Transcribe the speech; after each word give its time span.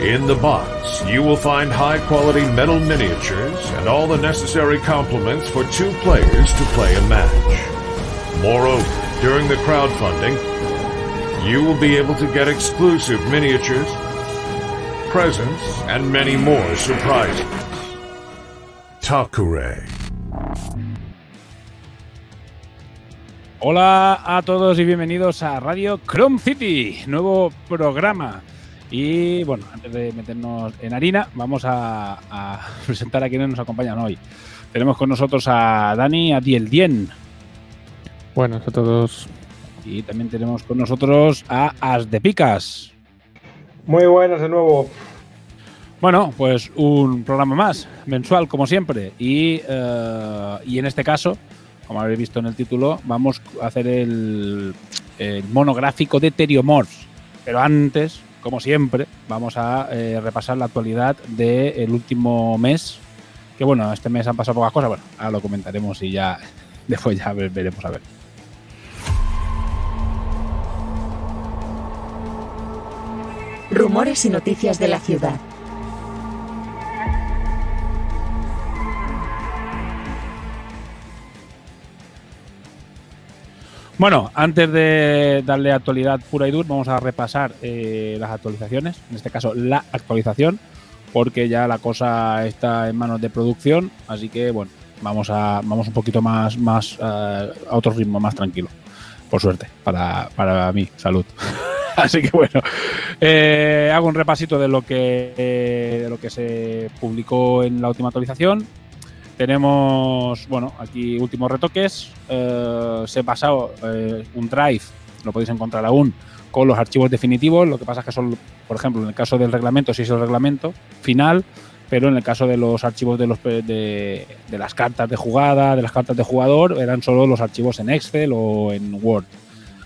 In 0.00 0.26
the 0.26 0.34
box, 0.34 1.04
you 1.10 1.22
will 1.22 1.36
find 1.36 1.70
high-quality 1.70 2.50
metal 2.52 2.80
miniatures 2.80 3.70
and 3.72 3.86
all 3.86 4.06
the 4.06 4.16
necessary 4.16 4.78
complements 4.78 5.50
for 5.50 5.62
two 5.64 5.92
players 6.00 6.50
to 6.54 6.64
play 6.72 6.94
a 6.94 7.02
match. 7.02 8.40
Moreover, 8.40 9.20
during 9.20 9.46
the 9.46 9.56
crowdfunding, 9.56 10.32
you 11.46 11.62
will 11.62 11.78
be 11.78 11.98
able 11.98 12.14
to 12.14 12.26
get 12.32 12.48
exclusive 12.48 13.20
miniatures, 13.30 13.86
presents, 15.10 15.82
and 15.82 16.10
many 16.10 16.34
more 16.34 16.74
surprises. 16.76 17.44
Takure. 19.02 19.84
Hola 23.58 24.22
a 24.24 24.40
todos 24.40 24.78
y 24.78 24.84
bienvenidos 24.86 25.42
a 25.42 25.60
Radio 25.60 25.98
Chrome 25.98 26.38
City, 26.38 27.04
nuevo 27.06 27.52
programa. 27.68 28.40
Y 28.90 29.44
bueno, 29.44 29.64
antes 29.72 29.92
de 29.92 30.12
meternos 30.12 30.72
en 30.80 30.94
harina, 30.94 31.28
vamos 31.34 31.64
a, 31.64 32.18
a 32.30 32.66
presentar 32.86 33.22
a 33.22 33.28
quienes 33.28 33.48
nos 33.48 33.58
acompañan 33.58 33.98
hoy. 33.98 34.18
Tenemos 34.72 34.96
con 34.96 35.08
nosotros 35.08 35.44
a 35.48 35.94
Dani 35.96 36.32
Adiel 36.32 37.08
Buenas 38.34 38.66
a 38.66 38.70
todos. 38.70 39.26
Y 39.84 40.02
también 40.02 40.28
tenemos 40.30 40.62
con 40.62 40.78
nosotros 40.78 41.44
a 41.48 41.74
As 41.80 42.10
de 42.10 42.20
Picas. 42.20 42.92
Muy 43.86 44.06
buenas 44.06 44.40
de 44.40 44.48
nuevo. 44.48 44.88
Bueno, 46.00 46.32
pues 46.36 46.70
un 46.76 47.24
programa 47.24 47.54
más, 47.54 47.88
mensual 48.06 48.46
como 48.46 48.66
siempre. 48.66 49.12
Y, 49.18 49.60
eh, 49.68 50.56
y 50.66 50.78
en 50.78 50.86
este 50.86 51.02
caso, 51.02 51.36
como 51.86 52.00
habréis 52.00 52.20
visto 52.20 52.38
en 52.38 52.46
el 52.46 52.54
título, 52.54 53.00
vamos 53.04 53.42
a 53.60 53.66
hacer 53.66 53.86
el, 53.88 54.74
el 55.18 55.44
monográfico 55.44 56.20
de 56.20 56.30
Teriomorphs. 56.30 57.06
Pero 57.44 57.58
antes, 57.60 58.20
como 58.42 58.60
siempre, 58.60 59.06
vamos 59.28 59.56
a 59.56 59.88
eh, 59.92 60.20
repasar 60.22 60.56
la 60.56 60.66
actualidad 60.66 61.16
del 61.28 61.90
último 61.90 62.56
mes. 62.58 62.98
Que 63.58 63.64
bueno, 63.64 63.92
este 63.92 64.08
mes 64.08 64.26
han 64.26 64.36
pasado 64.36 64.54
pocas 64.56 64.72
cosas. 64.72 64.88
Bueno, 64.88 65.02
ahora 65.18 65.32
lo 65.32 65.40
comentaremos 65.40 66.00
y 66.02 66.12
ya 66.12 66.38
después 66.88 67.18
ya 67.18 67.32
ve- 67.32 67.48
veremos 67.50 67.84
a 67.84 67.90
ver. 67.90 68.00
Rumores 73.70 74.24
y 74.24 74.30
noticias 74.30 74.78
de 74.78 74.88
la 74.88 74.98
ciudad. 74.98 75.38
Bueno, 84.00 84.30
antes 84.32 84.72
de 84.72 85.42
darle 85.44 85.72
actualidad 85.72 86.20
pura 86.30 86.48
y 86.48 86.50
dura, 86.50 86.66
vamos 86.66 86.88
a 86.88 86.98
repasar 87.00 87.52
eh, 87.60 88.16
las 88.18 88.30
actualizaciones, 88.30 88.96
en 89.10 89.16
este 89.16 89.28
caso 89.28 89.52
la 89.54 89.84
actualización, 89.92 90.58
porque 91.12 91.50
ya 91.50 91.68
la 91.68 91.76
cosa 91.76 92.46
está 92.46 92.88
en 92.88 92.96
manos 92.96 93.20
de 93.20 93.28
producción, 93.28 93.90
así 94.08 94.30
que 94.30 94.52
bueno, 94.52 94.70
vamos 95.02 95.28
a 95.28 95.60
vamos 95.62 95.88
un 95.88 95.92
poquito 95.92 96.22
más, 96.22 96.56
más 96.56 96.94
eh, 96.98 97.02
a 97.02 97.76
otro 97.76 97.92
ritmo, 97.92 98.18
más 98.18 98.34
tranquilo, 98.34 98.70
por 99.28 99.42
suerte, 99.42 99.68
para, 99.84 100.30
para 100.34 100.72
mí, 100.72 100.88
salud. 100.96 101.26
así 101.96 102.22
que 102.22 102.30
bueno, 102.30 102.62
eh, 103.20 103.92
hago 103.94 104.08
un 104.08 104.14
repasito 104.14 104.58
de 104.58 104.68
lo 104.68 104.80
que 104.80 105.34
eh, 105.36 106.00
de 106.04 106.08
lo 106.08 106.18
que 106.18 106.30
se 106.30 106.90
publicó 106.98 107.64
en 107.64 107.82
la 107.82 107.88
última 107.88 108.08
actualización. 108.08 108.66
Tenemos, 109.40 110.46
bueno, 110.50 110.74
aquí 110.78 111.16
últimos 111.16 111.50
retoques. 111.50 112.10
Eh, 112.28 113.04
se 113.06 113.20
ha 113.20 113.22
pasado 113.22 113.72
eh, 113.82 114.22
un 114.34 114.50
drive, 114.50 114.82
lo 115.24 115.32
podéis 115.32 115.48
encontrar 115.48 115.82
aún, 115.86 116.12
con 116.50 116.68
los 116.68 116.78
archivos 116.78 117.10
definitivos. 117.10 117.66
Lo 117.66 117.78
que 117.78 117.86
pasa 117.86 118.00
es 118.00 118.04
que 118.04 118.12
son, 118.12 118.36
por 118.68 118.76
ejemplo, 118.76 119.00
en 119.00 119.08
el 119.08 119.14
caso 119.14 119.38
del 119.38 119.50
reglamento, 119.50 119.94
sí 119.94 120.02
es 120.02 120.10
el 120.10 120.20
reglamento 120.20 120.74
final, 121.00 121.42
pero 121.88 122.08
en 122.08 122.18
el 122.18 122.22
caso 122.22 122.46
de 122.46 122.58
los 122.58 122.84
archivos 122.84 123.18
de, 123.18 123.28
los, 123.28 123.42
de, 123.42 124.26
de 124.46 124.58
las 124.58 124.74
cartas 124.74 125.08
de 125.08 125.16
jugada, 125.16 125.74
de 125.74 125.80
las 125.80 125.92
cartas 125.92 126.18
de 126.18 126.22
jugador, 126.22 126.76
eran 126.78 127.02
solo 127.02 127.26
los 127.26 127.40
archivos 127.40 127.80
en 127.80 127.88
Excel 127.88 128.32
o 128.34 128.74
en 128.74 128.98
Word. 129.02 129.24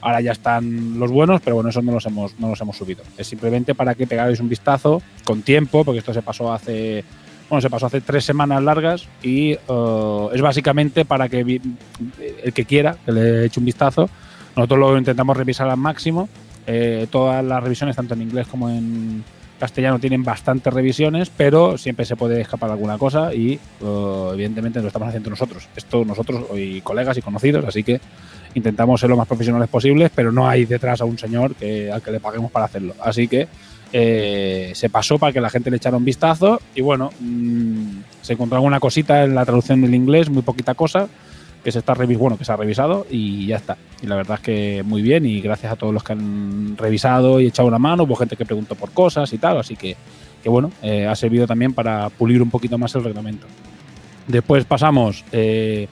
Ahora 0.00 0.20
ya 0.20 0.32
están 0.32 0.98
los 0.98 1.12
buenos, 1.12 1.40
pero 1.42 1.54
bueno, 1.54 1.70
eso 1.70 1.80
no 1.80 1.92
los 1.92 2.04
hemos, 2.06 2.36
no 2.40 2.48
los 2.48 2.60
hemos 2.60 2.76
subido. 2.76 3.04
Es 3.16 3.28
simplemente 3.28 3.72
para 3.76 3.94
que 3.94 4.08
pegáis 4.08 4.40
un 4.40 4.48
vistazo 4.48 5.00
con 5.22 5.42
tiempo, 5.42 5.84
porque 5.84 6.00
esto 6.00 6.12
se 6.12 6.22
pasó 6.22 6.52
hace 6.52 7.04
bueno, 7.48 7.60
se 7.60 7.70
pasó 7.70 7.86
hace 7.86 8.00
tres 8.00 8.24
semanas 8.24 8.62
largas 8.62 9.06
y 9.22 9.52
eh, 9.52 10.28
es 10.32 10.40
básicamente 10.40 11.04
para 11.04 11.28
que 11.28 11.40
el 11.40 12.52
que 12.52 12.64
quiera 12.64 12.96
que 13.04 13.12
le 13.12 13.44
eche 13.46 13.60
un 13.60 13.66
vistazo. 13.66 14.08
Nosotros 14.56 14.80
lo 14.80 14.98
intentamos 14.98 15.36
revisar 15.36 15.68
al 15.68 15.76
máximo. 15.76 16.28
Eh, 16.66 17.06
todas 17.10 17.44
las 17.44 17.62
revisiones, 17.62 17.96
tanto 17.96 18.14
en 18.14 18.22
inglés 18.22 18.46
como 18.46 18.70
en 18.70 19.22
castellano, 19.58 19.98
tienen 19.98 20.22
bastantes 20.22 20.72
revisiones, 20.72 21.30
pero 21.30 21.76
siempre 21.76 22.04
se 22.04 22.16
puede 22.16 22.40
escapar 22.40 22.70
alguna 22.70 22.98
cosa 22.98 23.34
y 23.34 23.52
eh, 23.52 24.30
evidentemente 24.32 24.80
lo 24.80 24.88
estamos 24.88 25.08
haciendo 25.08 25.30
nosotros. 25.30 25.68
Esto 25.76 26.04
nosotros 26.04 26.46
y 26.56 26.80
colegas 26.80 27.16
y 27.18 27.22
conocidos, 27.22 27.64
así 27.64 27.82
que 27.82 28.00
intentamos 28.54 29.00
ser 29.00 29.10
lo 29.10 29.16
más 29.16 29.26
profesionales 29.28 29.68
posibles, 29.68 30.10
pero 30.14 30.32
no 30.32 30.48
hay 30.48 30.64
detrás 30.64 31.00
a 31.00 31.04
un 31.04 31.18
señor 31.18 31.54
que, 31.54 31.90
al 31.90 32.00
que 32.02 32.12
le 32.12 32.20
paguemos 32.20 32.50
para 32.50 32.66
hacerlo. 32.66 32.94
Así 33.00 33.28
que 33.28 33.48
eh, 33.96 34.72
se 34.74 34.90
pasó 34.90 35.20
para 35.20 35.32
que 35.32 35.40
la 35.40 35.48
gente 35.48 35.70
le 35.70 35.76
echara 35.76 35.96
un 35.96 36.04
vistazo 36.04 36.60
y 36.74 36.80
bueno, 36.80 37.10
mm, 37.20 38.00
se 38.22 38.32
encontró 38.32 38.56
alguna 38.56 38.80
cosita 38.80 39.22
en 39.22 39.36
la 39.36 39.44
traducción 39.44 39.82
del 39.82 39.94
inglés, 39.94 40.28
muy 40.28 40.42
poquita 40.42 40.74
cosa, 40.74 41.08
que 41.62 41.70
se 41.70 41.78
está 41.78 41.94
revis 41.94 42.18
bueno, 42.18 42.36
que 42.36 42.44
se 42.44 42.50
ha 42.50 42.56
revisado 42.56 43.06
y 43.08 43.46
ya 43.46 43.56
está. 43.56 43.76
Y 44.02 44.08
la 44.08 44.16
verdad 44.16 44.38
es 44.38 44.44
que 44.44 44.82
muy 44.84 45.00
bien 45.00 45.24
y 45.24 45.40
gracias 45.40 45.72
a 45.72 45.76
todos 45.76 45.94
los 45.94 46.02
que 46.02 46.12
han 46.12 46.76
revisado 46.76 47.40
y 47.40 47.46
echado 47.46 47.68
una 47.68 47.78
mano, 47.78 48.02
hubo 48.02 48.16
gente 48.16 48.34
que 48.34 48.44
preguntó 48.44 48.74
por 48.74 48.90
cosas 48.90 49.32
y 49.32 49.38
tal, 49.38 49.58
así 49.58 49.76
que, 49.76 49.96
que 50.42 50.48
bueno, 50.48 50.72
eh, 50.82 51.06
ha 51.06 51.14
servido 51.14 51.46
también 51.46 51.72
para 51.72 52.08
pulir 52.10 52.42
un 52.42 52.50
poquito 52.50 52.76
más 52.76 52.92
el 52.96 53.04
reglamento. 53.04 53.46
Después 54.26 54.64
pasamos, 54.64 55.24
eh, 55.30 55.86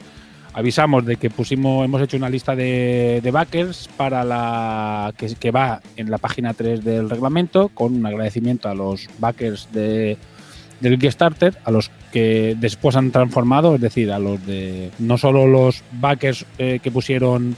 avisamos 0.53 1.05
de 1.05 1.17
que 1.17 1.29
pusimos, 1.29 1.83
hemos 1.83 2.01
hecho 2.01 2.17
una 2.17 2.29
lista 2.29 2.55
de, 2.55 3.27
backers 3.31 3.89
para 3.97 4.23
la 4.23 5.13
que, 5.17 5.51
va 5.51 5.81
en 5.97 6.11
la 6.11 6.17
página 6.17 6.53
3 6.53 6.83
del 6.83 7.09
reglamento, 7.09 7.69
con 7.69 7.95
un 7.95 8.05
agradecimiento 8.05 8.69
a 8.69 8.75
los 8.75 9.09
backers 9.17 9.67
de, 9.71 10.17
del 10.79 10.99
Kickstarter, 10.99 11.57
a 11.65 11.71
los 11.71 11.89
que 12.11 12.55
después 12.59 12.95
han 12.95 13.11
transformado, 13.11 13.75
es 13.75 13.81
decir, 13.81 14.11
a 14.11 14.19
los 14.19 14.45
de 14.45 14.91
no 14.99 15.17
solo 15.17 15.47
los 15.47 15.83
backers 15.93 16.45
eh, 16.57 16.79
que 16.81 16.91
pusieron 16.91 17.55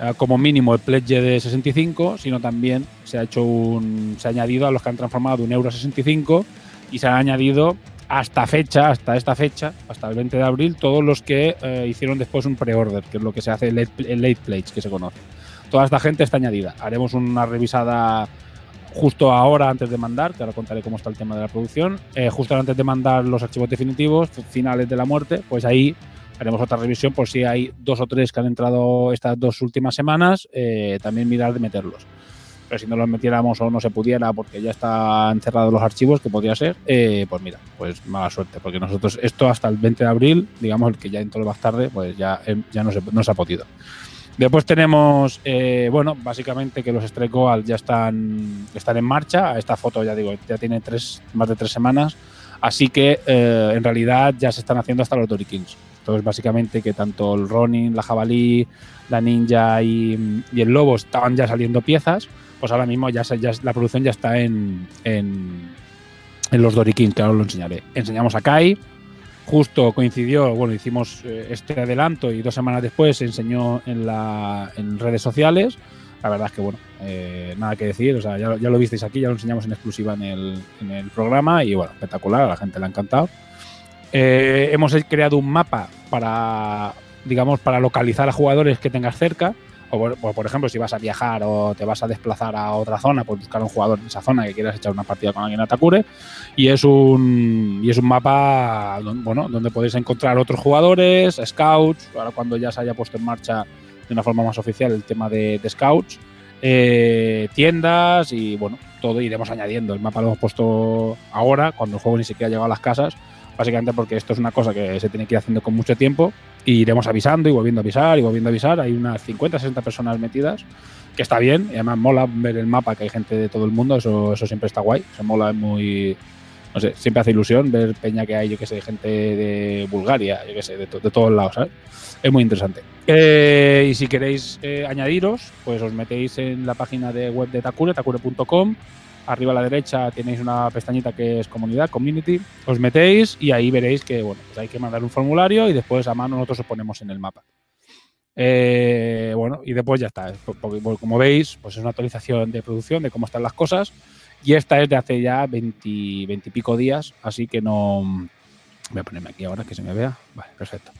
eh, 0.00 0.12
como 0.16 0.36
mínimo 0.36 0.74
el 0.74 0.80
pledge 0.80 1.20
de 1.20 1.40
65, 1.40 2.18
sino 2.18 2.40
también 2.40 2.86
se 3.04 3.18
ha 3.18 3.22
hecho 3.22 3.42
un, 3.42 4.16
se 4.18 4.28
ha 4.28 4.30
añadido 4.32 4.66
a 4.66 4.70
los 4.70 4.82
que 4.82 4.90
han 4.90 4.96
transformado 4.96 5.44
un 5.44 5.52
euro 5.52 5.70
a 5.70 5.72
65 5.72 6.44
y 6.92 6.98
se 6.98 7.06
han 7.06 7.14
añadido 7.14 7.76
hasta 8.08 8.46
fecha, 8.46 8.90
hasta 8.90 9.16
esta 9.16 9.34
fecha, 9.34 9.72
hasta 9.88 10.08
el 10.08 10.14
20 10.14 10.36
de 10.36 10.42
abril, 10.42 10.76
todos 10.76 11.02
los 11.02 11.22
que 11.22 11.56
eh, 11.62 11.86
hicieron 11.88 12.18
después 12.18 12.46
un 12.46 12.56
pre-order, 12.56 13.02
que 13.04 13.18
es 13.18 13.22
lo 13.22 13.32
que 13.32 13.42
se 13.42 13.50
hace 13.50 13.68
el 13.68 13.76
late, 13.76 14.12
el 14.12 14.22
late 14.22 14.38
pledge, 14.44 14.72
que 14.72 14.80
se 14.80 14.90
conoce. 14.90 15.18
toda 15.70 15.84
esta 15.84 15.98
gente 15.98 16.22
está 16.22 16.36
añadida. 16.36 16.74
Haremos 16.80 17.14
una 17.14 17.46
revisada 17.46 18.28
justo 18.94 19.32
ahora 19.32 19.68
antes 19.68 19.90
de 19.90 19.96
mandar, 19.96 20.34
que 20.34 20.42
ahora 20.42 20.52
contaré 20.52 20.82
cómo 20.82 20.96
está 20.96 21.10
el 21.10 21.16
tema 21.16 21.34
de 21.34 21.42
la 21.42 21.48
producción, 21.48 21.98
eh, 22.14 22.30
justo 22.30 22.54
antes 22.54 22.76
de 22.76 22.84
mandar 22.84 23.24
los 23.24 23.42
archivos 23.42 23.68
definitivos, 23.68 24.30
finales 24.48 24.88
de 24.88 24.96
la 24.96 25.04
muerte, 25.04 25.42
pues 25.48 25.64
ahí 25.64 25.96
haremos 26.38 26.60
otra 26.60 26.76
revisión 26.76 27.12
por 27.12 27.28
si 27.28 27.44
hay 27.44 27.72
dos 27.78 28.00
o 28.00 28.06
tres 28.06 28.32
que 28.32 28.40
han 28.40 28.46
entrado 28.46 29.12
estas 29.12 29.38
dos 29.38 29.60
últimas 29.62 29.94
semanas, 29.94 30.48
eh, 30.52 30.98
también 31.02 31.28
mirar 31.28 31.52
de 31.52 31.60
meterlos. 31.60 32.06
Pero 32.68 32.78
si 32.78 32.86
no 32.86 32.96
los 32.96 33.08
metiéramos 33.08 33.60
o 33.60 33.70
no 33.70 33.80
se 33.80 33.90
pudiera 33.90 34.32
porque 34.32 34.60
ya 34.60 34.70
están 34.70 35.40
cerrados 35.40 35.72
los 35.72 35.82
archivos, 35.82 36.20
que 36.20 36.30
podría 36.30 36.54
ser, 36.56 36.76
eh, 36.86 37.26
pues 37.28 37.42
mira, 37.42 37.58
pues 37.76 38.04
mala 38.06 38.30
suerte, 38.30 38.58
porque 38.60 38.80
nosotros 38.80 39.18
esto 39.22 39.48
hasta 39.48 39.68
el 39.68 39.76
20 39.76 40.04
de 40.04 40.10
abril, 40.10 40.48
digamos 40.60 40.90
el 40.90 40.98
que 40.98 41.10
ya 41.10 41.20
entró 41.20 41.44
más 41.44 41.58
tarde, 41.58 41.90
pues 41.92 42.16
ya, 42.16 42.40
ya 42.72 42.82
no, 42.82 42.90
se, 42.90 43.02
no 43.12 43.22
se 43.22 43.30
ha 43.30 43.34
podido. 43.34 43.64
Después 44.36 44.64
tenemos, 44.64 45.40
eh, 45.44 45.88
bueno, 45.92 46.16
básicamente 46.20 46.82
que 46.82 46.92
los 46.92 47.04
Strike 47.04 47.30
Goal 47.30 47.64
ya 47.64 47.76
están, 47.76 48.66
están 48.74 48.96
en 48.96 49.04
marcha. 49.04 49.56
Esta 49.56 49.76
foto, 49.76 50.02
ya 50.02 50.16
digo, 50.16 50.34
ya 50.48 50.58
tiene 50.58 50.80
tres, 50.80 51.22
más 51.34 51.48
de 51.48 51.54
tres 51.54 51.70
semanas. 51.70 52.16
Así 52.60 52.88
que 52.88 53.20
eh, 53.26 53.72
en 53.74 53.84
realidad 53.84 54.34
ya 54.36 54.50
se 54.50 54.60
están 54.60 54.78
haciendo 54.78 55.04
hasta 55.04 55.14
los 55.14 55.28
Dorikins. 55.28 55.76
Entonces, 56.00 56.24
básicamente 56.24 56.82
que 56.82 56.92
tanto 56.92 57.34
el 57.34 57.48
Ronin, 57.48 57.94
la 57.94 58.02
Jabalí, 58.02 58.66
la 59.08 59.20
Ninja 59.20 59.82
y, 59.82 60.42
el 60.54 60.68
Lobo 60.68 60.96
estaban 60.96 61.36
ya 61.36 61.46
saliendo 61.46 61.80
piezas, 61.80 62.28
pues 62.64 62.72
ahora 62.72 62.86
mismo 62.86 63.10
ya, 63.10 63.20
la 63.62 63.74
producción 63.74 64.04
ya 64.04 64.10
está 64.10 64.38
en, 64.40 64.88
los 66.50 66.74
Dorikins, 66.74 67.14
que 67.14 67.20
ahora 67.20 67.34
lo 67.34 67.42
enseñaré. 67.42 67.82
Enseñamos 67.94 68.34
a 68.34 68.40
Kai, 68.40 68.78
justo 69.44 69.92
coincidió, 69.92 70.54
bueno, 70.54 70.72
hicimos 70.72 71.20
eh, 71.26 71.48
este 71.50 71.78
adelanto 71.78 72.32
y 72.32 72.40
dos 72.40 72.54
semanas 72.54 72.80
después 72.80 73.18
se 73.18 73.26
enseñó 73.26 73.82
en, 73.84 74.98
redes 74.98 75.20
sociales. 75.20 75.76
La 76.22 76.30
verdad 76.30 76.46
es 76.46 76.52
que, 76.52 76.62
bueno, 76.62 76.78
eh, 77.02 77.54
nada 77.58 77.76
que 77.76 77.84
decir, 77.84 78.18
ya, 78.20 78.56
lo 78.56 78.78
visteis 78.78 79.02
aquí, 79.02 79.20
ya 79.20 79.28
lo 79.28 79.34
enseñamos 79.34 79.66
en 79.66 79.72
exclusiva 79.72 80.14
en 80.14 80.22
el, 80.22 80.58
en 80.80 80.90
el 80.90 81.10
programa 81.10 81.62
y, 81.64 81.74
bueno, 81.74 81.92
espectacular, 81.92 82.40
a 82.40 82.46
la 82.46 82.56
gente 82.56 82.78
le 82.78 82.86
ha 82.86 82.88
encantado. 82.88 83.28
Eh, 84.10 84.70
hemos 84.72 84.96
creado 85.06 85.36
un 85.36 85.50
mapa 85.50 85.90
para, 86.08 86.94
digamos, 87.26 87.60
para 87.60 87.78
localizar 87.78 88.26
a 88.26 88.32
jugadores 88.32 88.78
que 88.78 88.88
tengas 88.88 89.18
cerca. 89.18 89.54
O 89.94 90.32
por, 90.32 90.46
ejemplo, 90.46 90.68
si 90.68 90.78
vas 90.78 90.92
a 90.92 90.98
viajar 90.98 91.42
o 91.44 91.74
te 91.76 91.84
vas 91.84 92.02
a 92.02 92.08
desplazar 92.08 92.56
a 92.56 92.72
otra 92.72 92.98
zona, 92.98 93.24
pues 93.24 93.40
buscar 93.40 93.62
un 93.62 93.68
jugador 93.68 93.98
en 93.98 94.06
esa 94.06 94.20
zona 94.20 94.46
que 94.46 94.54
quieras 94.54 94.76
echar 94.76 94.92
una 94.92 95.04
partida 95.04 95.32
con 95.32 95.42
alguien 95.42 95.60
a 95.60 95.66
Takure. 95.66 96.04
Y 96.56 96.68
es 96.68 96.84
un, 96.84 97.80
y 97.82 97.90
es 97.90 97.98
un 97.98 98.06
mapa 98.06 99.00
bueno, 99.02 99.48
donde 99.48 99.70
podéis 99.70 99.94
encontrar 99.94 100.38
otros 100.38 100.60
jugadores, 100.60 101.40
scouts, 101.44 102.10
ahora 102.16 102.30
cuando 102.30 102.56
ya 102.56 102.72
se 102.72 102.80
haya 102.80 102.94
puesto 102.94 103.16
en 103.18 103.24
marcha 103.24 103.64
de 104.08 104.12
una 104.12 104.22
forma 104.22 104.42
más 104.42 104.58
oficial 104.58 104.92
el 104.92 105.04
tema 105.04 105.28
de, 105.28 105.60
scouts, 105.66 106.18
eh, 106.62 107.48
tiendas 107.54 108.32
y 108.32 108.56
bueno, 108.56 108.78
todo 109.00 109.20
iremos 109.20 109.50
añadiendo. 109.50 109.94
El 109.94 110.00
mapa 110.00 110.20
lo 110.20 110.28
hemos 110.28 110.38
puesto 110.38 111.16
ahora, 111.32 111.72
cuando 111.72 111.96
el 111.96 112.02
juego 112.02 112.18
ni 112.18 112.24
siquiera 112.24 112.46
ha 112.46 112.50
llegado 112.50 112.66
a 112.66 112.68
las 112.68 112.80
casas, 112.80 113.14
básicamente 113.56 113.92
porque 113.92 114.16
esto 114.16 114.32
es 114.32 114.38
una 114.38 114.52
cosa 114.52 114.72
que 114.72 114.98
se 115.00 115.08
tiene 115.08 115.26
que 115.26 115.34
ir 115.34 115.38
haciendo 115.38 115.60
con 115.60 115.74
mucho 115.74 115.96
tiempo 115.96 116.32
y 116.64 116.74
iremos 116.80 117.06
avisando 117.06 117.48
y 117.48 117.52
volviendo 117.52 117.80
a 117.80 117.82
avisar 117.82 118.18
y 118.18 118.22
volviendo 118.22 118.48
a 118.48 118.52
avisar. 118.52 118.80
Hay 118.80 118.92
unas 118.92 119.22
50, 119.22 119.58
60 119.58 119.82
personas 119.82 120.18
metidas, 120.18 120.64
que 121.16 121.22
está 121.22 121.38
bien, 121.38 121.68
y 121.70 121.74
además 121.74 121.98
mola 121.98 122.26
ver 122.28 122.56
el 122.56 122.66
mapa, 122.66 122.94
que 122.96 123.04
hay 123.04 123.10
gente 123.10 123.36
de 123.36 123.48
todo 123.48 123.64
el 123.64 123.70
mundo, 123.70 123.96
eso, 123.96 124.32
eso 124.32 124.46
siempre 124.46 124.66
está 124.66 124.80
guay, 124.80 125.04
se 125.16 125.22
mola, 125.22 125.50
es 125.50 125.56
muy... 125.56 126.16
No 126.74 126.80
sé, 126.80 126.92
siempre 126.96 127.20
hace 127.20 127.30
ilusión 127.30 127.70
ver 127.70 127.94
peña 127.94 128.26
que 128.26 128.34
hay, 128.34 128.48
yo 128.48 128.58
que 128.58 128.66
sé, 128.66 128.80
gente 128.80 129.06
de 129.06 129.86
Bulgaria, 129.88 130.40
yo 130.44 130.54
que 130.54 130.62
sé, 130.62 130.76
de, 130.76 130.86
de 130.86 131.10
todos 131.10 131.30
lados, 131.30 131.54
¿sabes? 131.54 131.70
Es 132.20 132.32
muy 132.32 132.42
interesante. 132.42 132.80
Eh, 133.06 133.88
y 133.90 133.94
si 133.94 134.06
queréis 134.06 134.58
eh, 134.62 134.86
añadiros, 134.88 135.52
pues 135.64 135.82
os 135.82 135.92
metéis 135.92 136.38
en 136.38 136.64
la 136.64 136.72
página 136.72 137.12
de 137.12 137.28
web 137.28 137.50
de 137.50 137.60
Takure, 137.60 137.92
takure.com, 137.92 138.74
arriba 139.26 139.52
a 139.52 139.54
la 139.54 139.62
derecha 139.62 140.10
tenéis 140.10 140.40
una 140.40 140.70
pestañita 140.70 141.12
que 141.12 141.40
es 141.40 141.48
comunidad, 141.48 141.90
community, 141.90 142.40
os 142.66 142.78
metéis 142.78 143.36
y 143.40 143.52
ahí 143.52 143.70
veréis 143.70 144.04
que 144.04 144.22
bueno, 144.22 144.40
pues 144.46 144.58
hay 144.58 144.68
que 144.68 144.78
mandar 144.78 145.02
un 145.02 145.10
formulario 145.10 145.68
y 145.68 145.72
después 145.72 146.06
a 146.08 146.14
mano 146.14 146.36
nosotros 146.36 146.60
os 146.60 146.66
ponemos 146.66 147.00
en 147.02 147.10
el 147.10 147.18
mapa. 147.18 147.44
Eh, 148.36 149.32
bueno, 149.36 149.60
y 149.64 149.72
después 149.72 150.00
ya 150.00 150.08
está. 150.08 150.32
Porque, 150.44 150.80
como 150.98 151.18
veis, 151.18 151.58
pues 151.60 151.76
es 151.76 151.80
una 151.80 151.90
actualización 151.90 152.50
de 152.50 152.62
producción 152.62 153.02
de 153.02 153.10
cómo 153.10 153.26
están 153.26 153.42
las 153.42 153.52
cosas. 153.52 153.92
Y 154.42 154.54
esta 154.54 154.80
es 154.82 154.88
de 154.88 154.96
hace 154.96 155.20
ya 155.20 155.46
20, 155.46 155.80
y 155.84 156.26
pico 156.52 156.76
días, 156.76 157.14
así 157.22 157.46
que 157.46 157.60
no. 157.60 158.28
Voy 158.90 159.00
a 159.00 159.04
ponerme 159.04 159.30
aquí 159.30 159.44
ahora 159.44 159.64
que 159.64 159.74
se 159.74 159.82
me 159.82 159.94
vea. 159.94 160.16
Vale, 160.34 160.50
perfecto. 160.58 160.92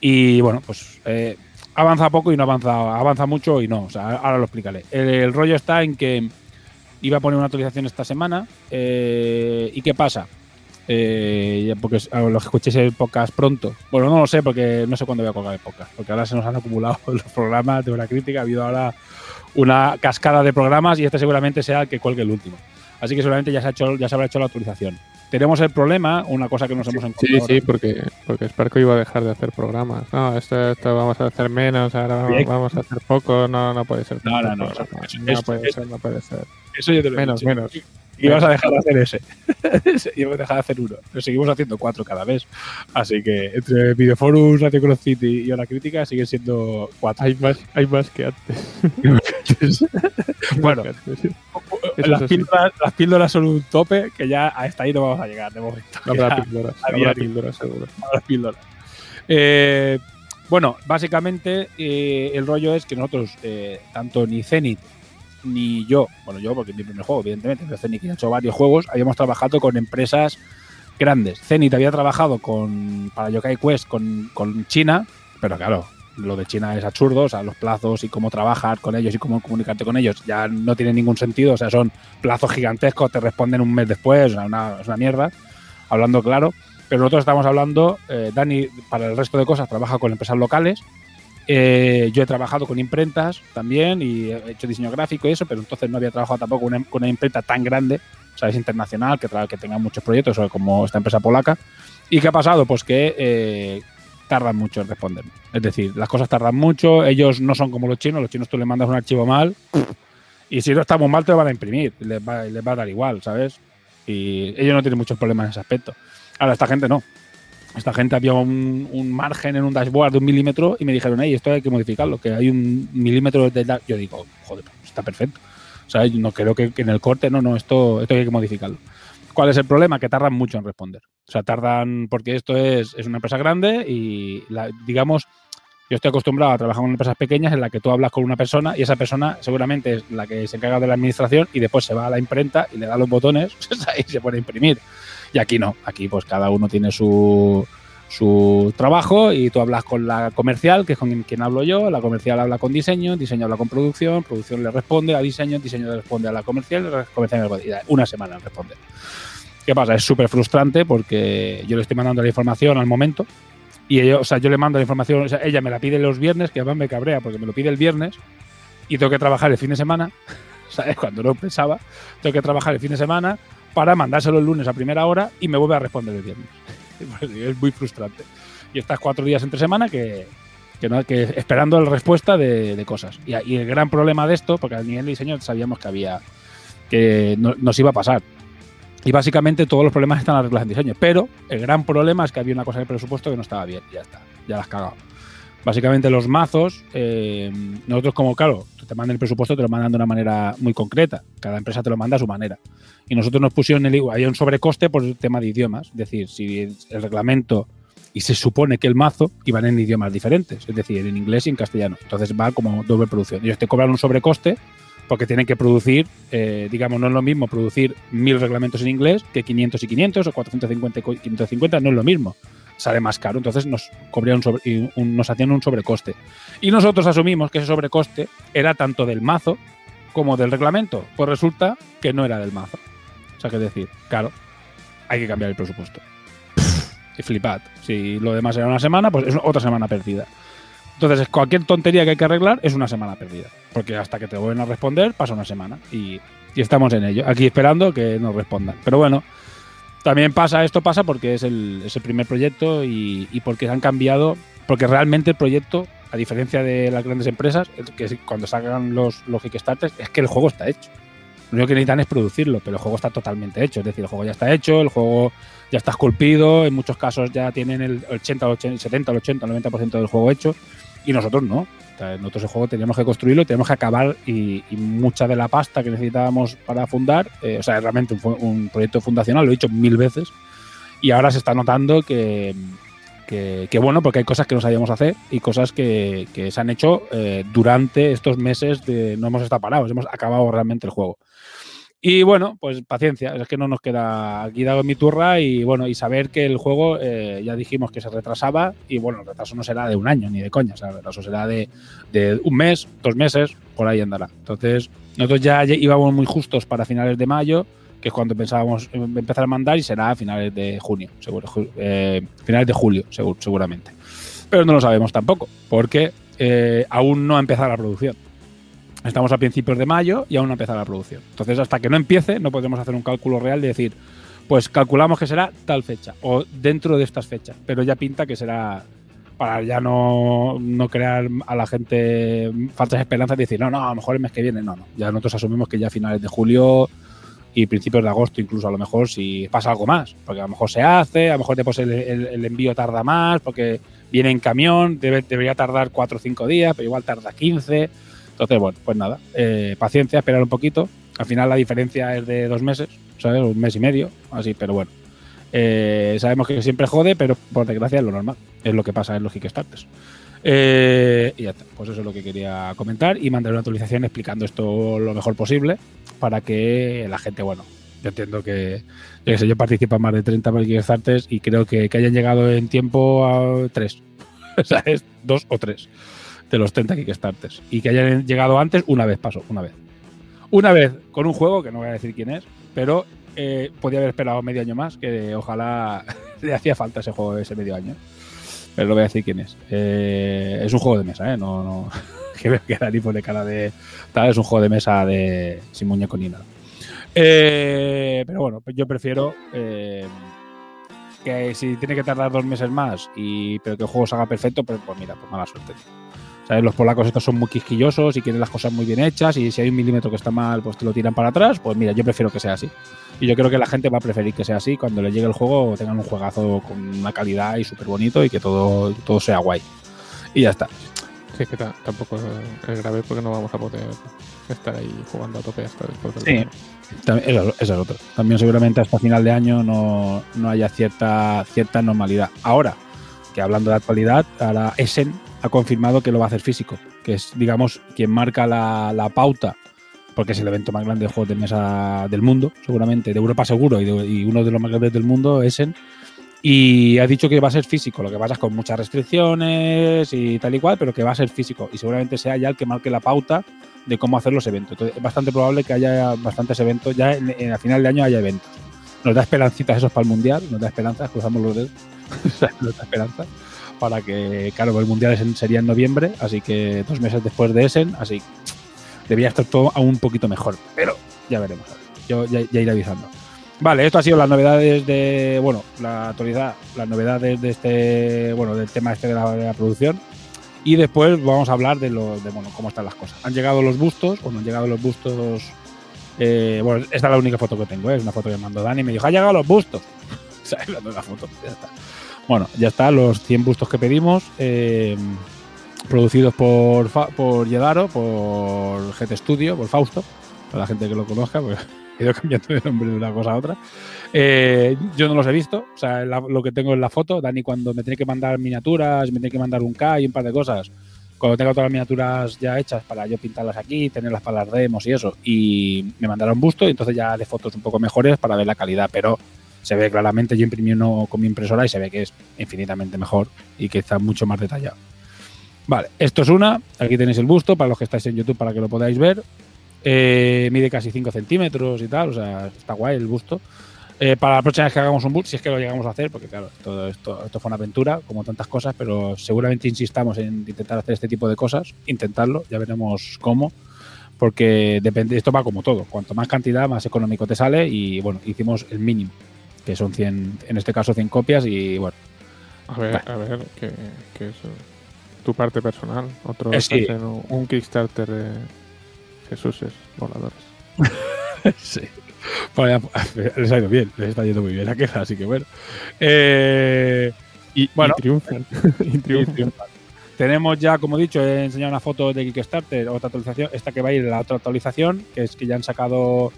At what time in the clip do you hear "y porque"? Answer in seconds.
252.84-253.68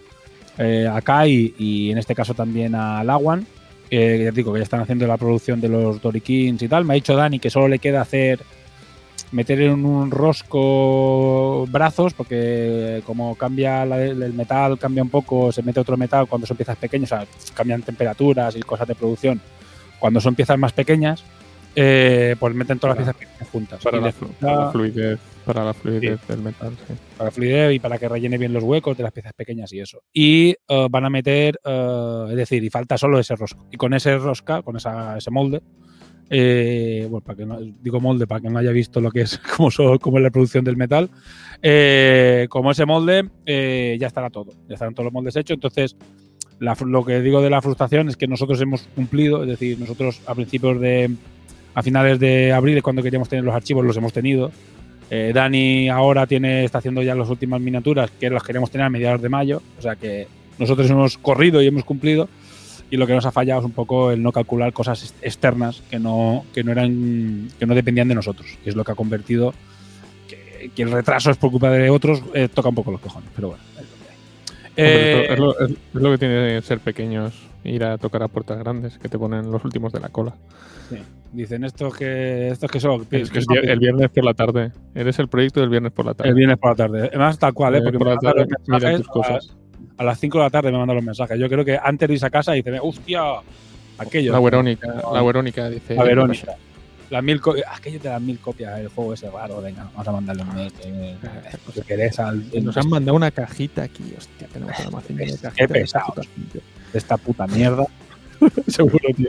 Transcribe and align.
eh, 0.58 0.88
a 0.90 1.00
Kai 1.00 1.54
y 1.58 1.90
en 1.90 1.98
este 1.98 2.14
caso 2.14 2.34
también 2.34 2.74
a 2.74 3.02
Lawan. 3.04 3.46
Eh, 3.90 4.22
ya 4.24 4.30
digo 4.32 4.52
que 4.52 4.58
ya 4.58 4.64
están 4.64 4.80
haciendo 4.80 5.06
la 5.06 5.16
producción 5.16 5.60
de 5.60 5.68
los 5.68 6.00
Dorikins 6.00 6.62
y 6.62 6.68
tal. 6.68 6.84
Me 6.84 6.94
ha 6.94 6.96
dicho 6.96 7.14
Dani 7.14 7.38
que 7.38 7.50
solo 7.50 7.68
le 7.68 7.78
queda 7.78 8.00
hacer 8.00 8.40
meter 9.32 9.60
en 9.60 9.84
un 9.84 10.10
rosco 10.10 11.66
brazos, 11.68 12.14
porque 12.14 13.02
como 13.04 13.34
cambia 13.34 13.82
el 13.82 14.32
metal, 14.32 14.78
cambia 14.78 15.02
un 15.02 15.10
poco, 15.10 15.52
se 15.52 15.62
mete 15.62 15.80
otro 15.80 15.96
metal 15.96 16.26
cuando 16.26 16.46
son 16.46 16.56
piezas 16.56 16.76
pequeñas, 16.76 17.12
o 17.12 17.16
sea, 17.16 17.26
cambian 17.54 17.82
temperaturas 17.82 18.56
y 18.56 18.60
cosas 18.60 18.88
de 18.88 18.94
producción. 18.94 19.40
Cuando 19.98 20.20
son 20.20 20.34
piezas 20.34 20.58
más 20.58 20.72
pequeñas, 20.72 21.24
eh, 21.78 22.34
pues 22.40 22.54
meten 22.54 22.78
todas 22.78 22.96
las 22.96 23.14
piezas 23.14 23.48
juntas. 23.50 23.82
Para, 23.82 24.00
la, 24.00 24.12
para 24.40 24.56
la, 24.56 24.72
fluidez, 24.72 25.20
para 25.44 25.64
la 25.64 25.74
fluidez 25.74 26.18
sí. 26.20 26.26
del 26.28 26.42
metal, 26.42 26.72
sí. 26.88 26.94
Para 27.18 27.28
la 27.28 27.30
fluidez 27.30 27.74
y 27.74 27.78
para 27.78 27.98
que 27.98 28.08
rellene 28.08 28.38
bien 28.38 28.54
los 28.54 28.64
huecos 28.64 28.96
de 28.96 29.02
las 29.02 29.12
piezas 29.12 29.34
pequeñas 29.34 29.72
y 29.74 29.80
eso. 29.80 30.02
Y 30.12 30.56
uh, 30.68 30.88
van 30.88 31.04
a 31.04 31.10
meter, 31.10 31.60
uh, 31.64 32.28
es 32.30 32.36
decir, 32.36 32.64
y 32.64 32.70
falta 32.70 32.96
solo 32.96 33.18
ese 33.18 33.36
rosco. 33.36 33.66
Y 33.70 33.76
con 33.76 33.92
ese 33.92 34.16
rosca, 34.16 34.62
con 34.62 34.76
esa, 34.76 35.18
ese 35.18 35.30
molde, 35.30 35.60
eh, 36.28 37.06
bueno, 37.08 37.24
para 37.24 37.36
que 37.36 37.46
no, 37.46 37.58
digo 37.60 38.00
molde, 38.00 38.26
para 38.26 38.40
que 38.40 38.50
no 38.50 38.58
haya 38.58 38.72
visto 38.72 39.00
lo 39.00 39.10
que 39.10 39.22
es, 39.22 39.38
como, 39.56 39.70
so, 39.70 39.98
como 39.98 40.18
es 40.18 40.24
la 40.24 40.30
producción 40.30 40.64
del 40.64 40.76
metal. 40.76 41.10
Eh, 41.62 42.46
como 42.50 42.70
ese 42.70 42.86
molde, 42.86 43.28
eh, 43.44 43.96
ya 44.00 44.06
estará 44.06 44.30
todo, 44.30 44.52
ya 44.68 44.74
estarán 44.74 44.94
todos 44.94 45.04
los 45.04 45.12
moldes 45.12 45.36
hechos. 45.36 45.54
Entonces, 45.54 45.96
la, 46.58 46.74
lo 46.86 47.04
que 47.04 47.20
digo 47.20 47.42
de 47.42 47.50
la 47.50 47.62
frustración 47.62 48.08
es 48.08 48.16
que 48.16 48.26
nosotros 48.26 48.60
hemos 48.60 48.82
cumplido, 48.94 49.42
es 49.42 49.48
decir, 49.48 49.78
nosotros 49.78 50.20
a 50.26 50.34
principios 50.34 50.80
de, 50.80 51.10
a 51.76 51.82
finales 51.82 52.18
de 52.18 52.54
abril, 52.54 52.82
cuando 52.82 53.02
queríamos 53.02 53.28
tener 53.28 53.44
los 53.44 53.54
archivos, 53.54 53.84
los 53.84 53.94
hemos 53.98 54.10
tenido. 54.10 54.50
Eh, 55.10 55.32
Dani 55.34 55.90
ahora 55.90 56.26
tiene, 56.26 56.64
está 56.64 56.78
haciendo 56.78 57.02
ya 57.02 57.14
las 57.14 57.28
últimas 57.28 57.60
miniaturas, 57.60 58.10
que 58.10 58.30
las 58.30 58.42
queríamos 58.42 58.70
tener 58.70 58.86
a 58.86 58.90
mediados 58.90 59.20
de 59.20 59.28
mayo, 59.28 59.60
o 59.78 59.82
sea 59.82 59.94
que 59.94 60.26
nosotros 60.58 60.88
hemos 60.88 61.18
corrido 61.18 61.60
y 61.60 61.66
hemos 61.66 61.84
cumplido. 61.84 62.30
Y 62.90 62.96
lo 62.96 63.06
que 63.06 63.12
nos 63.12 63.26
ha 63.26 63.30
fallado 63.30 63.60
es 63.60 63.66
un 63.66 63.72
poco 63.72 64.10
el 64.10 64.22
no 64.22 64.32
calcular 64.32 64.72
cosas 64.72 65.14
externas 65.20 65.82
que 65.90 65.98
no, 65.98 66.46
que 66.54 66.64
no 66.64 66.72
eran 66.72 67.50
que 67.58 67.66
no 67.66 67.74
dependían 67.74 68.08
de 68.08 68.14
nosotros. 68.14 68.46
Y 68.64 68.70
es 68.70 68.74
lo 68.74 68.82
que 68.82 68.92
ha 68.92 68.94
convertido 68.94 69.52
que, 70.28 70.70
que 70.74 70.82
el 70.82 70.90
retraso 70.90 71.30
es 71.30 71.36
por 71.36 71.50
culpa 71.50 71.68
de 71.68 71.90
otros 71.90 72.22
eh, 72.32 72.48
toca 72.48 72.70
un 72.70 72.74
poco 72.74 72.90
los 72.90 73.00
cojones 73.00 73.30
pero 73.34 73.48
bueno 73.48 73.62
es 73.78 73.82
lo 73.82 74.76
que, 74.76 75.20
eh, 75.20 75.32
es, 75.32 75.38
lo, 75.38 75.60
es, 75.60 75.70
es 75.70 75.76
lo 75.92 76.10
que 76.10 76.18
tiene 76.18 76.62
ser 76.62 76.80
pequeños 76.80 77.34
ir 77.66 77.84
a 77.84 77.98
tocar 77.98 78.22
a 78.22 78.28
puertas 78.28 78.58
grandes 78.58 78.98
que 78.98 79.08
te 79.08 79.18
ponen 79.18 79.50
los 79.50 79.64
últimos 79.64 79.92
de 79.92 80.00
la 80.00 80.08
cola 80.08 80.34
sí. 80.88 80.96
dicen 81.32 81.64
estos 81.64 81.96
que 81.96 82.48
estos 82.48 82.70
que 82.70 82.80
son 82.80 83.06
es 83.10 83.30
que 83.30 83.38
el, 83.38 83.68
el 83.68 83.78
viernes 83.78 84.10
por 84.10 84.24
la 84.24 84.34
tarde 84.34 84.72
eres 84.94 85.18
el 85.18 85.28
proyecto 85.28 85.60
del 85.60 85.70
viernes 85.70 85.92
por 85.92 86.06
la 86.06 86.14
tarde 86.14 86.30
el 86.30 86.34
viernes 86.34 86.58
por 86.58 86.70
la 86.70 86.76
tarde 86.76 87.08
además 87.08 87.38
tal 87.38 87.52
cual 87.54 87.74
¿eh? 87.76 87.82
porque 87.82 87.98
por 87.98 88.08
la 88.08 88.18
tarde 88.18 88.46
mira 88.66 88.96
tus 88.96 89.08
cosas 89.08 89.56
a 89.98 90.04
las 90.04 90.18
5 90.20 90.38
de 90.38 90.44
la 90.44 90.50
tarde 90.50 90.70
me 90.70 90.78
mandan 90.78 90.96
los 90.96 91.04
mensajes. 91.04 91.38
Yo 91.38 91.48
creo 91.48 91.64
que 91.64 91.78
antes 91.82 92.08
de 92.08 92.14
irse 92.14 92.26
a 92.26 92.30
casa 92.30 92.52
dice, 92.52 92.78
hostia, 92.80 93.22
aquello. 93.98 94.32
La 94.32 94.40
Verónica, 94.40 95.02
la 95.12 95.22
Verónica 95.22 95.70
dice. 95.70 95.94
La 95.94 96.04
Verónica. 96.04 96.54
Las 97.08 97.22
mil 97.22 97.40
aquello 97.70 98.00
te 98.00 98.08
dan 98.08 98.26
mil 98.26 98.40
copias 98.40 98.78
del 98.78 98.88
juego 98.88 99.14
ese 99.14 99.30
raro, 99.30 99.62
venga, 99.62 99.84
vamos 99.92 100.08
a 100.08 100.12
mandarle 100.12 100.42
un 100.42 100.54
mail. 100.56 100.72
Que, 100.72 101.14
que 101.72 101.82
querés 101.82 102.18
al, 102.18 102.44
Nos 102.64 102.76
han 102.76 102.88
mandado 102.88 103.16
una 103.16 103.30
cajita 103.30 103.84
aquí, 103.84 104.12
hostia, 104.18 104.48
tenemos 104.48 104.78
almacén 104.80 105.16
de 105.16 105.26
cajitas. 105.26 105.54
Qué 105.54 105.68
pesado. 105.68 106.14
De 106.96 107.00
esta 107.00 107.18
puta 107.18 107.46
mierda. 107.46 107.84
Seguro, 108.68 109.06
tío. 109.14 109.28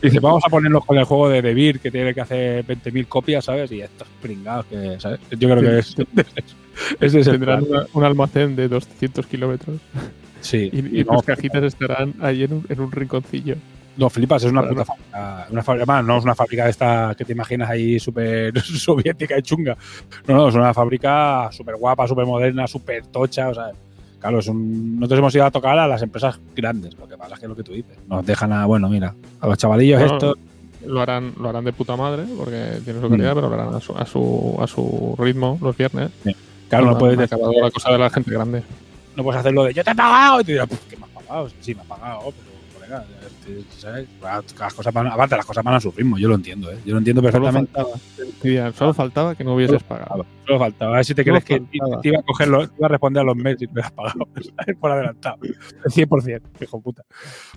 Dice, 0.00 0.20
vamos 0.20 0.44
a 0.46 0.48
ponernos 0.48 0.84
con 0.84 0.96
el 0.96 1.02
juego 1.02 1.28
de 1.28 1.42
Debir, 1.42 1.80
que 1.80 1.90
tiene 1.90 2.14
que 2.14 2.20
hacer 2.20 2.64
20.000 2.64 3.08
copias, 3.08 3.44
¿sabes? 3.44 3.72
Y 3.72 3.80
estos 3.80 4.06
pringados 4.22 4.66
que, 4.66 5.00
¿sabes? 5.00 5.18
Yo 5.30 5.48
creo 5.48 5.60
que 5.60 5.78
es. 5.80 5.96
es 7.00 7.12
de 7.12 7.24
Tendrán 7.24 7.64
una, 7.68 7.86
un 7.92 8.04
almacén 8.04 8.54
de 8.54 8.68
200 8.68 9.26
kilómetros. 9.26 9.80
Sí. 10.40 10.70
Y, 10.72 11.00
y 11.00 11.04
no, 11.04 11.14
las 11.14 11.24
cajitas 11.24 11.64
estarán 11.64 12.14
ahí 12.20 12.44
en 12.44 12.52
un, 12.52 12.66
en 12.68 12.80
un, 12.80 12.92
rinconcillo. 12.92 13.56
No, 13.96 14.08
flipas, 14.08 14.44
es 14.44 14.52
una 14.52 14.62
puta 14.62 14.84
fábrica. 14.84 15.46
Una 15.50 15.62
fábrica 15.64 16.02
no 16.02 16.18
es 16.18 16.22
una 16.22 16.36
fábrica 16.36 16.64
de 16.66 16.70
esta 16.70 17.16
que 17.18 17.24
te 17.24 17.32
imaginas 17.32 17.68
ahí 17.68 17.98
súper 17.98 18.56
soviética 18.62 19.36
y 19.36 19.42
chunga. 19.42 19.76
No, 20.28 20.36
no, 20.36 20.48
es 20.50 20.54
una 20.54 20.72
fábrica 20.72 21.48
súper 21.50 21.74
guapa, 21.74 22.06
súper 22.06 22.26
moderna, 22.26 22.68
súper 22.68 23.06
tocha, 23.06 23.48
o 23.48 23.54
sea. 23.54 23.72
Claro, 24.18 24.40
es 24.40 24.48
un, 24.48 24.98
nosotros 24.98 25.18
hemos 25.18 25.34
ido 25.34 25.44
a 25.44 25.50
tocar 25.50 25.78
a 25.78 25.86
las 25.86 26.02
empresas 26.02 26.40
grandes. 26.54 26.96
Lo 26.98 27.08
que 27.08 27.16
pasa 27.16 27.34
es 27.34 27.40
que 27.40 27.46
es 27.46 27.50
lo 27.50 27.56
que 27.56 27.62
tú 27.62 27.72
dices. 27.72 27.96
Nos 28.08 28.26
dejan 28.26 28.52
a, 28.52 28.66
bueno, 28.66 28.88
mira, 28.88 29.14
a 29.40 29.46
los 29.46 29.58
chavalillos 29.58 30.00
no, 30.00 30.06
estos. 30.06 30.34
Lo 30.86 31.00
harán, 31.00 31.32
lo 31.38 31.48
harán 31.48 31.64
de 31.64 31.72
puta 31.72 31.96
madre, 31.96 32.24
porque 32.36 32.80
tiene 32.84 33.00
su 33.00 33.08
calidad, 33.08 33.32
mm. 33.32 33.34
pero 33.34 33.48
lo 33.48 33.54
harán 33.54 33.74
a 33.74 33.80
su, 33.80 33.96
a 33.96 34.06
su, 34.06 34.56
a 34.60 34.66
su 34.66 35.14
ritmo 35.18 35.58
los 35.60 35.76
viernes. 35.76 36.10
Sí. 36.24 36.34
Claro, 36.68 36.86
no, 36.86 36.92
no 36.92 36.98
puedes 36.98 37.18
decir. 37.18 37.38
la 37.38 37.70
cosa 37.70 37.92
de 37.92 37.98
la 37.98 38.10
gente 38.10 38.30
grande. 38.30 38.62
No 39.16 39.22
puedes 39.22 39.40
hacerlo 39.40 39.64
de 39.64 39.74
yo 39.74 39.82
te 39.82 39.90
he 39.90 39.94
pagado 39.94 40.40
y 40.40 40.44
te 40.44 40.52
dirás, 40.52 40.68
¿qué 40.88 40.96
me 40.96 41.04
has 41.04 41.10
pagado? 41.10 41.50
Sí, 41.60 41.74
me 41.74 41.80
has 41.80 41.86
pagado, 41.86 42.20
pero 42.24 42.47
¿sabes? 43.76 44.08
Las 44.22 44.74
cosas 44.74 44.92
van, 44.92 45.06
aparte, 45.06 45.36
las 45.36 45.46
cosas 45.46 45.64
van 45.64 45.74
a 45.74 45.80
su 45.80 45.90
ritmo, 45.90 46.18
yo 46.18 46.28
lo 46.28 46.34
entiendo, 46.34 46.70
¿eh? 46.70 46.78
Yo 46.84 46.92
lo 46.92 46.98
entiendo 46.98 47.22
perfectamente. 47.22 47.72
Solo 47.72 47.88
faltaba, 47.88 48.72
solo 48.72 48.94
faltaba 48.94 49.34
que 49.34 49.44
no 49.44 49.54
hubieses 49.54 49.82
pagado. 49.82 50.26
Solo 50.46 50.58
faltaba. 50.58 50.92
A 50.92 50.96
ver 50.96 51.04
si 51.04 51.14
te 51.14 51.24
crees 51.24 51.44
que 51.44 51.60
te 51.60 52.08
iba 52.08 52.18
a 52.18 52.22
cogerlo, 52.22 52.68
te 52.68 52.74
iba 52.78 52.86
a 52.86 52.90
responder 52.90 53.22
a 53.22 53.24
los 53.24 53.36
mails 53.36 53.62
y 53.62 53.66
te 53.66 53.80
has 53.80 53.90
pagado, 53.90 54.28
Por 54.80 54.90
adelantado. 54.90 55.38
100%, 55.84 56.40
hijo 56.60 56.80
puta. 56.80 57.02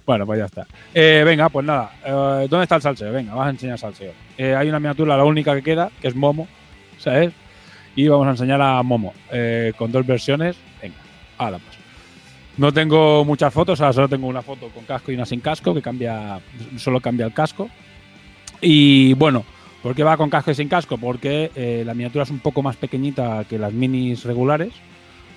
Bueno, 0.05 0.25
pues 0.25 0.39
ya 0.39 0.45
está. 0.45 0.67
Eh, 0.93 1.23
venga, 1.25 1.49
pues 1.49 1.65
nada. 1.65 1.91
Eh, 2.05 2.47
¿Dónde 2.49 2.63
está 2.63 2.75
el 2.75 2.81
salseo? 2.81 3.11
Venga, 3.11 3.33
vas 3.33 3.47
a 3.47 3.51
enseñar 3.51 3.77
salseo. 3.77 4.13
Eh, 4.37 4.55
hay 4.55 4.69
una 4.69 4.79
miniatura, 4.79 5.17
la 5.17 5.25
única 5.25 5.55
que 5.55 5.61
queda, 5.61 5.91
que 6.01 6.07
es 6.07 6.15
Momo, 6.15 6.47
¿sabes? 6.97 7.31
Y 7.95 8.07
vamos 8.07 8.27
a 8.27 8.31
enseñar 8.31 8.61
a 8.61 8.81
Momo 8.83 9.13
con 9.77 9.91
dos 9.91 10.05
versiones. 10.05 10.55
Venga, 10.81 10.95
a 11.37 11.51
la 11.51 11.59
paso. 11.59 11.70
No 12.61 12.71
tengo 12.71 13.25
muchas 13.25 13.51
fotos, 13.51 13.79
solo 13.79 14.07
tengo 14.07 14.27
una 14.27 14.43
foto 14.43 14.69
con 14.69 14.83
casco 14.83 15.11
y 15.11 15.15
una 15.15 15.25
sin 15.25 15.39
casco, 15.39 15.73
que 15.73 15.81
cambia, 15.81 16.39
solo 16.77 17.01
cambia 17.01 17.25
el 17.25 17.33
casco. 17.33 17.71
Y 18.61 19.15
bueno, 19.15 19.43
¿por 19.81 19.95
qué 19.95 20.03
va 20.03 20.15
con 20.15 20.29
casco 20.29 20.51
y 20.51 20.53
sin 20.53 20.67
casco? 20.67 20.99
Porque 20.99 21.49
eh, 21.55 21.81
la 21.83 21.95
miniatura 21.95 22.23
es 22.23 22.29
un 22.29 22.37
poco 22.37 22.61
más 22.61 22.75
pequeñita 22.75 23.45
que 23.49 23.57
las 23.57 23.73
minis 23.73 24.25
regulares, 24.25 24.73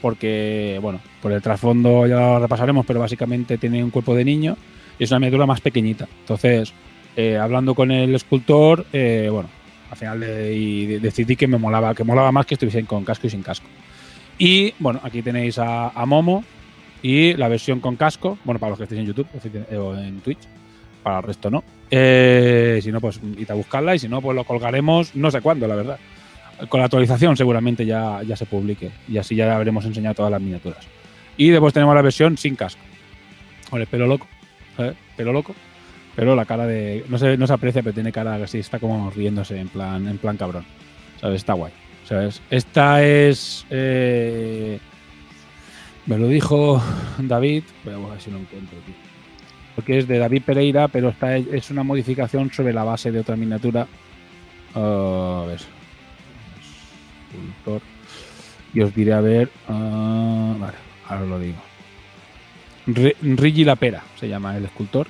porque, 0.03 0.79
bueno, 0.83 1.01
por 1.23 1.33
el 1.33 1.41
trasfondo 1.41 2.07
ya 2.07 2.17
lo 2.17 2.41
repasaremos, 2.41 2.85
pero 2.85 3.01
básicamente 3.01 3.57
tiene 3.57 3.83
un 3.83 3.89
cuerpo 3.89 4.15
de 4.15 4.27
niño 4.27 4.59
y 4.99 5.05
es 5.05 5.11
una 5.11 5.21
miniatura 5.21 5.47
más 5.47 5.63
pequeñita. 5.63 6.07
Entonces, 6.21 6.75
eh, 7.17 7.39
hablando 7.39 7.75
con 7.75 7.91
el 7.91 8.15
escultor, 8.15 8.85
eh, 8.93 9.31
bueno, 9.33 9.49
al 9.91 9.97
final 9.97 10.21
decidí 10.21 11.37
que 11.37 11.47
me 11.47 11.57
molaba, 11.57 11.95
que 11.95 12.05
molaba 12.05 12.31
más 12.33 12.45
que 12.45 12.53
estuviesen 12.53 12.85
con 12.85 13.03
casco 13.03 13.29
y 13.29 13.31
sin 13.31 13.43
casco. 13.43 13.67
Y 14.37 14.75
bueno, 14.79 15.01
aquí 15.03 15.23
tenéis 15.23 15.59
a 15.59 16.05
Momo, 16.05 16.45
y 17.05 17.35
la 17.35 17.49
versión 17.49 17.81
con 17.81 17.97
casco, 17.97 18.39
bueno, 18.45 18.59
para 18.59 18.71
los 18.71 18.79
que 18.79 18.85
estéis 18.85 19.03
en 19.03 19.07
YouTube 19.07 19.29
o 19.79 19.95
en 19.95 20.21
Twitch, 20.21 20.39
para 21.03 21.19
el 21.19 21.23
resto 21.23 21.51
no. 21.51 21.63
Eh, 21.91 22.81
si 22.83 22.91
no, 22.91 22.99
pues 22.99 23.21
id 23.37 23.51
a 23.51 23.53
buscarla 23.53 23.95
y 23.95 23.99
si 23.99 24.09
no, 24.09 24.23
pues 24.23 24.35
lo 24.35 24.45
colgaremos 24.45 25.15
no 25.15 25.31
sé 25.31 25.43
cuándo, 25.43 25.69
la 25.69 25.75
verdad. 25.75 25.99
Con 26.71 26.81
la 26.81 26.87
actualización 26.87 27.37
seguramente 27.37 27.85
ya, 27.85 28.23
ya 28.23 28.37
se 28.37 28.47
publique 28.47 28.91
y 29.07 29.19
así 29.19 29.37
ya 29.37 29.55
habremos 29.55 29.85
enseñado 29.85 30.15
todas 30.15 30.33
las 30.33 30.41
miniaturas. 30.41 30.83
Y 31.37 31.51
después 31.51 31.75
tenemos 31.75 31.95
la 31.95 32.01
versión 32.01 32.39
sin 32.39 32.57
casco. 32.57 32.81
Con 33.69 33.83
el 33.83 33.87
pelo 33.87 34.07
loco, 34.07 34.27
¿sabes? 34.75 34.95
Pelo 35.15 35.35
loco. 35.35 35.55
Pero 36.17 36.35
la 36.35 36.47
cara 36.47 36.67
de. 36.67 37.05
No 37.11 37.19
se, 37.19 37.37
no 37.37 37.47
se 37.47 37.53
aprecia, 37.53 37.83
pero 37.83 37.93
tiene 37.93 38.13
cara 38.13 38.37
así, 38.37 38.61
está 38.61 38.79
como 38.79 39.11
riéndose 39.11 39.59
en 39.59 39.69
plan, 39.69 40.09
en 40.09 40.17
plan 40.17 40.39
cabrón. 40.39 40.65
¿Sabes? 41.21 41.43
Está 41.43 41.53
guay. 41.53 41.73
¿Sabes? 42.09 42.41
Esta 42.49 43.05
es. 43.05 43.67
Eh, 43.69 44.79
me 46.07 46.19
lo 46.19 46.29
dijo 46.29 46.83
David, 47.19 47.65
voy 47.85 47.95
a 47.95 48.11
ver 48.11 48.21
si 48.21 48.31
lo 48.31 48.39
encuentro 48.39 48.79
aquí. 48.83 48.95
Porque 49.75 49.99
es 49.99 50.09
de 50.09 50.19
David 50.19 50.43
Pereira, 50.43 50.89
pero 50.89 51.09
esta 51.09 51.37
es 51.37 51.71
una 51.71 51.83
modificación 51.83 52.53
sobre 52.53 52.73
la 52.73 52.85
base 52.85 53.11
de 53.11 53.21
otra 53.21 53.37
miniatura. 53.37 53.87
a 54.75 55.45
ver. 55.47 55.61
Y 58.73 58.81
os 58.81 58.95
diré 58.95 59.13
a 59.13 59.21
ver. 59.21 59.51
Uh, 59.69 60.59
vale, 60.59 60.77
ahora 61.09 61.25
lo 61.27 61.39
digo. 61.39 61.59
Rigi 62.87 63.65
La 63.65 63.77
Pera 63.77 64.03
se 64.19 64.29
llama 64.29 64.57
el 64.57 64.65
escultor. 64.65 65.09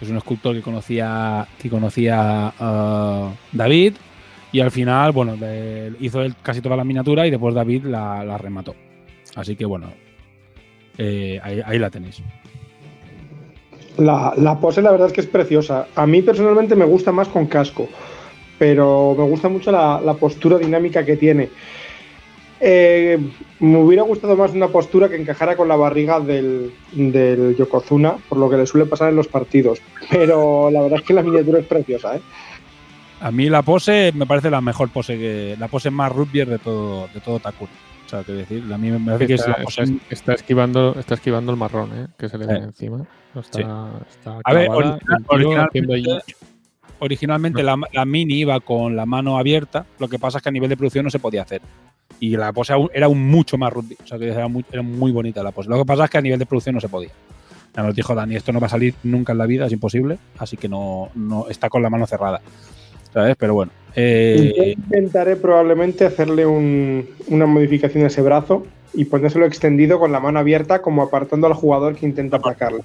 Es 0.00 0.08
un 0.08 0.18
escultor 0.18 0.54
que 0.54 0.62
conocía, 0.62 1.48
que 1.58 1.70
conocía 1.70 2.52
uh, 2.60 3.30
David. 3.50 3.94
Y 4.52 4.60
al 4.60 4.70
final, 4.70 5.12
bueno, 5.12 5.36
hizo 6.00 6.20
casi 6.42 6.60
toda 6.60 6.76
la 6.76 6.84
miniatura 6.84 7.26
y 7.26 7.30
después 7.30 7.54
David 7.54 7.86
la 7.86 8.38
remató. 8.38 8.76
Así 9.34 9.56
que 9.56 9.64
bueno, 9.64 9.92
eh, 10.98 11.40
ahí, 11.42 11.78
la 11.78 11.90
tenéis. 11.90 12.22
La, 13.98 14.58
pose 14.60 14.82
la 14.82 14.90
verdad 14.90 15.08
es 15.08 15.12
que 15.12 15.20
es 15.20 15.26
preciosa. 15.26 15.88
A 15.94 16.06
mí 16.06 16.22
personalmente 16.22 16.76
me 16.76 16.84
gusta 16.84 17.12
más 17.12 17.28
con 17.28 17.46
casco, 17.46 17.88
pero 18.58 19.14
me 19.16 19.24
gusta 19.24 19.48
mucho 19.48 19.72
la, 19.72 20.14
postura 20.14 20.58
dinámica 20.58 21.04
que 21.04 21.16
tiene. 21.16 21.48
Eh, 22.58 23.18
me 23.60 23.78
hubiera 23.78 24.02
gustado 24.02 24.34
más 24.34 24.52
una 24.52 24.68
postura 24.68 25.10
que 25.10 25.16
encajara 25.16 25.56
con 25.56 25.68
la 25.68 25.76
barriga 25.76 26.20
del, 26.20 26.72
del, 26.92 27.54
Yokozuna, 27.56 28.16
por 28.28 28.38
lo 28.38 28.48
que 28.48 28.56
le 28.56 28.66
suele 28.66 28.86
pasar 28.86 29.10
en 29.10 29.16
los 29.16 29.28
partidos. 29.28 29.80
Pero 30.10 30.70
la 30.70 30.82
verdad 30.82 31.00
es 31.00 31.06
que 31.06 31.14
la 31.14 31.22
miniatura 31.22 31.58
es 31.58 31.66
preciosa. 31.66 32.16
¿eh? 32.16 32.20
A 33.20 33.30
mí 33.30 33.48
la 33.48 33.62
pose 33.62 34.12
me 34.14 34.26
parece 34.26 34.50
la 34.50 34.60
mejor 34.60 34.90
pose, 34.90 35.18
que 35.18 35.56
la 35.58 35.68
pose 35.68 35.90
más 35.90 36.12
rugby 36.12 36.44
de 36.44 36.58
todo, 36.58 37.08
de 37.12 37.20
todo 37.20 37.38
Takura. 37.40 37.70
O 38.06 38.08
sea, 38.08 38.22
decir, 38.22 38.64
a 38.72 38.78
mí 38.78 38.90
me 38.90 39.00
parece 39.00 39.26
que 39.26 39.34
está, 39.34 39.56
está, 40.10 40.32
esquivando, 40.34 40.94
está 40.96 41.14
esquivando 41.14 41.50
el 41.50 41.58
marrón, 41.58 41.90
¿eh? 41.92 42.06
que 42.16 42.28
se 42.28 42.38
le 42.38 42.46
viene 42.46 42.66
encima. 42.66 43.04
Está, 43.34 43.90
a 44.44 44.52
ver, 44.54 44.70
originalmente, 47.00 47.64
la, 47.64 48.04
mini 48.04 48.34
iba 48.34 48.60
con 48.60 48.94
la 48.94 49.06
mano 49.06 49.38
abierta, 49.38 49.86
lo 49.98 50.08
que 50.08 50.20
pasa 50.20 50.38
es 50.38 50.42
que 50.42 50.48
a 50.48 50.52
nivel 50.52 50.68
de 50.68 50.76
producción 50.76 51.04
no 51.04 51.10
se 51.10 51.18
podía 51.18 51.42
hacer. 51.42 51.60
Y 52.20 52.36
la 52.36 52.52
pose 52.52 52.72
era 52.94 53.08
un 53.08 53.28
mucho 53.28 53.58
más 53.58 53.72
rugby, 53.72 53.96
o 54.02 54.06
sea, 54.06 54.18
que 54.18 54.28
era 54.28 54.46
muy, 54.46 54.64
era 54.70 54.82
muy 54.82 55.10
bonita 55.10 55.42
la 55.42 55.50
pose. 55.50 55.68
Lo 55.68 55.78
que 55.78 55.84
pasa 55.84 56.04
es 56.04 56.10
que 56.10 56.18
a 56.18 56.22
nivel 56.22 56.38
de 56.38 56.46
producción 56.46 56.76
no 56.76 56.80
se 56.80 56.88
podía. 56.88 57.10
Ya 57.76 57.82
nos 57.82 57.94
dijo 57.94 58.14
Dani, 58.14 58.36
esto 58.36 58.52
no 58.52 58.60
va 58.60 58.68
a 58.68 58.70
salir 58.70 58.94
nunca 59.02 59.32
en 59.32 59.38
la 59.38 59.46
vida, 59.46 59.66
es 59.66 59.72
imposible, 59.72 60.18
así 60.38 60.56
que 60.56 60.68
no, 60.68 61.10
no 61.14 61.48
está 61.48 61.68
con 61.68 61.82
la 61.82 61.90
mano 61.90 62.06
cerrada. 62.06 62.40
¿Sabes? 63.16 63.34
Pero 63.38 63.54
bueno, 63.54 63.72
eh, 63.94 64.74
intentaré 64.76 65.36
probablemente 65.36 66.04
hacerle 66.04 66.44
una 66.44 67.46
modificación 67.46 68.04
a 68.04 68.08
ese 68.08 68.20
brazo 68.20 68.66
y 68.92 69.06
ponérselo 69.06 69.46
extendido 69.46 69.98
con 69.98 70.12
la 70.12 70.20
mano 70.20 70.38
abierta, 70.38 70.82
como 70.82 71.00
apartando 71.00 71.46
al 71.46 71.54
jugador 71.54 71.96
que 71.96 72.04
intenta 72.04 72.36
atacarlo. 72.36 72.84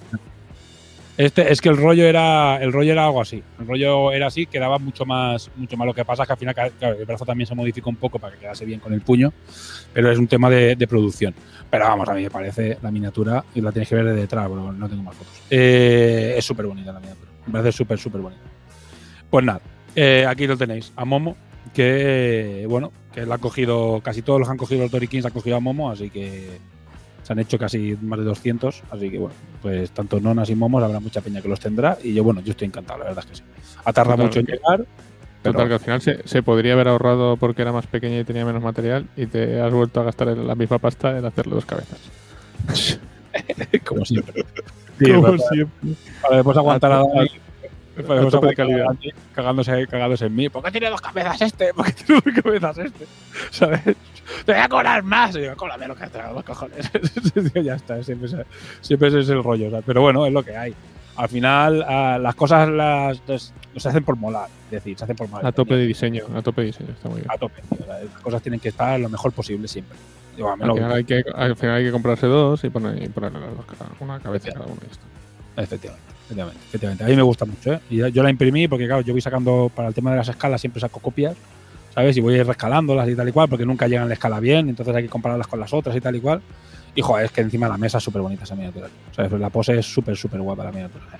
Este, 1.18 1.52
es 1.52 1.60
que 1.60 1.68
el 1.68 1.76
rollo 1.76 2.06
era 2.06 2.64
el 2.64 2.72
rollo 2.72 2.94
era 2.94 3.08
algo 3.08 3.20
así. 3.20 3.44
El 3.60 3.68
rollo 3.68 4.14
era 4.14 4.28
así, 4.28 4.46
quedaba 4.46 4.80
mucho 4.80 5.06
más 5.06 5.52
mucho 5.58 5.76
más. 5.76 5.86
Lo 5.86 5.94
que 5.94 6.06
pasa 6.06 6.24
es 6.24 6.28
que 6.28 6.34
al 6.34 6.40
final 6.40 6.56
el 6.80 7.06
brazo 7.06 7.26
también 7.26 7.46
se 7.46 7.54
modificó 7.54 7.90
un 7.90 7.98
poco 7.98 8.18
para 8.18 8.34
que 8.34 8.40
quedase 8.40 8.64
bien 8.64 8.80
con 8.80 8.94
el 8.94 9.02
puño, 9.02 9.34
pero 9.92 10.10
es 10.10 10.18
un 10.18 10.30
tema 10.30 10.50
de, 10.50 10.88
producción. 10.88 11.36
Pero 11.70 11.90
vamos, 11.90 12.08
a 12.08 12.14
mí 12.14 12.24
me 12.24 12.32
parece 12.32 12.78
la 12.82 12.90
miniatura 12.90 13.44
y 13.54 13.60
la 13.60 13.74
tienes 13.74 13.90
que 13.90 13.96
ver 13.96 14.06
de 14.06 14.14
detrás, 14.14 14.48
pero 14.48 14.72
no 14.72 14.88
tengo 14.88 15.04
más 15.04 15.14
fotos. 15.14 15.42
Eh, 15.50 16.36
es 16.38 16.46
súper 16.46 16.68
bonita 16.68 16.94
la 16.94 17.02
miniatura. 17.02 17.30
Me 17.48 17.52
parece 17.52 17.74
súper, 17.74 18.00
súper 18.00 18.22
bonita. 18.22 18.44
Pues 19.30 19.46
nada, 19.46 19.62
eh, 19.96 20.26
aquí 20.28 20.48
lo 20.48 20.58
tenéis, 20.58 20.92
a 20.96 21.06
Momo, 21.06 21.36
que 21.74 22.66
bueno, 22.70 22.92
que 23.14 23.26
la 23.26 23.36
han 23.36 23.42
cogido, 23.42 24.02
casi 24.02 24.22
todos 24.22 24.40
los 24.40 24.48
que 24.48 24.52
han 24.52 24.58
cogido 24.58 24.82
los 24.82 24.92
Dory 24.92 25.08
Kings 25.08 25.26
han 25.26 25.34
cogido 25.34 25.58
a 25.58 25.60
Momo, 25.60 25.92
así 25.92 26.10
que 26.10 26.60
se 27.24 27.34
han 27.34 27.40
hecho 27.40 27.58
casi 27.58 27.98
más 28.02 28.20
de 28.20 28.26
200, 28.26 28.84
así 28.90 29.10
que 29.10 29.20
bueno, 29.20 29.36
pues 29.62 29.92
tanto 29.92 30.20
Nonas 30.20 30.50
y 30.50 30.56
Momos 30.56 30.84
habrá 30.84 31.00
mucha 31.00 31.22
peña 31.22 31.42
que 31.42 31.48
los 31.48 31.60
tendrá 31.60 31.98
y 32.04 32.14
yo 32.14 32.24
bueno, 32.24 32.42
yo 32.42 32.52
estoy 32.52 32.68
encantado, 32.68 33.00
la 33.00 33.06
verdad 33.06 33.24
es 33.26 33.30
que 33.30 33.36
sí. 33.38 33.44
Ha 33.84 33.94
tardado 33.94 34.24
mucho 34.24 34.40
en 34.40 34.46
llegar. 34.48 34.86
Pero... 35.44 35.54
Total, 35.54 35.68
que 35.68 35.74
al 35.74 35.80
final 35.80 36.22
se, 36.24 36.44
podría 36.44 36.74
haber 36.74 36.88
ahorrado 36.88 37.36
porque 37.36 37.64
era 37.64 37.72
más 37.72 37.88
pequeña 37.88 38.20
y 38.20 38.24
tenía 38.24 38.46
menos 38.46 38.62
material 38.62 39.08
y 39.18 39.26
te 39.26 39.60
has 39.60 39.74
vuelto 39.74 40.00
a 40.00 40.04
gastar 40.04 40.38
la 40.38 40.54
misma 40.54 40.78
pasta 40.78 41.18
en 41.18 41.26
hacerle 41.26 41.56
dos 41.56 41.66
cabezas. 41.66 42.00
Como 43.86 44.06
siempre. 44.06 44.46
Como 45.00 45.38
siempre. 45.38 45.96
Para 46.22 46.36
después 46.36 46.58
aguantar 46.58 46.92
a, 46.92 47.04
Podemos 48.04 48.42
de 48.42 48.56
calidad. 48.56 48.86
Cagándose, 49.34 49.88
cagándose 49.88 50.26
en 50.26 50.36
mí. 50.36 50.50
¿Por 50.50 50.64
qué 50.64 50.72
tiene 50.72 50.90
dos 50.90 51.02
cabezas 51.02 51.42
este? 51.42 51.74
¿Por 51.74 51.86
qué 51.86 51.94
tiene 51.94 52.22
dos 52.22 52.44
cabezas 52.44 52.78
este? 52.78 53.08
¿Sabes? 53.52 53.82
Te 54.46 54.54
voy 54.54 54.62
a 54.62 54.70
cobrar 54.70 55.04
más. 55.04 55.36
Y 55.36 55.42
yo, 55.42 55.56
cóbrame 55.56 55.88
lo 55.88 55.96
que 55.96 56.08
te 56.08 56.20
los 56.22 56.44
cojones. 56.44 56.90
ya 57.64 57.76
está, 57.76 58.04
siempre, 58.04 58.30
siempre 58.82 59.08
ese 59.10 59.20
es 59.20 59.30
el 59.30 59.44
rollo. 59.44 59.70
Pero 59.86 60.02
bueno, 60.02 60.26
es 60.26 60.34
lo 60.34 60.44
que 60.44 60.56
hay. 60.56 60.74
Al 61.18 61.30
final, 61.30 61.80
las 62.24 62.36
cosas 62.36 62.70
las, 62.70 63.22
se 63.76 63.90
hacen 63.90 64.04
por 64.04 64.16
molar. 64.16 64.50
Es 64.66 64.72
decir, 64.72 64.98
se 64.98 65.04
hacen 65.04 65.16
por 65.16 65.28
molar. 65.28 65.46
A 65.46 65.52
tope 65.52 65.76
de 65.76 65.86
diseño, 65.86 66.26
a 66.36 66.42
tope 66.42 66.62
de 66.62 66.68
diseño, 66.68 66.92
está 66.92 67.10
muy 67.10 67.22
bien. 67.22 67.32
A 67.32 67.38
tope. 67.38 67.62
Las 67.88 68.22
cosas 68.22 68.42
tienen 68.42 68.60
que 68.60 68.70
estar 68.70 69.00
lo 69.00 69.10
mejor 69.10 69.32
posible 69.32 69.68
siempre. 69.68 69.98
al, 70.38 70.58
final 70.58 70.94
hay 70.94 71.04
que, 71.04 71.24
al, 71.36 71.56
final 71.56 71.76
hay 71.76 71.86
que, 71.86 71.92
comprarse 71.92 72.28
dos 72.28 72.64
y 72.64 72.70
poner, 72.70 73.10
ponerle 73.12 73.40
una 74.00 74.20
cabeza 74.20 74.52
cada 74.52 74.66
uno 74.66 74.78
esto. 74.90 75.06
Efectivamente. 76.32 76.60
Efectivamente, 76.70 77.04
A 77.04 77.08
mí 77.08 77.16
me 77.16 77.22
gusta 77.22 77.46
mucho, 77.46 77.74
¿eh? 77.74 77.80
Y 77.90 77.98
yo 78.12 78.24
la 78.24 78.30
imprimí 78.30 78.68
porque, 78.68 78.88
claro, 78.88 79.02
yo 79.02 79.14
voy 79.14 79.22
sacando 79.22 79.72
para 79.74 79.90
el 79.90 79.94
tema 79.94 80.12
de 80.12 80.18
las 80.18 80.30
escalas, 80.30 80.62
siempre 80.62 80.80
saco 80.80 81.00
copias, 81.00 81.36
¿sabes? 81.94 82.16
Y 82.16 82.22
voy 82.22 82.42
rescalándolas 82.42 83.10
y 83.10 83.16
tal 83.16 83.28
y 83.28 83.32
cual, 83.32 83.50
porque 83.50 83.66
nunca 83.66 83.88
llegan 83.88 84.08
la 84.08 84.14
escala 84.14 84.40
bien, 84.40 84.70
entonces 84.70 84.96
hay 84.96 85.04
que 85.04 85.10
compararlas 85.10 85.48
con 85.48 85.60
las 85.60 85.74
otras 85.74 85.96
y 85.96 86.02
tal 86.02 86.16
y 86.16 86.22
cual. 86.22 86.42
Y, 86.96 87.02
joder, 87.02 87.26
es 87.26 87.32
que 87.32 87.42
encima 87.42 87.68
la 87.68 87.78
mesa 87.78 87.98
es 87.98 88.04
súper 88.04 88.22
bonita 88.22 88.44
esa 88.44 88.56
miniatura. 88.56 88.88
¿sabes? 89.16 89.32
La 89.34 89.50
pose 89.50 89.80
es 89.80 89.86
súper, 89.86 90.16
súper 90.16 90.42
guapa 90.42 90.64
la 90.64 90.72
miniatura. 90.72 91.06
¿eh? 91.14 91.18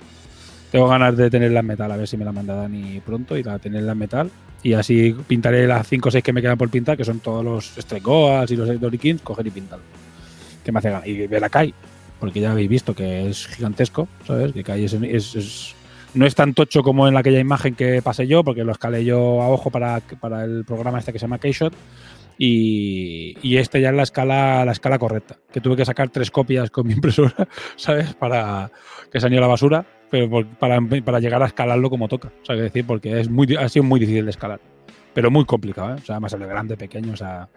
Tengo 0.70 0.88
ganas 0.88 1.16
de 1.16 1.28
tenerla 1.28 1.60
en 1.60 1.66
metal, 1.66 1.92
a 1.92 1.96
ver 1.96 2.08
si 2.08 2.16
me 2.16 2.24
la 2.24 2.32
manda 2.32 2.54
Dani 2.54 3.00
pronto 3.00 3.36
y 3.36 3.42
la 3.42 3.58
tenerla 3.58 3.92
en 3.92 3.98
metal. 3.98 4.30
Y 4.62 4.74
así 4.74 5.14
pintaré 5.26 5.66
las 5.66 5.86
5 5.88 6.08
o 6.08 6.12
6 6.12 6.24
que 6.24 6.32
me 6.32 6.40
quedan 6.40 6.56
por 6.56 6.70
pintar, 6.70 6.96
que 6.96 7.04
son 7.04 7.20
todos 7.20 7.44
los 7.44 7.74
Stregoas 7.76 8.50
y 8.50 8.56
los 8.56 8.80
Dorikins, 8.80 9.20
coger 9.20 9.46
y 9.46 9.50
pintarlo. 9.50 9.84
Que 10.64 10.72
me 10.72 10.78
hace 10.78 10.90
ganas. 10.90 11.06
Y 11.06 11.26
ver 11.26 11.40
la 11.40 11.50
Kai, 11.50 11.74
porque 12.22 12.38
ya 12.38 12.52
habéis 12.52 12.68
visto 12.68 12.94
que 12.94 13.28
es 13.28 13.48
gigantesco, 13.48 14.06
¿sabes? 14.24 14.52
Que 14.52 14.62
Kai 14.62 14.84
es, 14.84 15.74
no 16.14 16.24
es 16.24 16.34
tan 16.36 16.54
tocho 16.54 16.84
como 16.84 17.08
en 17.08 17.16
aquella 17.16 17.40
imagen 17.40 17.74
que 17.74 18.00
pasé 18.00 18.28
yo, 18.28 18.44
porque 18.44 18.62
lo 18.62 18.70
escalé 18.70 19.04
yo 19.04 19.42
a 19.42 19.48
ojo 19.48 19.72
para, 19.72 19.98
para 20.20 20.44
el 20.44 20.64
programa 20.64 21.00
este 21.00 21.12
que 21.12 21.18
se 21.18 21.24
llama 21.24 21.40
Keyshot. 21.40 21.74
Y, 22.38 23.36
y, 23.42 23.56
este 23.56 23.80
ya 23.80 23.88
es 23.88 23.96
la 23.96 24.04
escala, 24.04 24.64
la 24.64 24.70
escala 24.70 25.00
correcta. 25.00 25.36
Que 25.52 25.60
tuve 25.60 25.74
que 25.74 25.84
sacar 25.84 26.10
tres 26.10 26.30
copias 26.30 26.70
con 26.70 26.86
mi 26.86 26.92
impresora, 26.92 27.48
¿sabes? 27.74 28.14
Para 28.14 28.70
que 29.10 29.18
se 29.18 29.26
a 29.26 29.30
la 29.30 29.46
basura. 29.48 29.84
pero 30.08 30.46
para, 30.60 30.78
para, 31.04 31.18
llegar 31.18 31.42
a 31.42 31.46
escalarlo 31.46 31.90
como 31.90 32.06
toca. 32.06 32.30
Sea, 32.44 32.54
que 32.54 32.62
decir, 32.62 32.86
porque 32.86 33.18
es 33.18 33.28
muy, 33.28 33.56
ha 33.56 33.68
sido 33.68 33.82
muy 33.82 33.98
difícil 33.98 34.26
de 34.26 34.30
escalar. 34.30 34.60
Pero 35.12 35.28
muy 35.32 35.44
complicado, 35.44 35.90
¿eh? 35.90 35.98
O 36.00 36.04
sea, 36.04 36.14
además 36.14 36.34
el 36.34 36.40
de 36.40 36.46
grande, 36.46 36.76
pequeño, 36.76 37.14
o 37.14 37.16
sea, 37.16 37.48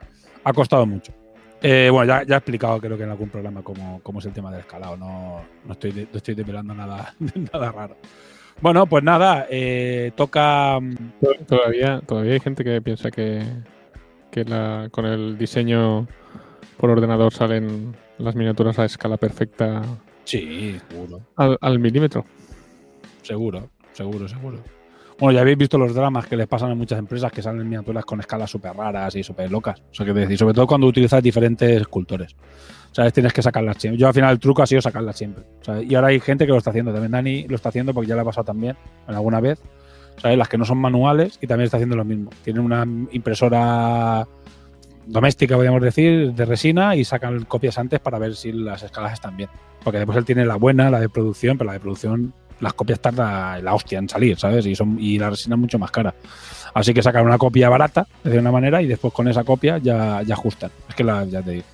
ha 0.44 0.54
costado 0.54 0.88
mucho. 0.88 1.14
Eh, 1.62 1.90
bueno, 1.92 2.14
ya, 2.14 2.24
ya, 2.24 2.36
he 2.36 2.38
explicado, 2.38 2.80
creo 2.80 2.98
que 2.98 3.04
en 3.04 3.10
algún 3.10 3.30
programa, 3.30 3.64
cómo, 3.64 4.00
cómo 4.04 4.20
es 4.20 4.26
el 4.26 4.34
tema 4.34 4.52
del 4.52 4.62
escalado. 4.62 4.98
No, 4.98 5.42
no 5.66 5.74
estoy, 5.74 6.08
no 6.12 6.18
estoy 6.18 6.36
develando 6.36 6.74
nada, 6.74 7.14
nada 7.54 7.72
raro. 7.72 7.98
Bueno, 8.62 8.86
pues 8.86 9.04
nada, 9.04 9.48
eh, 9.50 10.12
toca. 10.16 10.80
Mm, 10.80 11.46
todavía, 11.48 12.02
todavía 12.06 12.34
hay 12.34 12.40
gente 12.40 12.64
que 12.64 12.82
piensa 12.82 13.12
que, 13.12 13.44
que 14.32 14.46
la, 14.46 14.90
con 14.92 15.06
el 15.06 15.38
diseño 15.38 16.08
por 16.78 16.90
ordenador 16.90 17.34
salen 17.34 17.96
las 18.18 18.36
miniaturas 18.36 18.80
a 18.80 18.86
escala 18.86 19.18
perfecta. 19.18 19.82
Sí, 20.24 20.80
seguro. 20.90 21.22
Al, 21.36 21.80
milímetro. 21.80 22.26
Seguro, 23.22 23.70
seguro, 23.94 24.28
seguro. 24.28 24.60
Bueno, 25.18 25.36
ya 25.36 25.42
habéis 25.42 25.58
visto 25.58 25.78
los 25.78 25.96
dramas 25.96 26.28
que 26.28 26.36
les 26.36 26.46
pasan 26.46 26.72
a 26.72 26.76
muchas 26.76 27.00
empresas 27.00 27.32
que 27.32 27.42
salen 27.42 27.64
miniaturas 27.64 28.04
con 28.04 28.20
escalas 28.20 28.50
súper 28.52 28.76
raras 28.76 29.16
y 29.16 29.24
súper 29.24 29.50
locas. 29.50 29.82
O 29.92 29.96
sea, 29.96 30.06
que 30.06 30.14
decir, 30.14 30.38
sobre 30.38 30.54
todo 30.54 30.68
cuando 30.68 30.88
utilizas 30.88 31.24
diferentes 31.24 31.82
escultores. 31.82 32.36
¿Sabes? 32.92 33.14
Tienes 33.14 33.34
que 33.34 33.42
sacarlas 33.42 33.78
siempre. 33.78 34.00
Yo 34.00 34.08
al 34.08 34.14
final 34.14 34.32
el 34.32 34.40
truco 34.40 34.62
ha 34.62 34.68
sido 34.68 34.82
sacarlas 34.82 35.18
siempre. 35.18 35.44
Y 35.88 35.96
ahora 35.96 36.10
hay 36.10 36.20
gente 36.20 36.46
que 36.46 36.52
lo 36.52 36.58
está 36.58 36.70
haciendo. 36.70 36.92
También 36.92 37.12
Dani 37.12 37.48
lo 37.48 37.56
está 37.56 37.70
haciendo 37.70 37.94
porque 37.94 38.10
ya 38.10 38.16
le 38.16 38.22
ha 38.22 38.26
pasado 38.26 38.46
también 38.46 38.76
alguna 39.08 39.40
vez. 39.40 39.62
¿Sabes? 40.22 40.38
Las 40.38 40.48
que 40.48 40.58
no 40.58 40.66
son 40.66 40.78
manuales 40.78 41.38
y 41.42 41.48
también 41.48 41.66
está 41.66 41.78
haciendo 41.78 41.96
lo 41.96 42.06
mismo. 42.06 42.30
Tienen 42.44 42.64
una 42.64 42.86
impresora 43.12 44.28
doméstica, 45.06 45.56
podríamos 45.56 45.82
decir, 45.82 46.34
de 46.34 46.46
resina 46.46 46.96
y 46.96 47.04
sacan 47.04 47.44
copias 47.46 47.78
antes 47.78 48.00
para 48.00 48.18
ver 48.18 48.36
si 48.36 48.52
las 48.52 48.84
escalas 48.84 49.14
están 49.14 49.38
bien. 49.38 49.50
Porque 49.84 49.98
después 50.00 50.18
él 50.18 50.26
tiene 50.26 50.46
la 50.46 50.56
buena, 50.56 50.90
la 50.90 51.00
de 51.00 51.10
producción, 51.10 51.58
pero 51.58 51.68
la 51.68 51.74
de 51.74 51.80
producción, 51.80 52.34
las 52.60 52.74
copias 52.74 53.00
tarda 53.00 53.60
la 53.60 53.74
hostia 53.74 54.00
en 54.00 54.10
salir, 54.10 54.38
¿sabes? 54.38 54.66
Y, 54.66 54.76
son, 54.76 54.98
y 55.00 55.18
la 55.20 55.30
resina 55.30 55.56
es 55.56 55.60
mucho 55.60 55.80
más 55.80 55.92
cara. 55.92 56.14
Así 56.74 56.94
que 56.94 57.02
sacan 57.02 57.26
una 57.26 57.38
copia 57.38 57.70
barata, 57.70 58.08
de 58.24 58.38
una 58.38 58.52
manera, 58.52 58.82
y 58.82 58.88
después 58.88 59.14
con 59.14 59.28
esa 59.28 59.44
copia 59.44 59.78
ya, 59.78 60.22
ya 60.24 60.34
ajustan. 60.34 60.72
Es 60.90 60.96
que 60.96 61.04
la, 61.04 61.24
ya 61.26 61.42
te 61.42 61.52
digo. 61.52 61.66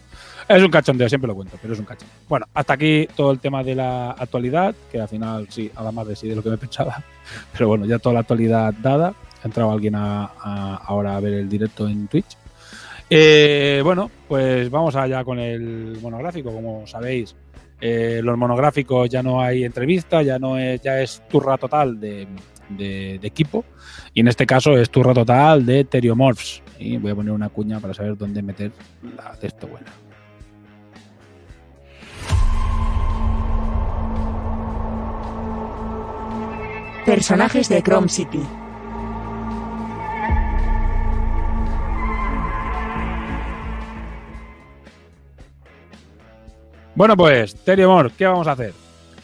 Es 0.48 0.62
un 0.62 0.70
cachondeo, 0.70 1.08
siempre 1.08 1.28
lo 1.28 1.36
cuento, 1.36 1.58
pero 1.62 1.74
es 1.74 1.80
un 1.80 1.86
cachondeo. 1.86 2.18
Bueno, 2.28 2.46
hasta 2.54 2.74
aquí 2.74 3.08
todo 3.16 3.32
el 3.32 3.40
tema 3.40 3.64
de 3.64 3.76
la 3.76 4.12
actualidad, 4.12 4.76
que 4.92 5.00
al 5.00 5.08
final 5.08 5.48
sí, 5.50 5.72
nada 5.74 5.92
más 5.92 6.08
de 6.08 6.16
sí 6.16 6.28
de 6.28 6.36
lo 6.36 6.44
que 6.44 6.50
me 6.50 6.58
pensaba. 6.58 7.04
Pero 7.54 7.70
bueno, 7.70 7.86
ya 7.86 8.00
toda 8.00 8.14
la 8.14 8.20
actualidad 8.22 8.74
dada. 8.74 9.14
Ha 9.44 9.48
entrado 9.48 9.72
alguien 9.72 9.96
a, 9.96 10.26
ahora 10.26 11.16
a 11.16 11.20
ver 11.20 11.34
el 11.34 11.50
directo 11.50 11.88
en 11.88 12.08
Twitch. 12.08 12.38
Eh, 13.10 13.82
bueno, 13.84 14.12
pues 14.28 14.70
vamos 14.70 14.96
allá 14.96 15.24
con 15.24 15.40
el 15.40 15.98
monográfico. 16.02 16.52
Como 16.54 16.86
sabéis, 16.86 17.36
eh, 17.82 18.22
los 18.24 18.38
monográficos 18.38 19.10
ya 19.10 19.24
no 19.24 19.42
hay 19.42 19.64
entrevista, 19.64 20.22
ya 20.22 20.38
no 20.38 20.58
es, 20.58 20.80
ya 20.82 21.02
es 21.02 21.24
turra 21.28 21.58
total 21.58 22.00
de, 22.00 22.28
equipo. 23.24 23.66
Y 24.14 24.22
en 24.22 24.28
este 24.28 24.46
caso 24.46 24.78
es 24.78 24.90
turra 24.90 25.14
total 25.14 25.66
de 25.66 25.84
Teriomorphs. 25.84 26.62
Y 26.80 26.98
voy 26.98 27.12
a 27.12 27.16
poner 27.16 27.34
una 27.34 27.50
cuña 27.50 27.80
para 27.80 27.94
saber 27.94 28.16
dónde 28.18 28.42
meter 28.42 28.72
la 29.18 29.36
de 29.42 29.68
buena. 29.68 29.92
Personajes 37.06 37.68
de 37.68 37.82
Chrome 37.82 38.08
City. 38.08 38.42
Bueno, 46.94 47.16
pues, 47.16 47.56
Teriomor, 47.56 48.12
¿qué 48.12 48.26
vamos 48.26 48.48
a 48.48 48.52
hacer? 48.52 48.74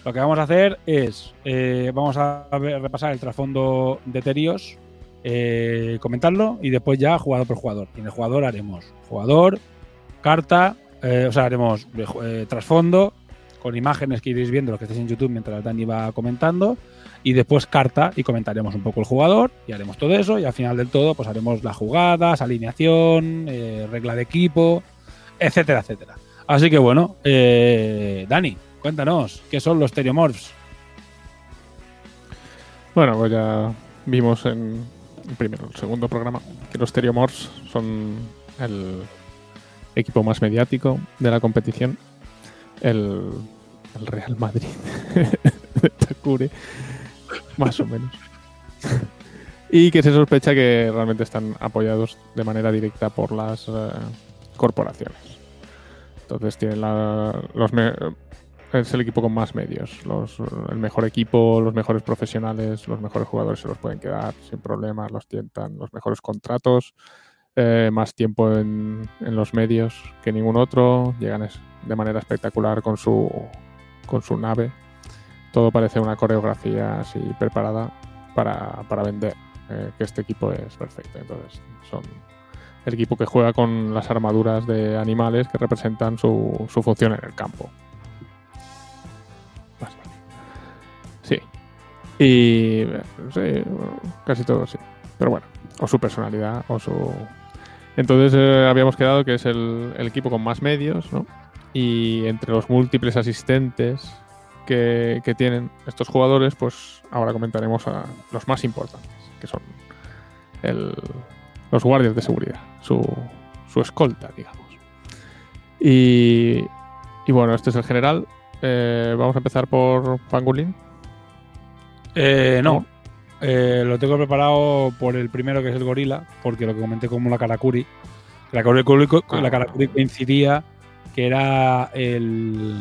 Lo 0.05 0.13
que 0.13 0.19
vamos 0.19 0.39
a 0.39 0.43
hacer 0.43 0.79
es, 0.85 1.33
eh, 1.43 1.91
vamos 1.93 2.15
a 2.15 2.47
repasar 2.49 3.11
el 3.11 3.19
trasfondo 3.19 3.99
de 4.05 4.21
Terios, 4.21 4.77
eh, 5.25 5.97
comentarlo 5.99 6.59
y 6.61 6.69
después 6.69 6.97
ya 6.97 7.19
jugador 7.19 7.45
por 7.45 7.57
jugador. 7.57 7.89
Y 7.93 7.99
en 7.99 8.05
el 8.05 8.11
jugador 8.11 8.45
haremos 8.45 8.85
jugador, 9.09 9.59
carta, 10.21 10.77
eh, 11.03 11.25
o 11.27 11.31
sea, 11.33 11.43
haremos 11.43 11.89
trasfondo 12.47 13.11
con 13.61 13.75
imágenes 13.75 14.21
que 14.21 14.29
iréis 14.29 14.49
viendo 14.49 14.71
lo 14.71 14.77
que 14.77 14.85
estéis 14.85 15.01
en 15.01 15.09
YouTube 15.09 15.29
mientras 15.29 15.61
Dani 15.61 15.83
va 15.83 16.13
comentando 16.13 16.77
y 17.21 17.33
después 17.33 17.65
carta 17.65 18.13
y 18.15 18.23
comentaremos 18.23 18.75
un 18.75 18.83
poco 18.83 19.01
el 19.01 19.05
jugador 19.05 19.51
y 19.67 19.73
haremos 19.73 19.97
todo 19.97 20.15
eso 20.15 20.39
y 20.39 20.45
al 20.45 20.53
final 20.53 20.77
del 20.77 20.87
todo 20.87 21.15
pues 21.15 21.27
haremos 21.27 21.65
las 21.65 21.75
jugadas, 21.75 22.41
alineación, 22.41 23.47
regla 23.91 24.15
de 24.15 24.21
equipo, 24.21 24.83
etcétera, 25.37 25.81
etcétera. 25.81 26.15
Así 26.47 26.69
que 26.69 26.77
bueno, 26.77 27.17
eh, 27.25 28.25
Dani, 28.29 28.57
cuéntanos, 28.81 29.41
¿qué 29.51 29.59
son 29.59 29.79
los 29.79 29.91
Teriomorphs? 29.91 30.51
Bueno, 32.95 33.17
pues 33.17 33.31
ya 33.31 33.73
vimos 34.05 34.45
en 34.45 34.83
el 35.27 35.35
primero, 35.35 35.67
el 35.67 35.75
segundo 35.75 36.07
programa, 36.07 36.41
que 36.71 36.77
los 36.77 36.93
Teriomorphs 36.93 37.49
son 37.69 38.15
el 38.59 39.01
equipo 39.93 40.23
más 40.23 40.41
mediático 40.41 40.99
de 41.19 41.31
la 41.31 41.39
competición. 41.39 41.97
El, 42.81 43.21
Real 44.05 44.35
Madrid 44.37 44.67
de 45.81 45.89
Takure, 45.89 46.51
más 47.57 47.79
o 47.79 47.85
menos. 47.87 48.11
y 49.71 49.89
que 49.89 50.03
se 50.03 50.11
sospecha 50.11 50.53
que 50.53 50.91
realmente 50.93 51.23
están 51.23 51.55
apoyados 51.59 52.15
de 52.35 52.43
manera 52.43 52.71
directa 52.71 53.09
por 53.09 53.31
las 53.31 53.67
eh, 53.67 53.89
corporaciones. 54.55 55.36
Entonces 56.27 56.57
tiene 56.57 56.75
los 56.75 57.71
es 58.73 58.93
el 58.93 59.01
equipo 59.01 59.21
con 59.21 59.33
más 59.33 59.55
medios. 59.55 60.05
Los, 60.05 60.39
el 60.69 60.77
mejor 60.77 61.05
equipo, 61.05 61.61
los 61.61 61.73
mejores 61.73 62.03
profesionales, 62.03 62.85
los 62.89 62.99
mejores 62.99 63.27
jugadores 63.27 63.61
se 63.61 63.69
los 63.69 63.77
pueden 63.77 63.97
quedar 63.99 64.33
sin 64.49 64.59
problemas, 64.59 65.09
los 65.09 65.25
tientan, 65.25 65.77
los 65.77 65.93
mejores 65.93 66.19
contratos, 66.19 66.93
eh, 67.55 67.89
más 67.93 68.13
tiempo 68.13 68.51
en, 68.51 69.07
los 69.21 69.53
medios 69.53 69.95
que 70.21 70.33
ningún 70.33 70.57
otro, 70.57 71.15
llegan 71.17 71.47
de 71.85 71.95
manera 71.95 72.19
espectacular 72.19 72.81
con 72.81 72.97
su, 72.97 73.31
con 74.05 74.21
su 74.21 74.37
nave. 74.37 74.73
Todo 75.53 75.71
parece 75.71 76.01
una 76.01 76.17
coreografía 76.17 76.99
así 76.99 77.21
preparada 77.39 77.93
para, 78.35 78.83
para 78.89 79.03
vender, 79.03 79.33
eh, 79.69 79.91
que 79.97 80.03
este 80.03 80.21
equipo 80.21 80.51
es 80.51 80.75
perfecto. 80.75 81.19
Entonces 81.19 81.61
son 81.89 82.01
el 82.87 82.93
equipo 82.93 83.17
que 83.17 83.25
juega 83.25 83.51
con 83.51 83.93
las 83.93 84.09
armaduras 84.09 84.65
de 84.65 84.97
animales 84.97 85.49
que 85.49 85.57
representan 85.57 86.17
su, 86.17 86.67
función 86.69 87.11
en 87.11 87.19
el 87.21 87.35
campo. 87.35 87.69
Sí. 91.21 91.37
Y 92.17 92.85
sí, 93.33 93.63
casi 94.25 94.45
todo 94.45 94.65
sí. 94.65 94.77
Pero 95.17 95.31
bueno, 95.31 95.45
o 95.81 95.87
su 95.87 95.99
personalidad, 95.99 96.63
o 96.69 96.79
su... 96.79 97.13
Entonces 97.97 98.33
eh, 98.39 98.65
habíamos 98.69 98.95
quedado 98.95 99.25
que 99.25 99.33
es 99.33 99.45
el, 99.45 99.93
equipo 99.97 100.29
con 100.29 100.41
más 100.41 100.61
medios, 100.61 101.11
¿no? 101.11 101.25
Y 101.73 102.25
entre 102.25 102.53
los 102.53 102.69
múltiples 102.69 103.17
asistentes 103.17 104.15
que, 104.65 105.19
que, 105.25 105.35
tienen 105.35 105.69
estos 105.87 106.07
jugadores, 106.07 106.55
pues 106.55 107.01
ahora 107.11 107.33
comentaremos 107.33 107.85
a 107.87 108.05
los 108.31 108.47
más 108.47 108.63
importantes, 108.63 109.11
que 109.41 109.47
son 109.47 109.61
el, 110.63 110.95
los 111.71 111.83
guardias 111.83 112.15
de 112.15 112.21
seguridad, 112.21 112.59
su, 112.81 113.01
su 113.71 113.81
escolta, 113.81 114.29
digamos. 114.35 114.65
Y, 115.79 116.63
y, 117.27 117.31
bueno, 117.31 117.53
este 117.53 117.69
es 117.69 117.75
el 117.75 117.83
general. 117.83 118.27
Eh, 118.61 119.15
vamos 119.17 119.35
a 119.35 119.39
empezar 119.39 119.67
por 119.67 120.19
Pangolin. 120.29 120.73
Eh, 122.15 122.61
no, 122.63 122.85
eh, 123.41 123.83
lo 123.85 123.99
tengo 123.99 124.17
preparado 124.17 124.91
por 124.99 125.15
el 125.15 125.29
primero 125.29 125.61
que 125.61 125.69
es 125.69 125.75
el 125.75 125.83
gorila, 125.83 126.27
porque 126.41 126.65
lo 126.65 126.73
que 126.73 126.81
comenté 126.81 127.07
como 127.07 127.29
la 127.29 127.37
Karakuri. 127.37 127.85
La 128.51 128.63
Karakuri, 128.63 129.07
la 129.41 129.51
Karakuri 129.51 129.87
coincidía 129.89 130.63
que 131.13 131.27
era 131.27 131.91
el 131.93 132.75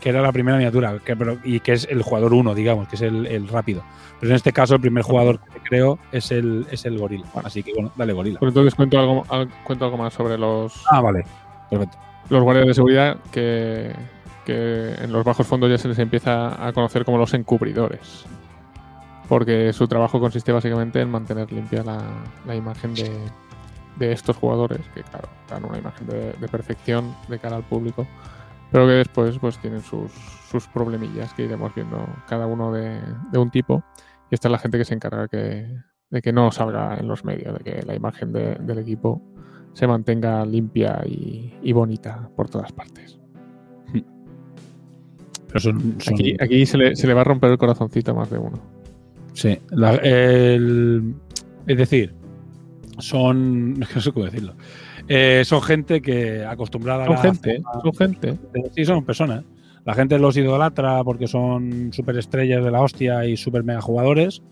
que 0.00 0.08
era 0.08 0.20
la 0.20 0.32
primera 0.32 0.56
miniatura 0.56 0.98
que, 1.04 1.16
y 1.44 1.60
que 1.60 1.72
es 1.72 1.86
el 1.90 2.02
jugador 2.02 2.34
1, 2.34 2.54
digamos, 2.54 2.88
que 2.88 2.96
es 2.96 3.02
el, 3.02 3.26
el 3.26 3.48
rápido. 3.48 3.82
Pero 4.20 4.30
en 4.30 4.36
este 4.36 4.52
caso, 4.52 4.74
el 4.74 4.80
primer 4.80 5.04
jugador 5.04 5.40
que 5.40 5.60
creo 5.60 5.98
es 6.12 6.30
el, 6.30 6.66
es 6.70 6.84
el 6.84 6.98
gorila. 6.98 7.26
Así 7.44 7.62
que 7.62 7.72
bueno, 7.72 7.92
dale 7.96 8.12
gorila. 8.12 8.38
Pues 8.38 8.50
entonces 8.50 8.74
cuento 8.74 8.98
algo, 8.98 9.24
cuento 9.64 9.84
algo 9.84 9.96
más 9.96 10.12
sobre 10.14 10.36
los. 10.36 10.84
Ah, 10.90 11.00
vale. 11.00 11.24
Perfecto. 11.70 11.98
Los 12.28 12.42
guardias 12.42 12.66
de 12.66 12.74
seguridad 12.74 13.16
que, 13.30 13.94
que 14.44 14.94
en 14.98 15.12
los 15.12 15.24
bajos 15.24 15.46
fondos 15.46 15.70
ya 15.70 15.78
se 15.78 15.88
les 15.88 15.98
empieza 15.98 16.66
a 16.66 16.72
conocer 16.72 17.04
como 17.04 17.18
los 17.18 17.32
encubridores. 17.34 18.26
Porque 19.28 19.72
su 19.72 19.86
trabajo 19.86 20.20
consiste 20.20 20.52
básicamente 20.52 21.00
en 21.00 21.10
mantener 21.10 21.52
limpia 21.52 21.82
la, 21.82 22.02
la 22.46 22.54
imagen 22.54 22.94
de, 22.94 23.10
de, 23.96 24.12
estos 24.12 24.36
jugadores, 24.36 24.80
que 24.94 25.02
claro, 25.02 25.28
dan 25.48 25.64
una 25.66 25.78
imagen 25.78 26.06
de, 26.06 26.32
de, 26.32 26.48
perfección 26.48 27.14
de 27.28 27.38
cara 27.38 27.56
al 27.56 27.62
público, 27.62 28.06
pero 28.72 28.86
que 28.86 28.92
después 28.92 29.38
pues 29.38 29.58
tienen 29.58 29.80
sus, 29.82 30.10
sus 30.50 30.66
problemillas 30.68 31.32
que 31.34 31.44
iremos 31.44 31.74
viendo 31.74 32.06
cada 32.28 32.46
uno 32.46 32.72
de, 32.72 33.00
de 33.32 33.38
un 33.38 33.50
tipo 33.50 33.82
y 34.30 34.34
esta 34.34 34.48
es 34.48 34.52
la 34.52 34.58
gente 34.58 34.78
que 34.78 34.84
se 34.84 34.94
encarga 34.94 35.26
de 35.26 36.22
que 36.22 36.32
no 36.32 36.50
salga 36.52 36.96
en 36.98 37.06
los 37.08 37.24
medios, 37.24 37.58
de 37.58 37.64
que 37.64 37.82
la 37.86 37.94
imagen 37.94 38.32
del 38.32 38.78
equipo 38.78 39.22
se 39.74 39.86
mantenga 39.86 40.44
limpia 40.44 41.02
y, 41.06 41.72
bonita 41.72 42.28
por 42.34 42.48
todas 42.48 42.72
partes. 42.72 43.18
Pero 45.48 45.60
son, 45.60 45.96
son- 46.00 46.14
Aquí, 46.14 46.36
aquí 46.40 46.66
se, 46.66 46.76
le, 46.78 46.96
se 46.96 47.06
le 47.06 47.14
va 47.14 47.20
a 47.22 47.24
romper 47.24 47.50
el 47.50 47.58
corazoncito 47.58 48.10
a 48.10 48.14
más 48.14 48.30
de 48.30 48.38
uno. 48.38 48.58
Sí, 49.34 49.58
la- 49.70 49.94
el- 49.96 51.14
es 51.66 51.76
decir, 51.76 52.14
son. 52.98 53.74
No 53.94 54.00
sé 54.00 54.12
cómo 54.12 54.24
decirlo. 54.26 54.54
Eh, 55.08 55.42
son 55.44 55.62
gente 55.62 56.02
que 56.02 56.44
acostumbrada 56.44 57.06
Son 57.06 57.14
a 57.16 57.18
gente, 57.18 57.60
forma- 57.62 57.80
son 57.82 57.94
gente. 57.94 58.38
Sí, 58.74 58.84
son 58.84 59.04
personas. 59.04 59.44
La 59.84 59.94
gente 59.94 60.18
los 60.18 60.36
idolatra 60.36 61.02
porque 61.02 61.26
son 61.26 61.90
superestrellas 61.92 62.62
de 62.62 62.70
la 62.70 62.82
hostia 62.82 63.24
y 63.24 63.36
super 63.36 63.64
mega 63.64 63.80
jugadores. 63.80 64.42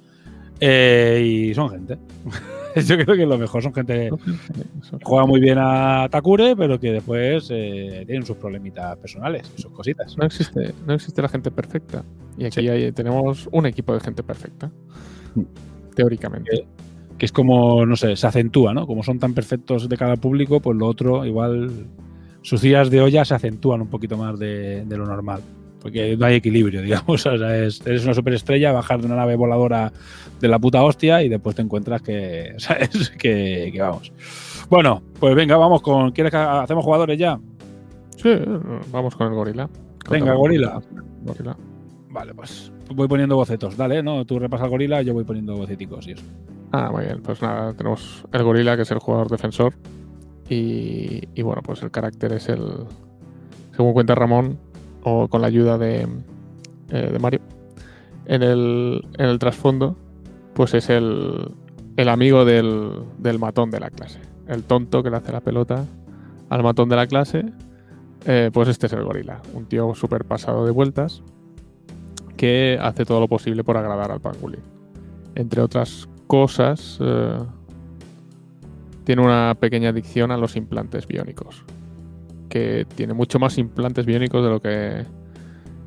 eh, 0.60 1.22
y 1.50 1.54
son 1.54 1.68
gente. 1.70 1.98
Yo 2.86 2.96
creo 2.96 3.16
que 3.16 3.22
es 3.22 3.28
lo 3.28 3.36
mejor. 3.38 3.62
Son 3.62 3.72
gente 3.74 4.10
que 4.10 4.98
juega 5.02 5.26
muy 5.26 5.40
bien 5.40 5.58
a 5.58 6.08
Takure, 6.10 6.54
pero 6.56 6.78
que 6.80 6.92
después 6.92 7.48
eh, 7.50 8.04
tienen 8.06 8.24
sus 8.26 8.36
problemitas 8.36 8.96
personales 8.98 9.50
y 9.56 9.60
sus 9.62 9.70
cositas. 9.72 10.16
No 10.16 10.24
existe, 10.26 10.72
no 10.86 10.94
existe 10.94 11.20
la 11.22 11.28
gente 11.28 11.50
perfecta. 11.50 12.04
Y 12.38 12.44
aquí 12.46 12.60
Sí. 12.60 12.68
hay- 12.68 12.92
tenemos 12.92 13.48
un 13.52 13.66
equipo 13.66 13.92
de 13.94 14.00
gente 14.00 14.22
perfecta. 14.22 14.70
Mm. 15.34 15.42
Teóricamente. 15.94 16.66
Que 17.18 17.26
es 17.26 17.32
como, 17.32 17.86
no 17.86 17.96
sé, 17.96 18.16
se 18.16 18.26
acentúa, 18.26 18.74
¿no? 18.74 18.86
Como 18.86 19.02
son 19.02 19.18
tan 19.18 19.32
perfectos 19.34 19.88
de 19.88 19.96
cada 19.96 20.16
público, 20.16 20.60
pues 20.60 20.76
lo 20.76 20.86
otro, 20.86 21.24
igual, 21.24 21.70
sus 22.42 22.60
días 22.60 22.90
de 22.90 23.00
olla 23.00 23.24
se 23.24 23.34
acentúan 23.34 23.80
un 23.82 23.88
poquito 23.88 24.16
más 24.16 24.38
de, 24.38 24.84
de 24.84 24.96
lo 24.96 25.06
normal. 25.06 25.40
Porque 25.80 26.16
no 26.16 26.26
hay 26.26 26.34
equilibrio, 26.36 26.82
digamos. 26.82 27.24
O 27.26 27.38
sea, 27.38 27.56
es- 27.64 27.86
eres 27.86 28.04
una 28.04 28.14
superestrella, 28.14 28.72
bajar 28.72 29.00
de 29.00 29.06
una 29.06 29.16
nave 29.16 29.36
voladora 29.36 29.92
de 30.40 30.48
la 30.48 30.58
puta 30.58 30.82
hostia 30.82 31.22
y 31.22 31.28
después 31.28 31.54
te 31.56 31.62
encuentras 31.62 32.02
que, 32.02 32.54
¿sabes? 32.58 33.10
Que, 33.10 33.70
que 33.72 33.80
vamos. 33.80 34.12
Bueno, 34.68 35.02
pues 35.20 35.34
venga, 35.36 35.56
vamos 35.56 35.80
con. 35.82 36.10
¿Quieres 36.12 36.30
que 36.32 36.36
ha- 36.38 36.62
hacemos 36.62 36.84
jugadores 36.84 37.18
ya? 37.18 37.38
Sí, 38.16 38.30
vamos 38.90 39.14
con 39.14 39.28
el 39.28 39.34
gorila. 39.34 39.68
Venga, 40.10 40.34
gorila. 40.34 40.80
Gorila. 41.22 41.56
Vale, 42.10 42.34
pues 42.34 42.72
voy 42.94 43.06
poniendo 43.08 43.36
bocetos. 43.36 43.76
Dale, 43.76 44.02
¿no? 44.02 44.24
Tú 44.24 44.38
repasas 44.38 44.68
gorila, 44.68 45.02
yo 45.02 45.12
voy 45.14 45.24
poniendo 45.24 45.54
boceticos 45.56 46.06
y 46.08 46.12
eso. 46.12 46.24
Ah, 46.78 46.90
muy 46.92 47.06
bien. 47.06 47.22
Pues 47.22 47.40
nada, 47.40 47.72
tenemos 47.72 48.26
el 48.32 48.42
gorila, 48.42 48.76
que 48.76 48.82
es 48.82 48.90
el 48.90 48.98
jugador 48.98 49.30
defensor. 49.30 49.72
Y, 50.48 51.40
bueno, 51.42 51.62
pues 51.62 51.82
el 51.82 51.90
carácter 51.90 52.34
es 52.34 52.50
el. 52.50 52.84
Según 53.74 53.94
cuenta 53.94 54.14
Ramón, 54.14 54.58
o 55.02 55.26
con 55.28 55.40
la 55.40 55.46
ayuda 55.46 55.78
de, 55.78 56.06
eh, 56.90 57.10
de 57.12 57.18
Mario, 57.18 57.40
en 58.26 58.42
el, 58.42 59.06
en 59.16 59.26
el 59.26 59.38
trasfondo, 59.38 59.96
pues 60.54 60.74
es 60.74 60.90
el, 60.90 61.50
el 61.96 62.08
amigo 62.10 62.44
del, 62.44 62.92
del 63.18 63.38
matón 63.38 63.70
de 63.70 63.80
la 63.80 63.88
clase. 63.88 64.20
El 64.46 64.64
tonto 64.64 65.02
que 65.02 65.08
le 65.10 65.16
hace 65.16 65.32
la 65.32 65.40
pelota 65.40 65.84
al 66.50 66.62
matón 66.62 66.90
de 66.90 66.96
la 66.96 67.06
clase. 67.06 67.52
eh, 68.26 68.50
pues 68.52 68.68
este 68.68 68.86
es 68.86 68.92
el 68.92 69.04
gorila. 69.04 69.40
Un 69.54 69.64
tío 69.66 69.94
súper 69.94 70.24
pasado 70.26 70.66
de 70.66 70.72
vueltas 70.72 71.22
que 72.36 72.78
hace 72.80 73.06
todo 73.06 73.20
lo 73.20 73.28
posible 73.28 73.64
por 73.64 73.78
agradar 73.78 74.10
al 74.10 74.20
pangolín. 74.20 74.60
Entre 75.34 75.62
otras 75.62 76.08
cosas, 76.26 76.98
eh, 77.00 77.38
tiene 79.04 79.22
una 79.22 79.54
pequeña 79.58 79.90
adicción 79.90 80.30
a 80.30 80.36
los 80.36 80.56
implantes 80.56 81.06
biónicos. 81.06 81.64
Que 82.48 82.86
tiene 82.94 83.14
mucho 83.14 83.38
más 83.38 83.58
implantes 83.58 84.06
biónicos 84.06 84.42
de 84.42 84.50
lo 84.50 84.60
que 84.60 85.04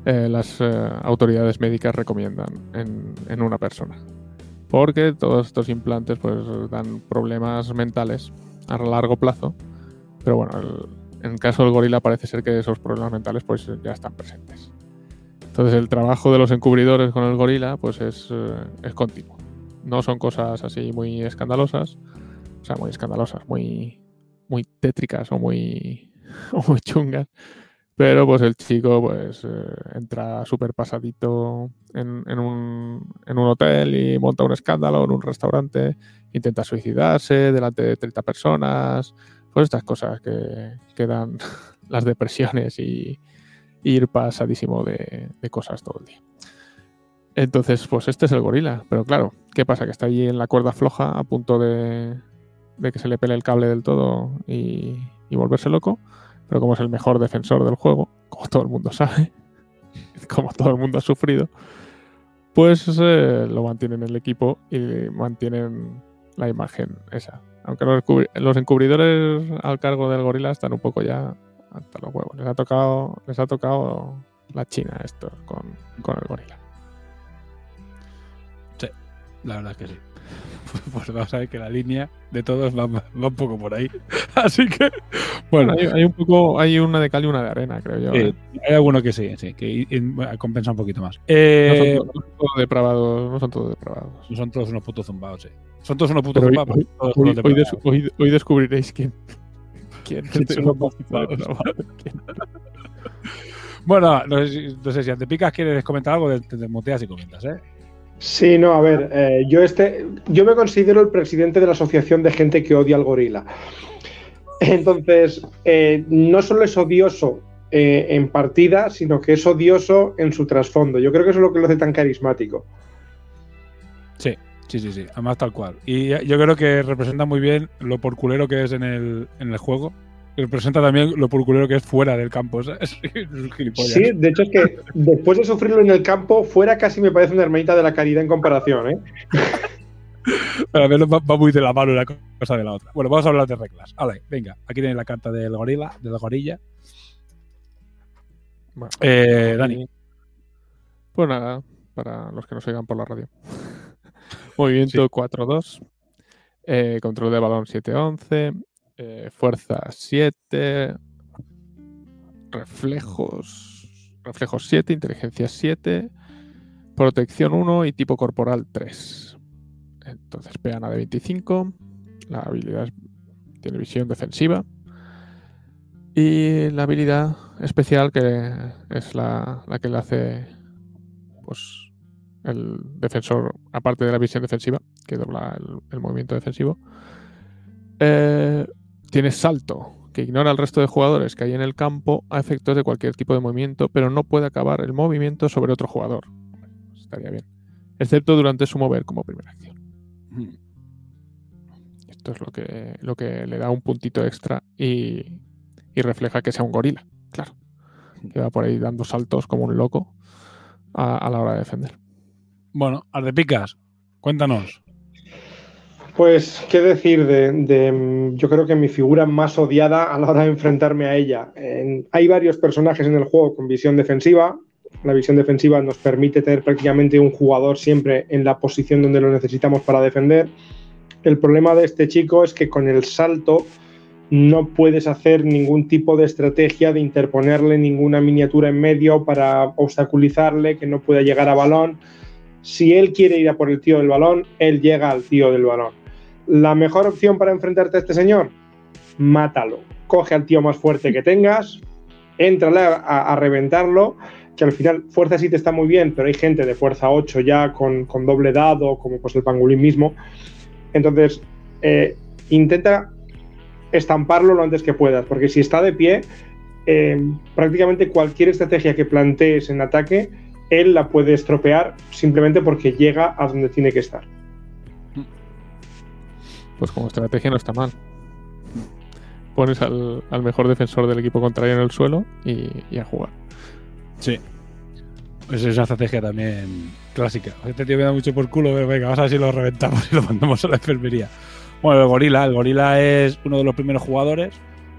eh, 0.04 0.28
las 0.28 0.60
eh, 0.60 0.90
autoridades 1.02 1.60
médicas 1.60 1.94
recomiendan 1.94 2.48
en, 2.74 3.14
en 3.28 3.42
una 3.42 3.58
persona. 3.58 3.96
Porque 4.68 5.12
todos 5.12 5.48
estos 5.48 5.68
implantes 5.68 6.18
pues, 6.18 6.36
dan 6.70 7.00
problemas 7.08 7.74
mentales 7.74 8.32
a 8.68 8.78
largo 8.78 9.16
plazo. 9.16 9.54
Pero 10.24 10.36
bueno, 10.36 10.88
en 11.22 11.32
el 11.32 11.38
caso 11.40 11.64
del 11.64 11.72
gorila 11.72 12.00
parece 12.00 12.26
ser 12.26 12.42
que 12.42 12.58
esos 12.58 12.78
problemas 12.78 13.12
mentales 13.12 13.42
pues, 13.44 13.68
ya 13.82 13.92
están 13.92 14.14
presentes. 14.14 14.70
Entonces 15.44 15.74
el 15.74 15.88
trabajo 15.88 16.32
de 16.32 16.38
los 16.38 16.52
encubridores 16.52 17.10
con 17.10 17.24
el 17.24 17.36
gorila 17.36 17.76
pues 17.76 18.00
es, 18.00 18.28
es 18.82 18.94
continuo. 18.94 19.36
No 19.84 20.02
son 20.02 20.18
cosas 20.18 20.62
así 20.62 20.92
muy 20.92 21.22
escandalosas, 21.22 21.96
o 22.60 22.64
sea, 22.64 22.76
muy 22.76 22.90
escandalosas, 22.90 23.48
muy, 23.48 24.00
muy 24.48 24.64
tétricas 24.64 25.30
o 25.32 25.38
muy, 25.38 26.12
o 26.52 26.62
muy 26.66 26.80
chungas. 26.80 27.26
Pero 27.96 28.26
pues 28.26 28.40
el 28.40 28.54
chico 28.54 29.02
pues 29.02 29.44
eh, 29.44 29.48
entra 29.94 30.46
súper 30.46 30.72
pasadito 30.72 31.70
en, 31.92 32.08
un, 32.38 33.12
en 33.26 33.38
un 33.38 33.46
hotel 33.46 33.94
y 33.94 34.18
monta 34.18 34.42
un 34.42 34.52
escándalo 34.52 35.04
en 35.04 35.10
un 35.10 35.20
restaurante, 35.20 35.98
intenta 36.32 36.64
suicidarse 36.64 37.52
delante 37.52 37.82
de 37.82 37.96
30 37.96 38.22
personas, 38.22 39.14
pues 39.52 39.64
estas 39.64 39.82
cosas 39.82 40.18
que, 40.22 40.78
que 40.94 41.06
dan 41.06 41.36
las 41.90 42.04
depresiones 42.06 42.78
y, 42.78 43.20
y 43.82 43.92
ir 43.92 44.08
pasadísimo 44.08 44.82
de, 44.82 45.28
de 45.38 45.50
cosas 45.50 45.82
todo 45.82 45.98
el 46.00 46.06
día. 46.06 46.22
Entonces, 47.34 47.86
pues 47.86 48.08
este 48.08 48.26
es 48.26 48.32
el 48.32 48.40
gorila. 48.40 48.84
Pero 48.88 49.04
claro, 49.04 49.32
¿qué 49.54 49.64
pasa? 49.64 49.84
Que 49.84 49.90
está 49.90 50.06
allí 50.06 50.26
en 50.26 50.38
la 50.38 50.46
cuerda 50.46 50.72
floja 50.72 51.10
a 51.10 51.24
punto 51.24 51.58
de, 51.58 52.18
de 52.76 52.92
que 52.92 52.98
se 52.98 53.08
le 53.08 53.18
pele 53.18 53.34
el 53.34 53.42
cable 53.42 53.68
del 53.68 53.82
todo 53.82 54.32
y, 54.46 54.96
y 55.28 55.36
volverse 55.36 55.68
loco. 55.68 55.98
Pero 56.48 56.60
como 56.60 56.74
es 56.74 56.80
el 56.80 56.88
mejor 56.88 57.18
defensor 57.18 57.64
del 57.64 57.76
juego, 57.76 58.08
como 58.28 58.48
todo 58.48 58.62
el 58.62 58.68
mundo 58.68 58.90
sabe, 58.90 59.32
como 60.28 60.50
todo 60.52 60.70
el 60.70 60.76
mundo 60.76 60.98
ha 60.98 61.00
sufrido, 61.00 61.48
pues 62.54 62.88
eh, 63.00 63.46
lo 63.48 63.62
mantienen 63.62 64.02
en 64.02 64.08
el 64.08 64.16
equipo 64.16 64.58
y 64.70 64.78
mantienen 65.10 66.02
la 66.36 66.48
imagen 66.48 66.98
esa. 67.12 67.40
Aunque 67.64 67.84
los, 67.84 68.02
los 68.34 68.56
encubridores 68.56 69.48
al 69.62 69.78
cargo 69.78 70.10
del 70.10 70.22
gorila 70.22 70.50
están 70.50 70.72
un 70.72 70.80
poco 70.80 71.02
ya 71.02 71.34
hasta 71.70 71.98
los 72.00 72.12
huevos. 72.12 72.36
Les 72.36 72.46
ha 72.46 72.54
tocado, 72.54 73.22
les 73.26 73.38
ha 73.38 73.46
tocado 73.46 74.16
la 74.52 74.64
China 74.64 75.00
esto 75.04 75.30
con, 75.44 75.76
con 76.02 76.16
el 76.16 76.26
gorila. 76.26 76.59
La 79.44 79.56
verdad 79.56 79.72
es 79.72 79.78
que 79.78 79.86
sí. 79.88 79.94
Pues 80.92 81.08
vamos 81.12 81.34
a 81.34 81.38
ver 81.38 81.48
que 81.48 81.58
la 81.58 81.68
línea 81.68 82.08
de 82.30 82.42
todos 82.44 82.76
va, 82.78 82.86
va 82.86 83.02
un 83.14 83.34
poco 83.34 83.58
por 83.58 83.74
ahí. 83.74 83.90
Así 84.36 84.66
que, 84.68 84.88
bueno, 85.50 85.72
hay, 85.76 85.86
hay 85.86 86.04
un 86.04 86.12
poco, 86.12 86.60
hay 86.60 86.78
una 86.78 87.00
de 87.00 87.10
cal 87.10 87.24
y 87.24 87.26
una 87.26 87.42
de 87.42 87.48
arena, 87.50 87.80
creo 87.82 87.98
yo. 87.98 88.12
¿eh? 88.14 88.32
hay 88.68 88.74
alguno 88.76 89.02
que 89.02 89.12
sí, 89.12 89.32
sí, 89.36 89.52
que 89.54 89.86
compensa 90.38 90.70
un 90.70 90.76
poquito 90.76 91.00
más. 91.00 91.16
No, 91.16 91.22
Eh, 91.26 91.96
son, 91.98 92.06
to- 92.06 92.12
no 92.14 92.22
son 92.22 92.30
todos 92.38 92.50
depravados, 92.58 93.30
no 93.32 93.40
son 93.40 93.50
todos 93.50 93.68
depravados. 93.70 94.12
no 94.30 94.36
son 94.36 94.50
todos 94.52 94.68
unos 94.70 94.82
putos 94.84 95.06
zumbados, 95.06 95.42
sí. 95.42 95.48
Son 95.82 95.98
todos 95.98 96.12
unos 96.12 96.22
putos 96.22 96.44
zumbados. 96.44 96.76
hoy- 96.76 96.86
todos 96.98 97.12
hoy- 97.16 97.40
hoy 97.42 97.54
des- 97.54 97.76
hoy- 97.82 98.12
hoy 98.18 98.30
descubriréis 98.30 98.92
quién, 98.92 99.12
quién 100.04 100.24
¿Quién 100.32 100.46
son 100.48 100.64
los 100.66 100.76
Bueno, 103.84 104.22
no 104.26 104.38
sé, 104.38 104.48
si, 104.48 104.76
no 104.84 104.90
sé 104.92 105.02
si 105.02 105.16
te 105.16 105.26
picas, 105.26 105.52
quieres 105.52 105.82
comentar 105.82 106.14
algo, 106.14 106.30
te, 106.30 106.40
te 106.46 106.56
desmuteas 106.56 107.02
y 107.02 107.06
comentas, 107.06 107.44
¿eh? 107.44 107.56
Sí, 108.20 108.58
no, 108.58 108.74
a 108.74 108.82
ver, 108.82 109.08
eh, 109.14 109.44
yo 109.48 109.62
este, 109.62 110.06
yo 110.28 110.44
me 110.44 110.54
considero 110.54 111.00
el 111.00 111.08
presidente 111.08 111.58
de 111.58 111.64
la 111.64 111.72
asociación 111.72 112.22
de 112.22 112.30
gente 112.30 112.62
que 112.62 112.74
odia 112.74 112.96
al 112.96 113.02
gorila. 113.02 113.46
Entonces, 114.60 115.40
eh, 115.64 116.04
no 116.08 116.42
solo 116.42 116.62
es 116.62 116.76
odioso 116.76 117.40
eh, 117.70 118.08
en 118.10 118.28
partida, 118.28 118.90
sino 118.90 119.22
que 119.22 119.32
es 119.32 119.46
odioso 119.46 120.14
en 120.18 120.34
su 120.34 120.46
trasfondo. 120.46 120.98
Yo 120.98 121.10
creo 121.12 121.24
que 121.24 121.30
eso 121.30 121.38
es 121.38 121.42
lo 121.42 121.50
que 121.50 121.60
lo 121.60 121.64
hace 121.64 121.76
tan 121.76 121.94
carismático. 121.94 122.66
Sí, 124.18 124.34
sí, 124.68 124.80
sí, 124.80 124.92
sí, 124.92 125.06
además 125.12 125.38
tal 125.38 125.52
cual. 125.52 125.76
Y 125.86 126.08
yo 126.26 126.38
creo 126.38 126.56
que 126.56 126.82
representa 126.82 127.24
muy 127.24 127.40
bien 127.40 127.70
lo 127.78 127.96
por 127.96 128.16
culero 128.16 128.48
que 128.48 128.64
es 128.64 128.72
en 128.72 128.82
el, 128.82 129.28
en 129.38 129.50
el 129.50 129.58
juego. 129.58 129.94
Representa 130.42 130.80
también 130.80 131.12
lo 131.16 131.28
por 131.28 131.44
culero 131.44 131.66
que 131.68 131.76
es 131.76 131.82
fuera 131.82 132.16
del 132.16 132.30
campo, 132.30 132.62
¿sabes? 132.62 132.98
Es 133.14 133.28
un 133.30 133.50
gilipollas. 133.52 133.92
Sí, 133.92 134.10
de 134.14 134.28
hecho 134.28 134.42
es 134.42 134.50
que 134.50 134.78
después 134.94 135.38
de 135.38 135.44
sufrirlo 135.44 135.80
en 135.80 135.90
el 135.90 136.02
campo, 136.02 136.44
fuera 136.44 136.78
casi 136.78 137.00
me 137.00 137.10
parece 137.10 137.32
una 137.34 137.42
hermanita 137.42 137.74
de 137.76 137.82
la 137.82 137.94
caridad 137.94 138.22
en 138.22 138.28
comparación, 138.28 138.90
¿eh? 138.90 138.98
Pero 140.72 140.84
a 140.84 140.88
ver, 140.88 141.00
va, 141.12 141.18
va 141.18 141.36
muy 141.36 141.50
de 141.50 141.60
la 141.62 141.72
mano 141.72 141.92
una 141.92 142.04
cosa 142.04 142.56
de 142.56 142.62
la 142.64 142.74
otra. 142.74 142.90
Bueno, 142.94 143.08
vamos 143.10 143.24
a 143.26 143.30
hablar 143.30 143.46
de 143.46 143.56
reglas. 143.56 143.94
Vale, 143.94 144.22
venga, 144.28 144.56
aquí 144.66 144.80
tenéis 144.80 144.96
la 144.96 145.04
carta 145.04 145.32
del 145.32 145.56
gorila, 145.56 145.92
de 146.00 146.10
la 146.10 146.18
gorilla. 146.18 146.60
Bueno, 148.74 148.90
Eh, 149.00 149.56
Dani. 149.58 149.88
Pues 151.12 151.28
nada, 151.28 151.62
para 151.94 152.30
los 152.32 152.46
que 152.46 152.54
nos 152.54 152.66
oigan 152.68 152.86
por 152.86 152.96
la 152.96 153.04
radio. 153.04 153.28
Movimiento 154.58 155.08
4-2. 155.08 155.80
eh, 156.64 156.98
control 157.02 157.32
de 157.32 157.38
balón 157.40 157.64
7-11. 157.64 158.62
Eh, 159.02 159.30
fuerza 159.32 159.80
7. 159.88 160.94
Reflejos. 162.50 164.12
Reflejos 164.22 164.68
7. 164.68 164.92
Inteligencia 164.92 165.48
7. 165.48 166.10
Protección 166.96 167.54
1 167.54 167.86
y 167.86 167.92
tipo 167.92 168.18
corporal 168.18 168.66
3. 168.70 169.38
Entonces, 170.04 170.52
peana 170.58 170.90
de 170.90 170.96
25. 170.98 171.72
La 172.28 172.40
habilidad 172.40 172.88
tiene 173.62 173.78
visión 173.78 174.06
defensiva. 174.06 174.66
Y 176.14 176.68
la 176.70 176.82
habilidad 176.82 177.36
especial 177.60 178.12
que 178.12 178.52
es 178.90 179.14
la, 179.14 179.64
la 179.66 179.78
que 179.78 179.88
le 179.88 179.96
hace 179.96 180.46
pues 181.46 181.90
el 182.44 182.80
defensor, 182.96 183.54
aparte 183.72 184.04
de 184.04 184.12
la 184.12 184.18
visión 184.18 184.42
defensiva, 184.42 184.78
que 185.06 185.16
dobla 185.16 185.56
el, 185.58 185.80
el 185.90 186.00
movimiento 186.00 186.34
defensivo, 186.34 186.78
eh, 187.98 188.66
tiene 189.10 189.30
salto, 189.30 189.92
que 190.12 190.22
ignora 190.22 190.50
al 190.50 190.58
resto 190.58 190.80
de 190.80 190.86
jugadores 190.86 191.34
que 191.34 191.44
hay 191.44 191.52
en 191.52 191.60
el 191.60 191.74
campo 191.74 192.24
a 192.30 192.40
efectos 192.40 192.76
de 192.76 192.82
cualquier 192.82 193.14
tipo 193.14 193.34
de 193.34 193.40
movimiento, 193.40 193.88
pero 193.88 194.10
no 194.10 194.24
puede 194.24 194.46
acabar 194.46 194.80
el 194.80 194.92
movimiento 194.92 195.48
sobre 195.48 195.72
otro 195.72 195.86
jugador. 195.88 196.26
Estaría 196.96 197.30
bien. 197.30 197.44
Excepto 197.98 198.36
durante 198.36 198.66
su 198.66 198.78
mover 198.78 199.04
como 199.04 199.24
primera 199.24 199.50
acción. 199.50 199.76
Esto 202.08 202.32
es 202.32 202.40
lo 202.40 202.46
que, 202.46 202.96
lo 203.00 203.14
que 203.16 203.46
le 203.46 203.58
da 203.58 203.70
un 203.70 203.82
puntito 203.82 204.24
extra 204.24 204.62
y, 204.76 205.40
y 205.94 206.02
refleja 206.02 206.42
que 206.42 206.52
sea 206.52 206.64
un 206.64 206.72
gorila, 206.72 207.04
claro. 207.30 207.54
Que 208.32 208.40
va 208.40 208.50
por 208.50 208.64
ahí 208.64 208.78
dando 208.78 209.04
saltos 209.04 209.46
como 209.46 209.64
un 209.64 209.76
loco 209.76 210.14
a, 210.94 211.16
a 211.18 211.30
la 211.30 211.40
hora 211.40 211.52
de 211.52 211.58
defender. 211.60 211.98
Bueno, 212.72 213.06
Ardepicas, 213.12 213.76
cuéntanos. 214.20 214.82
Pues, 216.16 216.64
¿qué 216.70 216.80
decir 216.80 217.26
de, 217.26 217.52
de, 217.52 218.32
Yo 218.34 218.48
creo 218.48 218.66
que 218.66 218.74
mi 218.74 218.88
figura 218.88 219.26
más 219.26 219.58
odiada 219.58 220.04
a 220.04 220.18
la 220.18 220.30
hora 220.30 220.42
de 220.42 220.50
enfrentarme 220.50 221.06
a 221.06 221.16
ella. 221.16 221.52
Hay 222.12 222.28
varios 222.28 222.56
personajes 222.58 223.06
en 223.06 223.14
el 223.14 223.24
juego 223.24 223.56
con 223.56 223.68
visión 223.68 223.96
defensiva. 223.96 224.58
La 225.04 225.14
visión 225.14 225.36
defensiva 225.36 225.80
nos 225.80 225.96
permite 225.98 226.42
tener 226.42 226.62
prácticamente 226.62 227.18
un 227.18 227.30
jugador 227.30 227.78
siempre 227.78 228.26
en 228.28 228.44
la 228.44 228.58
posición 228.58 229.02
donde 229.02 229.20
lo 229.20 229.32
necesitamos 229.32 229.82
para 229.82 230.00
defender. 230.00 230.48
El 231.22 231.38
problema 231.38 231.74
de 231.74 231.84
este 231.84 232.08
chico 232.08 232.44
es 232.44 232.54
que 232.54 232.68
con 232.68 232.88
el 232.88 233.04
salto 233.04 233.66
no 234.30 234.68
puedes 234.68 235.06
hacer 235.06 235.44
ningún 235.44 235.88
tipo 235.88 236.16
de 236.16 236.24
estrategia 236.24 236.92
de 236.92 237.00
interponerle 237.00 237.78
ninguna 237.78 238.20
miniatura 238.20 238.68
en 238.68 238.80
medio 238.80 239.24
para 239.24 239.64
obstaculizarle, 239.76 240.78
que 240.78 240.86
no 240.86 241.00
pueda 241.00 241.22
llegar 241.22 241.48
a 241.48 241.54
balón. 241.54 241.98
Si 242.62 242.94
él 242.94 243.12
quiere 243.12 243.38
ir 243.38 243.48
a 243.48 243.56
por 243.56 243.70
el 243.70 243.80
tío 243.80 243.98
del 243.98 244.08
balón, 244.08 244.46
él 244.58 244.80
llega 244.80 245.10
al 245.10 245.22
tío 245.22 245.50
del 245.50 245.64
balón. 245.64 245.99
La 246.50 246.74
mejor 246.74 247.06
opción 247.06 247.38
para 247.38 247.52
enfrentarte 247.52 247.96
a 247.96 248.00
este 248.00 248.12
señor, 248.12 248.50
mátalo. 249.18 249.78
Coge 250.08 250.34
al 250.34 250.46
tío 250.46 250.60
más 250.60 250.76
fuerte 250.76 251.12
que 251.12 251.22
tengas, 251.22 251.80
éntrale 252.38 252.80
a, 252.80 253.36
reventarlo, 253.36 254.16
que 254.56 254.64
al 254.64 254.72
final 254.72 255.04
fuerza 255.10 255.38
7 255.38 255.54
está 255.54 255.70
muy 255.70 255.86
bien, 255.86 256.12
pero 256.12 256.26
hay 256.26 256.34
gente 256.34 256.66
de 256.66 256.74
fuerza 256.74 257.08
8 257.08 257.38
ya 257.42 257.72
con, 257.72 258.04
con 258.04 258.26
doble 258.26 258.50
dado, 258.50 258.98
como 258.98 259.20
pues 259.20 259.36
el 259.36 259.44
pangolín 259.44 259.80
mismo. 259.80 260.16
Entonces, 260.92 261.40
eh, 261.82 262.16
intenta 262.48 263.12
estamparlo 263.92 264.54
lo 264.54 264.64
antes 264.64 264.82
que 264.82 264.92
puedas, 264.92 265.24
porque 265.26 265.48
si 265.48 265.60
está 265.60 265.80
de 265.80 265.92
pie, 265.92 266.22
eh, 266.86 267.16
prácticamente 267.54 268.08
cualquier 268.08 268.48
estrategia 268.48 268.96
que 268.96 269.04
plantees 269.04 269.70
en 269.70 269.80
ataque, 269.82 270.28
él 270.70 270.94
la 270.94 271.10
puede 271.10 271.32
estropear 271.32 271.94
simplemente 272.10 272.60
porque 272.60 272.90
llega 272.90 273.36
a 273.38 273.46
donde 273.46 273.68
tiene 273.68 273.92
que 273.92 274.00
estar. 274.00 274.39
Pues 276.80 276.90
como 276.90 277.06
estrategia 277.06 277.50
no 277.50 277.56
está 277.56 277.72
mal. 277.72 277.92
Pones 279.54 279.80
al, 279.82 280.22
mejor 280.42 280.66
defensor 280.66 281.06
del 281.06 281.18
equipo 281.18 281.40
contrario 281.40 281.74
en 281.74 281.80
el 281.80 281.90
suelo 281.90 282.24
y, 282.44 282.98
a 282.98 283.04
jugar. 283.04 283.28
Sí. 284.18 284.40
Pues 285.46 285.62
es 285.62 285.74
una 285.74 285.82
estrategia 285.82 286.22
también 286.22 286.90
clásica. 287.14 287.52
Este 287.66 287.84
tío 287.84 287.98
me 287.98 288.04
da 288.04 288.12
mucho 288.12 288.32
por 288.32 288.48
culo, 288.48 288.72
pero 288.74 288.88
venga, 288.88 289.06
vamos 289.06 289.18
a 289.18 289.22
ver 289.22 289.30
si 289.30 289.38
lo 289.38 289.52
reventamos 289.52 290.10
y 290.10 290.14
lo 290.16 290.22
mandamos 290.22 290.64
a 290.64 290.68
la 290.68 290.76
enfermería. 290.76 291.28
Bueno, 291.82 292.02
el 292.02 292.08
gorila, 292.08 292.44
el 292.44 292.54
gorila 292.54 293.00
es 293.00 293.38
uno 293.44 293.58
de 293.58 293.64
los 293.64 293.74
primeros 293.74 294.02
jugadores, 294.02 294.54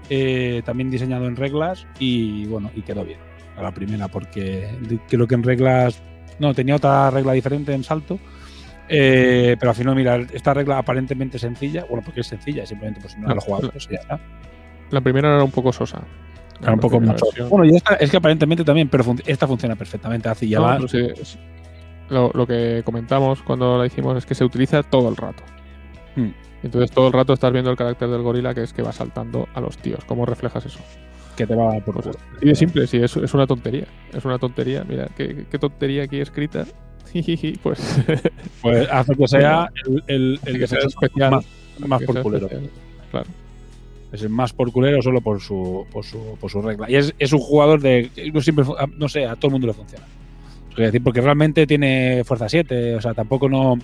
eh, 0.08 0.62
también 0.64 0.90
diseñado 0.90 1.26
en 1.26 1.36
reglas 1.36 1.86
y 1.98 2.46
bueno, 2.46 2.70
y 2.74 2.82
quedó 2.82 3.04
bien 3.04 3.18
a 3.56 3.62
la 3.62 3.72
primera 3.72 4.08
porque 4.08 4.68
creo 5.08 5.26
que 5.26 5.34
en 5.34 5.42
reglas, 5.42 6.00
no, 6.38 6.54
tenía 6.54 6.76
otra 6.76 7.10
regla 7.10 7.32
diferente 7.32 7.72
en 7.72 7.82
salto, 7.82 8.18
eh, 8.92 9.56
pero 9.58 9.70
al 9.70 9.76
final, 9.76 9.94
mira, 9.96 10.16
esta 10.32 10.54
regla 10.54 10.78
aparentemente 10.78 11.38
sencilla, 11.38 11.84
bueno, 11.88 12.02
porque 12.04 12.20
es 12.20 12.26
sencilla, 12.26 12.64
simplemente 12.66 13.00
pues 13.00 13.16
no 13.18 13.28
a 13.28 13.34
los 13.34 13.44
jugadores 13.44 13.86
y 13.90 13.94
ya 13.94 14.00
está. 14.00 14.20
La 14.90 15.00
primera 15.00 15.34
era 15.34 15.42
un 15.44 15.50
poco 15.50 15.72
sosa. 15.72 16.02
Era 16.60 16.74
un 16.74 16.78
poco 16.80 17.00
versión. 17.00 17.48
Bueno, 17.48 17.64
y 17.64 17.74
esta 17.76 17.94
es 17.94 18.10
que 18.10 18.18
aparentemente 18.18 18.62
también, 18.64 18.88
pero 18.88 19.02
fun- 19.02 19.20
esta 19.26 19.46
funciona 19.48 19.74
perfectamente. 19.74 20.28
Así 20.28 20.48
ya 20.48 20.58
No, 20.58 20.64
va. 20.64 20.76
pero 20.76 20.88
sí, 20.88 20.98
es- 21.20 21.38
lo, 22.10 22.30
lo 22.34 22.46
que 22.46 22.82
comentamos 22.84 23.42
cuando 23.42 23.78
la 23.78 23.86
hicimos 23.86 24.16
es 24.18 24.26
que 24.26 24.34
se 24.34 24.44
utiliza 24.44 24.82
todo 24.82 25.08
el 25.08 25.16
rato. 25.16 25.42
Hmm. 26.14 26.28
Entonces 26.62 26.90
todo 26.92 27.08
el 27.08 27.12
rato 27.14 27.32
estás 27.32 27.50
viendo 27.52 27.70
el 27.70 27.76
carácter 27.76 28.08
del 28.08 28.22
gorila 28.22 28.54
que 28.54 28.62
es 28.62 28.72
que 28.72 28.82
va 28.82 28.92
saltando 28.92 29.48
a 29.54 29.60
los 29.60 29.78
tíos. 29.78 30.04
¿Cómo 30.04 30.26
reflejas 30.26 30.66
eso? 30.66 30.80
que 31.34 31.46
te 31.46 31.54
va 31.54 31.72
por 31.80 31.94
Pues 31.94 32.08
así 32.08 32.46
de 32.46 32.54
simple, 32.54 32.86
sí, 32.86 32.98
es, 32.98 33.16
es 33.16 33.32
una 33.32 33.46
tontería. 33.46 33.86
Es 34.12 34.22
una 34.26 34.38
tontería. 34.38 34.84
Mira, 34.86 35.08
qué, 35.16 35.46
qué 35.50 35.58
tontería 35.58 36.02
aquí 36.04 36.20
escrita. 36.20 36.66
Pues 37.62 37.78
Pues 38.62 38.88
hace 38.90 39.14
que 39.14 39.28
sea 39.28 39.68
el, 39.86 40.02
el, 40.06 40.40
el 40.46 40.58
que 40.58 40.66
sea 40.66 40.78
especial. 40.80 41.30
más, 41.30 41.44
más 41.78 42.02
por 42.02 42.22
culero. 42.22 42.46
especial. 42.46 42.70
Claro. 43.10 43.26
Es 44.12 44.22
el 44.22 44.28
más 44.28 44.52
por 44.52 44.70
culero 44.72 45.00
solo 45.02 45.20
por 45.20 45.40
su, 45.40 45.86
por 45.90 46.04
su, 46.04 46.36
por 46.40 46.50
su 46.50 46.60
regla. 46.62 46.90
Y 46.90 46.96
es, 46.96 47.14
es 47.18 47.32
un 47.32 47.40
jugador 47.40 47.80
de. 47.80 48.10
No, 48.32 48.40
siempre, 48.40 48.64
no 48.96 49.08
sé, 49.08 49.26
a 49.26 49.36
todo 49.36 49.48
el 49.48 49.52
mundo 49.52 49.66
le 49.66 49.72
funciona. 49.72 50.04
Es 50.72 50.76
decir, 50.76 51.02
porque 51.02 51.20
realmente 51.20 51.66
tiene 51.66 52.22
fuerza 52.24 52.48
7. 52.48 52.96
O 52.96 53.00
sea, 53.00 53.14
tampoco 53.14 53.48
no. 53.48 53.78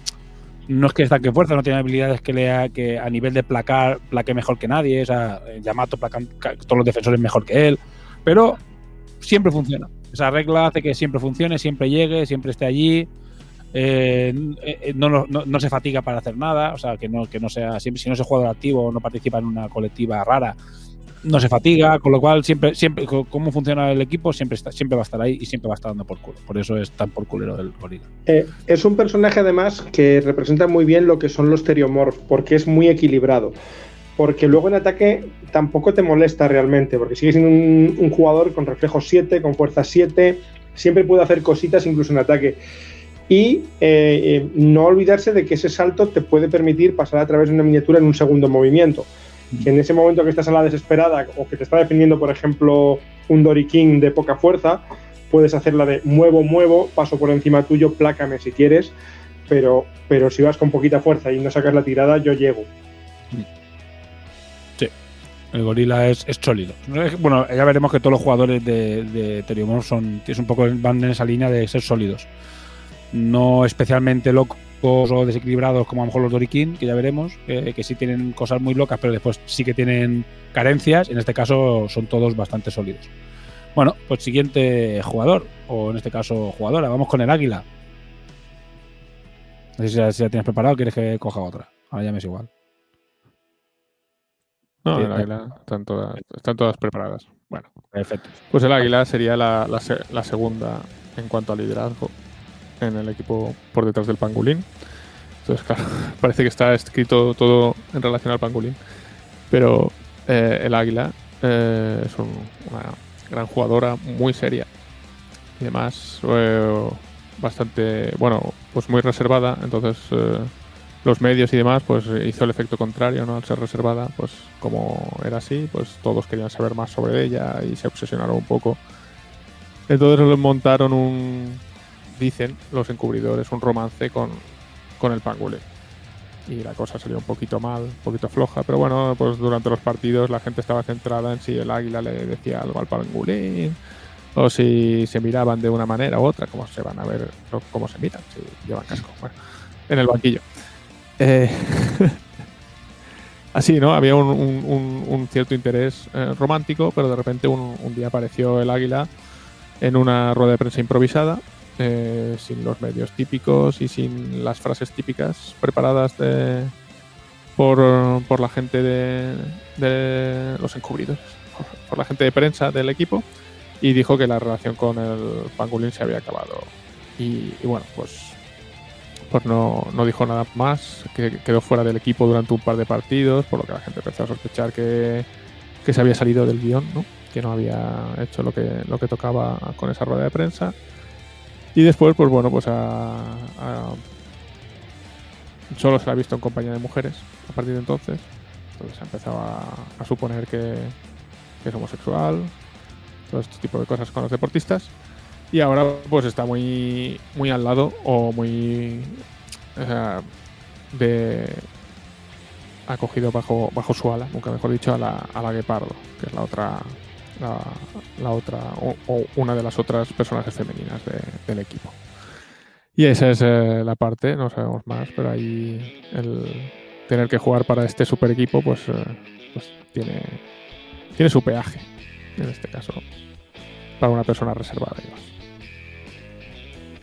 No 0.69 0.87
es 0.87 0.93
que 0.93 1.03
destaque 1.03 1.33
fuerza, 1.33 1.55
no 1.55 1.63
tiene 1.63 1.79
habilidades 1.79 2.21
que, 2.21 2.35
lea, 2.35 2.69
que 2.69 2.99
a 2.99 3.09
nivel 3.09 3.33
de 3.33 3.43
placar 3.43 4.01
plaque 4.11 4.35
mejor 4.35 4.59
que 4.59 4.69
nadie. 4.69 5.01
O 5.03 5.07
sea, 5.07 5.41
Yamato 5.63 5.97
placan 5.97 6.27
ca- 6.39 6.57
todos 6.57 6.77
los 6.79 6.85
defensores 6.85 7.19
mejor 7.19 7.47
que 7.47 7.69
él. 7.69 7.79
Pero 8.23 8.59
siempre 9.21 9.51
funciona. 9.51 9.89
Esa 10.13 10.31
regla 10.31 10.67
hace 10.69 10.83
que 10.83 10.95
siempre 10.95 11.21
funcione, 11.21 11.59
siempre 11.59 11.91
llegue, 11.91 12.27
siempre 12.27 12.51
esté 12.51 12.65
allí. 12.67 13.07
Eh, 13.75 14.33
eh, 14.63 14.93
no, 14.95 15.09
no, 15.11 15.27
no- 15.29 15.61
se 15.61 15.69
fatiga 15.69 16.01
para 16.01 16.19
hacer 16.19 16.37
nada, 16.37 16.73
o 16.73 16.79
sea, 16.79 16.97
que 16.97 17.09
no, 17.09 17.27
que 17.27 17.39
no 17.39 17.49
sea, 17.51 17.79
siempre, 17.81 18.03
si 18.03 18.09
no 18.09 18.15
es 18.15 18.21
jugador 18.23 18.49
activo 18.49 18.87
o 18.87 18.93
no 18.93 19.01
participa 19.01 19.39
en 19.39 19.45
una 19.45 19.69
colectiva 19.69 20.25
rara, 20.25 20.57
no 21.25 21.39
se 21.39 21.49
fatiga, 21.51 21.99
con 21.99 22.13
lo 22.13 22.21
cual 22.21 22.45
siempre, 22.45 22.75
siempre, 22.75 23.05
cómo 23.05 23.53
funciona 23.53 23.91
el 23.93 24.01
equipo, 24.01 24.33
siempre 24.33 24.55
está, 24.55 24.73
siempre 24.73 24.97
va 24.97 25.03
a 25.03 25.05
estar 25.05 25.21
ahí 25.21 25.37
y 25.41 25.45
siempre 25.47 25.69
va 25.69 25.75
a 25.75 25.77
estar 25.77 25.91
dando 25.91 26.05
por 26.05 26.19
culo. 26.19 26.39
Por 26.47 26.57
eso 26.57 26.79
es 26.79 26.91
tan 26.93 27.11
por 27.11 27.27
culero 27.27 27.59
el 27.61 27.73
gorila. 27.79 28.05
Eh, 28.27 28.47
es 28.67 28.85
un 28.85 28.97
personaje 28.97 29.41
además 29.41 29.83
que 29.93 30.23
representa 30.23 30.67
muy 30.69 30.85
bien 30.87 31.07
lo 31.07 31.19
que 31.19 31.29
son 31.29 31.51
los 31.51 31.65
Teriomorph, 31.65 32.17
porque 32.29 32.55
es 32.55 32.67
muy 32.67 32.89
equilibrado. 32.89 33.53
Porque 34.19 34.49
luego 34.49 34.69
en 34.69 34.75
ataque 34.75 35.25
tampoco 35.53 35.95
te 35.95 36.03
molesta 36.03 36.47
realmente, 36.47 36.99
porque 36.99 37.17
sigue 37.17 37.33
siendo 37.33 37.49
un, 37.49 37.97
un 37.99 38.11
jugador 38.11 38.53
con 38.53 38.67
reflejo 38.67 39.01
7, 39.01 39.41
con 39.41 39.55
fuerza 39.55 39.85
7, 39.85 40.39
siempre 40.75 41.05
puede 41.05 41.23
hacer 41.23 41.41
cositas 41.41 41.87
incluso 41.87 42.13
en 42.13 42.19
ataque. 42.19 42.57
Y 43.29 43.63
eh, 43.81 44.21
eh, 44.41 44.47
no 44.55 44.87
olvidarse 44.87 45.33
de 45.33 45.45
que 45.45 45.55
ese 45.55 45.69
salto 45.69 46.09
te 46.09 46.23
puede 46.23 46.49
permitir 46.49 46.97
pasar 46.97 47.21
a 47.21 47.27
través 47.27 47.49
de 47.49 47.55
una 47.55 47.63
miniatura 47.63 47.99
en 47.99 48.07
un 48.07 48.15
segundo 48.15 48.49
movimiento. 48.49 49.05
Que 49.63 49.71
en 49.71 49.79
ese 49.79 49.95
momento 49.95 50.25
que 50.25 50.31
estás 50.31 50.49
a 50.49 50.53
la 50.53 50.63
desesperada 50.63 51.27
o 51.37 51.47
que 51.47 51.57
te 51.57 51.65
está 51.65 51.79
defendiendo, 51.79 52.19
por 52.19 52.31
ejemplo, 52.31 52.99
un 53.29 53.43
Dorikin 53.43 54.01
de 54.01 54.11
poca 54.11 54.37
fuerza, 54.37 54.83
puedes 55.31 55.55
hacer 55.55 55.75
la 55.75 55.87
de 55.87 56.01
muevo, 56.05 56.43
muevo, 56.43 56.89
paso 56.95 57.19
por 57.19 57.31
encima 57.31 57.63
tuyo, 57.63 57.93
plácame 57.95 58.39
si 58.39 58.53
quieres, 58.53 58.93
pero, 59.49 59.85
pero 60.09 60.31
si 60.31 60.43
vas 60.43 60.57
con 60.57 60.71
poquita 60.71 61.01
fuerza 61.01 61.33
y 61.33 61.39
no 61.41 61.51
sacas 61.51 61.75
la 61.75 61.83
tirada, 61.83 62.19
yo 62.19 62.33
llego. 62.33 62.65
El 65.53 65.63
gorila 65.63 66.09
es, 66.09 66.25
es 66.29 66.39
sólido. 66.41 66.75
Bueno, 67.19 67.47
ya 67.49 67.65
veremos 67.65 67.91
que 67.91 68.01
todos 68.01 68.13
los 68.13 68.21
jugadores 68.21 68.65
de, 68.65 69.03
de 69.05 69.43
Teriomorph 69.45 69.93
es 70.27 70.39
un 70.39 70.47
poco, 70.47 70.67
van 70.71 71.03
en 71.03 71.11
esa 71.11 71.25
línea 71.25 71.51
de 71.51 71.67
ser 71.67 71.81
sólidos. 71.81 72.27
No 73.13 73.65
especialmente 73.65 74.33
locos 74.33 74.59
o 74.83 75.27
desequilibrados 75.27 75.87
como 75.87 76.03
a 76.03 76.05
lo 76.05 76.09
mejor 76.09 76.23
los 76.23 76.33
Dorikin, 76.33 76.77
que 76.77 76.87
ya 76.87 76.95
veremos, 76.95 77.33
eh, 77.49 77.73
que 77.75 77.83
sí 77.83 77.95
tienen 77.95 78.33
cosas 78.33 78.61
muy 78.61 78.75
locas, 78.75 78.99
pero 79.01 79.13
después 79.13 79.41
sí 79.47 79.65
que 79.65 79.75
tienen 79.75 80.25
carencias. 80.53 81.09
En 81.09 81.19
este 81.19 81.33
caso 81.33 81.89
son 81.89 82.07
todos 82.07 82.37
bastante 82.37 82.71
sólidos. 82.71 83.09
Bueno, 83.75 83.97
pues 84.07 84.23
siguiente 84.23 85.01
jugador, 85.03 85.47
o 85.67 85.91
en 85.91 85.97
este 85.97 86.11
caso 86.11 86.53
jugadora. 86.59 86.89
Vamos 86.89 87.09
con 87.09 87.21
el 87.21 87.31
águila. 87.31 87.65
No 89.79 89.85
sé 89.85 89.89
si 89.89 89.97
ya, 89.97 90.13
si 90.13 90.23
ya 90.23 90.29
tienes 90.29 90.45
preparado 90.45 90.77
quieres 90.77 90.95
que 90.95 91.19
coja 91.19 91.41
otra. 91.41 91.69
Ahora 91.91 92.05
ya 92.05 92.13
me 92.13 92.19
es 92.19 92.25
igual. 92.25 92.51
No, 94.89 95.05
el 95.05 95.13
águila 95.13 95.49
están 95.61 95.85
todas, 95.85 96.15
están 96.35 96.57
todas 96.57 96.77
preparadas. 96.77 97.27
Bueno, 97.49 97.69
Perfecto. 97.91 98.29
pues 98.51 98.63
el 98.65 98.73
águila 98.73 99.05
sería 99.05 99.37
la, 99.37 99.67
la 99.69 99.81
la 100.13 100.25
segunda 100.25 100.81
en 101.17 101.29
cuanto 101.29 101.53
a 101.53 101.57
liderazgo 101.57 102.11
en 102.81 102.97
el 102.97 103.09
equipo 103.09 103.55
por 103.73 103.85
detrás 103.87 104.07
del 104.07 104.17
pangolín. 104.17 104.63
Entonces, 105.41 105.67
claro, 105.67 105.85
parece 106.21 106.43
que 106.43 106.49
está 106.49 106.75
escrito 106.75 107.35
todo 107.35 107.75
en 107.95 108.03
relación 108.03 108.33
al 108.33 108.39
pangolín. 108.39 108.75
Pero 109.51 109.91
eh, 110.27 110.61
el 110.65 110.75
águila 110.75 111.11
eh, 111.43 112.03
es 112.05 112.19
un- 112.19 112.39
una 112.71 112.83
gran 113.31 113.47
jugadora, 113.47 113.97
muy 113.97 114.33
seria. 114.35 114.67
Y 115.61 115.65
además, 115.65 116.21
eh, 116.25 116.89
bastante, 117.39 118.13
bueno, 118.19 118.53
pues 118.75 118.89
muy 118.91 119.01
reservada. 119.01 119.57
Entonces, 119.63 119.97
los 121.05 121.21
medios 121.21 121.53
y 121.53 121.57
demás, 121.57 121.83
pues 121.87 122.05
hizo 122.27 122.45
el 122.45 122.51
efecto 122.51 122.77
contrario, 122.77 123.25
¿no? 123.25 123.37
Al 123.37 123.45
ser 123.45 123.59
reservada, 123.59 124.09
pues 124.17 124.33
como 124.61 125.17
era 125.25 125.39
así, 125.39 125.69
pues 125.71 125.97
todos 126.03 126.27
querían 126.27 126.51
saber 126.51 126.75
más 126.75 126.91
sobre 126.91 127.25
ella 127.25 127.61
y 127.63 127.77
se 127.77 127.89
obsesionaron 127.89 128.37
un 128.37 128.45
poco. 128.45 128.77
Entonces 129.89 130.39
montaron 130.39 130.93
un, 130.93 131.59
dicen 132.19 132.57
los 132.73 132.91
encubridores, 132.91 133.51
un 133.53 133.61
romance 133.61 134.11
con, 134.11 134.31
con 134.99 135.13
el 135.13 135.21
pangolín. 135.21 135.61
y 136.49 136.57
la 136.63 136.75
cosa 136.75 136.99
salió 136.99 137.19
un 137.19 137.25
poquito 137.25 137.61
mal, 137.61 137.83
un 137.83 137.97
poquito 138.05 138.29
floja. 138.29 138.63
Pero 138.63 138.79
bueno, 138.79 139.15
pues 139.17 139.39
durante 139.39 139.71
los 139.71 139.79
partidos 139.79 140.31
la 140.31 140.41
gente 140.41 140.61
estaba 140.61 140.83
centrada 140.83 141.33
en 141.33 141.41
si 141.41 141.57
el 141.57 141.71
águila 141.71 142.03
le 142.03 142.27
decía 142.27 142.61
algo 142.61 142.81
al 142.81 142.87
pangolín 142.87 143.75
o 144.35 144.51
si 144.51 145.07
se 145.07 145.21
miraban 145.21 145.61
de 145.61 145.71
una 145.71 145.87
manera 145.87 146.21
u 146.21 146.25
otra, 146.25 146.47
como 146.47 146.67
se 146.67 146.83
van 146.83 146.99
a 146.99 147.05
ver, 147.05 147.31
cómo 147.73 147.89
se 147.89 147.99
miran, 147.99 148.21
si 148.35 148.69
llevan 148.69 148.85
casco. 148.85 149.09
Bueno, 149.21 149.35
en 149.89 149.99
el 149.99 150.07
banquillo. 150.07 150.41
Eh, 151.19 151.51
así, 153.53 153.81
¿no? 153.81 153.95
Había 153.95 154.15
un, 154.15 155.29
cierto 155.31 155.55
interés 155.55 156.09
eh, 156.15 156.35
romántico, 156.39 156.93
pero 156.95 157.09
de 157.09 157.17
repente 157.17 157.49
un, 157.49 157.95
día 157.95 158.09
apareció 158.09 158.61
el 158.61 158.71
águila 158.71 159.09
en 159.81 159.97
una 159.97 160.35
rueda 160.35 160.53
de 160.53 160.59
prensa 160.59 160.81
improvisada, 160.81 161.41
eh, 161.79 162.37
sin 162.39 162.65
los 162.65 162.81
medios 162.81 163.13
típicos 163.13 163.81
y 163.81 163.89
sin 163.89 164.45
las 164.45 164.61
frases 164.61 164.91
típicas 164.91 165.55
preparadas 165.61 166.17
de, 166.19 166.65
por, 167.59 168.41
la 168.41 168.49
gente 168.49 168.83
de, 168.83 170.57
los 170.61 170.77
encubridos, 170.77 171.19
por 171.89 171.99
la 171.99 172.05
gente 172.05 172.25
de 172.25 172.33
prensa 172.33 172.71
del 172.71 172.89
equipo 172.89 173.23
y 173.81 173.93
dijo 173.93 174.17
que 174.17 174.27
la 174.27 174.39
relación 174.39 174.77
con 174.77 174.99
el 174.99 175.51
pangolín 175.57 175.93
se 175.93 176.03
había 176.03 176.19
acabado. 176.19 176.63
Y, 177.19 177.53
bueno, 177.65 177.85
pues, 177.97 178.28
pues 179.31 179.45
no, 179.45 179.87
no, 179.93 180.07
dijo 180.07 180.25
nada 180.27 180.47
más, 180.55 181.05
que 181.15 181.39
quedó 181.39 181.61
fuera 181.61 181.85
del 181.85 181.97
equipo 181.97 182.27
durante 182.27 182.55
un 182.55 182.61
par 182.61 182.77
de 182.77 182.87
partidos, 182.87 183.45
por 183.47 183.61
lo 183.61 183.65
que 183.67 183.73
la 183.73 183.81
gente 183.81 184.01
empezó 184.01 184.25
a 184.25 184.27
sospechar 184.27 184.73
que, 184.73 185.25
que 185.85 185.93
se 185.93 186.01
había 186.01 186.15
salido 186.15 186.47
del 186.47 186.61
guion, 186.61 186.85
¿no? 186.95 187.05
que 187.33 187.43
no 187.43 187.53
había 187.53 188.15
hecho 188.19 188.43
lo 188.43 188.53
que, 188.53 188.83
lo 188.89 188.99
que 188.99 189.09
tocaba 189.09 189.59
con 189.77 189.91
esa 189.91 190.05
rueda 190.05 190.25
de 190.25 190.31
prensa. 190.31 190.73
Y 191.75 191.83
después, 191.83 192.17
pues 192.17 192.29
bueno, 192.29 192.51
pues 192.51 192.65
solo 195.77 195.99
se 195.99 196.07
la 196.07 196.13
ha 196.13 196.15
visto 196.15 196.35
en 196.35 196.41
compañía 196.41 196.73
de 196.73 196.79
mujeres 196.79 197.15
a 197.49 197.53
partir 197.53 197.75
de 197.75 197.81
entonces. 197.81 198.19
Entonces 198.73 199.01
ha 199.01 199.05
empezado 199.05 199.39
a, 199.39 200.05
suponer 200.05 200.47
que, 200.47 200.75
que 201.63 201.69
es 201.69 201.75
homosexual, 201.75 202.43
todo 203.31 203.41
este 203.41 203.59
tipo 203.59 203.79
de 203.79 203.87
cosas 203.87 204.11
con 204.11 204.23
los 204.23 204.33
deportistas. 204.33 204.89
Y 205.51 205.61
ahora 205.61 205.85
pues 206.11 206.25
está 206.25 206.45
muy, 206.45 207.21
muy 207.35 207.51
al 207.51 207.65
lado 207.65 207.93
o 208.05 208.33
muy 208.33 209.03
de 210.99 211.55
acogido 212.87 213.31
bajo, 213.31 213.71
bajo 213.75 213.95
su 213.95 214.13
ala, 214.13 214.27
nunca 214.33 214.51
mejor 214.51 214.73
dicho, 214.73 214.95
a 214.95 214.99
la, 214.99 215.29
a 215.33 215.43
la 215.43 215.53
Guepardo, 215.53 215.95
que 216.21 216.27
es 216.27 216.33
la 216.33 216.43
otra 216.43 216.81
la, 218.21 218.31
otra 218.31 218.59
o, 218.81 219.25
una 219.37 219.55
de 219.55 219.63
las 219.63 219.79
otras 219.79 220.13
personajes 220.13 220.55
femeninas 220.55 221.01
del 221.47 221.59
equipo. 221.59 221.93
Y 222.97 223.05
esa 223.05 223.31
es 223.31 223.43
eh, 223.43 223.83
la 223.85 223.95
parte, 223.95 224.35
no 224.35 224.51
sabemos 224.51 224.83
más, 224.87 225.09
pero 225.15 225.31
ahí 225.31 226.03
el 226.13 226.71
tener 227.09 227.29
que 227.29 227.39
jugar 227.39 227.65
para 227.65 227.85
este 227.85 228.05
super 228.05 228.31
equipo 228.31 228.61
pues, 228.61 228.89
eh, 228.89 229.05
pues 229.55 229.71
tiene, 229.93 230.23
tiene 231.17 231.31
su 231.31 231.41
peaje 231.43 231.81
en 232.37 232.49
este 232.49 232.69
caso, 232.69 232.93
para 234.01 234.13
una 234.13 234.25
persona 234.25 234.53
reservada. 234.55 234.97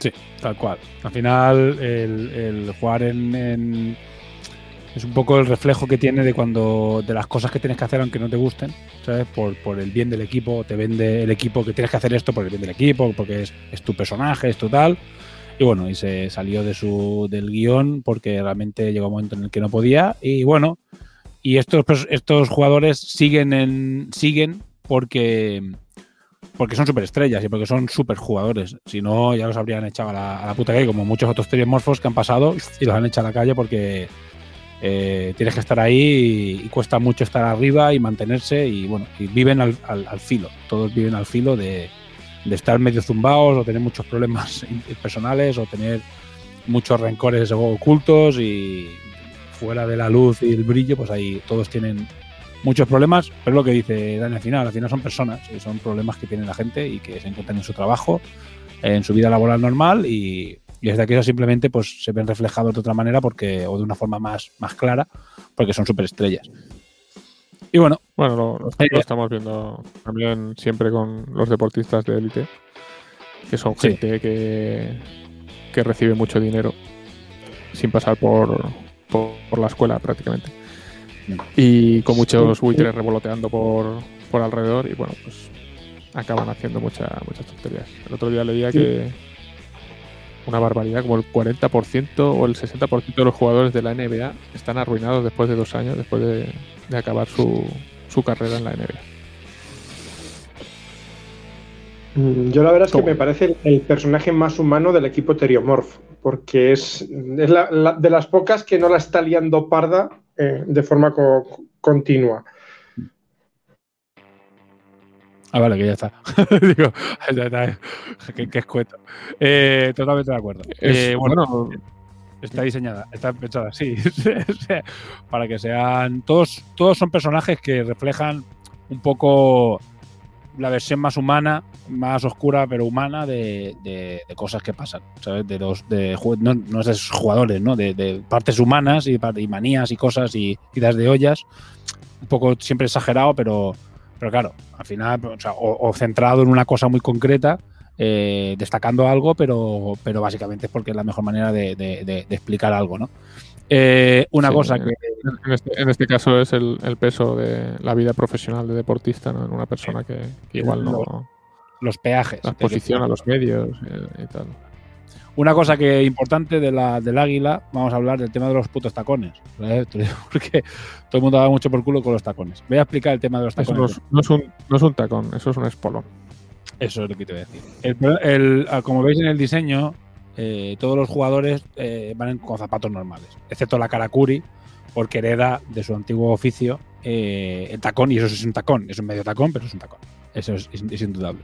Sí, 0.05 0.11
tal 0.39 0.55
cual. 0.55 0.77
Al 1.01 1.11
final, 1.11 1.79
el, 1.79 2.71
jugar 2.79 3.01
en, 3.01 3.97
es 4.95 5.03
un 5.03 5.13
poco 5.13 5.39
el 5.39 5.47
reflejo 5.47 5.87
que 5.87 5.97
tiene 5.97 6.23
de 6.23 6.35
cuando 6.35 7.03
de 7.03 7.15
las 7.15 7.25
cosas 7.25 7.49
que 7.49 7.59
tienes 7.59 7.75
que 7.75 7.85
hacer 7.85 8.01
aunque 8.01 8.19
no 8.19 8.29
te 8.29 8.35
gusten, 8.35 8.71
¿sabes? 9.03 9.25
Por, 9.33 9.55
por 9.63 9.79
el 9.79 9.89
bien 9.89 10.11
del 10.11 10.21
equipo, 10.21 10.63
te 10.63 10.75
vende 10.75 11.23
el 11.23 11.31
equipo 11.31 11.65
que 11.65 11.73
tienes 11.73 11.89
que 11.89 11.97
hacer 11.97 12.13
esto 12.13 12.33
por 12.33 12.43
el 12.43 12.51
bien 12.51 12.61
del 12.61 12.69
equipo, 12.69 13.13
porque 13.17 13.41
es, 13.41 13.53
es 13.71 13.81
tu 13.81 13.95
personaje, 13.95 14.47
es 14.47 14.57
tu 14.57 14.69
tal. 14.69 14.95
Y 15.57 15.63
bueno, 15.63 15.89
y 15.89 15.95
se 15.95 16.29
salió 16.29 16.63
de 16.63 16.75
su 16.75 17.27
del 17.27 17.49
guion 17.49 18.03
porque 18.03 18.43
realmente 18.43 18.93
llegó 18.93 19.07
un 19.07 19.13
momento 19.13 19.35
en 19.35 19.45
el 19.45 19.49
que 19.49 19.59
no 19.59 19.69
podía. 19.69 20.17
Y 20.21 20.43
bueno, 20.43 20.77
y 21.41 21.57
estos, 21.57 21.83
estos 22.11 22.49
jugadores 22.49 22.99
siguen 22.99 23.53
en, 23.53 24.09
siguen 24.13 24.61
porque, 24.87 25.63
porque 26.57 26.75
son 26.75 26.87
superestrellas 26.87 27.43
y 27.43 27.49
porque 27.49 27.65
son 27.65 27.89
super 27.89 28.17
jugadores. 28.17 28.77
Si 28.85 29.01
no, 29.01 29.35
ya 29.35 29.47
los 29.47 29.57
habrían 29.57 29.85
echado 29.85 30.09
a 30.09 30.45
la, 30.45 30.53
puta 30.55 30.73
calle, 30.73 30.85
como 30.85 31.05
muchos 31.05 31.29
otros 31.29 31.47
morfos 31.65 31.99
que 31.99 32.07
han 32.07 32.13
pasado 32.13 32.55
y 32.79 32.85
los 32.85 32.95
han 32.95 33.05
echado 33.05 33.27
a 33.27 33.29
la 33.29 33.33
calle 33.33 33.55
porque 33.55 34.07
eh, 34.81 35.33
tienes 35.37 35.53
que 35.53 35.59
estar 35.59 35.79
ahí 35.79 36.61
y, 36.63 36.69
cuesta 36.69 36.99
mucho 36.99 37.23
estar 37.23 37.43
arriba 37.43 37.93
y 37.93 37.99
mantenerse 37.99 38.67
y 38.67 38.87
bueno, 38.87 39.05
y 39.19 39.27
viven 39.27 39.61
al, 39.61 39.75
filo. 40.19 40.49
Todos 40.69 40.93
viven 40.93 41.15
al 41.15 41.25
filo 41.25 41.55
de, 41.55 41.89
de 42.45 42.55
estar 42.55 42.79
medio 42.79 43.01
zumbados 43.01 43.57
o 43.57 43.63
tener 43.63 43.81
muchos 43.81 44.05
problemas 44.05 44.65
personales 45.01 45.57
o 45.57 45.65
tener 45.65 46.01
muchos 46.67 46.99
rencores 46.99 47.51
ocultos 47.51 48.39
y 48.39 48.89
fuera 49.59 49.87
de 49.87 49.97
la 49.97 50.09
luz 50.09 50.41
y 50.41 50.53
el 50.53 50.63
brillo, 50.63 50.97
pues 50.97 51.09
ahí 51.09 51.41
todos 51.47 51.69
tienen 51.69 52.07
muchos 52.65 52.87
problemas, 52.87 53.31
pero 53.43 53.51
es 53.51 53.55
lo 53.55 53.63
que 53.63 53.71
dice 53.71 54.17
Dani 54.17 54.35
al 54.35 54.41
final, 54.41 54.67
al 54.67 54.73
final 54.73 54.89
son 54.89 54.99
personas 54.99 55.39
y 55.51 55.59
son 55.59 55.77
problemas 55.77 56.17
que 56.17 56.27
tiene 56.27 56.45
la 56.45 56.53
gente 56.53 56.85
y 56.85 56.99
que 56.99 57.19
se 57.21 57.27
encuentran 57.27 57.57
en 57.57 57.63
su 57.63 57.73
trabajo, 57.73 58.19
en 58.81 59.03
su 59.03 59.13
vida 59.13 59.29
laboral 59.29 59.61
normal 59.61 60.05
y, 60.05 60.59
desde 60.81 61.01
aquí 61.01 61.13
eso 61.13 61.23
simplemente 61.23 61.71
pues 61.71 62.03
se 62.03 62.11
ven 62.11 62.27
reflejados 62.27 62.71
de 62.71 62.79
otra 62.79 62.93
manera 62.93 63.19
porque 63.19 63.65
o 63.65 63.75
de 63.75 63.83
una 63.83 63.95
forma 63.95 64.19
más, 64.19 64.51
más 64.59 64.75
clara 64.75 65.07
porque 65.55 65.73
son 65.73 65.85
superestrellas. 65.85 66.47
Y 67.71 67.79
bueno, 67.79 68.01
bueno 68.15 68.35
lo, 68.35 68.69
estamos 68.99 69.29
viendo 69.29 69.81
también 70.03 70.53
siempre 70.57 70.91
con 70.91 71.25
los 71.33 71.49
deportistas 71.49 72.05
de 72.05 72.17
élite, 72.17 72.47
que 73.49 73.57
son 73.57 73.75
gente 73.75 74.19
que, 74.19 74.99
que 75.73 75.83
recibe 75.83 76.13
mucho 76.13 76.39
dinero 76.39 76.71
sin 77.73 77.89
pasar 77.89 78.17
por, 78.17 78.69
por 79.09 79.59
la 79.59 79.67
escuela 79.67 79.97
prácticamente 79.97 80.64
y 81.55 82.01
con 82.01 82.15
muchos 82.15 82.59
buitres 82.61 82.93
revoloteando 82.93 83.49
por, 83.49 83.99
por 84.31 84.41
alrededor 84.41 84.87
y 84.89 84.93
bueno, 84.93 85.13
pues 85.23 85.49
acaban 86.13 86.49
haciendo 86.49 86.79
muchas 86.79 87.09
muchas 87.27 87.45
tonterías. 87.45 87.87
El 88.07 88.13
otro 88.13 88.29
día 88.29 88.43
leía 88.43 88.71
que 88.71 89.11
una 90.47 90.59
barbaridad, 90.59 91.01
como 91.01 91.17
el 91.17 91.31
40% 91.31 92.07
o 92.19 92.45
el 92.45 92.55
60% 92.55 93.15
de 93.15 93.25
los 93.25 93.33
jugadores 93.33 93.73
de 93.73 93.81
la 93.81 93.93
NBA 93.93 94.33
están 94.53 94.77
arruinados 94.77 95.23
después 95.23 95.49
de 95.49 95.55
dos 95.55 95.73
años, 95.75 95.97
después 95.97 96.21
de, 96.21 96.53
acabar 96.95 97.27
su, 97.27 97.65
su 98.09 98.23
carrera 98.23 98.57
en 98.57 98.63
la 98.63 98.71
NBA. 98.71 99.15
Mm, 102.15 102.51
yo 102.51 102.63
la 102.63 102.71
verdad 102.71 102.87
es 102.87 102.95
que 102.95 103.01
me 103.01 103.15
parece 103.15 103.55
el 103.63 103.81
personaje 103.81 104.31
más 104.31 104.59
humano 104.59 104.93
del 104.93 105.05
equipo 105.05 105.35
Teriomorph, 105.35 105.97
porque 106.21 106.71
es, 106.71 107.01
es 107.01 107.49
la, 107.49 107.97
de 107.99 108.09
las 108.09 108.27
pocas 108.27 108.63
que 108.63 108.77
no 108.77 108.87
la 108.87 108.97
está 108.97 109.21
liando 109.21 109.67
parda 109.67 110.09
eh, 110.37 110.63
de 110.65 110.83
forma 110.83 111.13
continua. 111.81 112.43
Ah, 115.51 115.59
vale, 115.59 115.77
que 115.77 115.85
ya 115.85 115.93
está. 115.93 116.11
Digo, 116.61 116.91
qué, 118.51 118.59
escueto. 118.59 118.97
Eh, 119.39 119.93
totalmente 119.95 120.29
de 120.31 120.37
acuerdo. 120.37 120.63
Eh, 120.81 121.15
bueno, 121.17 121.69
está 122.41 122.63
diseñada, 122.63 123.05
está 123.13 123.31
pensada 123.31 123.69
así. 123.69 123.95
para 125.29 125.47
que 125.47 125.57
sean. 125.57 126.23
Todos, 126.23 126.61
todos 126.75 126.97
son 126.97 127.09
personajes 127.09 127.61
que 127.61 127.83
reflejan 127.83 128.43
un 128.89 128.99
poco 128.99 129.79
la 130.57 130.69
versión 130.69 130.99
más 130.99 131.17
humana, 131.17 131.63
más 131.89 132.23
oscura, 132.23 132.67
pero 132.67 132.85
humana 132.85 133.25
de, 133.25 134.21
cosas 134.35 134.63
que 134.63 134.73
pasan, 134.73 135.01
¿sabes? 135.21 135.47
De 135.47 135.59
los, 135.59 135.87
de, 135.89 136.17
no, 136.39 136.53
no 136.53 136.83
de 136.83 136.91
esos 136.91 137.11
jugadores, 137.11 137.61
¿no? 137.61 137.75
De, 137.75 138.21
partes 138.27 138.59
humanas 138.59 139.07
y, 139.07 139.17
manías 139.47 139.91
y 139.91 139.97
cosas 139.97 140.35
y 140.35 140.57
ideas 140.73 140.95
de 140.95 141.09
ollas. 141.09 141.43
Un 142.21 142.27
poco 142.27 142.55
siempre 142.59 142.85
exagerado, 142.85 143.33
pero, 143.35 143.75
pero 144.19 144.31
claro, 144.31 144.53
al 144.77 144.85
final, 144.85 145.19
o, 145.59 145.93
centrado 145.93 146.41
en 146.41 146.49
una 146.49 146.65
cosa 146.65 146.87
muy 146.87 146.99
concreta, 146.99 147.59
eh, 147.97 148.55
destacando 148.57 149.07
algo, 149.07 149.35
pero, 149.35 149.93
pero 150.03 150.21
básicamente 150.21 150.65
es 150.65 150.71
porque 150.71 150.91
es 150.91 150.97
la 150.97 151.03
mejor 151.03 151.23
manera 151.23 151.51
de, 151.51 152.25
explicar 152.29 152.73
algo, 152.73 152.97
¿no? 152.97 153.09
Eh, 153.69 154.27
una 154.31 154.51
cosa 154.51 154.77
que. 154.77 154.91
Este, 155.51 155.81
en 155.81 155.89
este, 155.89 156.05
caso 156.05 156.39
es 156.39 156.53
el, 156.53 156.77
peso 156.99 157.35
de 157.35 157.77
la 157.79 157.95
vida 157.95 158.13
profesional 158.13 158.67
de 158.67 158.75
deportista, 158.75 159.33
¿no? 159.33 159.45
En 159.45 159.51
una 159.51 159.65
persona 159.65 160.03
que, 160.03 160.19
igual 160.53 160.83
no. 160.83 161.27
Los 161.81 161.97
peajes. 161.97 162.39
La 162.43 162.51
exposición 162.51 163.01
a 163.03 163.07
los 163.07 163.25
medios 163.27 163.69
eh, 163.87 164.23
y 164.23 164.27
tal. 164.27 164.45
Una 165.37 165.53
cosa 165.53 165.75
que 165.75 166.01
importante 166.03 166.61
de 166.61 166.71
la, 166.71 167.01
del 167.01 167.17
águila, 167.17 167.63
vamos 167.73 167.91
a 167.91 167.97
hablar 167.97 168.19
del 168.19 168.31
tema 168.31 168.47
de 168.47 168.53
los 168.53 168.69
putos 168.69 168.93
tacones. 168.93 169.33
Porque 170.31 170.63
todo 171.09 171.17
el 171.17 171.21
mundo 171.21 171.37
da 171.37 171.49
mucho 171.49 171.69
por 171.69 171.83
culo 171.83 172.01
con 172.01 172.13
los 172.13 172.23
tacones. 172.23 172.63
Voy 172.69 172.77
a 172.77 172.83
explicar 172.83 173.13
el 173.13 173.19
tema 173.19 173.39
de 173.39 173.45
los 173.45 173.55
tacones. 173.55 173.77
no, 173.79 173.85
es 174.21 174.29
un, 174.29 174.43
no, 174.69 174.77
es 174.77 174.81
un, 174.81 174.93
tacón, 174.93 175.31
eso 175.35 175.49
es 175.49 175.57
un 175.57 175.65
espolón. 175.65 176.03
Eso 176.79 177.03
es 177.03 177.09
lo 177.09 177.15
que 177.15 177.25
te 177.25 177.33
voy 177.33 177.41
a 177.41 177.45
decir. 177.45 177.97
El, 178.23 178.67
como 178.83 179.03
veis 179.03 179.19
en 179.19 179.27
el 179.27 179.37
diseño, 179.37 179.93
eh, 180.37 180.75
todos 180.79 180.97
los 180.97 181.09
jugadores 181.09 181.63
eh, 181.75 182.13
van 182.15 182.37
con 182.37 182.57
zapatos 182.57 182.91
normales, 182.91 183.27
excepto 183.49 183.77
la 183.77 183.87
Karakuri, 183.87 184.43
porque 184.93 185.19
hereda 185.19 185.61
de 185.69 185.83
su 185.83 185.95
antiguo 185.95 186.31
oficio 186.31 186.79
eh, 187.03 187.67
el 187.71 187.79
tacón, 187.79 188.11
y 188.11 188.17
eso 188.17 188.27
es 188.27 188.43
un 188.43 188.53
tacón, 188.53 188.85
es 188.89 188.99
un 188.99 189.05
medio 189.05 189.23
tacón, 189.23 189.53
pero 189.53 189.65
es 189.65 189.73
un 189.73 189.79
tacón. 189.79 189.99
Eso 190.33 190.55
es, 190.55 191.01
indudable. 191.01 191.43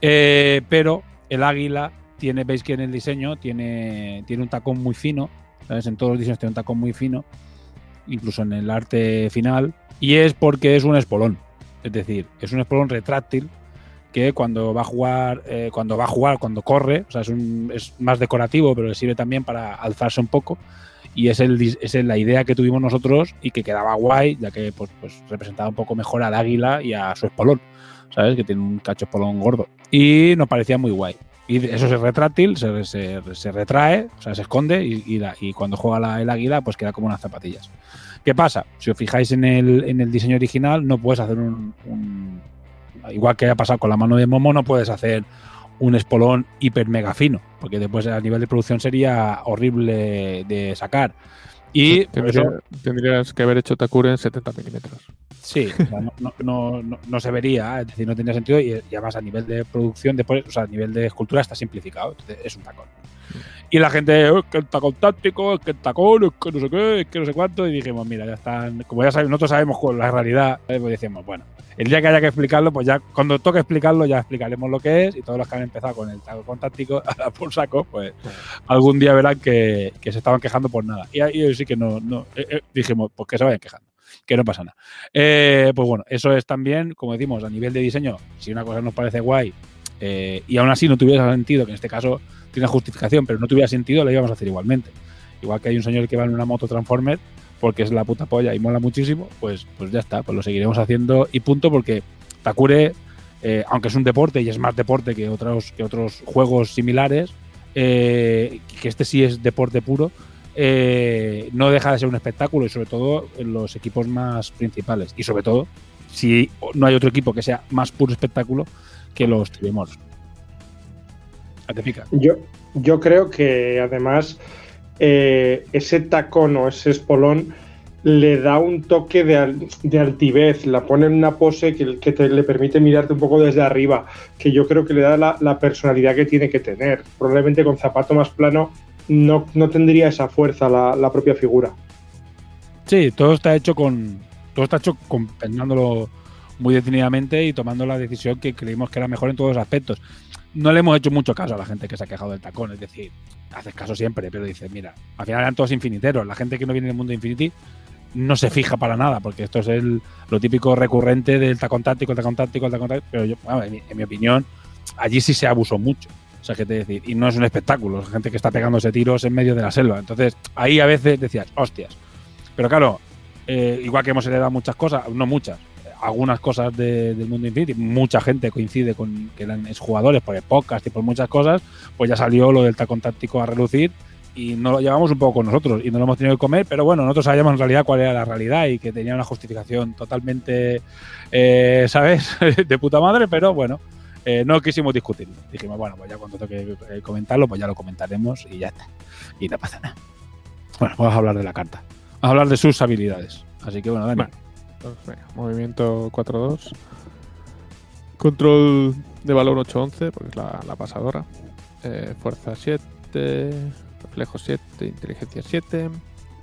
pero 0.00 1.02
el 1.28 1.42
águila 1.42 1.90
tiene, 2.18 2.44
veis 2.44 2.62
que 2.62 2.74
en 2.74 2.80
el 2.80 2.92
diseño 2.92 3.36
tiene, 3.36 4.22
tiene 4.26 4.44
un 4.44 4.48
tacón 4.48 4.80
muy 4.80 4.94
fino 4.94 5.28
¿sabes? 5.68 5.86
En 5.86 5.96
todos 5.96 6.12
los 6.12 6.18
diseños 6.18 6.38
tiene 6.38 6.50
un 6.50 6.54
tacón 6.54 6.78
muy 6.78 6.92
fino, 6.92 7.24
incluso 8.06 8.42
en 8.42 8.52
el 8.52 8.70
arte 8.70 9.28
final, 9.30 9.74
y 10.00 10.14
es 10.14 10.34
porque 10.34 10.76
es 10.76 10.84
un 10.84 10.96
espolón. 10.96 11.38
Es 11.82 11.92
decir, 11.92 12.26
es 12.40 12.52
un 12.52 12.60
espolón 12.60 12.88
retráctil 12.88 13.48
que 14.12 14.32
cuando 14.32 14.72
va 14.74 14.82
a 14.82 14.84
jugar, 14.84 15.42
eh, 15.46 15.70
cuando 15.72 15.96
va 15.96 16.04
a 16.04 16.08
jugar, 16.08 16.38
cuando 16.38 16.62
corre, 16.62 17.04
o 17.08 17.10
sea, 17.10 17.22
es, 17.22 17.28
un, 17.28 17.72
es 17.74 17.94
más 17.98 18.18
decorativo, 18.18 18.74
pero 18.74 18.88
le 18.88 18.94
sirve 18.94 19.14
también 19.14 19.42
para 19.44 19.74
alzarse 19.74 20.20
un 20.20 20.26
poco. 20.28 20.58
Y 21.14 21.28
es, 21.28 21.40
el, 21.40 21.60
es 21.80 21.94
la 21.94 22.16
idea 22.16 22.44
que 22.44 22.54
tuvimos 22.54 22.80
nosotros 22.80 23.34
y 23.42 23.50
que 23.50 23.62
quedaba 23.62 23.94
guay, 23.94 24.36
ya 24.40 24.50
que 24.50 24.72
pues, 24.72 24.90
pues 25.00 25.22
representaba 25.28 25.68
un 25.68 25.74
poco 25.74 25.94
mejor 25.94 26.22
al 26.22 26.32
águila 26.34 26.82
y 26.82 26.94
a 26.94 27.14
su 27.16 27.26
espolón, 27.26 27.60
¿sabes? 28.14 28.34
Que 28.36 28.44
tiene 28.44 28.62
un 28.62 28.78
cacho 28.78 29.04
espolón 29.04 29.38
gordo. 29.40 29.66
Y 29.90 30.34
nos 30.38 30.48
parecía 30.48 30.78
muy 30.78 30.90
guay. 30.90 31.16
Y 31.48 31.56
eso 31.66 31.86
es 31.86 32.00
retráctil, 32.00 32.56
se, 32.56 32.84
se- 32.84 33.20
se 33.34 33.52
retrae, 33.52 34.06
o 34.18 34.22
sea, 34.22 34.34
se 34.34 34.42
esconde 34.42 34.86
y, 34.86 35.02
y 35.06 35.18
la- 35.18 35.34
y 35.38 35.52
cuando 35.52 35.76
juega 35.76 36.00
la- 36.00 36.22
el 36.22 36.30
águila, 36.30 36.60
pues 36.62 36.76
queda 36.78 36.92
como 36.92 37.08
unas 37.08 37.20
zapatillas. 37.20 37.68
¿Qué 38.24 38.34
pasa? 38.34 38.64
Si 38.78 38.90
os 38.90 38.96
fijáis 38.96 39.32
en 39.32 39.44
el, 39.44 39.84
en 39.84 40.00
el 40.00 40.10
diseño 40.10 40.36
original, 40.36 40.86
no 40.86 40.96
puedes 40.96 41.20
hacer 41.20 41.36
un, 41.38 41.74
un- 41.84 42.40
Igual 43.10 43.36
que 43.36 43.48
ha 43.48 43.54
pasado 43.54 43.78
con 43.78 43.90
la 43.90 43.96
mano 43.96 44.16
de 44.16 44.26
Momo, 44.26 44.52
no 44.52 44.62
puedes 44.64 44.88
hacer 44.88 45.24
un 45.80 45.94
espolón 45.94 46.46
hiper 46.60 46.88
mega 46.88 47.12
fino, 47.14 47.40
porque 47.60 47.78
después 47.80 48.06
a 48.06 48.20
nivel 48.20 48.40
de 48.40 48.46
producción 48.46 48.78
sería 48.78 49.40
horrible 49.44 50.44
de 50.46 50.74
sacar. 50.76 51.14
Y 51.72 52.04
por 52.04 52.12
Tendría- 52.24 52.42
eso- 52.42 52.52
tendrías 52.82 53.32
que 53.32 53.42
haber 53.42 53.58
hecho 53.58 53.76
Takure 53.76 54.10
en 54.10 54.18
70 54.18 54.52
milímetros. 54.52 54.98
Sí, 55.40 55.68
o 55.72 55.86
sea, 55.86 56.00
no, 56.20 56.32
no- 56.38 56.98
no- 57.08 57.20
se 57.20 57.30
vería, 57.30 57.80
es 57.80 57.86
decir, 57.88 58.06
no 58.06 58.14
tendría 58.14 58.34
sentido 58.34 58.60
y, 58.60 58.72
y 58.74 58.94
además 58.94 59.16
a 59.16 59.20
nivel 59.20 59.46
de 59.46 59.64
producción, 59.64 60.14
después, 60.14 60.44
o 60.46 60.50
sea, 60.52 60.64
a 60.64 60.66
nivel 60.66 60.92
de 60.92 61.06
escultura 61.06 61.40
está 61.40 61.54
simplificado, 61.54 62.14
es 62.44 62.56
un 62.56 62.62
tacón. 62.62 62.84
Y 63.70 63.78
la 63.78 63.88
gente, 63.88 64.28
"Oh, 64.30 64.40
es 64.40 64.44
que 64.46 64.58
el 64.58 64.66
tacón 64.66 64.94
táctico, 64.94 65.54
es 65.54 65.60
que 65.60 65.70
el 65.70 65.78
tacón, 65.78 66.24
es 66.24 66.30
que 66.40 66.52
no 66.52 66.60
sé 66.60 66.70
qué, 66.70 67.00
es 67.00 67.06
que 67.06 67.18
no 67.20 67.24
sé 67.24 67.32
cuánto, 67.32 67.66
y 67.66 67.72
dijimos, 67.72 68.06
mira, 68.06 68.26
ya 68.26 68.34
están, 68.34 68.82
como 68.82 69.02
ya 69.02 69.10
sabemos, 69.10 69.30
nosotros 69.30 69.50
sabemos 69.50 69.78
con 69.78 69.98
la 69.98 70.10
realidad, 70.10 70.60
eh, 70.68 70.78
pues 70.78 70.90
decimos, 70.90 71.24
bueno, 71.24 71.44
el 71.78 71.88
día 71.88 72.02
que 72.02 72.08
haya 72.08 72.20
que 72.20 72.26
explicarlo, 72.26 72.70
pues 72.70 72.86
ya, 72.86 72.98
cuando 72.98 73.38
toque 73.38 73.60
explicarlo, 73.60 74.04
ya 74.04 74.18
explicaremos 74.18 74.68
lo 74.68 74.78
que 74.78 75.06
es, 75.06 75.16
y 75.16 75.22
todos 75.22 75.38
los 75.38 75.48
que 75.48 75.56
han 75.56 75.62
empezado 75.62 75.94
con 75.94 76.10
el 76.10 76.20
tacón 76.20 76.58
táctico 76.58 77.02
a 77.24 77.30
por 77.30 77.52
saco, 77.52 77.84
pues 77.84 78.12
algún 78.66 78.98
día 78.98 79.14
verán 79.14 79.40
que, 79.40 79.92
que 80.00 80.12
se 80.12 80.18
estaban 80.18 80.40
quejando 80.40 80.68
por 80.68 80.84
nada. 80.84 81.08
Y 81.12 81.20
ahí 81.20 81.54
sí 81.54 81.64
que 81.64 81.76
no, 81.76 81.98
no 82.00 82.26
eh, 82.36 82.46
eh, 82.50 82.60
dijimos, 82.74 83.10
pues 83.16 83.26
que 83.26 83.38
se 83.38 83.44
vayan 83.44 83.58
quejando, 83.58 83.88
que 84.26 84.36
no 84.36 84.44
pasa 84.44 84.64
nada. 84.64 84.76
Eh, 85.14 85.72
pues 85.74 85.88
bueno, 85.88 86.04
eso 86.08 86.36
es 86.36 86.44
también, 86.44 86.92
como 86.92 87.12
decimos, 87.12 87.42
a 87.42 87.48
nivel 87.48 87.72
de 87.72 87.80
diseño, 87.80 88.18
si 88.38 88.52
una 88.52 88.64
cosa 88.64 88.82
nos 88.82 88.92
parece 88.92 89.20
guay 89.20 89.54
eh, 90.04 90.42
y 90.48 90.56
aún 90.56 90.68
así 90.68 90.88
no 90.88 90.96
tuviera 90.96 91.30
sentido, 91.30 91.64
que 91.64 91.70
en 91.70 91.76
este 91.76 91.88
caso 91.88 92.20
tiene 92.52 92.66
justificación, 92.66 93.26
pero 93.26 93.38
no 93.38 93.46
tuviera 93.46 93.66
sentido, 93.66 94.04
la 94.04 94.12
íbamos 94.12 94.30
a 94.30 94.34
hacer 94.34 94.48
igualmente. 94.48 94.90
Igual 95.42 95.60
que 95.60 95.70
hay 95.70 95.76
un 95.76 95.82
señor 95.82 96.06
que 96.06 96.16
va 96.16 96.24
en 96.24 96.34
una 96.34 96.44
moto 96.44 96.68
Transformer 96.68 97.18
porque 97.60 97.84
es 97.84 97.92
la 97.92 98.04
puta 98.04 98.26
polla 98.26 98.54
y 98.54 98.58
mola 98.58 98.80
muchísimo, 98.80 99.28
pues, 99.38 99.66
pues 99.78 99.92
ya 99.92 100.00
está, 100.00 100.24
pues 100.24 100.34
lo 100.34 100.42
seguiremos 100.42 100.78
haciendo 100.78 101.28
y 101.30 101.38
punto, 101.40 101.70
porque 101.70 102.02
Takure, 102.42 102.92
eh, 103.40 103.64
aunque 103.68 103.86
es 103.86 103.94
un 103.94 104.02
deporte 104.02 104.42
y 104.42 104.48
es 104.48 104.58
más 104.58 104.74
deporte 104.74 105.14
que 105.14 105.28
otros, 105.28 105.70
que 105.70 105.84
otros 105.84 106.22
juegos 106.24 106.74
similares, 106.74 107.30
eh, 107.76 108.60
que 108.80 108.88
este 108.88 109.04
sí 109.04 109.22
es 109.22 109.44
deporte 109.44 109.80
puro, 109.80 110.10
eh, 110.56 111.50
no 111.52 111.70
deja 111.70 111.92
de 111.92 112.00
ser 112.00 112.08
un 112.08 112.16
espectáculo 112.16 112.66
y 112.66 112.68
sobre 112.68 112.86
todo 112.86 113.28
en 113.38 113.52
los 113.52 113.76
equipos 113.76 114.08
más 114.08 114.50
principales. 114.50 115.14
Y 115.16 115.22
sobre 115.22 115.44
todo, 115.44 115.68
si 116.12 116.50
no 116.74 116.86
hay 116.86 116.96
otro 116.96 117.10
equipo 117.10 117.32
que 117.32 117.42
sea 117.42 117.62
más 117.70 117.92
puro 117.92 118.12
espectáculo 118.12 118.66
que 119.14 119.26
los 119.26 119.50
Tribemors. 119.50 119.98
Yo, 122.10 122.34
yo 122.74 123.00
creo 123.00 123.30
que 123.30 123.80
además 123.80 124.38
eh, 124.98 125.64
ese 125.72 126.00
tacón 126.00 126.56
o 126.56 126.68
ese 126.68 126.90
espolón 126.90 127.54
le 128.04 128.40
da 128.40 128.58
un 128.58 128.82
toque 128.82 129.22
de, 129.22 129.68
de 129.82 129.98
altivez, 129.98 130.66
la 130.66 130.86
pone 130.86 131.06
en 131.06 131.14
una 131.14 131.36
pose 131.36 131.74
que, 131.74 131.98
que 131.98 132.12
te, 132.12 132.28
le 132.28 132.42
permite 132.42 132.80
mirarte 132.80 133.12
un 133.12 133.20
poco 133.20 133.40
desde 133.40 133.62
arriba, 133.62 134.06
que 134.38 134.50
yo 134.50 134.66
creo 134.66 134.84
que 134.84 134.94
le 134.94 135.02
da 135.02 135.16
la, 135.16 135.36
la 135.40 135.58
personalidad 135.58 136.16
que 136.16 136.26
tiene 136.26 136.50
que 136.50 136.58
tener. 136.58 137.02
Probablemente 137.18 137.62
con 137.62 137.78
zapato 137.78 138.14
más 138.14 138.30
plano 138.30 138.72
no, 139.08 139.46
no 139.54 139.70
tendría 139.70 140.08
esa 140.08 140.28
fuerza 140.28 140.68
la, 140.68 140.96
la 140.96 141.12
propia 141.12 141.34
figura. 141.34 141.70
Sí, 142.86 143.10
todo 143.12 143.34
está 143.34 143.54
hecho 143.54 143.74
con. 143.74 144.18
Todo 144.54 144.64
está 144.64 144.76
hecho 144.76 144.94
con, 145.08 145.28
pensándolo 145.28 146.10
muy 146.58 146.74
detenidamente 146.74 147.44
y 147.44 147.52
tomando 147.52 147.86
la 147.86 147.98
decisión 147.98 148.38
que 148.38 148.54
creímos 148.54 148.90
que 148.90 148.98
era 148.98 149.08
mejor 149.08 149.30
en 149.30 149.36
todos 149.36 149.54
los 149.54 149.62
aspectos. 149.62 150.00
No 150.54 150.72
le 150.72 150.80
hemos 150.80 150.96
hecho 150.96 151.10
mucho 151.10 151.34
caso 151.34 151.54
a 151.54 151.58
la 151.58 151.64
gente 151.64 151.88
que 151.88 151.96
se 151.96 152.04
ha 152.04 152.06
quejado 152.06 152.30
del 152.30 152.40
tacón, 152.40 152.72
es 152.72 152.80
decir, 152.80 153.10
haces 153.54 153.74
caso 153.74 153.94
siempre, 153.94 154.30
pero 154.30 154.44
dices, 154.44 154.70
mira, 154.70 154.94
al 155.16 155.26
final 155.26 155.40
eran 155.40 155.54
todos 155.54 155.72
infiniteros. 155.72 156.26
La 156.26 156.34
gente 156.34 156.58
que 156.58 156.66
no 156.66 156.72
viene 156.72 156.88
del 156.88 156.96
mundo 156.96 157.10
de 157.10 157.14
Infinity 157.14 157.52
no 158.14 158.36
se 158.36 158.50
fija 158.50 158.76
para 158.76 158.96
nada, 158.96 159.20
porque 159.20 159.44
esto 159.44 159.60
es 159.60 159.68
el, 159.68 160.02
lo 160.28 160.40
típico 160.40 160.74
recurrente 160.74 161.38
del 161.38 161.58
tacón 161.58 161.82
táctico, 161.82 162.12
el 162.12 162.16
tacón 162.16 162.36
táctico, 162.36 162.66
el 162.66 162.72
tacón 162.72 162.88
táctico. 162.88 163.08
Pero 163.10 163.24
yo, 163.24 163.36
bueno, 163.42 163.62
en, 163.62 163.96
mi, 163.96 164.02
opinión, 164.02 164.44
allí 164.96 165.20
sí 165.20 165.34
se 165.34 165.46
abusó 165.46 165.78
mucho. 165.78 166.08
O 166.40 166.44
sea, 166.44 166.54
que 166.56 166.66
te 166.66 166.74
decir, 166.74 167.02
y 167.06 167.14
no 167.14 167.28
es 167.28 167.36
un 167.36 167.44
espectáculo, 167.44 168.02
es 168.02 168.08
gente 168.08 168.30
que 168.30 168.36
está 168.36 168.50
pegándose 168.50 168.90
tiros 168.90 169.24
en 169.24 169.32
medio 169.32 169.54
de 169.54 169.62
la 169.62 169.70
selva. 169.70 169.98
Entonces, 169.98 170.36
ahí 170.56 170.80
a 170.80 170.86
veces 170.86 171.20
decías, 171.20 171.46
hostias. 171.54 171.96
Pero 172.56 172.68
claro, 172.68 173.00
eh, 173.46 173.80
igual 173.82 174.04
que 174.04 174.10
hemos 174.10 174.26
heredado 174.26 174.50
muchas 174.50 174.74
cosas, 174.74 175.08
no 175.08 175.24
muchas, 175.24 175.58
algunas 176.02 176.40
cosas 176.40 176.76
de- 176.76 177.14
del 177.14 177.28
mundo 177.28 177.46
Infinity, 177.46 177.74
mucha 177.74 178.20
gente 178.20 178.50
coincide 178.50 178.94
con 178.94 179.30
que 179.36 179.44
eran 179.44 179.66
jugadores 179.78 180.20
por 180.22 180.40
podcast 180.42 180.86
y 180.86 180.90
por 180.90 181.02
muchas 181.02 181.28
cosas, 181.28 181.62
pues 181.96 182.10
ya 182.10 182.16
salió 182.16 182.50
lo 182.52 182.62
del 182.64 182.76
tacón 182.76 183.00
táctico 183.00 183.40
a 183.40 183.46
relucir 183.46 183.90
y 184.34 184.54
no 184.54 184.72
lo 184.72 184.80
llevamos 184.80 185.10
un 185.10 185.18
poco 185.18 185.34
con 185.34 185.46
nosotros 185.46 185.82
y 185.84 185.90
no 185.90 185.98
lo 185.98 186.04
hemos 186.04 186.16
tenido 186.18 186.36
que 186.36 186.40
comer, 186.40 186.66
pero 186.68 186.84
bueno, 186.84 187.02
nosotros 187.02 187.26
sabíamos 187.26 187.52
en 187.52 187.58
realidad 187.58 187.84
cuál 187.84 188.00
era 188.00 188.12
la 188.12 188.24
realidad 188.24 188.66
y 188.66 188.78
que 188.78 188.90
tenía 188.92 189.14
una 189.14 189.24
justificación 189.24 189.94
totalmente, 189.94 190.80
eh, 191.30 191.86
¿sabes?, 191.88 192.36
de 192.66 192.78
puta 192.78 192.98
madre, 193.00 193.28
pero 193.28 193.52
bueno, 193.54 193.78
eh, 194.24 194.42
no 194.46 194.60
quisimos 194.60 194.94
discutirlo. 194.94 195.34
Dijimos, 195.50 195.76
bueno, 195.76 195.96
pues 195.96 196.08
ya 196.08 196.16
cuando 196.16 196.38
toque 196.38 196.76
eh, 196.90 197.00
comentarlo, 197.02 197.46
pues 197.48 197.60
ya 197.60 197.66
lo 197.66 197.74
comentaremos 197.74 198.46
y 198.50 198.58
ya 198.58 198.68
está. 198.68 198.86
Y 199.40 199.48
no 199.48 199.58
pasa 199.58 199.80
nada. 199.80 199.94
Bueno, 200.78 200.94
vamos 200.96 201.12
a 201.14 201.16
hablar 201.18 201.36
de 201.36 201.42
la 201.42 201.52
carta. 201.52 201.82
Vamos 202.20 202.22
a 202.22 202.28
hablar 202.28 202.48
de 202.48 202.56
sus 202.56 202.80
habilidades. 202.80 203.44
Así 203.66 203.82
que 203.82 203.90
bueno, 203.90 204.06
Dani. 204.06 204.18
Vale. 204.18 204.41
Venga, 205.06 205.26
movimiento 205.34 206.10
4-2. 206.10 206.72
Control 208.16 208.94
de 209.24 209.32
valor 209.32 209.58
8-11, 209.66 210.10
porque 210.12 210.28
es 210.30 210.36
la, 210.36 210.76
pasadora. 210.76 211.24
Eh, 211.82 212.14
fuerza 212.20 212.54
7, 212.54 213.72
reflejo 214.02 214.38
7, 214.38 214.86
inteligencia 214.86 215.42
7, 215.44 215.90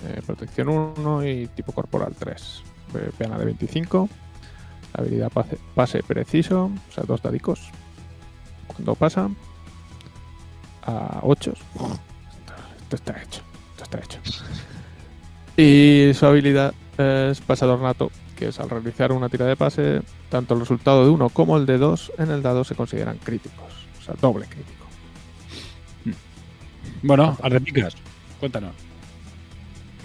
eh, 0.05 0.21
protección 0.25 0.69
1 0.69 1.25
y 1.25 1.47
tipo 1.47 1.71
corporal 1.71 2.15
3. 2.17 2.63
Eh, 2.95 3.11
Peana 3.17 3.37
de 3.37 3.45
25. 3.45 4.09
La 4.93 5.01
habilidad 5.01 5.31
pase, 5.31 5.57
pase 5.75 6.03
preciso, 6.03 6.65
o 6.65 6.91
sea, 6.91 7.03
dos 7.05 7.21
dadicos. 7.21 7.69
Cuando 8.67 8.95
pasa 8.95 9.29
a 10.83 11.19
8. 11.23 11.53
Esto 12.81 12.95
está 12.95 13.21
hecho. 13.21 13.41
Esto 13.71 13.83
está 13.83 13.99
hecho. 13.99 14.19
Y 15.55 16.13
su 16.13 16.25
habilidad 16.25 16.73
es 16.97 17.39
pasador 17.41 17.79
nato, 17.79 18.11
que 18.39 18.47
es 18.47 18.59
al 18.59 18.69
realizar 18.69 19.11
una 19.11 19.27
tira 19.27 19.45
de 19.45 19.57
pase, 19.57 20.01
tanto 20.29 20.53
el 20.53 20.61
resultado 20.61 21.03
de 21.03 21.11
uno 21.11 21.27
como 21.27 21.57
el 21.57 21.65
de 21.65 21.77
dos 21.77 22.09
en 22.17 22.31
el 22.31 22.41
dado 22.41 22.63
se 22.63 22.73
consideran 22.73 23.17
críticos. 23.17 23.67
O 23.99 24.03
sea, 24.03 24.15
doble 24.19 24.45
crítico. 24.45 24.85
Bueno, 27.03 27.37
Arrepicas, 27.41 27.95
cuéntanos. 28.39 28.71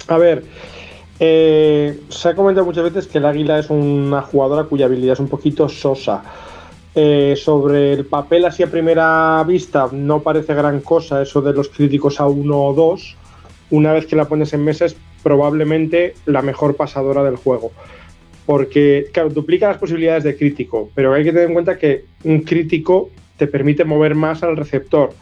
A 0.09 0.19
ver, 0.19 0.45
eh, 1.21 2.01
se 2.09 2.29
ha 2.29 2.35
comentado 2.35 2.67
muchas 2.67 2.85
veces 2.85 3.07
que 3.07 3.19
el 3.19 3.27
águila 3.27 3.61
es 3.61 3.71
una 3.71 4.23
jugadora 4.23 4.65
cuya 4.65 4.87
habilidad 4.87 5.15
es 5.15 5.21
un 5.21 5.29
poquito 5.29 5.69
sosa. 5.69 6.25
Eh, 6.97 7.35
sobre 7.37 7.93
el 7.93 8.07
papel 8.07 8.45
así 8.45 8.63
a 8.63 8.71
primera 8.71 9.43
vista 9.45 9.89
no 9.91 10.23
parece 10.23 10.55
gran 10.55 10.81
cosa 10.81 11.23
eso 11.23 11.43
de 11.43 11.53
los 11.53 11.69
críticos 11.69 12.21
a 12.21 12.27
uno 12.27 12.65
o 12.65 12.75
dos. 12.75 13.17
Una 13.71 13.93
vez 13.93 14.07
que 14.07 14.17
la 14.17 14.27
pones 14.27 14.53
en 14.53 14.65
mesa 14.65 14.85
es 14.87 14.97
probablemente 15.23 16.15
la 16.27 16.43
mejor 16.43 16.77
pasadora 16.77 17.23
del 17.23 17.37
juego. 17.37 17.73
Porque, 18.47 19.07
claro, 19.13 19.31
duplica 19.31 19.69
las 19.69 19.79
posibilidades 19.79 20.25
de 20.25 20.37
crítico, 20.37 20.91
pero 20.95 21.15
hay 21.15 21.25
que 21.25 21.33
tener 21.33 21.49
en 21.49 21.55
cuenta 21.55 21.79
que 21.79 22.05
un 22.25 22.41
crítico 22.41 23.11
te 23.39 23.47
permite 23.47 23.85
mover 23.85 24.15
más 24.15 24.43
al 24.43 24.57
receptor. 24.57 25.15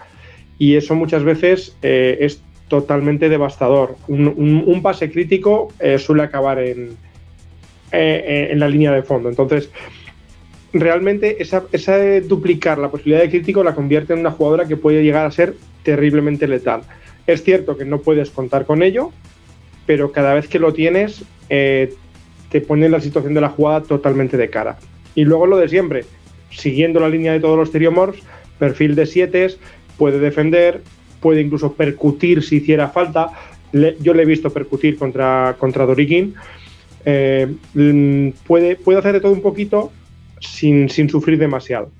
Y 0.58 0.76
eso 0.76 0.94
muchas 0.94 1.22
veces 1.22 1.76
eh, 1.82 2.18
es 2.20 2.42
totalmente 2.68 3.28
devastador. 3.28 3.96
Un, 4.08 4.80
pase 4.82 5.10
crítico 5.10 5.72
eh, 5.78 5.98
suele 5.98 6.22
acabar 6.22 6.58
en, 6.58 6.96
eh, 7.92 8.48
en 8.50 8.58
la 8.58 8.68
línea 8.68 8.92
de 8.92 9.02
fondo. 9.02 9.28
Entonces, 9.28 9.70
realmente 10.72 11.42
esa, 11.42 11.64
esa 11.72 11.98
duplicar 12.20 12.78
la 12.78 12.90
posibilidad 12.90 13.20
de 13.20 13.30
crítico 13.30 13.62
la 13.62 13.74
convierte 13.74 14.14
en 14.14 14.20
una 14.20 14.30
jugadora 14.30 14.66
que 14.66 14.76
puede 14.76 15.02
llegar 15.02 15.26
a 15.26 15.30
ser 15.30 15.54
terriblemente 15.82 16.48
letal. 16.48 16.82
Es 17.26 17.42
cierto 17.44 17.76
que 17.76 17.84
no 17.84 18.00
puedes 18.00 18.30
contar 18.30 18.66
con 18.66 18.82
ello, 18.82 19.12
pero 19.86 20.12
cada 20.12 20.34
vez 20.34 20.48
que 20.48 20.58
lo 20.58 20.72
tienes 20.72 21.24
eh, 21.48 21.94
te 22.52 22.60
pone 22.60 22.88
la 22.90 23.00
situación 23.00 23.32
de 23.32 23.40
la 23.40 23.48
jugada 23.48 23.82
totalmente 23.82 24.36
de 24.36 24.50
cara. 24.50 24.76
Y 25.14 25.24
luego 25.24 25.46
lo 25.46 25.56
de 25.56 25.68
siempre, 25.68 26.04
siguiendo 26.50 27.00
la 27.00 27.08
línea 27.08 27.32
de 27.32 27.40
todos 27.40 27.56
los 27.56 27.72
Theriomorphs, 27.72 28.22
perfil 28.58 28.94
de 28.94 29.06
7, 29.06 29.46
puede 29.96 30.18
defender, 30.18 30.82
puede 31.20 31.40
incluso 31.40 31.72
percutir 31.72 32.42
si 32.42 32.56
hiciera 32.56 32.88
falta, 32.88 33.30
yo 33.72 34.12
le 34.12 34.22
he 34.22 34.26
visto 34.26 34.50
percutir 34.50 34.98
contra, 34.98 35.56
contra 35.58 35.86
Dorikin. 35.86 36.34
Eh, 37.06 37.52
mm, 37.72 38.28
puede, 38.46 38.76
puede 38.76 38.98
hacer 38.98 39.14
de 39.14 39.20
todo 39.20 39.32
un 39.32 39.40
poquito 39.40 39.90
sin, 40.38 40.90
sin 40.90 41.08
sufrir 41.08 41.38
demasiado. 41.38 41.90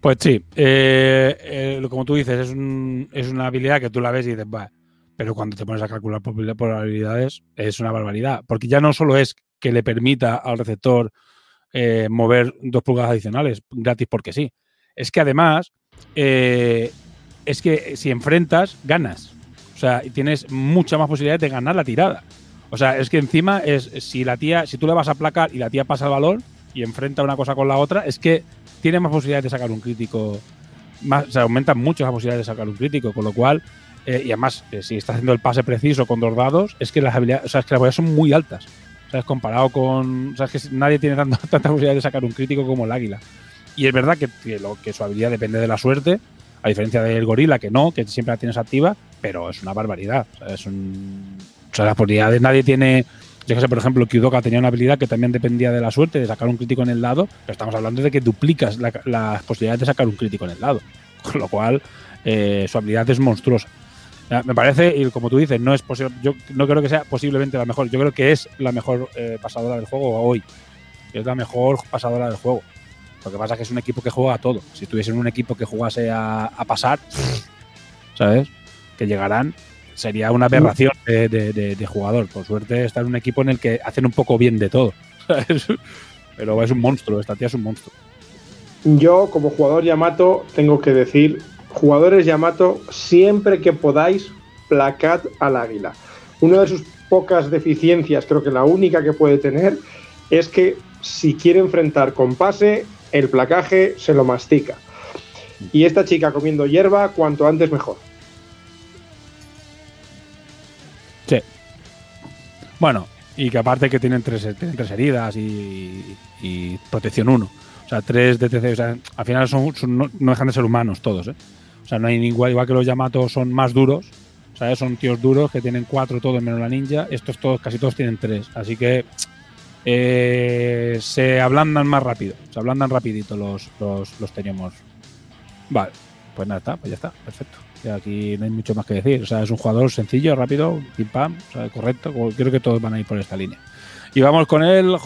Pues 0.00 0.16
sí, 0.20 0.44
eh, 0.54 1.36
eh, 1.40 1.86
como 1.90 2.04
tú 2.04 2.14
dices, 2.14 2.50
es, 2.50 2.56
es 3.12 3.32
una 3.32 3.46
habilidad 3.46 3.80
que 3.80 3.90
tú 3.90 4.00
la 4.00 4.12
ves 4.12 4.26
y 4.26 4.30
dices, 4.30 4.46
va, 4.46 4.70
pero 5.22 5.36
cuando 5.36 5.56
te 5.56 5.64
pones 5.64 5.80
a 5.80 5.86
calcular 5.86 6.20
probabil- 6.20 6.56
probabilidades 6.56 7.44
es 7.54 7.78
una 7.78 7.92
barbaridad, 7.92 8.42
porque 8.44 8.66
ya 8.66 8.80
no 8.80 8.92
solo 8.92 9.16
es 9.16 9.36
que 9.60 9.70
le 9.70 9.84
permita 9.84 10.34
al 10.34 10.58
receptor 10.58 11.12
eh, 11.72 12.08
mover 12.10 12.52
dos 12.60 12.82
pulgadas 12.82 13.12
adicionales 13.12 13.62
gratis 13.70 14.08
porque 14.10 14.32
sí, 14.32 14.52
es 14.96 15.12
que 15.12 15.20
además 15.20 15.70
eh, 16.16 16.90
es 17.46 17.62
que 17.62 17.96
si 17.96 18.10
enfrentas, 18.10 18.76
ganas. 18.82 19.32
O 19.76 19.78
sea, 19.78 20.02
tienes 20.12 20.50
mucha 20.50 20.98
más 20.98 21.06
posibilidad 21.06 21.38
de 21.38 21.48
ganar 21.48 21.76
la 21.76 21.84
tirada. 21.84 22.24
O 22.70 22.76
sea, 22.76 22.98
es 22.98 23.08
que 23.08 23.18
encima 23.18 23.60
es 23.60 23.92
si 24.00 24.24
la 24.24 24.36
tía, 24.36 24.66
si 24.66 24.76
tú 24.76 24.88
le 24.88 24.92
vas 24.92 25.06
a 25.06 25.12
aplacar 25.12 25.54
y 25.54 25.58
la 25.58 25.70
tía 25.70 25.84
pasa 25.84 26.06
el 26.06 26.10
balón 26.10 26.42
y 26.74 26.82
enfrenta 26.82 27.22
una 27.22 27.36
cosa 27.36 27.54
con 27.54 27.68
la 27.68 27.76
otra, 27.76 28.06
es 28.06 28.18
que 28.18 28.42
tiene 28.80 28.98
más 28.98 29.12
posibilidades 29.12 29.44
de 29.44 29.50
sacar 29.50 29.70
un 29.70 29.78
crítico. 29.78 30.40
Más, 31.02 31.28
o 31.28 31.30
sea, 31.30 31.42
aumentan 31.42 31.78
mucho 31.78 32.02
las 32.02 32.12
posibilidades 32.12 32.44
de 32.44 32.52
sacar 32.52 32.68
un 32.68 32.74
crítico, 32.74 33.12
con 33.12 33.24
lo 33.24 33.32
cual, 33.32 33.62
eh, 34.06 34.22
y 34.24 34.30
además, 34.32 34.64
eh, 34.72 34.82
si 34.82 34.96
está 34.96 35.12
haciendo 35.12 35.32
el 35.32 35.38
pase 35.38 35.62
preciso 35.62 36.06
con 36.06 36.20
dos 36.20 36.34
dados, 36.36 36.76
es 36.80 36.90
que 36.92 37.00
las 37.00 37.14
habilidades, 37.14 37.46
o 37.46 37.48
sea, 37.48 37.60
es 37.60 37.66
que 37.66 37.74
las 37.74 37.78
habilidades 37.80 37.94
son 37.96 38.14
muy 38.14 38.32
altas. 38.32 38.66
¿Sabes? 39.10 39.24
Comparado 39.26 39.68
con. 39.68 40.32
O 40.32 40.36
sea, 40.36 40.46
es 40.46 40.52
que 40.52 40.74
nadie 40.74 40.98
tiene 40.98 41.16
tanto, 41.16 41.36
tanta 41.50 41.68
posibilidad 41.68 41.94
de 41.94 42.00
sacar 42.00 42.24
un 42.24 42.32
crítico 42.32 42.66
como 42.66 42.84
el 42.86 42.92
águila. 42.92 43.20
Y 43.76 43.86
es 43.86 43.92
verdad 43.92 44.16
que, 44.18 44.58
lo, 44.58 44.76
que 44.82 44.92
su 44.92 45.04
habilidad 45.04 45.30
depende 45.30 45.58
de 45.58 45.66
la 45.68 45.76
suerte, 45.78 46.18
a 46.62 46.68
diferencia 46.68 47.02
del 47.02 47.24
gorila, 47.24 47.58
que 47.58 47.70
no, 47.70 47.90
que 47.92 48.06
siempre 48.06 48.32
la 48.32 48.36
tienes 48.38 48.56
activa, 48.56 48.96
pero 49.20 49.50
es 49.50 49.62
una 49.62 49.72
barbaridad. 49.72 50.26
O 50.40 50.56
sea, 50.56 51.84
las 51.86 51.94
posibilidades 51.94 52.40
nadie 52.40 52.62
tiene. 52.62 53.04
Yo 53.46 53.54
que 53.56 53.60
sé, 53.60 53.68
por 53.68 53.78
ejemplo, 53.78 54.06
Kyudoka 54.06 54.40
tenía 54.40 54.58
una 54.60 54.68
habilidad 54.68 54.98
que 54.98 55.06
también 55.06 55.32
dependía 55.32 55.72
de 55.72 55.80
la 55.80 55.90
suerte 55.90 56.20
de 56.20 56.26
sacar 56.26 56.48
un 56.48 56.56
crítico 56.56 56.82
en 56.82 56.90
el 56.90 57.00
lado, 57.02 57.26
pero 57.44 57.52
estamos 57.52 57.74
hablando 57.74 58.00
de 58.00 58.10
que 58.10 58.20
duplicas 58.20 58.78
la- 58.78 58.92
las 59.04 59.42
posibilidades 59.42 59.80
de 59.80 59.86
sacar 59.86 60.06
un 60.06 60.14
crítico 60.16 60.44
en 60.44 60.52
el 60.52 60.60
lado. 60.60 60.80
Con 61.22 61.40
lo 61.40 61.48
cual, 61.48 61.82
eh, 62.24 62.66
su 62.68 62.78
habilidad 62.78 63.08
es 63.10 63.18
monstruosa. 63.18 63.68
Me 64.44 64.54
parece, 64.54 64.94
y 64.96 65.10
como 65.10 65.28
tú 65.28 65.36
dices, 65.36 65.60
no 65.60 65.74
es 65.74 65.82
posible. 65.82 66.14
Yo 66.22 66.34
no 66.54 66.66
creo 66.66 66.80
que 66.80 66.88
sea 66.88 67.04
posiblemente 67.04 67.58
la 67.58 67.66
mejor. 67.66 67.90
Yo 67.90 67.98
creo 67.98 68.12
que 68.12 68.32
es 68.32 68.48
la 68.58 68.72
mejor 68.72 69.10
eh, 69.14 69.38
pasadora 69.40 69.76
del 69.76 69.84
juego 69.84 70.22
hoy. 70.22 70.42
Es 71.12 71.26
la 71.26 71.34
mejor 71.34 71.78
pasadora 71.90 72.28
del 72.28 72.36
juego. 72.36 72.62
Lo 73.24 73.30
que 73.30 73.36
pasa 73.36 73.54
es 73.54 73.58
que 73.58 73.62
es 73.64 73.70
un 73.70 73.78
equipo 73.78 74.00
que 74.00 74.10
juega 74.10 74.34
a 74.34 74.38
todo. 74.38 74.62
Si 74.72 74.84
estuviesen 74.84 75.18
un 75.18 75.26
equipo 75.26 75.54
que 75.54 75.64
jugase 75.64 76.10
a, 76.10 76.50
pasar, 76.66 76.98
¿sabes? 78.14 78.48
Que 78.96 79.06
llegarán, 79.06 79.54
sería 79.94 80.32
una 80.32 80.46
aberración 80.46 80.92
de, 81.04 81.86
jugador. 81.86 82.26
Por 82.28 82.46
suerte 82.46 82.84
está 82.84 83.00
en 83.00 83.08
un 83.08 83.16
equipo 83.16 83.42
en 83.42 83.50
el 83.50 83.58
que 83.58 83.80
hacen 83.84 84.06
un 84.06 84.12
poco 84.12 84.38
bien 84.38 84.58
de 84.58 84.70
todo. 84.70 84.94
Pero 86.36 86.62
es 86.62 86.70
un 86.70 86.80
monstruo, 86.80 87.20
esta 87.20 87.36
tía 87.36 87.48
es 87.48 87.54
un 87.54 87.64
monstruo. 87.64 87.94
Yo, 88.84 89.28
como 89.30 89.50
jugador 89.50 89.84
Yamato, 89.84 90.44
tengo 90.56 90.80
que 90.80 90.92
decir, 90.92 91.40
jugadores 91.74 92.26
Yamato, 92.26 92.80
siempre 92.90 93.60
que 93.60 93.72
podáis, 93.72 94.30
placad 94.68 95.20
al 95.40 95.56
águila. 95.56 95.92
Una 96.40 96.60
de 96.60 96.68
sus 96.68 96.82
pocas 97.08 97.50
deficiencias, 97.50 98.24
creo 98.26 98.42
que 98.42 98.50
la 98.50 98.64
única 98.64 99.02
que 99.02 99.12
puede 99.12 99.38
tener, 99.38 99.78
es 100.30 100.48
que 100.48 100.78
si 101.02 101.34
quiere 101.34 101.60
enfrentar 101.60 102.14
con 102.14 102.34
pase, 102.36 102.86
el 103.12 103.28
placaje 103.28 103.96
se 103.98 104.14
lo 104.14 104.24
mastica. 104.24 104.76
Y 105.72 105.84
esta 105.84 106.04
chica 106.04 106.32
comiendo 106.32 106.66
hierba, 106.66 107.08
cuanto 107.08 107.46
antes 107.46 107.70
mejor. 107.70 107.96
Sí. 111.26 111.38
Bueno, 112.80 113.06
y 113.36 113.50
que 113.50 113.58
aparte 113.58 113.90
que 113.90 114.00
tienen 114.00 114.22
tres, 114.22 114.46
heridas 114.90 115.36
y, 115.36 116.78
protección 116.90 117.28
1. 117.28 117.44
O 117.44 117.88
sea, 117.88 118.00
tres 118.00 118.38
DTC. 118.38 118.72
O 118.72 118.76
sea, 118.76 118.96
al 119.16 119.24
final 119.24 119.48
no 119.86 120.30
dejan 120.30 120.46
de 120.46 120.52
ser 120.52 120.64
humanos 120.64 121.00
todos, 121.00 121.28
¿eh? 121.28 121.34
O 121.84 121.88
sea, 121.88 121.98
no 121.98 122.08
hay 122.08 122.16
igual, 122.24 122.52
igual 122.52 122.66
que 122.66 122.72
los 122.72 122.86
Yamato 122.86 123.28
son 123.28 123.52
más 123.52 123.72
duros. 123.72 124.06
¿Sabes? 124.54 124.78
Son 124.78 124.96
tíos 124.96 125.20
duros 125.20 125.50
que 125.50 125.60
tienen 125.60 125.86
cuatro 125.88 126.20
todos 126.20 126.42
menos 126.42 126.60
la 126.60 126.68
ninja. 126.68 127.06
Estos 127.10 127.38
todos, 127.38 127.60
casi 127.60 127.78
todos 127.78 127.96
tienen 127.96 128.18
tres. 128.18 128.48
Así 128.54 128.76
que 128.76 129.04
eh, 129.84 130.98
se 131.00 131.40
ablandan 131.40 131.86
más 131.86 132.02
rápido. 132.02 132.34
Se 132.50 132.58
ablandan 132.58 132.90
rapidito 132.90 133.36
los, 133.36 133.68
los, 133.80 134.20
los 134.20 134.32
teníamos. 134.32 134.74
Vale, 135.70 135.90
pues 136.36 136.46
nada, 136.46 136.58
está, 136.58 136.76
pues 136.76 136.90
ya 136.90 136.94
está, 136.94 137.10
perfecto. 137.24 137.58
Y 137.84 137.88
aquí 137.88 138.36
no 138.38 138.44
hay 138.44 138.50
mucho 138.50 138.74
más 138.74 138.86
que 138.86 138.94
decir. 138.94 139.22
O 139.22 139.26
sea, 139.26 139.42
es 139.42 139.50
un 139.50 139.56
jugador 139.56 139.90
sencillo, 139.90 140.36
rápido, 140.36 140.80
pim 140.96 141.08
pam, 141.08 141.36
o 141.48 141.52
sea, 141.52 141.68
correcto. 141.70 142.12
Creo 142.36 142.52
que 142.52 142.60
todos 142.60 142.80
van 142.80 142.94
a 142.94 143.00
ir 143.00 143.06
por 143.06 143.18
esta 143.18 143.36
línea. 143.36 143.58
Y 144.14 144.20
vamos 144.20 144.46
con 144.46 144.62
él, 144.62 144.96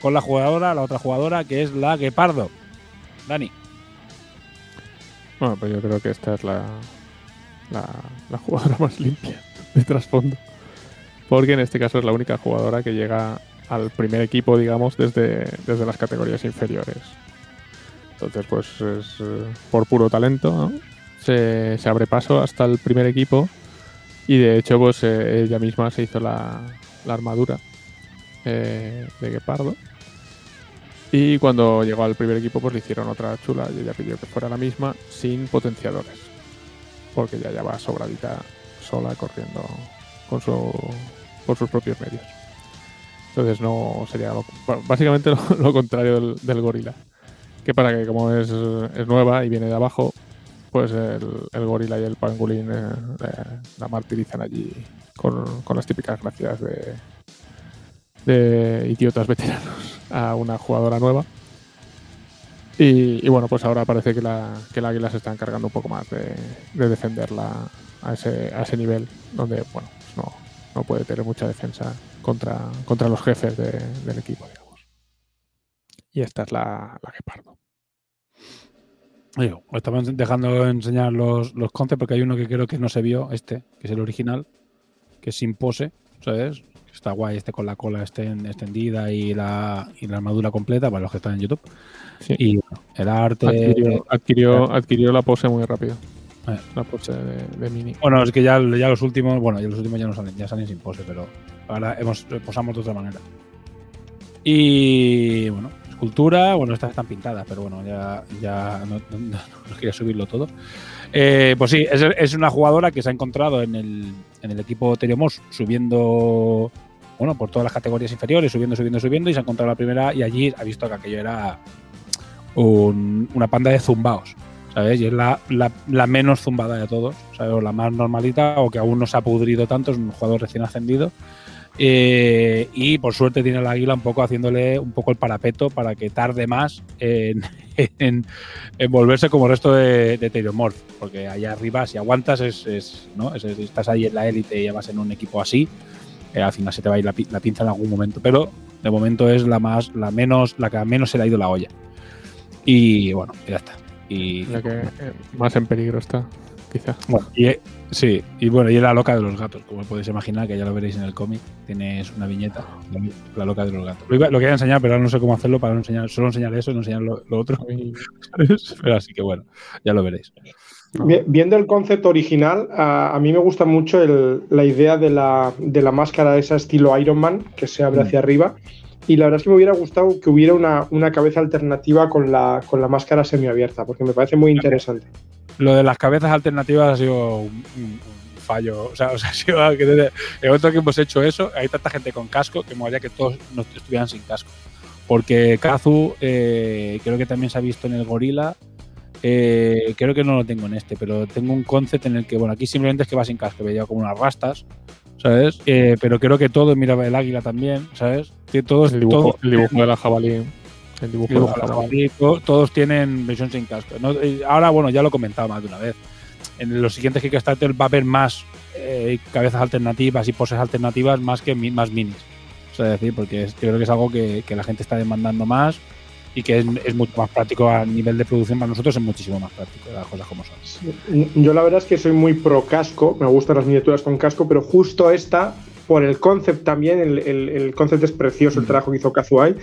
con 0.00 0.14
la 0.14 0.20
jugadora, 0.20 0.74
la 0.74 0.82
otra 0.82 0.98
jugadora, 0.98 1.44
que 1.44 1.62
es 1.62 1.72
la 1.72 1.96
Guepardo. 1.96 2.50
Dani. 3.28 3.50
Bueno, 5.40 5.56
pues 5.56 5.72
yo 5.72 5.80
creo 5.80 6.00
que 6.00 6.10
esta 6.10 6.34
es 6.34 6.44
la, 6.44 6.64
la, 7.70 8.38
jugadora 8.38 8.76
más 8.80 9.00
limpia 9.00 9.40
de 9.74 9.84
trasfondo. 9.84 10.36
Porque 11.28 11.52
en 11.52 11.60
este 11.60 11.78
caso 11.78 11.98
es 11.98 12.04
la 12.04 12.12
única 12.12 12.38
jugadora 12.38 12.82
que 12.82 12.92
llega 12.92 13.40
al 13.68 13.90
primer 13.90 14.20
equipo, 14.20 14.58
digamos, 14.58 14.96
desde, 14.96 15.50
desde 15.66 15.86
las 15.86 15.96
categorías 15.96 16.44
inferiores. 16.44 16.98
Entonces, 18.12 18.46
pues 18.46 18.80
es 18.80 19.16
eh, 19.20 19.44
por 19.70 19.86
puro 19.86 20.08
talento, 20.10 20.50
¿no? 20.50 20.72
se, 21.20 21.78
se 21.78 21.88
abre 21.88 22.06
paso 22.06 22.40
hasta 22.40 22.64
el 22.64 22.78
primer 22.78 23.06
equipo 23.06 23.48
y 24.26 24.38
de 24.38 24.58
hecho, 24.58 24.78
pues 24.78 25.02
eh, 25.02 25.42
ella 25.42 25.58
misma 25.58 25.90
se 25.90 26.02
hizo 26.02 26.20
la, 26.20 26.60
la 27.04 27.14
armadura 27.14 27.58
eh, 28.44 29.06
de 29.20 29.30
Guepardo. 29.30 29.76
Y 31.16 31.38
cuando 31.38 31.84
llegó 31.84 32.02
al 32.02 32.16
primer 32.16 32.38
equipo, 32.38 32.58
pues 32.58 32.74
le 32.74 32.80
hicieron 32.80 33.06
otra 33.06 33.38
chula 33.46 33.68
y 33.72 33.82
ella 33.82 33.92
pidió 33.92 34.18
que 34.18 34.26
fuera 34.26 34.48
la 34.48 34.56
misma 34.56 34.96
sin 35.08 35.46
potenciadores. 35.46 36.18
Porque 37.14 37.38
ya 37.38 37.52
ya 37.52 37.62
va 37.62 37.78
sobradita 37.78 38.42
sola 38.82 39.14
corriendo 39.14 39.64
con 40.28 40.40
su, 40.40 40.72
por 41.46 41.56
sus 41.56 41.70
propios 41.70 42.00
medios. 42.00 42.20
Entonces 43.28 43.60
no 43.60 44.04
sería 44.10 44.32
básicamente 44.88 45.30
lo, 45.60 45.72
contrario 45.72 46.34
del, 46.34 46.60
gorila. 46.60 46.92
Que 47.64 47.72
para 47.72 47.96
que 47.96 48.08
como 48.08 48.32
es, 48.32 48.50
es 48.50 49.06
nueva 49.06 49.44
y 49.44 49.48
viene 49.48 49.66
de 49.66 49.74
abajo, 49.74 50.12
pues 50.72 50.90
el, 50.90 51.46
el 51.52 51.64
gorila 51.64 51.96
y 52.00 52.02
el 52.02 52.16
pangolín 52.16 52.72
eh, 52.72 52.88
eh, 53.24 53.42
la 53.78 53.86
martirizan 53.86 54.42
allí 54.42 54.72
con, 55.16 55.62
con 55.62 55.76
las 55.76 55.86
típicas 55.86 56.20
gracias 56.20 56.60
de, 56.60 56.94
de 58.26 58.86
idiotas 58.90 59.26
veteranos 59.26 60.00
a 60.10 60.34
una 60.34 60.58
jugadora 60.58 60.98
nueva. 60.98 61.24
Y, 62.76 63.28
bueno, 63.28 63.46
pues 63.46 63.64
ahora 63.64 63.84
parece 63.84 64.12
que 64.14 64.20
la, 64.20 64.52
que 64.72 64.80
el 64.80 64.86
águila 64.86 65.08
se 65.08 65.18
está 65.18 65.32
encargando 65.32 65.68
un 65.68 65.72
poco 65.72 65.88
más 65.88 66.08
de, 66.10 66.34
de 66.74 66.88
defenderla 66.88 67.68
a 68.02 68.12
ese, 68.14 68.52
a 68.52 68.62
ese 68.62 68.76
nivel, 68.76 69.06
donde 69.32 69.62
bueno, 69.72 69.88
pues 70.02 70.16
no, 70.16 70.32
no 70.74 70.82
puede 70.82 71.04
tener 71.04 71.24
mucha 71.24 71.46
defensa 71.46 71.94
contra, 72.20 72.58
contra 72.84 73.08
los 73.08 73.22
jefes 73.22 73.56
de- 73.56 73.78
del 74.04 74.18
equipo, 74.18 74.46
digamos. 74.48 74.86
Y 76.12 76.22
esta 76.22 76.42
es 76.42 76.50
la, 76.52 76.98
la 77.00 77.12
Gepardo. 77.12 77.58
Digo, 79.36 79.62
os 79.68 79.76
estamos 79.76 80.16
dejando 80.16 80.66
enseñar 80.68 81.12
los, 81.12 81.54
los 81.54 81.70
concepts 81.72 81.98
porque 82.00 82.14
hay 82.14 82.22
uno 82.22 82.36
que 82.36 82.46
creo 82.48 82.66
que 82.66 82.78
no 82.78 82.88
se 82.88 83.02
vio, 83.02 83.30
este, 83.30 83.64
que 83.78 83.86
es 83.86 83.90
el 83.92 84.00
original, 84.00 84.46
que 85.20 85.30
es 85.30 85.36
sin 85.36 85.54
pose, 85.54 85.92
¿sabes? 86.24 86.62
Está 86.94 87.10
guay 87.10 87.36
este 87.36 87.50
con 87.52 87.66
la 87.66 87.74
cola 87.76 88.02
esten- 88.04 88.46
extendida 88.46 89.10
y 89.12 89.34
la, 89.34 89.90
y 90.00 90.06
la 90.06 90.16
armadura 90.18 90.50
completa 90.52 90.90
para 90.90 91.02
los 91.02 91.10
que 91.10 91.16
están 91.18 91.34
en 91.34 91.40
YouTube. 91.40 91.60
Sí. 92.20 92.34
Y 92.38 92.56
bueno, 92.56 92.82
el 92.94 93.08
arte. 93.08 93.46
Adquirió, 93.48 94.06
adquirió, 94.08 94.72
adquirió 94.72 95.12
la 95.12 95.22
pose 95.22 95.48
muy 95.48 95.64
rápido. 95.64 95.94
Eh. 96.46 96.56
La 96.76 96.84
pose 96.84 97.12
de, 97.12 97.46
de 97.58 97.70
Mini. 97.70 97.94
Bueno, 98.00 98.22
es 98.22 98.30
que 98.30 98.42
ya, 98.42 98.60
ya 98.60 98.88
los 98.88 99.02
últimos, 99.02 99.40
bueno, 99.40 99.60
ya 99.60 99.68
los 99.68 99.78
últimos 99.78 99.98
ya 99.98 100.06
no 100.06 100.14
salen, 100.14 100.36
ya 100.36 100.46
salen 100.46 100.66
sin 100.68 100.78
pose, 100.78 101.02
pero 101.06 101.26
ahora 101.68 101.96
hemos 101.98 102.24
posamos 102.46 102.74
de 102.76 102.80
otra 102.82 102.94
manera. 102.94 103.18
Y 104.42 105.48
bueno, 105.48 105.70
escultura, 105.88 106.54
bueno, 106.54 106.74
estas 106.74 106.90
están 106.90 107.06
pintadas, 107.06 107.46
pero 107.48 107.62
bueno, 107.62 107.82
ya, 107.84 108.22
ya 108.40 108.82
no, 108.88 108.96
no- 109.10 109.18
no- 109.18 109.38
no 109.70 109.76
quería 109.76 109.92
subirlo 109.92 110.26
todo. 110.26 110.46
Eh, 111.12 111.54
pues 111.56 111.70
sí, 111.70 111.86
es, 111.90 112.02
es 112.18 112.34
una 112.34 112.50
jugadora 112.50 112.90
que 112.90 113.00
se 113.02 113.08
ha 113.08 113.12
encontrado 113.12 113.62
en 113.62 113.74
el, 113.74 114.12
en 114.42 114.50
el 114.50 114.60
equipo 114.60 114.96
Teriomos 114.96 115.40
subiendo, 115.50 116.70
bueno, 117.18 117.34
por 117.36 117.50
todas 117.50 117.64
las 117.64 117.72
categorías 117.72 118.12
inferiores, 118.12 118.50
subiendo, 118.52 118.76
subiendo, 118.76 118.98
subiendo, 119.00 119.30
y 119.30 119.32
se 119.34 119.38
ha 119.40 119.42
encontrado 119.42 119.68
la 119.70 119.76
primera 119.76 120.12
y 120.14 120.22
allí 120.22 120.52
ha 120.56 120.64
visto 120.64 120.86
que 120.88 120.94
aquello 120.94 121.18
era 121.20 121.58
un- 122.54 123.28
una 123.34 123.46
panda 123.46 123.70
de 123.70 123.78
zumbaos. 123.80 124.34
¿sabes? 124.74 125.00
Y 125.00 125.06
es 125.06 125.12
la, 125.12 125.38
la- 125.50 125.70
la 125.86 126.08
menos 126.08 126.40
zumbada 126.40 126.76
de 126.76 126.88
todos, 126.88 127.14
¿sabes? 127.36 127.52
O 127.52 127.60
la 127.60 127.70
más 127.70 127.92
normalita 127.92 128.58
o 128.60 128.70
que 128.70 128.78
aún 128.78 128.98
no 128.98 129.06
se 129.06 129.16
ha 129.16 129.20
pudrido 129.20 129.68
tanto, 129.68 129.92
es 129.92 129.96
un 129.98 130.10
jugador 130.10 130.40
recién 130.40 130.64
ascendido. 130.64 131.12
Eh, 131.78 132.68
y 132.74 132.98
por 132.98 133.14
suerte 133.14 133.44
tiene 133.44 133.58
el 133.58 133.66
águila 133.68 133.94
un 133.94 134.00
poco 134.00 134.22
haciéndole 134.24 134.78
un 134.80 134.90
poco 134.90 135.12
el 135.12 135.16
parapeto 135.16 135.70
para 135.70 135.94
que 135.94 136.10
tarde 136.10 136.48
más 136.48 136.82
en, 136.98 137.42
volverse 138.90 139.28
como 139.28 139.46
el 139.46 139.50
resto 139.50 139.72
de, 139.74 140.18
de. 140.18 140.30
Porque 140.98 141.28
allá 141.28 141.52
arriba, 141.52 141.86
si 141.86 141.96
aguantas, 141.98 142.40
es, 142.40 142.66
es, 142.66 143.08
¿no? 143.14 143.32
Es- 143.32 143.44
es- 143.44 143.58
estás 143.60 143.88
ahí 143.88 144.06
en 144.06 144.14
la 144.14 144.26
élite 144.28 144.60
y 144.60 144.64
ya 144.64 144.72
vas 144.72 144.88
en 144.88 144.98
un 144.98 145.12
equipo 145.12 145.40
así. 145.40 145.68
Eh, 146.34 146.42
al 146.42 146.52
final 146.52 146.72
se 146.72 146.82
te 146.82 146.88
va 146.88 146.96
a 146.96 146.98
ir 146.98 147.04
la, 147.04 147.14
la 147.30 147.40
pinza 147.40 147.62
en 147.62 147.68
algún 147.68 147.88
momento. 147.88 148.20
Pero 148.20 148.50
de 148.82 148.90
momento 148.90 149.30
es 149.30 149.46
la 149.46 149.58
más, 149.58 149.94
la 149.94 150.10
menos, 150.10 150.56
la 150.58 150.68
que 150.68 150.76
a 150.76 150.84
menos 150.84 151.10
se 151.10 151.18
le 151.18 151.24
ha 151.24 151.26
ido 151.26 151.38
la 151.38 151.48
olla. 151.48 151.68
Y 152.64 153.12
bueno, 153.12 153.32
ya 153.48 153.56
está. 153.56 153.72
Y, 154.08 154.44
La 154.46 154.60
que 154.60 154.68
eh, 154.68 155.12
más 155.38 155.56
en 155.56 155.66
peligro 155.66 155.98
está, 155.98 156.26
quizá. 156.70 156.94
bueno, 157.08 157.26
y, 157.34 157.46
eh, 157.46 157.60
sí, 157.90 158.22
y 158.38 158.48
bueno, 158.50 158.70
y 158.70 158.76
es 158.76 158.82
la 158.82 158.92
loca 158.92 159.14
de 159.16 159.22
los 159.22 159.38
gatos, 159.38 159.62
como 159.66 159.82
podéis 159.84 160.08
imaginar, 160.08 160.46
que 160.46 160.58
ya 160.58 160.64
lo 160.64 160.74
veréis 160.74 160.96
en 160.96 161.04
el 161.04 161.14
cómic. 161.14 161.40
Tienes 161.66 162.12
una 162.14 162.26
viñeta, 162.26 162.64
la, 163.34 163.44
loca 163.46 163.64
de 163.64 163.72
los 163.72 163.84
gatos. 163.84 164.06
Lo, 164.08 164.18
lo 164.18 164.38
quería 164.38 164.52
enseñar, 164.52 164.80
pero 164.82 164.94
ahora 164.94 165.04
no 165.04 165.10
sé 165.10 165.18
cómo 165.18 165.34
hacerlo 165.34 165.58
para 165.58 165.72
no 165.72 165.80
enseñar, 165.80 166.10
solo 166.10 166.28
enseñar 166.28 166.54
eso 166.54 166.70
y 166.70 166.74
no 166.74 166.80
enseñar 166.80 167.00
lo, 167.00 167.24
lo 167.28 167.38
otro. 167.38 167.58
pero 168.82 168.96
así 168.96 169.14
que 169.14 169.22
bueno, 169.22 169.44
ya 169.84 169.94
lo 169.94 170.02
veréis. 170.02 170.32
Viendo 171.26 171.56
el 171.56 171.66
concepto 171.66 172.08
original, 172.08 172.68
a, 172.72 173.14
a 173.16 173.20
mí 173.20 173.32
me 173.32 173.38
gusta 173.38 173.64
mucho 173.64 174.00
el- 174.02 174.42
la 174.50 174.64
idea 174.64 174.96
de 174.96 175.10
la, 175.10 175.52
de 175.58 175.82
la 175.82 175.90
máscara 175.90 176.38
esa 176.38 176.54
estilo 176.56 176.96
Iron 176.98 177.18
Man, 177.18 177.44
que 177.56 177.66
se 177.66 177.82
abre 177.82 178.00
Mm. 178.02 178.06
hacia 178.06 178.18
arriba. 178.20 178.54
Y 179.06 179.16
la 179.16 179.26
verdad 179.26 179.38
es 179.38 179.42
que 179.44 179.50
me 179.50 179.56
hubiera 179.56 179.72
gustado 179.74 180.18
que 180.20 180.30
hubiera 180.30 180.54
una, 180.54 180.86
una 180.90 181.10
cabeza 181.12 181.40
alternativa 181.40 182.08
con 182.08 182.30
la, 182.32 182.62
con 182.66 182.80
la 182.80 182.88
máscara 182.88 183.24
semiabierta, 183.24 183.84
porque 183.84 184.04
me 184.04 184.12
parece 184.12 184.36
muy 184.36 184.52
interesante. 184.52 185.06
Lo 185.58 185.74
de 185.74 185.82
las 185.82 185.98
cabezas 185.98 186.30
alternativas 186.30 186.94
ha 186.94 186.96
sido 186.96 187.38
un, 187.38 187.64
un- 187.76 188.00
fallo. 188.38 188.84
O 188.92 188.96
sea, 188.96 189.10
o 189.10 189.18
sea, 189.18 189.30
ha 189.30 189.34
sido 189.34 189.58
que 189.76 189.84
desde 189.86 190.10
el 190.42 190.48
momento 190.48 190.70
que 190.70 190.78
hemos 190.78 190.96
hecho 190.98 191.22
eso, 191.22 191.50
hay 191.56 191.66
tanta 191.68 191.90
gente 191.90 192.12
con 192.12 192.28
casco 192.28 192.62
que 192.62 192.74
me 192.74 193.00
que 193.00 193.10
todos 193.10 193.36
no 193.54 193.62
estuvieran 193.62 194.06
sin 194.08 194.20
casco. 194.22 194.50
Porque 195.08 195.58
Kazu, 195.60 196.14
eh, 196.20 197.00
creo 197.02 197.18
que 197.18 197.26
también 197.26 197.50
se 197.50 197.58
ha 197.58 197.60
visto 197.60 197.86
en 197.86 197.94
el 197.94 198.04
gorila. 198.04 198.54
Eh, 199.26 199.94
creo 199.96 200.14
que 200.14 200.22
no 200.22 200.34
lo 200.36 200.44
tengo 200.44 200.66
en 200.66 200.74
este, 200.74 200.96
pero 200.96 201.26
tengo 201.26 201.54
un 201.54 201.62
concept 201.64 202.04
en 202.04 202.16
el 202.16 202.26
que, 202.26 202.36
bueno, 202.36 202.52
aquí 202.52 202.66
simplemente 202.66 203.04
es 203.04 203.08
que 203.08 203.16
va 203.16 203.24
sin 203.24 203.38
casco, 203.38 203.64
veía 203.64 203.86
como 203.86 204.00
unas 204.00 204.18
rastas, 204.18 204.66
¿sabes? 205.16 205.60
Eh, 205.64 205.96
pero 205.98 206.20
creo 206.20 206.36
que 206.36 206.50
todo, 206.50 206.76
mira 206.76 206.92
el 207.06 207.14
águila 207.14 207.40
también, 207.40 207.88
¿sabes? 207.94 208.34
Todos, 208.66 208.92
El 208.92 209.00
dibujo, 209.00 209.18
todos- 209.22 209.36
el 209.44 209.50
dibujo 209.52 209.76
de 209.80 209.86
la 209.86 209.96
jabalí. 209.96 210.42
El 211.00 211.10
dibujo, 211.10 211.32
y 211.32 211.34
luego 211.36 211.46
de 211.48 211.52
la 211.56 211.66
la 211.66 211.68
jabalí. 211.72 211.88
jabalí, 212.08 212.08
to- 212.18 212.40
todos 212.44 212.70
tienen 212.70 213.26
versión 213.26 213.50
sin 213.50 213.64
casco. 213.64 213.94
¿no? 213.98 214.14
Ahora, 214.46 214.68
bueno, 214.68 214.90
ya 214.90 215.00
lo 215.00 215.08
he 215.08 215.10
comentado 215.10 215.48
más 215.48 215.62
de 215.62 215.68
una 215.68 215.78
vez. 215.78 215.96
En 216.58 216.82
los 216.82 216.94
siguientes 216.94 217.22
Kickstarter 217.22 217.72
va 217.80 217.86
a 217.86 217.88
haber 217.88 218.04
más 218.04 218.44
eh, 218.76 219.18
cabezas 219.32 219.62
alternativas 219.62 220.28
y 220.28 220.32
poses 220.34 220.58
alternativas 220.58 221.18
más 221.20 221.40
que 221.40 221.54
más 221.54 221.90
minis. 221.90 222.14
O 222.72 222.76
sea, 222.76 222.86
decir, 222.86 223.14
porque 223.14 223.48
creo 223.58 223.78
que 223.78 223.84
es 223.84 223.90
algo 223.90 224.10
que, 224.10 224.44
que 224.46 224.54
la 224.54 224.64
gente 224.64 224.82
está 224.82 224.96
demandando 224.96 225.46
más 225.46 225.78
y 226.34 226.42
que 226.42 226.58
es, 226.58 226.66
es 226.84 226.94
mucho 226.94 227.12
más 227.16 227.30
práctico 227.30 227.68
a 227.68 227.84
nivel 227.86 228.18
de 228.18 228.24
producción 228.24 228.58
para 228.58 228.68
nosotros, 228.68 228.96
es 228.96 229.02
muchísimo 229.02 229.38
más 229.40 229.52
práctico, 229.52 229.90
las 229.92 230.06
cosas 230.06 230.26
como 230.26 230.42
son. 230.44 231.26
Yo 231.42 231.54
la 231.54 231.62
verdad 231.62 231.78
es 231.78 231.84
que 231.84 231.96
soy 231.98 232.12
muy 232.12 232.34
pro 232.34 232.64
casco, 232.66 233.16
me 233.20 233.26
gustan 233.26 233.56
las 233.56 233.66
miniaturas 233.66 234.02
con 234.02 234.18
casco, 234.18 234.46
pero 234.48 234.60
justo 234.62 235.10
esta, 235.10 235.54
por 235.86 236.02
el 236.02 236.18
concept 236.18 236.64
también, 236.64 236.98
el, 236.98 237.18
el, 237.20 237.48
el 237.50 237.74
concept 237.74 238.02
es 238.04 238.12
precioso, 238.12 238.58
el 238.60 238.66
trabajo 238.66 238.90
que 238.90 238.96
hizo 238.98 239.12
Kazuai. 239.12 239.54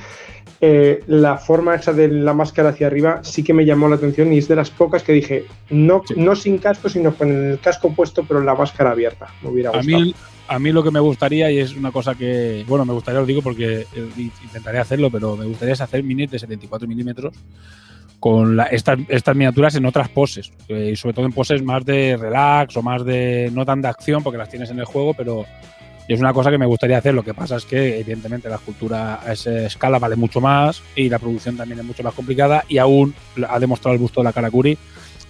Eh, 0.63 1.03
la 1.07 1.37
forma 1.39 1.73
esa 1.73 1.91
de 1.91 2.07
la 2.07 2.33
máscara 2.35 2.69
hacia 2.69 2.85
arriba 2.85 3.21
sí 3.23 3.43
que 3.43 3.51
me 3.51 3.65
llamó 3.65 3.89
la 3.89 3.95
atención 3.95 4.31
y 4.31 4.37
es 4.37 4.47
de 4.47 4.55
las 4.55 4.69
pocas 4.69 5.01
que 5.01 5.11
dije, 5.11 5.45
no, 5.71 6.03
Sí. 6.07 6.13
no 6.17 6.35
sin 6.35 6.59
casco, 6.59 6.87
sino 6.87 7.15
con 7.15 7.29
el 7.31 7.59
casco 7.59 7.91
puesto, 7.95 8.23
pero 8.27 8.41
la 8.41 8.53
máscara 8.53 8.91
abierta. 8.91 9.27
Me 9.41 9.49
hubiera 9.49 9.71
A 9.71 9.77
gustado. 9.77 9.99
mí, 9.99 10.13
a 10.53 10.59
mí 10.59 10.71
lo 10.71 10.83
que 10.83 10.91
me 10.91 10.99
gustaría, 10.99 11.49
y 11.51 11.59
es 11.59 11.75
una 11.75 11.91
cosa 11.91 12.15
que, 12.15 12.65
bueno, 12.67 12.85
me 12.85 12.93
gustaría, 12.93 13.21
os 13.21 13.27
digo 13.27 13.41
porque 13.41 13.85
eh, 13.95 14.29
intentaré 14.43 14.79
hacerlo, 14.79 15.09
pero 15.09 15.35
me 15.37 15.45
gustaría 15.45 15.73
hacer 15.73 16.03
minis 16.03 16.29
de 16.31 16.39
74 16.39 16.87
milímetros 16.87 17.33
con 18.19 18.55
la- 18.55 18.65
estas, 18.65 18.97
miniaturas 19.35 19.75
en 19.75 19.85
otras 19.85 20.09
poses, 20.09 20.51
eh, 20.67 20.91
y 20.93 20.95
sobre 20.95 21.13
todo 21.13 21.25
en 21.25 21.31
poses 21.31 21.63
más 21.63 21.83
de 21.85 22.17
relax 22.17 22.75
o 22.77 22.81
más 22.83 23.03
de, 23.03 23.49
no 23.53 23.65
tan 23.65 23.81
de 23.81 23.87
acción, 23.87 24.21
porque 24.23 24.37
las 24.37 24.49
tienes 24.49 24.69
en 24.69 24.79
el 24.79 24.85
juego, 24.85 25.13
pero 25.13 25.45
es 26.07 26.19
una 26.19 26.33
cosa 26.33 26.51
que 26.51 26.57
me 26.57 26.65
gustaría 26.65 26.97
hacer. 26.97 27.13
Lo 27.13 27.23
que 27.23 27.33
pasa 27.33 27.55
es 27.55 27.65
que, 27.65 27.99
evidentemente, 28.01 28.49
la 28.49 28.55
escultura 28.55 29.21
a 29.25 29.31
esa 29.33 29.65
escala 29.65 29.97
vale 29.97 30.15
mucho 30.17 30.41
más 30.41 30.83
y 30.95 31.07
la 31.09 31.17
producción 31.19 31.55
también 31.57 31.79
es 31.79 31.85
mucho 31.85 32.03
más 32.03 32.13
complicada 32.13 32.63
y 32.67 32.77
aún 32.77 33.13
ha 33.47 33.57
demostrado 33.59 33.93
el 33.93 33.99
busto 34.01 34.19
de 34.19 34.25
la 34.25 34.33
Karakuri 34.33 34.77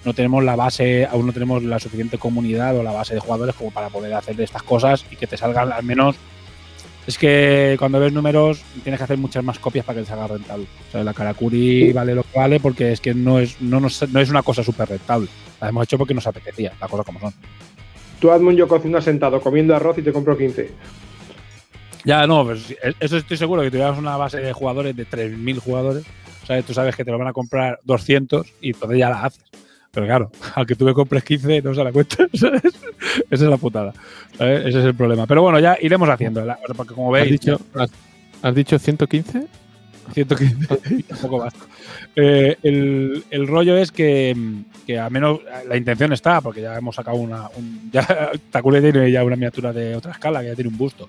no 0.06 0.14
tenemos 0.14 0.44
la 0.44 0.56
base, 0.56 1.06
aún 1.06 1.28
no 1.28 1.34
tenemos 1.34 1.64
la 1.64 1.80
suficiente 1.80 2.18
comunidad 2.18 2.76
o 2.78 2.84
la 2.84 2.92
base 2.92 3.14
de 3.14 3.20
jugadores 3.20 3.56
como 3.56 3.72
para 3.72 3.90
poder 3.90 4.14
hacer 4.14 4.40
estas 4.42 4.64
cosas 4.64 5.06
y 5.12 5.16
que 5.16 5.28
te 5.28 5.38
salgan 5.38 5.72
al 5.72 5.84
menos. 5.84 6.16
Es 7.08 7.18
que 7.18 7.76
cuando 7.80 8.00
ves 8.00 8.14
números 8.14 8.62
tienes 8.84 9.00
que 9.00 9.04
hacer 9.04 9.18
muchas 9.18 9.44
más 9.44 9.58
copias 9.60 9.84
para 9.86 9.98
que 10.00 10.04
te 10.04 10.10
salga 10.10 10.28
rentable. 10.28 10.68
O 10.88 10.92
sea, 10.92 11.04
la 11.04 11.14
Karakuri 11.14 11.92
vale 11.94 12.14
lo 12.16 12.24
que 12.24 12.38
vale 12.38 12.60
porque 12.60 12.92
es 12.92 13.02
que 13.02 13.14
no 13.14 13.40
es, 13.40 13.60
no 13.62 13.80
nos- 13.80 14.08
no 14.10 14.20
es 14.20 14.30
una 14.30 14.44
cosa 14.44 14.64
súper 14.64 14.88
rentable. 14.90 15.28
La 15.60 15.70
hemos 15.70 15.84
hecho 15.84 15.98
porque 15.98 16.14
nos 16.14 16.28
apetecía, 16.28 16.72
las 16.80 16.90
cosas 16.90 17.06
como 17.06 17.20
son. 17.20 17.34
Tú 18.20 18.32
hazme 18.32 18.50
un 18.50 18.56
yo 18.56 18.68
cocino 18.68 19.02
sentado 19.02 19.42
comiendo 19.42 19.76
arroz 19.76 19.98
y 19.98 20.04
te 20.04 20.12
compro 20.14 20.38
15. 20.38 20.72
Ya, 22.04 22.26
no, 22.26 22.44
pues 22.46 22.64
sí, 22.64 22.76
eso 23.00 23.18
estoy 23.18 23.38
seguro 23.38 23.62
que 23.62 23.70
tuvieras 23.72 23.98
una 23.98 24.18
base 24.18 24.38
de 24.38 24.54
jugadores 24.54 24.96
de 24.96 25.06
3.000 25.06 25.60
jugadores. 25.60 26.04
¿sabes? 26.48 26.66
Tú 26.66 26.74
sabes 26.74 26.96
que 26.96 27.06
te 27.06 27.12
lo 27.12 27.18
van 27.20 27.28
a 27.28 27.34
comprar 27.34 27.80
200 27.84 28.48
y 28.62 28.70
entonces 28.72 28.98
ya 28.98 29.10
la 29.10 29.24
haces. 29.24 29.44
Pero 29.92 30.06
claro, 30.06 30.32
al 30.56 30.66
que 30.66 30.76
tú 30.76 30.86
me 30.86 30.94
compres 30.94 31.24
15 31.24 31.62
no 31.62 31.74
se 31.76 31.84
la 31.84 31.92
cuenta, 31.92 32.16
¿sabes? 32.34 32.62
Esa 33.30 33.44
es 33.44 33.50
la 33.50 33.58
putada. 33.58 33.94
¿sabes? 34.38 34.66
Ese 34.68 34.80
es 34.80 34.86
el 34.86 34.96
problema. 34.96 35.28
Pero 35.28 35.42
bueno, 35.42 35.60
ya 35.60 35.78
iremos 35.82 36.08
haciendo. 36.10 36.44
la- 36.46 36.58
Porque 36.76 36.94
como 36.94 37.14
¿Has 37.14 37.22
veis, 37.24 37.32
dicho, 37.40 37.60
has, 37.76 37.92
has 38.42 38.56
dicho 38.56 38.80
115? 38.80 39.48
115, 40.14 41.04
tampoco 41.08 41.38
basta. 41.38 41.60
Eh, 42.16 42.58
el, 42.64 43.24
el 43.30 43.48
rollo 43.48 43.78
es 43.78 43.92
que, 43.92 44.36
que 44.86 45.00
al 45.00 45.12
menos 45.12 45.40
la 45.68 45.78
intención 45.78 46.12
está, 46.12 46.42
porque 46.42 46.62
ya 46.62 46.76
hemos 46.78 46.96
sacado 46.96 47.18
una. 47.18 47.48
Un, 47.56 47.90
ya 47.94 48.32
Takure 48.52 48.82
tiene 48.82 49.10
ya 49.12 49.24
una 49.24 49.36
miniatura 49.36 49.72
de 49.72 49.96
otra 49.96 50.12
escala, 50.12 50.42
que 50.42 50.48
ya 50.48 50.56
tiene 50.56 50.70
un 50.70 50.78
busto. 50.78 51.08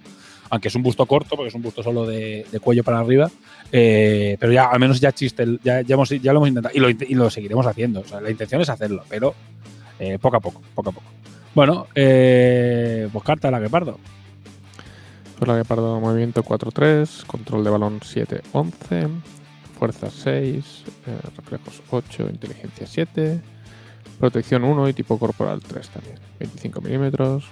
Aunque 0.52 0.68
es 0.68 0.74
un 0.74 0.82
busto 0.82 1.06
corto, 1.06 1.34
porque 1.34 1.48
es 1.48 1.54
un 1.54 1.62
busto 1.62 1.82
solo 1.82 2.04
de, 2.04 2.44
de 2.52 2.60
cuello 2.60 2.84
para 2.84 2.98
arriba. 2.98 3.30
eh, 3.72 4.36
pero 4.38 4.52
ya 4.52 4.66
al 4.66 4.78
menos 4.78 5.00
ya 5.00 5.10
chiste, 5.10 5.46
ya, 5.64 5.80
ya, 5.80 5.94
hemos, 5.94 6.10
ya 6.10 6.30
lo 6.34 6.40
hemos 6.40 6.48
intentado 6.50 6.76
y 6.76 6.78
lo, 6.78 6.90
y 6.90 7.14
lo 7.14 7.30
seguiremos 7.30 7.66
haciendo. 7.66 8.00
O 8.00 8.04
sea, 8.04 8.20
la 8.20 8.30
intención 8.30 8.60
es 8.60 8.68
hacerlo, 8.68 9.02
pero 9.08 9.34
eh, 9.98 10.18
poco 10.20 10.36
a 10.36 10.40
poco, 10.40 10.60
poco 10.74 10.90
a 10.90 10.92
poco. 10.92 11.06
Bueno, 11.54 11.86
eh, 11.94 13.08
pues 13.10 13.24
carta 13.24 13.50
la 13.50 13.66
pardo. 13.70 13.98
Pues 15.38 15.48
la 15.48 15.64
pardo 15.64 15.98
movimiento 16.00 16.44
4-3, 16.44 17.24
control 17.24 17.64
de 17.64 17.70
balón 17.70 18.00
7-11, 18.00 19.08
fuerza 19.78 20.10
6, 20.10 20.84
eh, 21.06 21.18
reflejos 21.36 21.82
8, 21.90 22.28
inteligencia 22.30 22.86
7, 22.86 23.40
protección 24.20 24.64
1 24.64 24.88
y 24.90 24.92
tipo 24.92 25.18
corporal 25.18 25.62
3 25.66 25.88
también. 25.88 26.16
25 26.40 26.80
milímetros, 26.82 27.44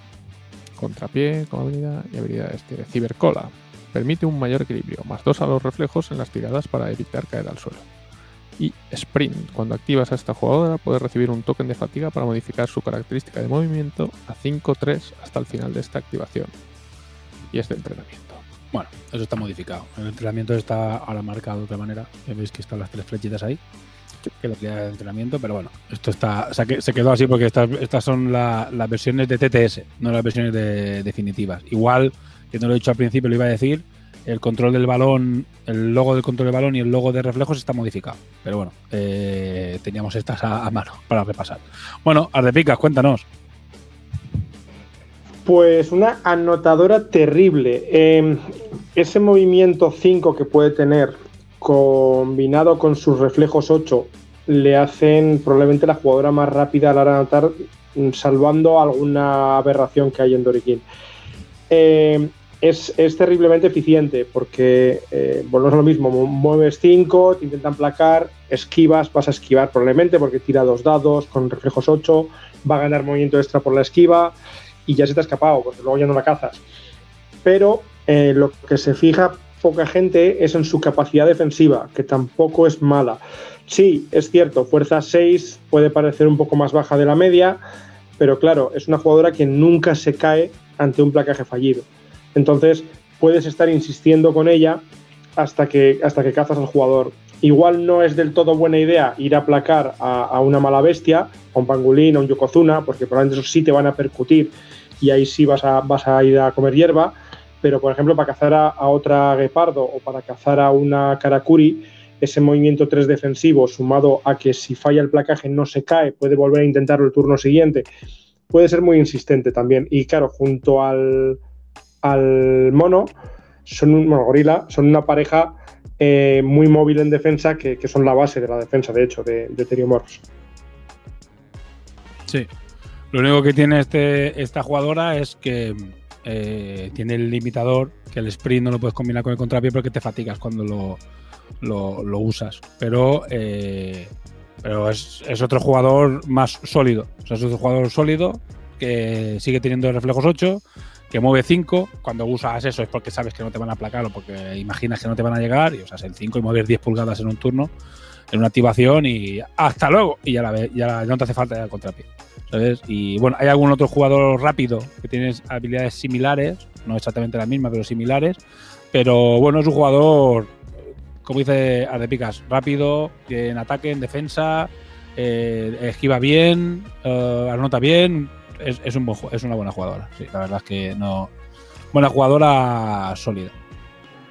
contrapié 0.80 1.46
como 1.48 1.64
habilidad 1.64 2.04
y 2.12 2.16
habilidades 2.16 2.64
cibercola. 2.90 3.50
Permite 3.92 4.24
un 4.24 4.38
mayor 4.38 4.62
equilibrio, 4.62 5.02
más 5.04 5.22
2 5.24 5.40
a 5.42 5.46
los 5.46 5.62
reflejos 5.62 6.10
en 6.10 6.18
las 6.18 6.30
tiradas 6.30 6.68
para 6.68 6.90
evitar 6.90 7.26
caer 7.26 7.48
al 7.48 7.58
suelo. 7.58 7.78
Y 8.58 8.72
sprint. 8.90 9.52
Cuando 9.52 9.74
activas 9.74 10.12
a 10.12 10.14
esta 10.14 10.34
jugadora 10.34 10.78
puedes 10.78 11.02
recibir 11.02 11.30
un 11.30 11.42
token 11.42 11.68
de 11.68 11.74
fatiga 11.74 12.10
para 12.10 12.26
modificar 12.26 12.68
su 12.68 12.82
característica 12.82 13.40
de 13.40 13.48
movimiento 13.48 14.10
a 14.28 14.34
5-3 14.34 15.12
hasta 15.22 15.38
el 15.38 15.46
final 15.46 15.72
de 15.72 15.80
esta 15.80 15.98
activación. 15.98 16.46
Y 17.52 17.58
es 17.58 17.68
de 17.68 17.76
entrenamiento. 17.76 18.34
Bueno, 18.72 18.88
eso 19.10 19.22
está 19.22 19.34
modificado. 19.34 19.86
El 19.96 20.06
entrenamiento 20.06 20.54
está 20.54 20.98
ahora 20.98 21.22
marcado 21.22 21.58
de 21.58 21.64
otra 21.64 21.76
manera. 21.76 22.06
Ya 22.26 22.34
veis 22.34 22.52
que 22.52 22.62
están 22.62 22.78
las 22.78 22.90
tres 22.90 23.04
flechitas 23.06 23.42
ahí. 23.42 23.58
Que 24.22 24.30
que 24.52 24.66
era 24.66 24.76
de 24.84 24.90
entrenamiento, 24.90 25.38
pero 25.38 25.54
bueno, 25.54 25.70
esto 25.90 26.10
está. 26.10 26.52
Se, 26.52 26.66
que- 26.66 26.82
se 26.82 26.92
quedó 26.92 27.12
así 27.12 27.26
porque 27.26 27.46
estas, 27.46 27.70
estas 27.80 28.04
son 28.04 28.30
la- 28.32 28.68
las 28.72 28.88
versiones 28.90 29.28
de 29.28 29.38
TTS, 29.38 29.82
no 30.00 30.10
las 30.12 30.22
versiones 30.22 30.52
de- 30.52 31.02
definitivas. 31.02 31.62
Igual, 31.70 32.12
que 32.52 32.58
no 32.58 32.66
lo 32.68 32.74
he 32.74 32.78
dicho 32.78 32.90
al 32.90 32.96
principio, 32.96 33.28
lo 33.28 33.36
iba 33.36 33.44
a 33.46 33.48
decir. 33.48 33.82
El 34.26 34.38
control 34.38 34.74
del 34.74 34.86
balón, 34.86 35.46
el 35.66 35.94
logo 35.94 36.14
del 36.14 36.22
control 36.22 36.46
del 36.48 36.52
balón 36.54 36.76
y 36.76 36.80
el 36.80 36.90
logo 36.90 37.10
de 37.10 37.22
reflejos 37.22 37.56
está 37.56 37.72
modificado. 37.72 38.18
Pero 38.44 38.58
bueno, 38.58 38.72
eh, 38.90 39.78
teníamos 39.82 40.14
estas 40.14 40.44
a, 40.44 40.70
mano 40.70 40.92
para 41.08 41.24
repasar. 41.24 41.58
Bueno, 42.04 42.28
Ardepicas, 42.32 42.76
cuéntanos. 42.78 43.24
Pues 45.44 45.90
una 45.90 46.20
anotadora 46.22 47.08
terrible. 47.08 47.84
Eh, 47.90 48.36
ese 48.94 49.20
movimiento 49.20 49.90
5 49.90 50.36
que 50.36 50.44
puede 50.44 50.70
tener, 50.70 51.14
combinado 51.60 52.78
con 52.78 52.96
sus 52.96 53.20
reflejos 53.20 53.70
8, 53.70 54.06
le 54.48 54.76
hacen 54.76 55.40
probablemente 55.44 55.86
la 55.86 55.94
jugadora 55.94 56.32
más 56.32 56.48
rápida 56.48 56.90
a 56.90 56.94
la 56.94 57.02
hora 57.02 57.12
de 57.12 57.16
anotar, 57.18 57.50
mm, 57.94 58.10
salvando 58.12 58.80
alguna 58.80 59.58
aberración 59.58 60.10
que 60.10 60.22
hay 60.22 60.34
en 60.34 60.42
Dorikin. 60.42 60.82
Eh, 61.68 62.28
es, 62.60 62.92
es 62.96 63.16
terriblemente 63.16 63.68
eficiente 63.68 64.26
porque, 64.30 65.00
eh, 65.10 65.44
volvemos 65.48 65.74
a 65.74 65.76
lo 65.76 65.82
mismo, 65.82 66.10
mu- 66.10 66.26
mueves 66.26 66.78
5, 66.80 67.36
te 67.36 67.44
intentan 67.44 67.74
placar, 67.74 68.28
esquivas, 68.48 69.12
vas 69.12 69.28
a 69.28 69.30
esquivar 69.30 69.70
probablemente 69.70 70.18
porque 70.18 70.40
tira 70.40 70.64
dos 70.64 70.82
dados 70.82 71.26
con 71.26 71.48
reflejos 71.48 71.88
8, 71.88 72.26
va 72.68 72.76
a 72.76 72.80
ganar 72.80 73.02
movimiento 73.04 73.38
extra 73.38 73.60
por 73.60 73.74
la 73.74 73.82
esquiva 73.82 74.32
y 74.86 74.94
ya 74.94 75.06
se 75.06 75.14
te 75.14 75.20
ha 75.20 75.22
escapado, 75.22 75.62
porque 75.62 75.82
luego 75.82 75.98
ya 75.98 76.06
no 76.06 76.14
la 76.14 76.24
cazas. 76.24 76.60
Pero 77.44 77.82
eh, 78.06 78.32
lo 78.34 78.50
que 78.68 78.76
se 78.76 78.94
fija 78.94 79.32
poca 79.60 79.86
gente 79.86 80.44
es 80.44 80.54
en 80.54 80.64
su 80.64 80.80
capacidad 80.80 81.26
defensiva, 81.26 81.88
que 81.94 82.02
tampoco 82.02 82.66
es 82.66 82.80
mala. 82.82 83.18
Sí, 83.66 84.08
es 84.10 84.30
cierto, 84.30 84.64
fuerza 84.64 85.00
6 85.00 85.60
puede 85.70 85.90
parecer 85.90 86.26
un 86.26 86.36
poco 86.36 86.56
más 86.56 86.72
baja 86.72 86.96
de 86.96 87.06
la 87.06 87.14
media, 87.14 87.58
pero 88.18 88.38
claro, 88.38 88.72
es 88.74 88.88
una 88.88 88.98
jugadora 88.98 89.32
que 89.32 89.46
nunca 89.46 89.94
se 89.94 90.14
cae 90.14 90.50
ante 90.76 91.02
un 91.02 91.12
placaje 91.12 91.44
fallido. 91.44 91.82
Entonces, 92.34 92.82
puedes 93.20 93.46
estar 93.46 93.68
insistiendo 93.68 94.34
con 94.34 94.48
ella 94.48 94.80
hasta 95.36 95.68
que, 95.68 96.00
hasta 96.02 96.22
que 96.22 96.32
cazas 96.32 96.58
al 96.58 96.66
jugador. 96.66 97.12
Igual 97.42 97.86
no 97.86 98.02
es 98.02 98.16
del 98.16 98.34
todo 98.34 98.54
buena 98.54 98.78
idea 98.78 99.14
ir 99.16 99.34
a 99.34 99.46
placar 99.46 99.94
a, 99.98 100.40
una 100.40 100.60
mala 100.60 100.80
bestia, 100.80 101.28
a 101.54 101.58
un 101.58 101.66
pangolín, 101.66 102.16
a 102.16 102.20
un 102.20 102.28
yokozuna, 102.28 102.84
porque 102.84 103.06
probablemente 103.06 103.40
esos 103.40 103.50
sí 103.50 103.62
te 103.62 103.72
van 103.72 103.86
a 103.86 103.94
percutir 103.94 104.50
y 105.00 105.10
ahí 105.10 105.24
sí 105.24 105.46
vas 105.46 105.64
a, 105.64 105.80
vas 105.80 106.06
a 106.06 106.22
ir 106.22 106.38
a 106.38 106.50
comer 106.52 106.74
hierba. 106.74 107.14
Pero, 107.62 107.80
por 107.80 107.92
ejemplo, 107.92 108.16
para 108.16 108.26
cazar 108.26 108.54
a, 108.54 108.88
otra 108.88 109.36
guepardo 109.36 109.82
o 109.82 109.98
para 110.00 110.22
cazar 110.22 110.60
a 110.60 110.70
una 110.70 111.18
karakuri, 111.20 111.84
ese 112.20 112.40
movimiento 112.40 112.88
3 112.88 113.06
defensivo 113.06 113.66
sumado 113.66 114.20
a 114.24 114.36
que 114.36 114.52
si 114.52 114.74
falla 114.74 115.00
el 115.00 115.10
placaje 115.10 115.48
no 115.48 115.66
se 115.66 115.84
cae, 115.84 116.12
puede 116.12 116.36
volver 116.36 116.62
a 116.62 116.66
intentarlo 116.66 117.06
el 117.06 117.12
turno 117.12 117.38
siguiente, 117.38 117.84
puede 118.46 118.68
ser 118.68 118.82
muy 118.82 118.98
insistente 118.98 119.52
también. 119.52 119.86
Y 119.90 120.06
claro, 120.06 120.28
junto 120.28 120.82
al, 120.82 121.38
al 122.02 122.72
mono, 122.72 123.06
son 123.64 123.94
un 123.94 124.08
gorila, 124.08 124.66
son 124.68 124.86
una 124.86 125.04
pareja 125.04 125.54
eh, 125.98 126.40
muy 126.42 126.66
móvil 126.66 126.98
en 126.98 127.10
defensa 127.10 127.56
que, 127.56 127.78
son 127.86 128.04
la 128.04 128.14
base 128.14 128.40
de 128.40 128.48
la 128.48 128.56
defensa, 128.56 128.92
de 128.92 129.04
hecho, 129.04 129.22
de, 129.22 129.48
de 129.48 129.86
Morse. 129.86 130.20
Sí. 132.26 132.46
Lo 133.12 133.20
único 133.20 133.42
que 133.42 133.52
tiene 133.52 133.80
este, 133.80 134.40
esta 134.40 134.62
jugadora 134.62 135.18
es 135.18 135.36
que 135.36 135.74
eh, 136.24 136.90
tiene 136.94 137.14
el 137.14 137.30
limitador, 137.30 137.90
que 138.12 138.20
el 138.20 138.28
sprint 138.28 138.64
no 138.64 138.70
lo 138.70 138.78
puedes 138.78 138.94
combinar 138.94 139.22
con 139.22 139.32
el 139.32 139.38
contrapié 139.38 139.70
porque 139.72 139.90
te 139.90 140.00
fatigas 140.00 140.38
cuando 140.38 140.64
lo, 140.64 142.02
lo, 142.02 142.18
usas. 142.18 142.60
Pero, 142.78 143.24
eh, 143.30 144.08
pero 144.62 144.90
es, 144.90 145.22
es, 145.26 145.40
otro 145.42 145.60
jugador 145.60 146.26
más 146.28 146.60
sólido. 146.64 147.06
Es 147.24 147.42
otro 147.42 147.56
jugador 147.56 147.90
sólido 147.90 148.40
que 148.78 149.38
sigue 149.40 149.60
teniendo 149.60 149.92
reflejos 149.92 150.24
8, 150.24 150.62
que 151.10 151.20
mueve 151.20 151.42
5. 151.42 151.88
Cuando 152.02 152.24
usas 152.26 152.64
eso 152.64 152.82
es 152.82 152.88
porque 152.88 153.10
sabes 153.10 153.34
que 153.34 153.42
no 153.42 153.50
te 153.50 153.58
van 153.58 153.70
a 153.70 153.74
aplacar 153.74 154.04
o 154.04 154.10
porque 154.10 154.56
imaginas 154.56 155.00
que 155.00 155.08
no 155.08 155.16
te 155.16 155.22
van 155.22 155.34
a 155.34 155.38
llegar 155.38 155.74
y 155.74 155.82
usas 155.82 156.02
el 156.04 156.14
5 156.14 156.38
y 156.38 156.42
mueves 156.42 156.66
10 156.66 156.80
pulgadas 156.80 157.20
en 157.20 157.28
un 157.28 157.36
turno, 157.36 157.70
en 158.32 158.38
una 158.38 158.48
activación 158.48 159.06
y 159.06 159.40
hasta 159.56 159.90
luego. 159.90 160.18
Y 160.24 160.32
ya, 160.32 160.42
la, 160.42 160.66
ya 160.66 161.04
no 161.04 161.16
te 161.16 161.24
hace 161.24 161.34
falta 161.34 161.56
ya 161.56 161.64
el 161.64 161.70
contrapié. 161.70 162.06
¿sabes? 162.50 162.80
Y 162.86 163.18
bueno, 163.18 163.36
hay 163.38 163.48
algún 163.48 163.70
otro 163.70 163.88
jugador 163.88 164.40
rápido 164.40 164.80
que 165.00 165.08
tiene 165.08 165.34
habilidades 165.48 165.94
similares, 165.94 166.58
no 166.86 166.96
exactamente 166.96 167.38
las 167.38 167.48
mismas, 167.48 167.72
pero 167.72 167.84
similares. 167.84 168.36
Pero 168.92 169.38
bueno, 169.38 169.60
es 169.60 169.66
un 169.66 169.72
jugador, 169.72 170.46
como 171.22 171.38
dice 171.38 171.86
Adepicas, 171.90 172.42
rápido, 172.48 173.10
en 173.28 173.56
ataque, 173.56 173.92
en 173.92 174.00
defensa, 174.00 174.68
eh, 175.16 175.78
esquiva 175.82 176.18
bien, 176.18 176.84
eh, 177.04 177.48
anota 177.52 177.78
bien, 177.78 178.28
es, 178.58 178.96
un 178.96 179.16
es 179.30 179.42
una 179.42 179.54
buena 179.54 179.70
jugadora. 179.70 180.08
Sí, 180.18 180.26
la 180.32 180.40
verdad 180.40 180.58
es 180.58 180.64
que 180.64 180.94
no. 180.94 181.30
Buena 181.92 182.08
jugadora 182.08 183.14
sólida. 183.16 183.50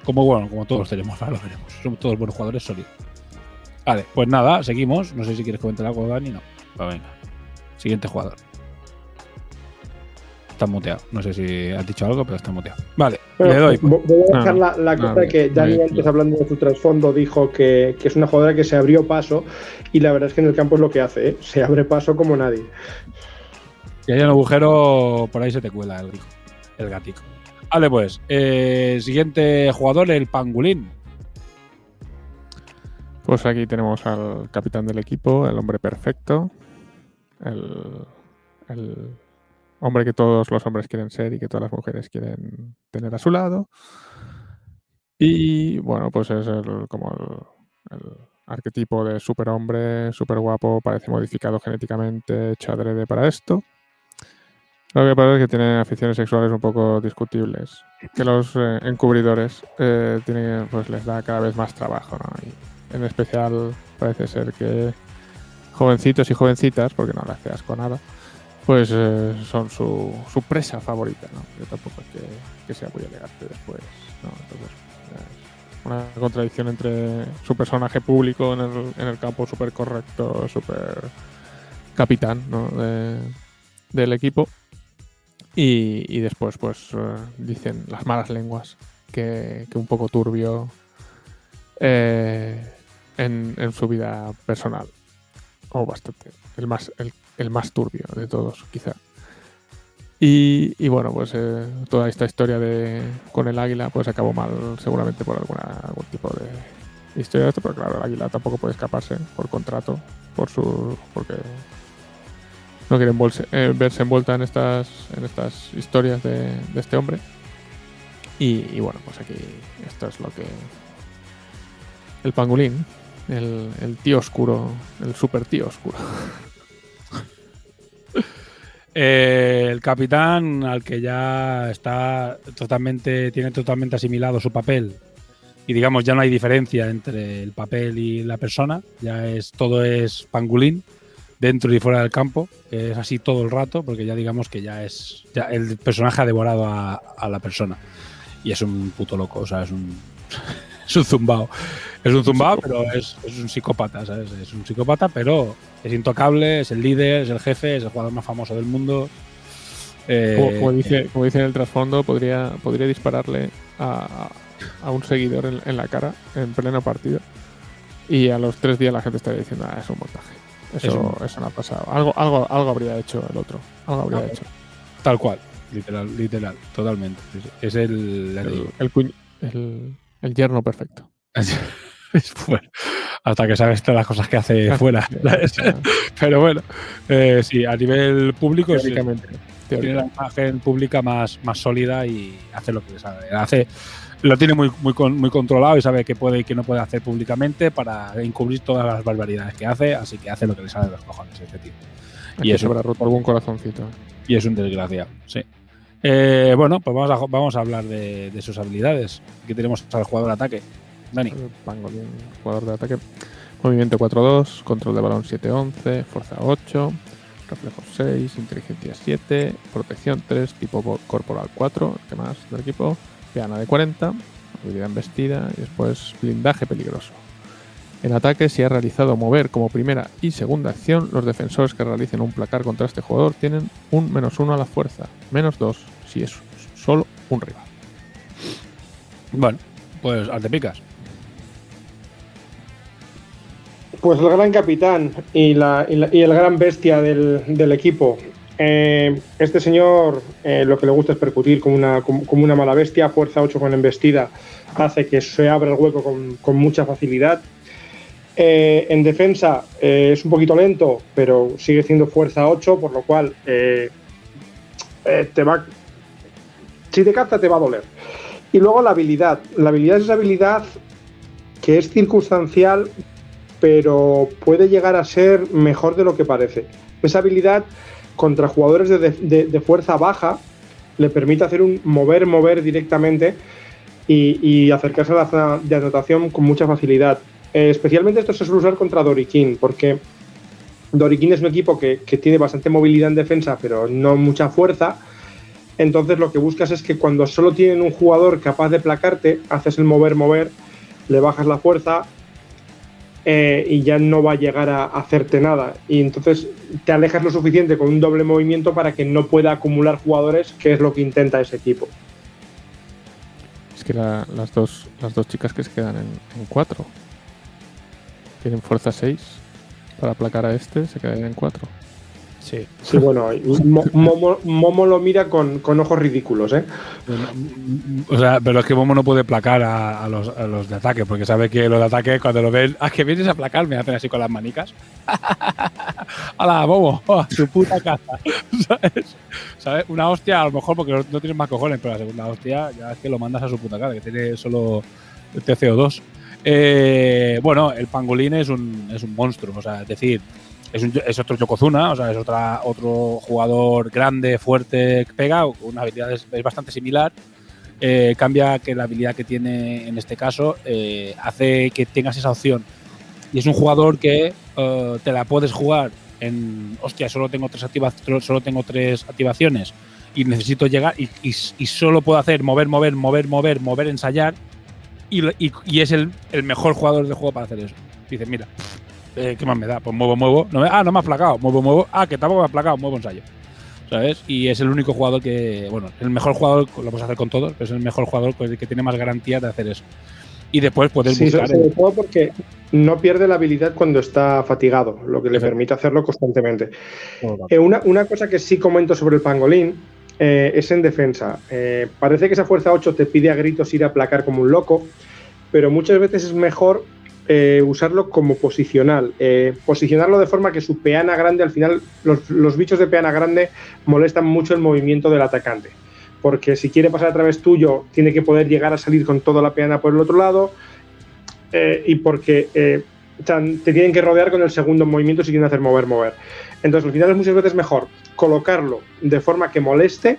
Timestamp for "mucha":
256.56-256.86, 286.44-286.66, 294.16-294.50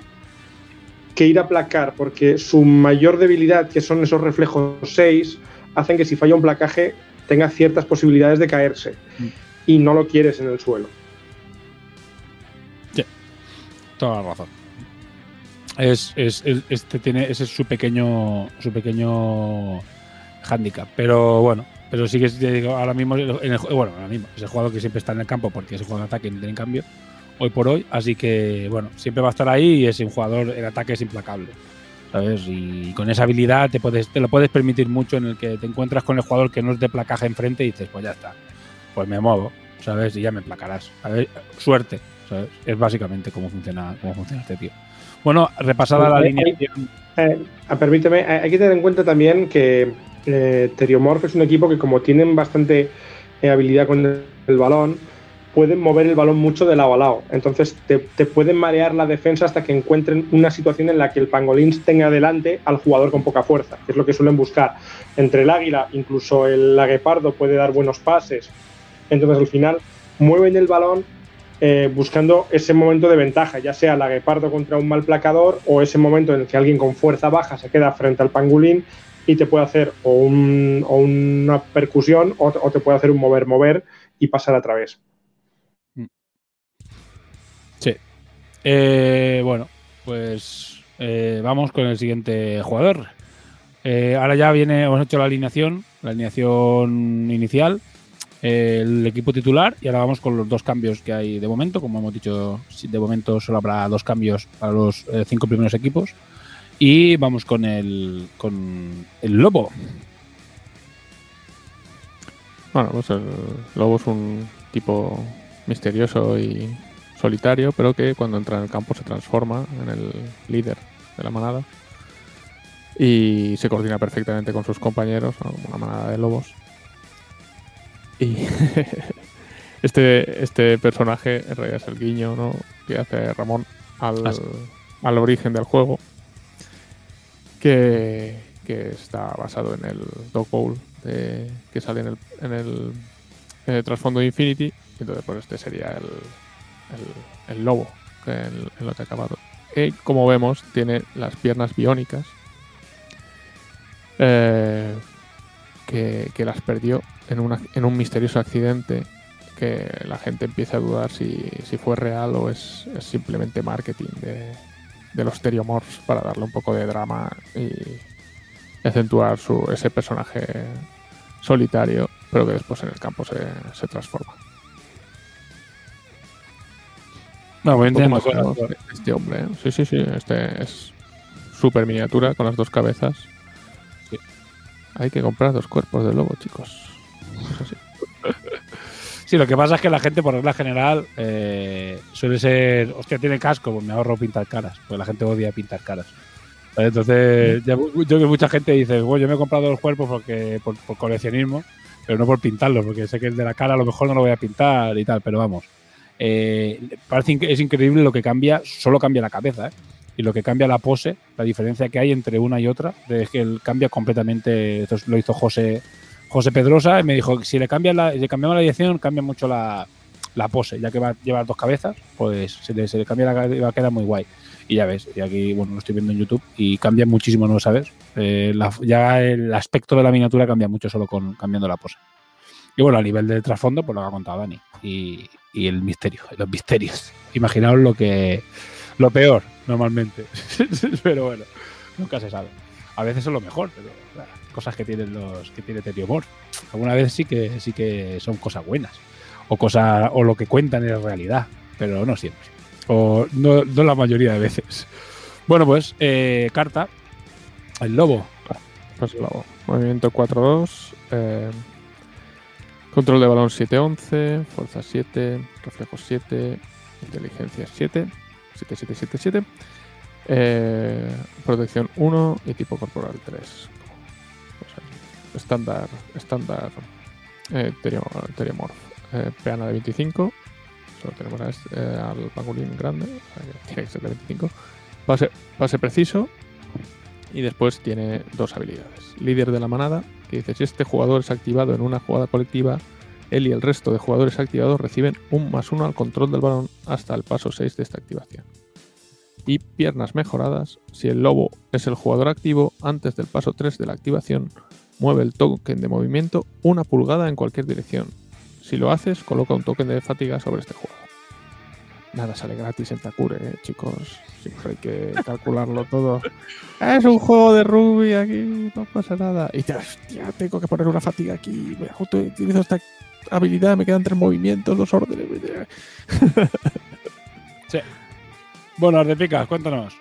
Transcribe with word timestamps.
que 1.14 1.26
ir 1.26 1.38
a 1.38 1.48
placar, 1.48 1.94
porque 1.96 2.38
su 2.38 2.62
mayor 2.64 3.18
debilidad, 3.18 3.68
que 3.68 3.80
son 3.80 4.02
esos 4.02 4.20
reflejos 4.20 4.76
6, 4.82 5.38
hacen 5.74 5.96
que 5.96 6.04
si 6.04 6.16
falla 6.16 6.34
un 6.34 6.42
placaje 6.42 6.94
tenga 7.28 7.48
ciertas 7.48 7.84
posibilidades 7.84 8.38
de 8.38 8.46
caerse 8.46 8.94
mm. 9.18 9.26
y 9.66 9.78
no 9.78 9.94
lo 9.94 10.06
quieres 10.06 10.40
en 10.40 10.48
el 10.48 10.58
suelo. 10.58 10.88
Sí, 12.94 13.04
toda 13.98 14.22
la 14.22 14.28
razón. 14.30 14.48
Es, 15.78 16.12
este 16.16 16.98
tiene, 16.98 17.30
ese 17.30 17.44
es 17.44 17.50
su 17.50 17.64
pequeño, 17.64 18.48
su 18.58 18.72
pequeño 18.72 19.80
handicap. 20.42 20.88
Pero 20.96 21.40
bueno, 21.40 21.64
pero 21.90 22.06
sí 22.06 22.20
que 22.20 22.28
digo, 22.28 22.76
ahora 22.76 22.94
mismo, 22.94 23.16
en 23.16 23.52
el, 23.52 23.58
bueno, 23.58 23.92
ahora 23.94 24.08
mismo 24.08 24.28
es 24.36 24.42
el 24.42 24.48
jugador 24.48 24.72
que 24.72 24.80
siempre 24.80 24.98
está 24.98 25.12
en 25.12 25.20
el 25.20 25.26
campo 25.26 25.50
porque 25.50 25.74
es 25.74 25.80
el 25.80 25.86
jugador 25.86 26.08
de 26.08 26.16
ataque 26.16 26.28
en 26.28 26.54
cambio, 26.54 26.84
hoy 27.38 27.50
por 27.50 27.66
hoy. 27.66 27.84
Así 27.90 28.14
que, 28.14 28.68
bueno, 28.70 28.90
siempre 28.96 29.22
va 29.22 29.28
a 29.28 29.30
estar 29.30 29.48
ahí 29.48 29.80
y 29.80 29.86
es 29.86 29.98
un 30.00 30.10
jugador, 30.10 30.50
el 30.50 30.64
ataque 30.64 30.92
es 30.92 31.00
implacable. 31.00 31.48
¿sabes? 32.12 32.42
Y 32.46 32.92
con 32.94 33.08
esa 33.10 33.24
habilidad 33.24 33.70
te, 33.70 33.80
puedes, 33.80 34.08
te 34.08 34.20
lo 34.20 34.28
puedes 34.28 34.48
permitir 34.48 34.88
mucho 34.88 35.16
en 35.16 35.26
el 35.26 35.36
que 35.36 35.56
te 35.58 35.66
encuentras 35.66 36.04
con 36.04 36.16
el 36.16 36.22
jugador 36.22 36.50
que 36.50 36.62
no 36.62 36.72
es 36.72 36.80
de 36.80 36.88
placaje 36.88 37.26
enfrente 37.26 37.64
y 37.64 37.70
dices, 37.70 37.88
pues 37.90 38.04
ya 38.04 38.12
está, 38.12 38.32
pues 38.94 39.08
me 39.08 39.20
muevo, 39.20 39.52
¿sabes? 39.80 40.16
Y 40.16 40.22
ya 40.22 40.32
me 40.32 40.42
placarás. 40.42 40.90
A 41.02 41.08
ver, 41.08 41.28
suerte, 41.58 42.00
¿sabes? 42.28 42.48
Es 42.66 42.78
básicamente 42.78 43.30
cómo 43.30 43.48
funciona, 43.48 43.94
cómo 44.00 44.14
funciona 44.14 44.42
este 44.42 44.56
tío. 44.56 44.70
Bueno, 45.22 45.50
repasada 45.58 46.08
la 46.08 46.20
línea. 46.20 46.44
Eh, 47.16 47.38
ah, 47.68 47.76
permíteme, 47.76 48.24
hay 48.24 48.50
que 48.50 48.58
tener 48.58 48.72
en 48.72 48.82
cuenta 48.82 49.04
también 49.04 49.48
que 49.48 49.92
eh, 50.26 50.70
Teriomorph 50.76 51.24
es 51.24 51.34
un 51.34 51.42
equipo 51.42 51.68
que 51.68 51.78
como 51.78 52.00
tienen 52.00 52.36
bastante 52.36 52.88
eh, 53.42 53.50
habilidad 53.50 53.86
con 53.86 54.22
el, 54.46 54.58
balón, 54.58 54.98
pueden 55.54 55.80
mover 55.80 56.06
el 56.06 56.14
balón 56.14 56.36
mucho 56.36 56.66
de 56.66 56.76
lado 56.76 56.94
a 56.94 56.96
lado. 56.96 57.22
Entonces 57.30 57.76
te, 57.86 57.98
pueden 57.98 58.56
marear 58.56 58.94
la 58.94 59.06
defensa 59.06 59.44
hasta 59.44 59.64
que 59.64 59.76
encuentren 59.76 60.28
una 60.32 60.50
situación 60.50 60.88
en 60.88 60.98
la 60.98 61.12
que 61.12 61.20
el 61.20 61.28
pangolín 61.28 61.82
tenga 61.82 62.10
delante 62.10 62.60
al 62.64 62.76
jugador 62.76 63.10
con 63.10 63.22
poca 63.22 63.42
fuerza, 63.42 63.78
que 63.86 63.92
es 63.92 63.98
lo 63.98 64.04
que 64.04 64.12
suelen 64.12 64.36
buscar. 64.36 64.76
Entre 65.16 65.42
el 65.42 65.50
águila, 65.50 65.88
incluso 65.92 66.46
el 66.46 66.78
aguepardo 66.78 67.32
puede 67.32 67.54
dar 67.54 67.72
buenos 67.72 67.98
pases. 67.98 68.50
Entonces 69.08 69.38
al 69.38 69.46
final 69.46 69.78
mueven 70.18 70.56
el 70.56 70.66
balón 70.66 71.04
eh, 71.62 71.90
buscando 71.94 72.46
ese 72.50 72.72
momento 72.72 73.08
de 73.08 73.16
ventaja, 73.16 73.58
ya 73.58 73.74
sea 73.74 73.94
el 73.94 74.02
aguepardo 74.02 74.50
contra 74.50 74.78
un 74.78 74.88
mal 74.88 75.02
placador 75.04 75.60
o 75.66 75.82
ese 75.82 75.98
momento 75.98 76.34
en 76.34 76.42
el 76.42 76.46
que 76.46 76.56
alguien 76.56 76.78
con 76.78 76.94
fuerza 76.94 77.28
baja 77.28 77.58
se 77.58 77.68
queda 77.68 77.92
frente 77.92 78.22
al 78.22 78.30
pangolín 78.30 78.84
y 79.26 79.36
te 79.36 79.46
puede 79.46 79.64
hacer 79.64 79.92
o, 80.02 80.12
un, 80.12 80.84
una 80.88 81.62
percusión 81.62 82.34
o, 82.38 82.70
te 82.70 82.80
puede 82.80 82.98
hacer 82.98 83.10
un 83.10 83.18
mover-mover 83.18 83.84
y 84.18 84.28
pasar 84.28 84.54
a 84.54 84.62
través. 84.62 85.00
Sí. 87.78 87.94
Eh, 88.64 89.40
bueno, 89.44 89.68
pues 90.04 90.80
eh, 90.98 91.40
vamos 91.42 91.72
con 91.72 91.86
el 91.86 91.98
siguiente 91.98 92.60
jugador. 92.62 93.06
Eh, 93.84 94.16
ahora 94.16 94.34
ya 94.34 94.52
viene, 94.52 94.84
hemos 94.84 95.00
hecho 95.00 95.16
la 95.16 95.24
alineación, 95.24 95.82
la 96.02 96.10
alineación 96.10 97.30
inicial, 97.30 97.80
eh, 98.42 98.80
el 98.82 99.06
equipo 99.06 99.32
titular 99.32 99.74
y 99.80 99.86
ahora 99.86 100.00
vamos 100.00 100.20
con 100.20 100.36
los 100.36 100.46
dos 100.46 100.62
cambios 100.62 101.00
que 101.00 101.14
hay 101.14 101.38
de 101.38 101.48
momento. 101.48 101.80
Como 101.80 101.98
hemos 101.98 102.12
dicho, 102.12 102.60
de 102.82 102.98
momento 102.98 103.40
solo 103.40 103.58
habrá 103.58 103.88
dos 103.88 104.04
cambios 104.04 104.46
para 104.58 104.72
los 104.72 105.06
cinco 105.26 105.46
primeros 105.46 105.72
equipos. 105.72 106.14
Y 106.82 107.16
vamos 107.16 107.44
con 107.44 107.66
el, 107.66 108.26
con 108.38 109.06
el 109.20 109.32
Lobo. 109.32 109.70
Bueno, 112.72 112.88
pues 112.92 113.10
el 113.10 113.22
Lobo 113.74 113.96
es 113.96 114.06
un 114.06 114.48
tipo 114.72 115.22
misterioso 115.66 116.38
y 116.38 116.74
solitario, 117.20 117.72
pero 117.72 117.92
que 117.92 118.14
cuando 118.14 118.38
entra 118.38 118.56
en 118.56 118.62
el 118.62 118.70
campo 118.70 118.94
se 118.94 119.04
transforma 119.04 119.66
en 119.82 119.90
el 119.90 120.12
líder 120.48 120.78
de 121.18 121.22
la 121.22 121.28
manada 121.28 121.62
y 122.98 123.56
se 123.58 123.68
coordina 123.68 123.98
perfectamente 123.98 124.54
con 124.54 124.64
sus 124.64 124.78
compañeros, 124.78 125.34
¿no? 125.44 125.52
como 125.52 125.68
una 125.68 125.86
manada 125.86 126.10
de 126.10 126.16
lobos. 126.16 126.54
Y 128.18 128.36
este, 129.82 130.42
este 130.42 130.78
personaje 130.78 131.44
en 131.46 131.56
realidad 131.56 131.82
es 131.82 131.88
el 131.88 131.98
guiño 131.98 132.36
¿no? 132.36 132.54
que 132.86 132.96
hace 132.96 133.34
Ramón 133.34 133.66
al, 133.98 134.22
al 135.02 135.18
origen 135.18 135.52
del 135.52 135.64
juego, 135.64 135.98
que, 137.60 138.36
está 138.66 139.34
basado 139.36 139.74
en 139.74 139.84
el 139.84 140.00
Dog 140.32 140.48
Bowl 140.50 140.78
de- 141.04 141.50
que 141.72 141.80
sale 141.80 142.00
en 142.00 142.06
el, 142.08 142.18
en 142.40 142.52
el, 142.52 142.92
en 143.66 143.74
el 143.74 143.84
trasfondo 143.84 144.20
de 144.20 144.26
Infinity. 144.26 144.72
Entonces, 145.00 145.24
pues 145.24 145.38
este 145.40 145.58
sería 145.58 145.88
el, 145.88 147.56
el, 147.56 147.64
lobo 147.64 147.88
en 148.26 148.70
lo 148.86 148.92
que 148.94 149.02
ha 149.02 149.04
acabado. 149.04 149.36
Y 149.74 149.90
como 149.92 150.26
vemos, 150.26 150.62
tiene 150.72 151.02
las 151.14 151.34
piernas 151.36 151.74
biónicas. 151.74 152.26
eh, 154.18 154.94
que, 155.86 156.30
que 156.34 156.44
las 156.44 156.60
perdió 156.60 157.02
en, 157.28 157.40
una- 157.40 157.60
en 157.74 157.84
un 157.84 157.96
misterioso 157.96 158.38
accidente 158.38 159.04
que 159.58 159.90
la 160.06 160.18
gente 160.18 160.44
empieza 160.44 160.76
a 160.76 160.80
dudar 160.80 161.10
si, 161.10 161.50
si 161.64 161.76
fue 161.78 161.96
real 161.96 162.34
o 162.36 162.48
es, 162.48 162.86
es 162.96 163.04
simplemente 163.04 163.62
marketing 163.62 164.08
de, 164.20 164.52
de 165.12 165.24
los 165.24 165.40
Teriomorphs 165.40 166.00
para 166.06 166.20
darle 166.20 166.44
un 166.44 166.52
poco 166.52 166.74
de 166.74 166.86
drama 166.86 167.30
y, 167.54 167.70
acentuar 168.82 169.38
su, 169.38 169.68
ese 169.72 169.90
personaje 169.90 170.46
solitario, 171.42 172.08
pero 172.30 172.46
que 172.46 172.52
después 172.52 172.82
en 172.82 172.88
el 172.88 172.98
campo 172.98 173.24
se, 173.24 173.36
se 173.74 173.86
transforma. 173.86 174.34
No, 177.62 177.76
voy 177.76 177.90
más 177.90 178.24
menos 178.24 178.56
este 178.92 179.12
hombre. 179.12 179.40
¿eh? 179.40 179.48
Sí, 179.62 179.70
sí, 179.70 179.84
sí. 179.84 179.98
Este 180.16 180.62
es 180.62 180.92
súper 181.52 181.84
miniatura 181.86 182.34
con 182.34 182.46
las 182.46 182.56
dos 182.56 182.70
cabezas. 182.70 183.16
Sí. 184.08 184.16
Hay 184.94 185.10
que 185.10 185.20
comprar 185.20 185.52
dos 185.52 185.68
cuerpos 185.68 186.06
de 186.06 186.14
lobo, 186.14 186.34
chicos. 186.40 186.90
Eso 187.54 187.64
sí. 187.66 187.76
Sí, 189.30 189.38
lo 189.38 189.46
que 189.46 189.56
pasa 189.56 189.76
es 189.76 189.80
que 189.80 189.88
la 189.88 190.00
gente, 190.00 190.24
por 190.24 190.34
regla 190.34 190.52
general, 190.52 191.06
eh, 191.16 192.00
suele 192.12 192.36
ser, 192.36 192.92
hostia, 192.98 193.16
tiene 193.16 193.38
casco, 193.38 193.72
pues 193.72 193.84
me 193.84 193.92
ahorro 193.92 194.16
pintar 194.16 194.44
caras, 194.48 194.76
porque 194.88 194.98
la 194.98 195.04
gente 195.04 195.24
odia 195.24 195.52
pintar 195.52 195.78
caras. 195.84 196.06
¿Vale? 196.74 196.88
Entonces, 196.88 197.62
ya, 197.64 197.76
yo 197.76 198.18
que 198.18 198.26
mucha 198.26 198.48
gente 198.48 198.72
dice, 198.72 199.00
bueno, 199.00 199.22
yo 199.22 199.28
me 199.28 199.34
he 199.34 199.38
comprado 199.38 199.70
los 199.70 199.78
cuerpos 199.78 200.08
porque 200.08 200.60
por, 200.64 200.76
por 200.78 200.96
coleccionismo, 200.96 201.62
pero 202.04 202.18
no 202.18 202.26
por 202.26 202.40
pintarlos, 202.40 202.84
porque 202.84 203.06
sé 203.06 203.20
que 203.20 203.28
el 203.28 203.36
de 203.36 203.44
la 203.44 203.54
cara 203.54 203.74
a 203.74 203.76
lo 203.76 203.84
mejor 203.84 204.08
no 204.08 204.14
lo 204.14 204.22
voy 204.22 204.32
a 204.32 204.36
pintar 204.36 204.98
y 204.98 205.04
tal, 205.04 205.20
pero 205.20 205.38
vamos. 205.38 205.62
Eh, 206.18 206.80
parece 207.08 207.38
que 207.38 207.52
es 207.52 207.60
increíble 207.60 208.02
lo 208.02 208.10
que 208.10 208.22
cambia, 208.22 208.62
solo 208.64 208.98
cambia 208.98 209.22
la 209.22 209.30
cabeza, 209.30 209.68
¿eh? 209.68 209.72
Y 210.16 210.24
lo 210.24 210.32
que 210.32 210.42
cambia 210.42 210.66
la 210.66 210.78
pose, 210.78 211.14
la 211.38 211.44
diferencia 211.44 211.88
que 211.88 212.00
hay 212.00 212.10
entre 212.10 212.40
una 212.40 212.58
y 212.58 212.66
otra, 212.66 212.94
es 213.08 213.30
que 213.30 213.42
él 213.42 213.60
cambia 213.62 213.88
completamente. 213.88 214.82
Esto 214.82 214.96
lo 215.06 215.16
hizo 215.16 215.32
José, 215.32 215.82
José 216.30 216.52
Pedrosa 216.52 217.02
me 217.02 217.14
dijo 217.14 217.38
que 217.38 217.44
si 217.44 217.58
le, 217.58 217.66
cambia 217.66 217.92
la, 217.92 218.12
si 218.12 218.28
cambiamos 218.28 218.54
la 218.54 218.60
dirección, 218.60 218.98
cambia 218.98 219.20
mucho 219.20 219.48
la, 219.48 219.86
la 220.36 220.48
pose, 220.48 220.78
ya 220.78 220.90
que 220.90 221.00
va 221.00 221.08
a 221.08 221.16
llevar 221.24 221.44
dos 221.44 221.56
cabezas, 221.56 221.96
pues 222.16 222.52
se 222.52 222.72
le, 222.72 222.86
se 222.86 222.98
le 222.98 223.04
cambia 223.04 223.26
la 223.26 223.46
va 223.46 223.68
a 223.68 223.72
quedar 223.72 223.90
muy 223.90 224.04
guay. 224.04 224.24
Y 224.68 224.76
ya 224.76 224.86
ves, 224.86 225.08
y 225.16 225.20
aquí, 225.20 225.52
bueno, 225.52 225.72
lo 225.72 225.78
estoy 225.80 225.96
viendo 225.96 226.12
en 226.12 226.18
YouTube 226.18 226.42
y 226.56 226.78
cambia 226.78 227.04
muchísimo, 227.04 227.48
¿no 227.48 227.54
lo 227.54 227.60
sabes? 227.60 227.90
Eh, 228.14 228.54
ya 228.82 229.20
el 229.20 229.52
aspecto 229.52 229.96
de 229.96 230.04
la 230.04 230.12
miniatura 230.12 230.46
cambia 230.46 230.68
mucho 230.68 230.88
solo 230.88 231.08
con 231.08 231.34
cambiando 231.34 231.66
la 231.66 231.76
pose. 231.76 231.96
Y 232.76 232.82
bueno, 232.82 232.98
a 232.98 233.02
nivel 233.02 233.26
de 233.26 233.42
trasfondo, 233.42 233.82
pues 233.82 233.94
lo 233.94 234.04
ha 234.04 234.10
contado 234.12 234.38
Dani. 234.38 234.60
Y, 234.84 235.28
y 235.52 235.66
el 235.66 235.82
misterio, 235.82 236.20
los 236.38 236.48
misterios. 236.48 237.12
Imaginaos 237.34 237.80
lo 237.80 237.94
que. 237.94 238.44
Lo 238.98 239.10
peor, 239.10 239.42
normalmente. 239.66 240.26
pero 241.02 241.24
bueno, 241.24 241.44
nunca 241.98 242.20
se 242.20 242.30
sabe. 242.30 242.48
A 242.94 243.02
veces 243.02 243.26
es 243.26 243.32
lo 243.32 243.40
mejor, 243.40 243.70
pero 243.74 243.88
claro, 244.14 244.30
cosas 244.50 244.76
que 244.76 244.84
tienen 244.84 245.12
los 245.14 245.50
que 245.50 245.62
tiene 245.62 245.82
Teriomor. 245.82 246.24
Alguna 246.72 246.94
vez 246.94 247.12
sí 247.12 247.24
que 247.24 247.60
sí 247.60 247.72
que 247.72 248.18
son 248.20 248.36
cosas 248.36 248.64
buenas. 248.64 248.92
O 249.48 249.56
cosa, 249.56 250.10
o 250.12 250.22
lo 250.22 250.34
que 250.36 250.46
cuentan 250.46 250.84
es 250.84 251.02
realidad, 251.02 251.46
pero 251.78 252.06
no 252.06 252.16
siempre. 252.16 252.42
O 252.86 253.26
no, 253.32 253.64
no 253.64 253.82
la 253.84 253.94
mayoría 253.94 254.32
de 254.34 254.38
veces. 254.38 254.86
Bueno, 255.46 255.66
pues, 255.66 255.94
eh, 255.98 256.48
carta. 256.52 256.88
El 257.80 257.96
lobo. 257.96 258.24
Pues 258.98 259.14
el 259.14 259.20
lobo. 259.22 259.44
Movimiento 259.66 260.10
4-2. 260.10 260.92
eh, 261.10 261.50
control 262.94 263.20
de 263.20 263.26
balón 263.26 263.48
7-11. 263.48 264.44
Fuerza 264.46 264.82
7. 264.82 265.40
Reflejo 265.64 265.96
7. 265.96 266.60
Inteligencia 267.02 267.66
7. 267.72 268.06
7-7-7-7. 268.68 269.44
eh, 270.28 271.10
protección 271.44 271.88
1 271.96 272.36
y 272.46 272.54
tipo 272.54 272.76
corporal 272.76 273.14
3. 273.24 273.68
Estándar. 275.34 275.88
Estándar. 276.14 276.70
Eh, 277.52 277.72
Terio- 277.82 278.02
Teriomorph. 278.36 278.74
Eh, 279.12 279.30
peana 279.42 279.66
de 279.66 279.72
25. 279.72 280.32
Solo 281.02 281.14
tenemos 281.16 281.40
este- 281.40 281.68
eh, 281.74 281.98
al 281.98 282.30
pangolín 282.34 282.76
grande. 282.76 283.06
tiene 283.66 283.82
que 283.84 283.88
ser 283.88 284.02
de 284.02 284.08
25. 284.08 284.50
Pase, 285.06 285.30
pase 285.58 285.78
preciso. 285.78 286.28
Y 287.32 287.42
después 287.42 287.78
tiene 287.80 288.22
dos 288.36 288.56
habilidades. 288.56 289.14
Líder 289.20 289.52
de 289.52 289.60
la 289.60 289.68
manada, 289.68 290.02
que 290.28 290.38
dice, 290.38 290.54
si 290.54 290.64
este 290.64 290.82
jugador 290.84 291.20
es 291.20 291.30
activado 291.30 291.74
en 291.74 291.80
una 291.80 292.00
jugada 292.00 292.26
colectiva, 292.26 292.78
él 293.30 293.46
y 293.46 293.52
el 293.52 293.62
resto 293.62 293.92
de 293.92 293.98
jugadores 293.98 294.40
activados 294.40 294.80
reciben 294.80 295.16
un 295.30 295.50
más 295.52 295.70
uno 295.70 295.84
al 295.84 295.94
control 295.94 296.32
del 296.32 296.40
balón 296.40 296.68
hasta 296.86 297.14
el 297.14 297.22
paso 297.22 297.52
6 297.52 297.76
de 297.76 297.84
esta 297.84 297.98
activación. 297.98 298.44
Y 299.46 299.60
piernas 299.60 300.16
mejoradas, 300.16 300.78
si 300.92 301.08
el 301.08 301.22
lobo 301.22 301.50
es 301.72 301.86
el 301.86 301.94
jugador 301.94 302.26
activo, 302.28 302.72
antes 302.82 303.14
del 303.14 303.26
paso 303.26 303.52
3 303.52 303.78
de 303.78 303.86
la 303.86 303.92
activación, 303.92 304.50
mueve 305.00 305.22
el 305.22 305.32
token 305.32 305.80
de 305.80 305.88
movimiento 305.88 306.46
una 306.62 306.84
pulgada 306.84 307.28
en 307.28 307.36
cualquier 307.36 307.66
dirección. 307.66 308.06
Si 308.62 308.76
lo 308.76 308.92
haces, 308.92 309.24
coloca 309.24 309.54
un 309.54 309.64
token 309.64 309.88
de 309.88 310.00
fatiga 310.00 310.38
sobre 310.38 310.60
este 310.60 310.74
jugador. 310.74 311.00
Nada 312.12 312.34
sale 312.34 312.56
gratis 312.56 312.90
en 312.90 312.98
Takure, 312.98 313.36
eh, 313.36 313.54
chicos. 313.62 314.20
Siempre 314.42 314.70
hay 314.70 314.76
que 314.76 315.12
calcularlo 315.24 315.84
todo. 315.84 316.20
Es 316.80 317.04
un 317.04 317.18
juego 317.18 317.52
de 317.52 317.62
rugby 317.62 318.14
aquí, 318.14 318.72
no 318.74 318.86
pasa 318.86 319.14
nada. 319.14 319.50
Y 319.52 319.62
te, 319.62 319.74
hostia, 319.74 320.32
tengo 320.38 320.58
que 320.58 320.66
poner 320.66 320.88
una 320.88 321.00
fatiga 321.00 321.34
aquí. 321.34 321.76
me 321.78 321.88
justo 321.88 322.16
utilizo 322.16 322.60
esta 322.60 322.78
habilidad, 323.30 323.76
me 323.76 323.84
quedan 323.84 324.02
tres 324.02 324.16
movimientos, 324.16 324.78
dos 324.78 324.94
órdenes. 324.94 325.26
Bueno, 328.80 328.98
Ardepicas, 328.98 329.46
cuéntanos. 329.46 329.94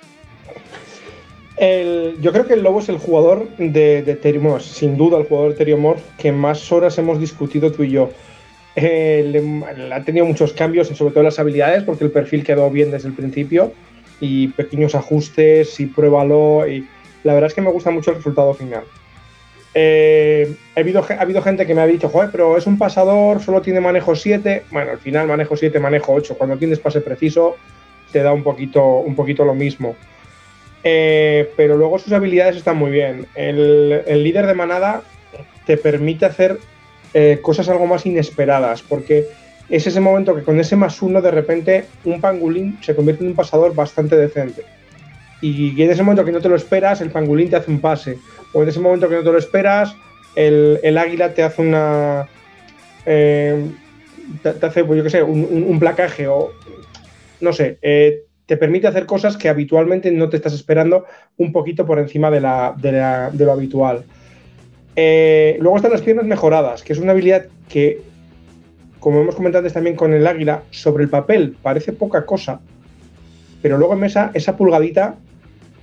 Yo 1.59 2.31
creo 2.31 2.47
que 2.47 2.53
el 2.53 2.63
Lobo 2.63 2.79
es 2.79 2.87
el 2.87 2.97
jugador 2.97 3.49
de, 3.57 4.01
de 4.01 4.15
Teriomorph, 4.15 4.63
sin 4.63 4.95
duda 4.95 5.17
el 5.17 5.25
jugador 5.25 5.51
de 5.51 5.57
Teriomorph 5.57 6.01
que 6.17 6.31
más 6.31 6.71
horas 6.71 6.97
hemos 6.97 7.19
discutido 7.19 7.71
tú 7.71 7.83
y 7.83 7.91
yo. 7.91 8.11
Eh, 8.75 9.61
ha 9.91 10.01
tenido 10.01 10.25
muchos 10.25 10.53
cambios, 10.53 10.87
sobre 10.87 11.13
todo 11.13 11.23
las 11.23 11.37
habilidades, 11.37 11.83
porque 11.83 12.05
el 12.05 12.11
perfil 12.11 12.45
quedó 12.45 12.69
bien 12.69 12.91
desde 12.91 13.09
el 13.09 13.13
principio, 13.13 13.73
y 14.21 14.49
pequeños 14.49 14.95
ajustes, 14.95 15.79
y 15.81 15.87
pruébalo, 15.87 16.65
y 16.65 16.87
la 17.23 17.33
verdad 17.33 17.49
es 17.49 17.53
que 17.53 17.61
me 17.61 17.71
gusta 17.71 17.91
mucho 17.91 18.11
el 18.11 18.17
resultado 18.17 18.53
final. 18.53 18.83
eh, 19.73 20.55
ha, 20.75 20.79
habido, 20.79 21.05
ha 21.09 21.21
habido 21.21 21.41
gente 21.41 21.65
que 21.65 21.75
me 21.75 21.81
ha 21.81 21.87
dicho, 21.87 22.09
joder, 22.09 22.29
pero 22.31 22.57
es 22.57 22.67
un 22.67 22.77
pasador, 22.77 23.41
solo 23.41 23.61
tiene 23.61 23.81
manejo 23.81 24.15
7. 24.15 24.63
Bueno, 24.71 24.91
al 24.91 24.99
final 24.99 25.27
manejo 25.27 25.57
7, 25.57 25.79
manejo 25.79 26.13
8. 26.13 26.35
Cuando 26.37 26.57
tienes 26.57 26.79
pase 26.79 27.01
preciso, 27.01 27.57
te 28.11 28.23
da 28.23 28.31
un 28.31 28.43
poquito, 28.43 28.83
un 28.99 29.15
poquito 29.15 29.43
lo 29.43 29.53
mismo. 29.53 29.95
Eh, 30.83 31.51
pero 31.57 31.77
luego 31.77 31.99
sus 31.99 32.13
habilidades 32.13 32.55
están 32.55 32.77
muy 32.77 32.91
bien. 32.91 33.27
El, 33.35 34.23
líder 34.23 34.47
de 34.47 34.53
manada 34.53 35.03
te 35.65 35.77
permite 35.77 36.25
hacer 36.25 36.57
eh, 37.13 37.39
cosas 37.41 37.69
algo 37.69 37.85
más 37.85 38.05
inesperadas, 38.05 38.81
porque 38.81 39.25
es 39.69 39.85
ese 39.85 39.99
momento 39.99 40.35
que 40.35 40.43
con 40.43 40.59
ese 40.59 40.75
más 40.75 41.01
uno 41.01 41.21
de 41.21 41.31
repente 41.31 41.85
un 42.05 42.21
pangolín 42.21 42.77
se 42.81 42.95
convierte 42.95 43.23
en 43.23 43.31
un 43.31 43.35
pasador 43.35 43.75
bastante 43.75 44.15
decente. 44.15 44.63
Y 45.41 45.81
en 45.81 45.89
ese 45.89 46.03
momento 46.03 46.25
que 46.25 46.33
no 46.33 46.41
te 46.41 46.49
lo 46.49 46.55
esperas, 46.55 46.99
el 46.99 47.11
pangolín 47.11 47.49
te 47.49 47.55
hace 47.55 47.71
un 47.71 47.79
pase. 47.79 48.17
O 48.51 48.61
en 48.61 48.69
ese 48.69 48.79
momento 48.79 49.07
que 49.07 49.15
no 49.15 49.23
te 49.23 49.31
lo 49.31 49.37
esperas, 49.37 49.95
el, 50.35 50.97
águila 50.97 51.33
te 51.33 51.43
hace 51.43 51.61
una. 51.61 52.27
Eh, 53.05 53.65
te, 54.43 54.65
hace, 54.65 54.83
pues 54.83 54.97
yo 54.97 55.03
qué 55.03 55.09
sé, 55.09 55.23
un, 55.23 55.79
placaje 55.79 56.27
o. 56.27 56.51
No 57.39 57.53
sé. 57.53 57.77
Te 58.49 58.57
permite 58.57 58.87
hacer 58.87 59.05
cosas 59.05 59.37
que 59.37 59.47
habitualmente 59.47 60.09
no 60.09 60.27
te 60.27 60.37
estás 60.37 60.53
esperando 60.53 61.05
un 61.37 61.51
poquito 61.51 61.85
por 61.85 61.99
encima 61.99 62.31
de, 62.31 62.41
lo 62.41 63.51
habitual. 63.51 64.05
Eh, 64.95 65.57
luego 65.61 65.75
están 65.77 65.91
las 65.91 66.01
piernas 66.01 66.25
mejoradas, 66.25 66.81
que 66.81 66.93
es 66.93 66.99
una 66.99 67.11
habilidad 67.11 67.45
que, 67.69 68.01
como 68.99 69.21
hemos 69.21 69.35
comentado 69.35 69.59
antes 69.59 69.73
también 69.73 69.95
con 69.95 70.13
el 70.13 70.25
águila, 70.25 70.63
sobre 70.71 71.03
el 71.03 71.11
papel 71.11 71.57
parece 71.61 71.93
poca 71.93 72.25
cosa, 72.25 72.59
pero 73.61 73.77
luego 73.77 73.93
en 73.93 73.99
mesa 73.99 74.31
esa 74.33 74.57
pulgadita 74.57 75.13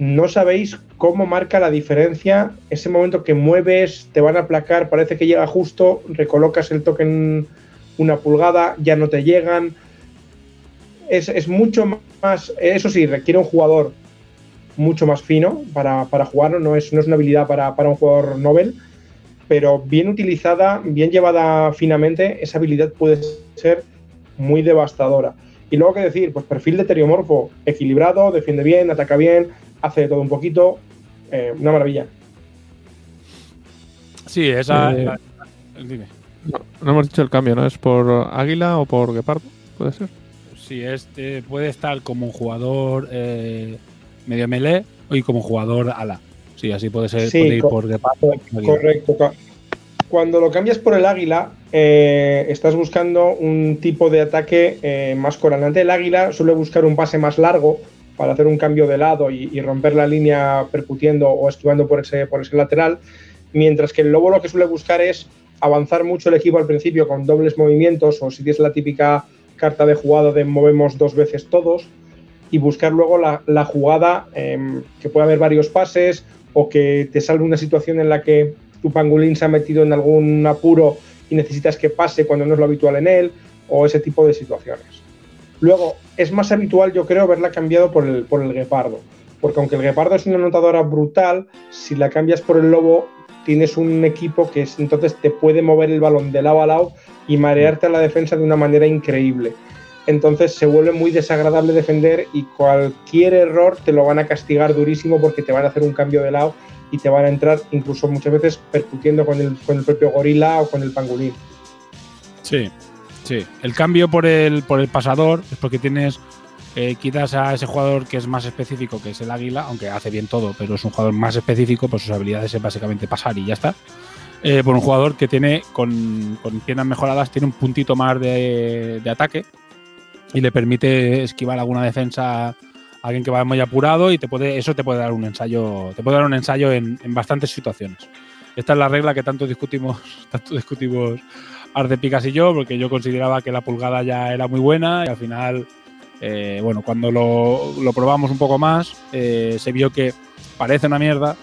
no 0.01 0.27
sabéis 0.27 0.77
cómo 0.99 1.25
marca 1.25 1.61
la 1.61 1.71
diferencia. 1.71 2.51
Ese 2.69 2.89
momento 2.89 3.23
que 3.23 3.35
mueves, 3.35 4.09
te 4.13 4.21
van 4.21 4.37
a 4.37 4.41
aplacar, 4.41 4.91
parece 4.91 5.17
que 5.17 5.29
llega 5.29 5.47
justo, 5.47 6.03
recolocas 6.09 6.73
el 6.73 6.83
token 6.83 7.47
una 7.97 8.17
pulgada, 8.17 8.75
ya 8.83 8.97
no 8.97 9.09
te 9.09 9.23
llegan. 9.23 9.77
Es, 11.09 11.49
mucho 11.49 12.01
más, 12.23 12.53
eso 12.61 12.91
sí, 12.91 13.07
requiere 13.07 13.39
un 13.39 13.45
jugador 13.45 13.93
mucho 14.77 15.07
más 15.07 15.23
fino 15.23 15.63
para, 15.73 16.05
jugarlo, 16.27 16.61
no 16.61 16.77
es, 16.77 16.93
no 16.93 17.01
es 17.01 17.07
una 17.07 17.15
habilidad 17.15 17.47
para, 17.47 17.75
para, 17.77 17.89
un 17.89 17.97
jugador 17.97 18.39
novel, 18.39 18.75
pero 19.49 19.79
bien 19.79 20.09
utilizada, 20.09 20.83
bien 20.85 21.11
llevada 21.11 21.73
finamente, 21.73 22.43
esa 22.43 22.59
habilidad 22.59 22.93
puede 22.93 23.21
ser 23.55 23.85
muy 24.37 24.63
devastadora. 24.63 25.35
Y 25.71 25.77
luego, 25.77 25.95
¿qué 25.95 26.01
decir? 26.01 26.33
Pues 26.33 26.45
perfil 26.45 26.77
de 26.77 26.85
teriomorfo 26.85 27.51
equilibrado, 27.65 28.31
defiende 28.31 28.63
bien, 28.63 28.91
ataca 28.91 29.17
bien, 29.17 29.49
hace 29.83 30.03
de 30.03 30.09
todo 30.09 30.21
un 30.21 30.29
poquito. 30.29 30.79
Eh, 31.33 31.53
una 31.59 31.73
maravilla. 31.73 32.07
Sí, 34.27 34.49
esa. 34.49 34.93
Eh, 34.93 35.09
no, 36.45 36.91
hemos 36.91 37.09
dicho 37.09 37.23
el 37.23 37.31
cambio, 37.31 37.57
¿no? 37.57 37.67
¿Es 37.67 37.79
por 37.79 38.29
Águila 38.33 38.79
o 38.79 38.87
por 38.87 39.13
Guepardo? 39.13 39.49
¿Puede 39.77 39.93
ser? 39.93 40.09
Sí, 40.67 40.83
este 40.83 41.43
puede 41.43 41.69
estar 41.69 42.01
como 42.03 42.27
un 42.27 42.33
jugador 42.33 43.09
eh, 43.13 43.77
medio 44.27 44.49
melee 44.49 44.85
y 45.11 45.23
como 45.23 45.41
jugador 45.41 45.93
ala. 45.97 46.21
Sí, 46.57 46.73
así 46.73 46.91
puede 46.91 47.09
ser 47.09 47.31
puede 47.31 47.57
ir 47.57 47.63
por. 47.63 47.87
Correcto. 48.65 49.33
Cuando 50.09 50.41
lo 50.41 50.51
cambias 50.51 50.79
por 50.79 50.95
el 50.95 51.05
águila, 51.05 51.53
estás 51.73 52.75
buscando 52.75 53.31
un 53.31 53.79
tipo 53.81 54.09
de 54.09 54.21
ataque 54.21 55.15
más 55.19 55.37
coronante. 55.37 55.81
El 55.81 55.91
águila 55.91 56.33
suele 56.33 56.55
buscar 56.55 56.85
un 56.85 56.95
pase 56.95 57.19
más 57.19 57.39
largo, 57.39 57.81
para 58.17 58.33
hacer 58.33 58.47
un 58.47 58.59
cambio 58.59 58.87
de 58.87 58.99
lado 58.99 59.31
y, 59.31 59.61
romper 59.61 59.95
la 59.95 60.07
línea 60.07 60.67
percutiendo 60.71 61.29
o 61.29 61.49
esquivando 61.49 61.87
por 61.87 62.01
ese, 62.01 62.27
por 62.27 62.41
ese 62.41 62.57
lateral, 62.57 62.99
mientras 63.53 63.93
que 63.93 64.03
el 64.03 64.13
lobo 64.13 64.31
lo 64.31 64.41
que 64.41 64.49
suele 64.49 64.67
buscar 64.67 65.01
es 65.01 65.27
avanzar 65.61 66.05
mucho 66.05 66.29
el 66.29 66.35
equipo 66.35 66.59
al 66.59 66.67
principio 66.67 67.09
con 67.09 67.27
dobles 67.27 67.57
movimientos 67.57 68.19
o 68.21 68.31
si 68.31 68.43
tienes 68.43 68.59
la 68.59 68.73
típica 68.73 69.25
carta 69.57 69.87
de 69.87 69.95
jugada 69.95 70.33
de 70.33 70.45
movemos 70.45 70.99
dos 70.99 71.15
veces 71.15 71.49
todos 71.49 71.89
y 72.51 72.59
buscar 72.59 72.93
luego 72.93 73.19
la, 73.19 73.65
jugada 73.65 74.29
em, 74.35 74.83
que 75.01 75.09
puede 75.09 75.25
haber 75.25 75.39
varios 75.39 75.69
pases 75.69 76.25
o 76.53 76.69
que 76.69 77.09
te 77.13 77.21
salga 77.21 77.45
una 77.45 77.57
situación 77.57 78.01
en 78.01 78.09
la 78.09 78.23
que 78.23 78.55
tu 78.83 78.91
pangolín 78.93 79.37
se 79.37 79.45
ha 79.45 79.49
metido 79.49 79.83
en 79.83 79.93
algún 79.93 80.47
apuro 80.47 80.97
y 81.29 81.35
necesitas 81.35 81.77
que 81.77 81.91
pase 81.91 82.27
cuando 82.27 82.47
no 82.47 82.55
es 82.55 82.59
lo 82.59 82.67
habitual 82.67 82.97
en 82.97 83.09
él 83.09 83.33
o 83.69 83.85
ese 83.85 84.01
tipo 84.01 84.27
de 84.27 84.33
situaciones. 84.33 85.03
Luego, 85.61 85.97
es 86.17 86.31
más 86.33 86.53
habitual, 86.53 86.93
yo 86.93 87.07
creo, 87.07 87.27
verla 87.27 87.51
cambiado 87.51 87.91
por 87.91 88.07
el, 88.07 88.25
por 88.25 88.43
el 88.43 88.53
guepardo. 88.53 89.01
Porque 89.41 89.59
aunque 89.59 89.77
el 89.77 89.83
guepardo 89.83 90.15
es 90.15 90.27
una 90.27 90.37
anotadora 90.37 90.83
brutal, 90.83 91.47
si 91.71 91.95
la 91.95 92.11
cambias 92.11 92.41
por 92.41 92.59
el 92.59 92.71
lobo, 92.71 93.09
tienes 93.45 93.77
un 93.77 94.05
equipo 94.05 94.51
que 94.51 94.67
entonces 94.79 95.15
te 95.21 95.31
puede 95.31 95.63
mover 95.63 95.91
el 95.91 96.01
balón 96.01 96.33
de 96.33 96.43
lado 96.43 96.63
a 96.63 96.67
lado 96.67 96.93
y 97.29 97.37
marearte 97.37 97.87
a 97.87 97.91
la 97.91 98.01
defensa 98.01 98.37
de 98.37 98.43
una 98.43 98.57
manera 98.57 98.87
increíble. 98.87 99.55
Entonces 100.07 100.55
se 100.55 100.67
vuelve 100.67 100.93
muy 100.93 101.11
desagradable 101.11 101.73
defender 101.73 102.29
y 102.33 102.45
cualquier 102.45 103.35
error 103.35 103.77
te 103.85 103.93
lo 103.93 104.05
van 104.05 104.19
a 104.19 104.27
castigar 104.27 104.75
durísimo 104.75 105.21
porque 105.21 105.43
te 105.43 105.53
van 105.53 105.65
a 105.65 105.69
hacer 105.69 105.83
un 105.83 105.93
cambio 105.93 106.23
de 106.23 106.31
lado 106.31 106.55
y 106.93 106.99
te 106.99 107.09
van 107.09 107.25
a 107.25 107.29
entrar 107.29 107.61
incluso 107.73 108.07
muchas 108.07 108.33
veces 108.33 108.61
percutiendo 108.71 109.27
con 109.27 109.41
el, 109.41 109.57
con 109.67 109.79
el 109.79 109.85
propio 109.85 110.11
gorila 110.11 110.61
o 110.61 110.71
con 110.71 110.83
el 110.83 110.93
pangolín. 110.93 111.33
Sí, 112.43 112.71
Sí, 113.27 113.45
el 113.63 113.75
cambio 113.75 114.07
por 114.07 114.25
el, 114.25 114.63
por 114.63 114.79
el 114.79 114.87
pasador 114.87 115.43
es 115.51 115.59
porque 115.59 115.81
tienes, 115.81 116.21
eh, 116.77 116.95
quitas 116.95 117.35
a 117.35 117.55
ese 117.55 117.67
jugador 117.67 118.07
que 118.07 118.19
es 118.19 118.29
más 118.29 118.45
específico, 118.45 119.03
que 119.03 119.11
es 119.11 119.21
el 119.21 119.33
águila, 119.33 119.63
aunque 119.63 119.89
hace 119.89 120.11
bien 120.11 120.29
todo, 120.29 120.55
pero 120.57 120.77
es 120.77 120.85
un 120.85 120.93
jugador 120.93 121.13
más 121.13 121.35
específico, 121.35 121.89
pues 121.89 122.03
sus 122.03 122.13
habilidades 122.13 122.55
es 122.55 122.63
básicamente 122.63 123.09
pasar 123.09 123.37
y 123.37 123.45
ya 123.45 123.55
está. 123.55 123.75
Eh, 124.43 124.63
por 124.63 124.75
un 124.75 124.81
jugador 124.81 125.17
que 125.17 125.29
tiene, 125.29 125.63
con, 125.73 126.39
piernas 126.65 126.87
mejoradas, 126.87 127.31
tiene 127.31 127.47
un 127.47 127.53
puntito 127.53 127.97
más 127.97 128.21
de, 128.21 129.03
ataque 129.09 129.45
y 130.33 130.41
le 130.41 130.53
permite 130.53 131.23
esquivar 131.23 131.59
alguna 131.59 131.83
defensa 131.83 132.49
a 132.49 132.55
alguien 133.03 133.25
que 133.25 133.31
va 133.31 133.45
muy 133.45 133.61
apurado 133.61 134.13
y 134.13 134.19
te 134.19 134.29
puede, 134.29 134.59
eso 134.59 134.75
te 134.75 134.85
puede 134.85 135.01
dar 135.01 135.13
un 135.13 135.25
ensayo, 135.25 135.93
te 135.97 136.03
puede 136.03 136.19
dar 136.19 136.27
un 136.27 136.35
ensayo 136.35 136.71
en, 136.73 136.99
en 137.03 137.15
bastantes 137.15 137.51
situaciones. 137.51 138.09
Esta 138.57 138.73
es 138.73 138.79
la 138.79 138.89
regla 138.89 139.15
que 139.15 139.23
tanto 139.23 139.47
discutimos, 139.47 139.99
tanto 140.31 140.55
discutimos 140.55 141.21
Arde 141.75 141.99
Picas 141.99 142.25
y 142.25 142.33
yo, 142.33 142.55
porque 142.55 142.79
yo 142.79 142.89
consideraba 142.89 143.43
que 143.43 143.53
la 143.53 143.61
pulgada 143.61 144.03
ya 144.03 144.33
era 144.33 144.49
muy 144.49 144.61
buena 144.61 145.05
y 145.05 145.11
al 145.11 145.17
final, 145.17 145.67
eh, 146.23 146.61
bueno, 146.63 146.81
cuando 146.81 147.11
lo, 147.11 147.93
probamos 147.93 148.31
un 148.31 148.39
poco 148.39 148.59
más, 148.59 148.97
eh, 149.13 149.59
se 149.61 149.73
vio 149.73 149.91
que 149.91 150.15
parece 150.57 150.87
una 150.87 150.99
mierda, 150.99 151.37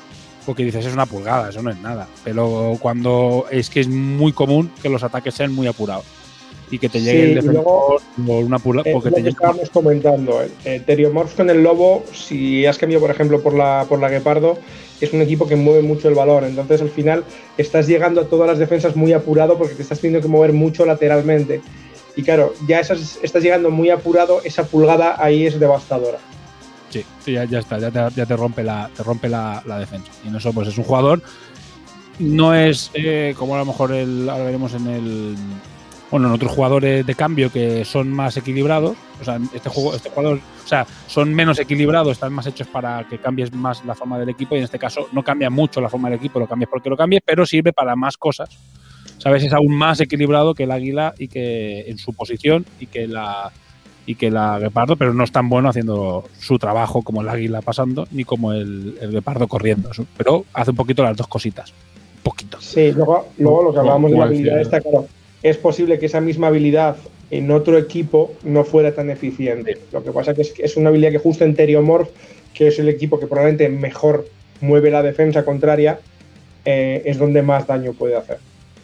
porque 0.45 0.63
dices, 0.63 0.85
es 0.85 0.93
una 0.93 1.05
pulgada, 1.05 1.49
eso 1.49 1.61
no 1.61 1.71
es 1.71 1.77
nada. 1.79 2.07
Pero 2.23 2.77
cuando 2.79 3.45
es 3.51 3.69
que 3.69 3.81
es 3.81 3.87
muy 3.87 4.33
común 4.33 4.71
que 4.81 4.89
los 4.89 5.03
ataques 5.03 5.33
sean 5.33 5.53
muy 5.53 5.67
apurados 5.67 6.05
y 6.69 6.79
que 6.79 6.89
te 6.89 7.01
llegue 7.01 7.23
el 7.23 7.35
defensor 7.35 8.01
por 8.25 8.43
una 8.43 8.59
pulgada. 8.59 8.91
Porque 8.91 9.11
te 9.11 9.29
estábamos 9.29 9.69
comentando, 9.69 10.41
eh, 10.65 10.81
Teriomorph 10.85 11.35
con 11.35 11.49
el 11.49 11.61
lobo, 11.61 12.03
si 12.13 12.65
has 12.65 12.77
cambiado, 12.77 13.01
por 13.01 13.11
ejemplo, 13.11 13.41
por 13.41 13.53
la, 13.53 13.85
por 13.87 13.99
la 13.99 14.09
Guepardo, 14.09 14.57
es 14.99 15.13
un 15.13 15.21
equipo 15.21 15.47
que 15.47 15.55
mueve 15.55 15.81
mucho 15.81 16.07
el 16.07 16.15
valor. 16.15 16.43
Entonces, 16.45 16.81
al 16.81 16.89
final, 16.89 17.23
estás 17.57 17.87
llegando 17.87 18.21
a 18.21 18.25
todas 18.25 18.47
las 18.47 18.57
defensas 18.57 18.95
muy 18.95 19.13
apurado 19.13 19.57
porque 19.57 19.75
te 19.75 19.83
estás 19.83 19.99
teniendo 19.99 20.25
que 20.25 20.31
mover 20.31 20.53
mucho 20.53 20.85
lateralmente. 20.85 21.61
Y 22.15 22.23
claro, 22.23 22.53
ya 22.67 22.79
estás 22.79 23.43
llegando 23.43 23.69
muy 23.69 23.89
apurado, 23.89 24.41
esa 24.43 24.65
pulgada 24.65 25.15
ahí 25.23 25.45
es 25.45 25.59
devastadora. 25.59 26.19
Sí, 27.01 27.33
ya, 27.33 27.43
está, 27.43 27.79
ya 27.79 28.25
te, 28.25 28.35
rompe, 28.35 28.63
la, 28.63 28.89
te 28.95 29.03
rompe 29.03 29.29
la, 29.29 29.63
defensa. 29.79 30.11
Y 30.23 30.27
en 30.27 30.35
eso, 30.35 30.53
pues 30.53 30.67
es 30.67 30.77
un 30.77 30.83
jugador. 30.83 31.21
No 32.19 32.53
es 32.53 32.91
eh, 32.93 33.33
como 33.37 33.55
a 33.55 33.57
lo 33.57 33.65
mejor 33.65 33.91
el, 33.91 34.29
ahora 34.29 34.43
veremos 34.43 34.73
en 34.75 34.87
el 34.87 35.35
bueno, 36.11 36.27
en 36.27 36.33
otros 36.33 36.51
jugadores 36.51 37.03
de 37.07 37.15
cambio 37.15 37.51
que 37.51 37.83
son 37.85 38.11
más 38.11 38.37
equilibrados, 38.37 38.95
o 39.19 39.23
sea, 39.23 39.39
este 39.51 39.67
juego, 39.67 39.95
este 39.95 40.11
jugador, 40.11 40.37
o 40.63 40.67
sea, 40.67 40.85
son 41.07 41.33
menos 41.33 41.57
equilibrados, 41.57 42.11
están 42.11 42.31
más 42.31 42.45
hechos 42.45 42.67
para 42.67 43.07
que 43.07 43.17
cambies 43.17 43.51
más 43.51 43.83
la 43.83 43.95
forma 43.95 44.19
del 44.19 44.29
equipo 44.29 44.53
y 44.53 44.59
en 44.59 44.65
este 44.65 44.77
caso 44.77 45.07
no 45.11 45.23
cambia 45.23 45.49
mucho 45.49 45.81
la 45.81 45.89
forma 45.89 46.11
del 46.11 46.19
equipo, 46.19 46.37
lo 46.37 46.45
cambias 46.45 46.69
porque 46.69 46.91
lo 46.91 46.95
cambies, 46.95 47.23
pero 47.25 47.47
sirve 47.47 47.73
para 47.73 47.95
más 47.95 48.15
cosas. 48.15 48.49
Sabes, 49.17 49.43
es 49.43 49.53
aún 49.53 49.73
más 49.73 50.01
equilibrado 50.01 50.53
que 50.53 50.65
el 50.65 50.71
águila 50.71 51.15
y 51.17 51.29
que 51.29 51.89
en 51.89 51.97
su 51.97 52.13
posición 52.13 52.63
y 52.79 52.85
que 52.85 53.07
la 53.07 53.51
y 54.05 54.15
que 54.15 54.29
la 54.31 54.59
guepardo, 54.59 54.95
pero 54.95 55.13
no 55.13 55.23
es 55.23 55.31
tan 55.31 55.49
bueno 55.49 55.69
haciendo 55.69 56.25
su 56.39 56.59
trabajo 56.59 57.01
como 57.03 57.21
el 57.21 57.29
águila 57.29 57.61
pasando 57.61 58.07
ni 58.11 58.23
como 58.23 58.51
el, 58.51 58.97
el 59.01 59.11
guepardo 59.11 59.47
corriendo, 59.47 59.91
pero 60.17 60.45
hace 60.53 60.71
un 60.71 60.75
poquito 60.75 61.03
las 61.03 61.15
dos 61.15 61.27
cositas, 61.27 61.71
un 62.17 62.23
poquito. 62.23 62.59
Sí, 62.59 62.91
luego, 62.91 63.27
luego 63.37 63.63
lo 63.63 63.73
que 63.73 63.79
hablábamos 63.79 64.11
de 64.11 64.17
la 64.17 64.25
habilidad 64.25 64.61
está 64.61 64.81
claro 64.81 65.07
es 65.43 65.57
posible 65.57 65.99
que 65.99 66.07
esa 66.07 66.21
misma 66.21 66.47
habilidad 66.47 66.95
en 67.29 67.51
otro 67.51 67.77
equipo 67.77 68.33
no 68.43 68.63
fuera 68.63 68.95
tan 68.95 69.09
eficiente. 69.09 69.77
Lo 69.91 70.03
que 70.03 70.11
pasa 70.11 70.31
es 70.31 70.53
que 70.53 70.63
es 70.63 70.77
una 70.77 70.89
habilidad 70.89 71.11
que 71.11 71.17
justo 71.19 71.43
en 71.43 71.53
Teriomorph, 71.53 72.09
que 72.53 72.67
es 72.67 72.79
el 72.79 72.87
equipo 72.87 73.19
que 73.19 73.27
probablemente 73.27 73.67
mejor 73.69 74.25
mueve 74.61 74.89
la 74.89 75.03
defensa 75.03 75.43
contraria, 75.43 75.99
eh, 76.63 77.01
es 77.05 77.17
donde 77.17 77.41
más 77.41 77.67
daño 77.67 77.91
puede 77.93 78.15
hacer. 78.15 78.37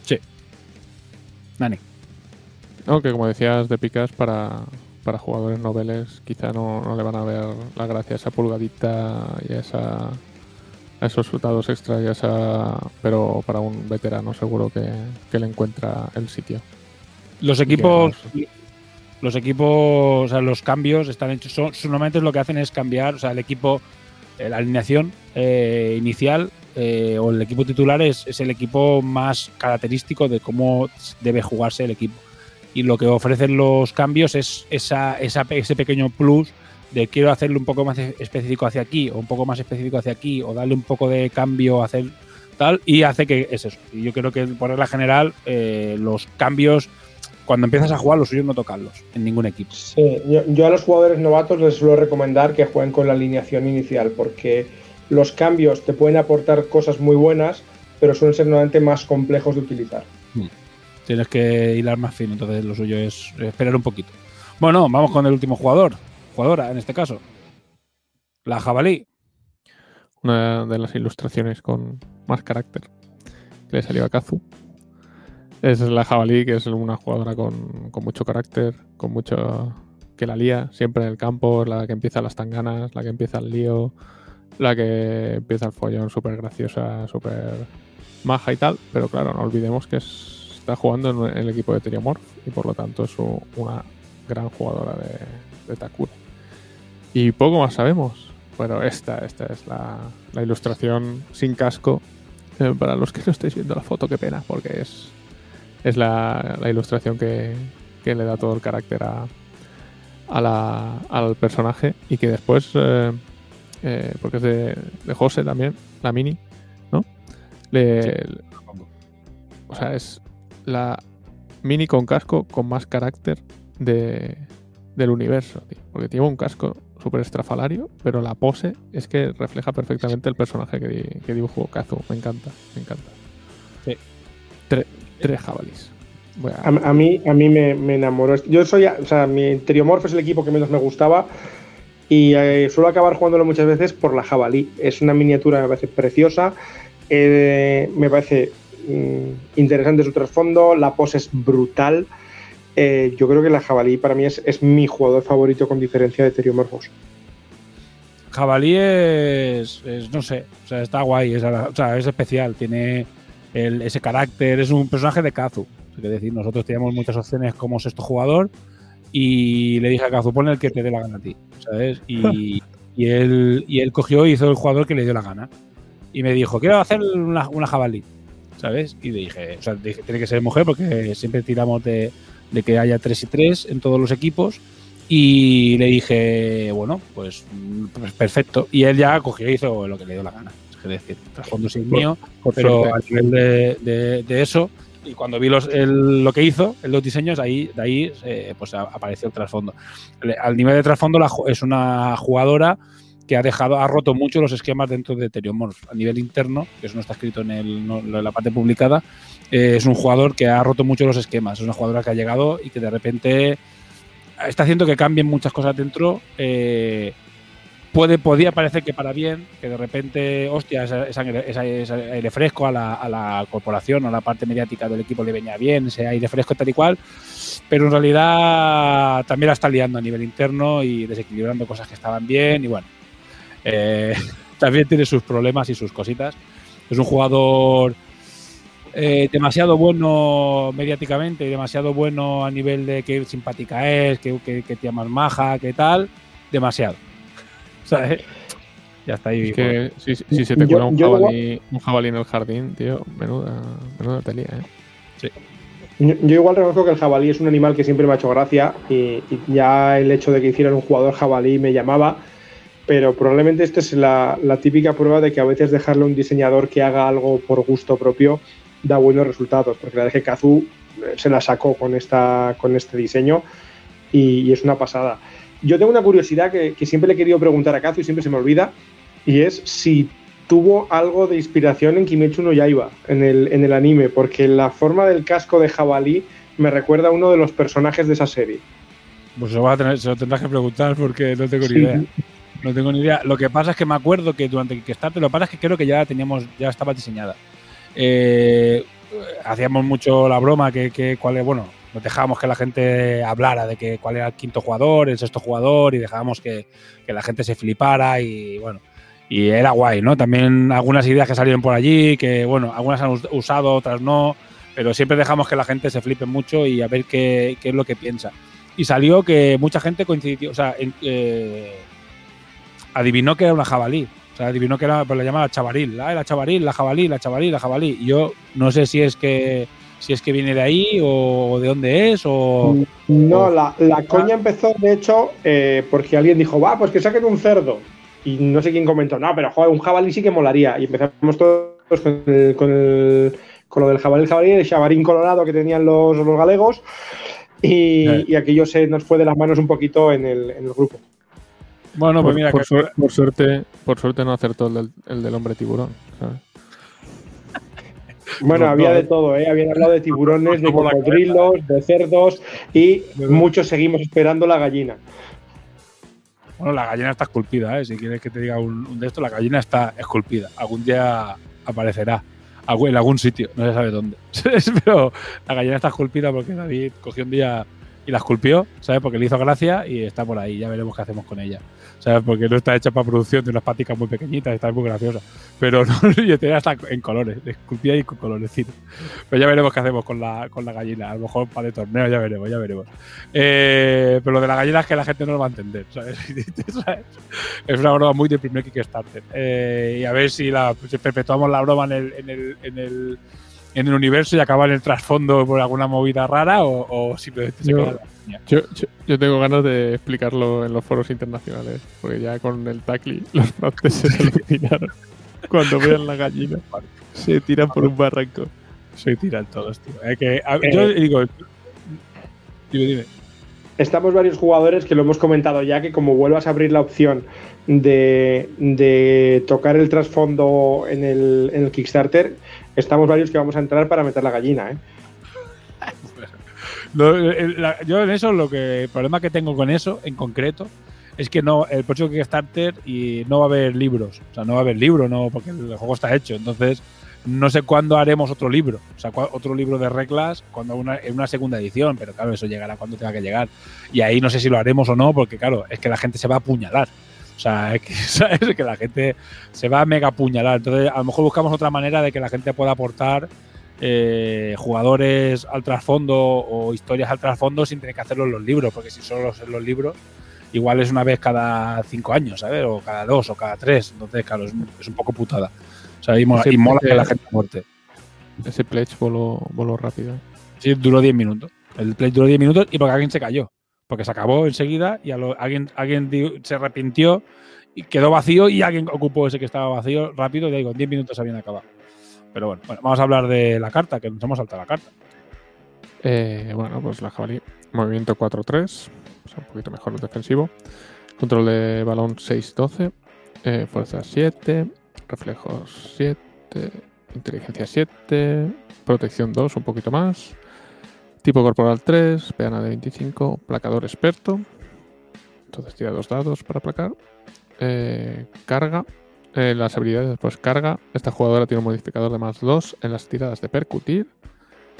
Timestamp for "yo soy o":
138.44-139.04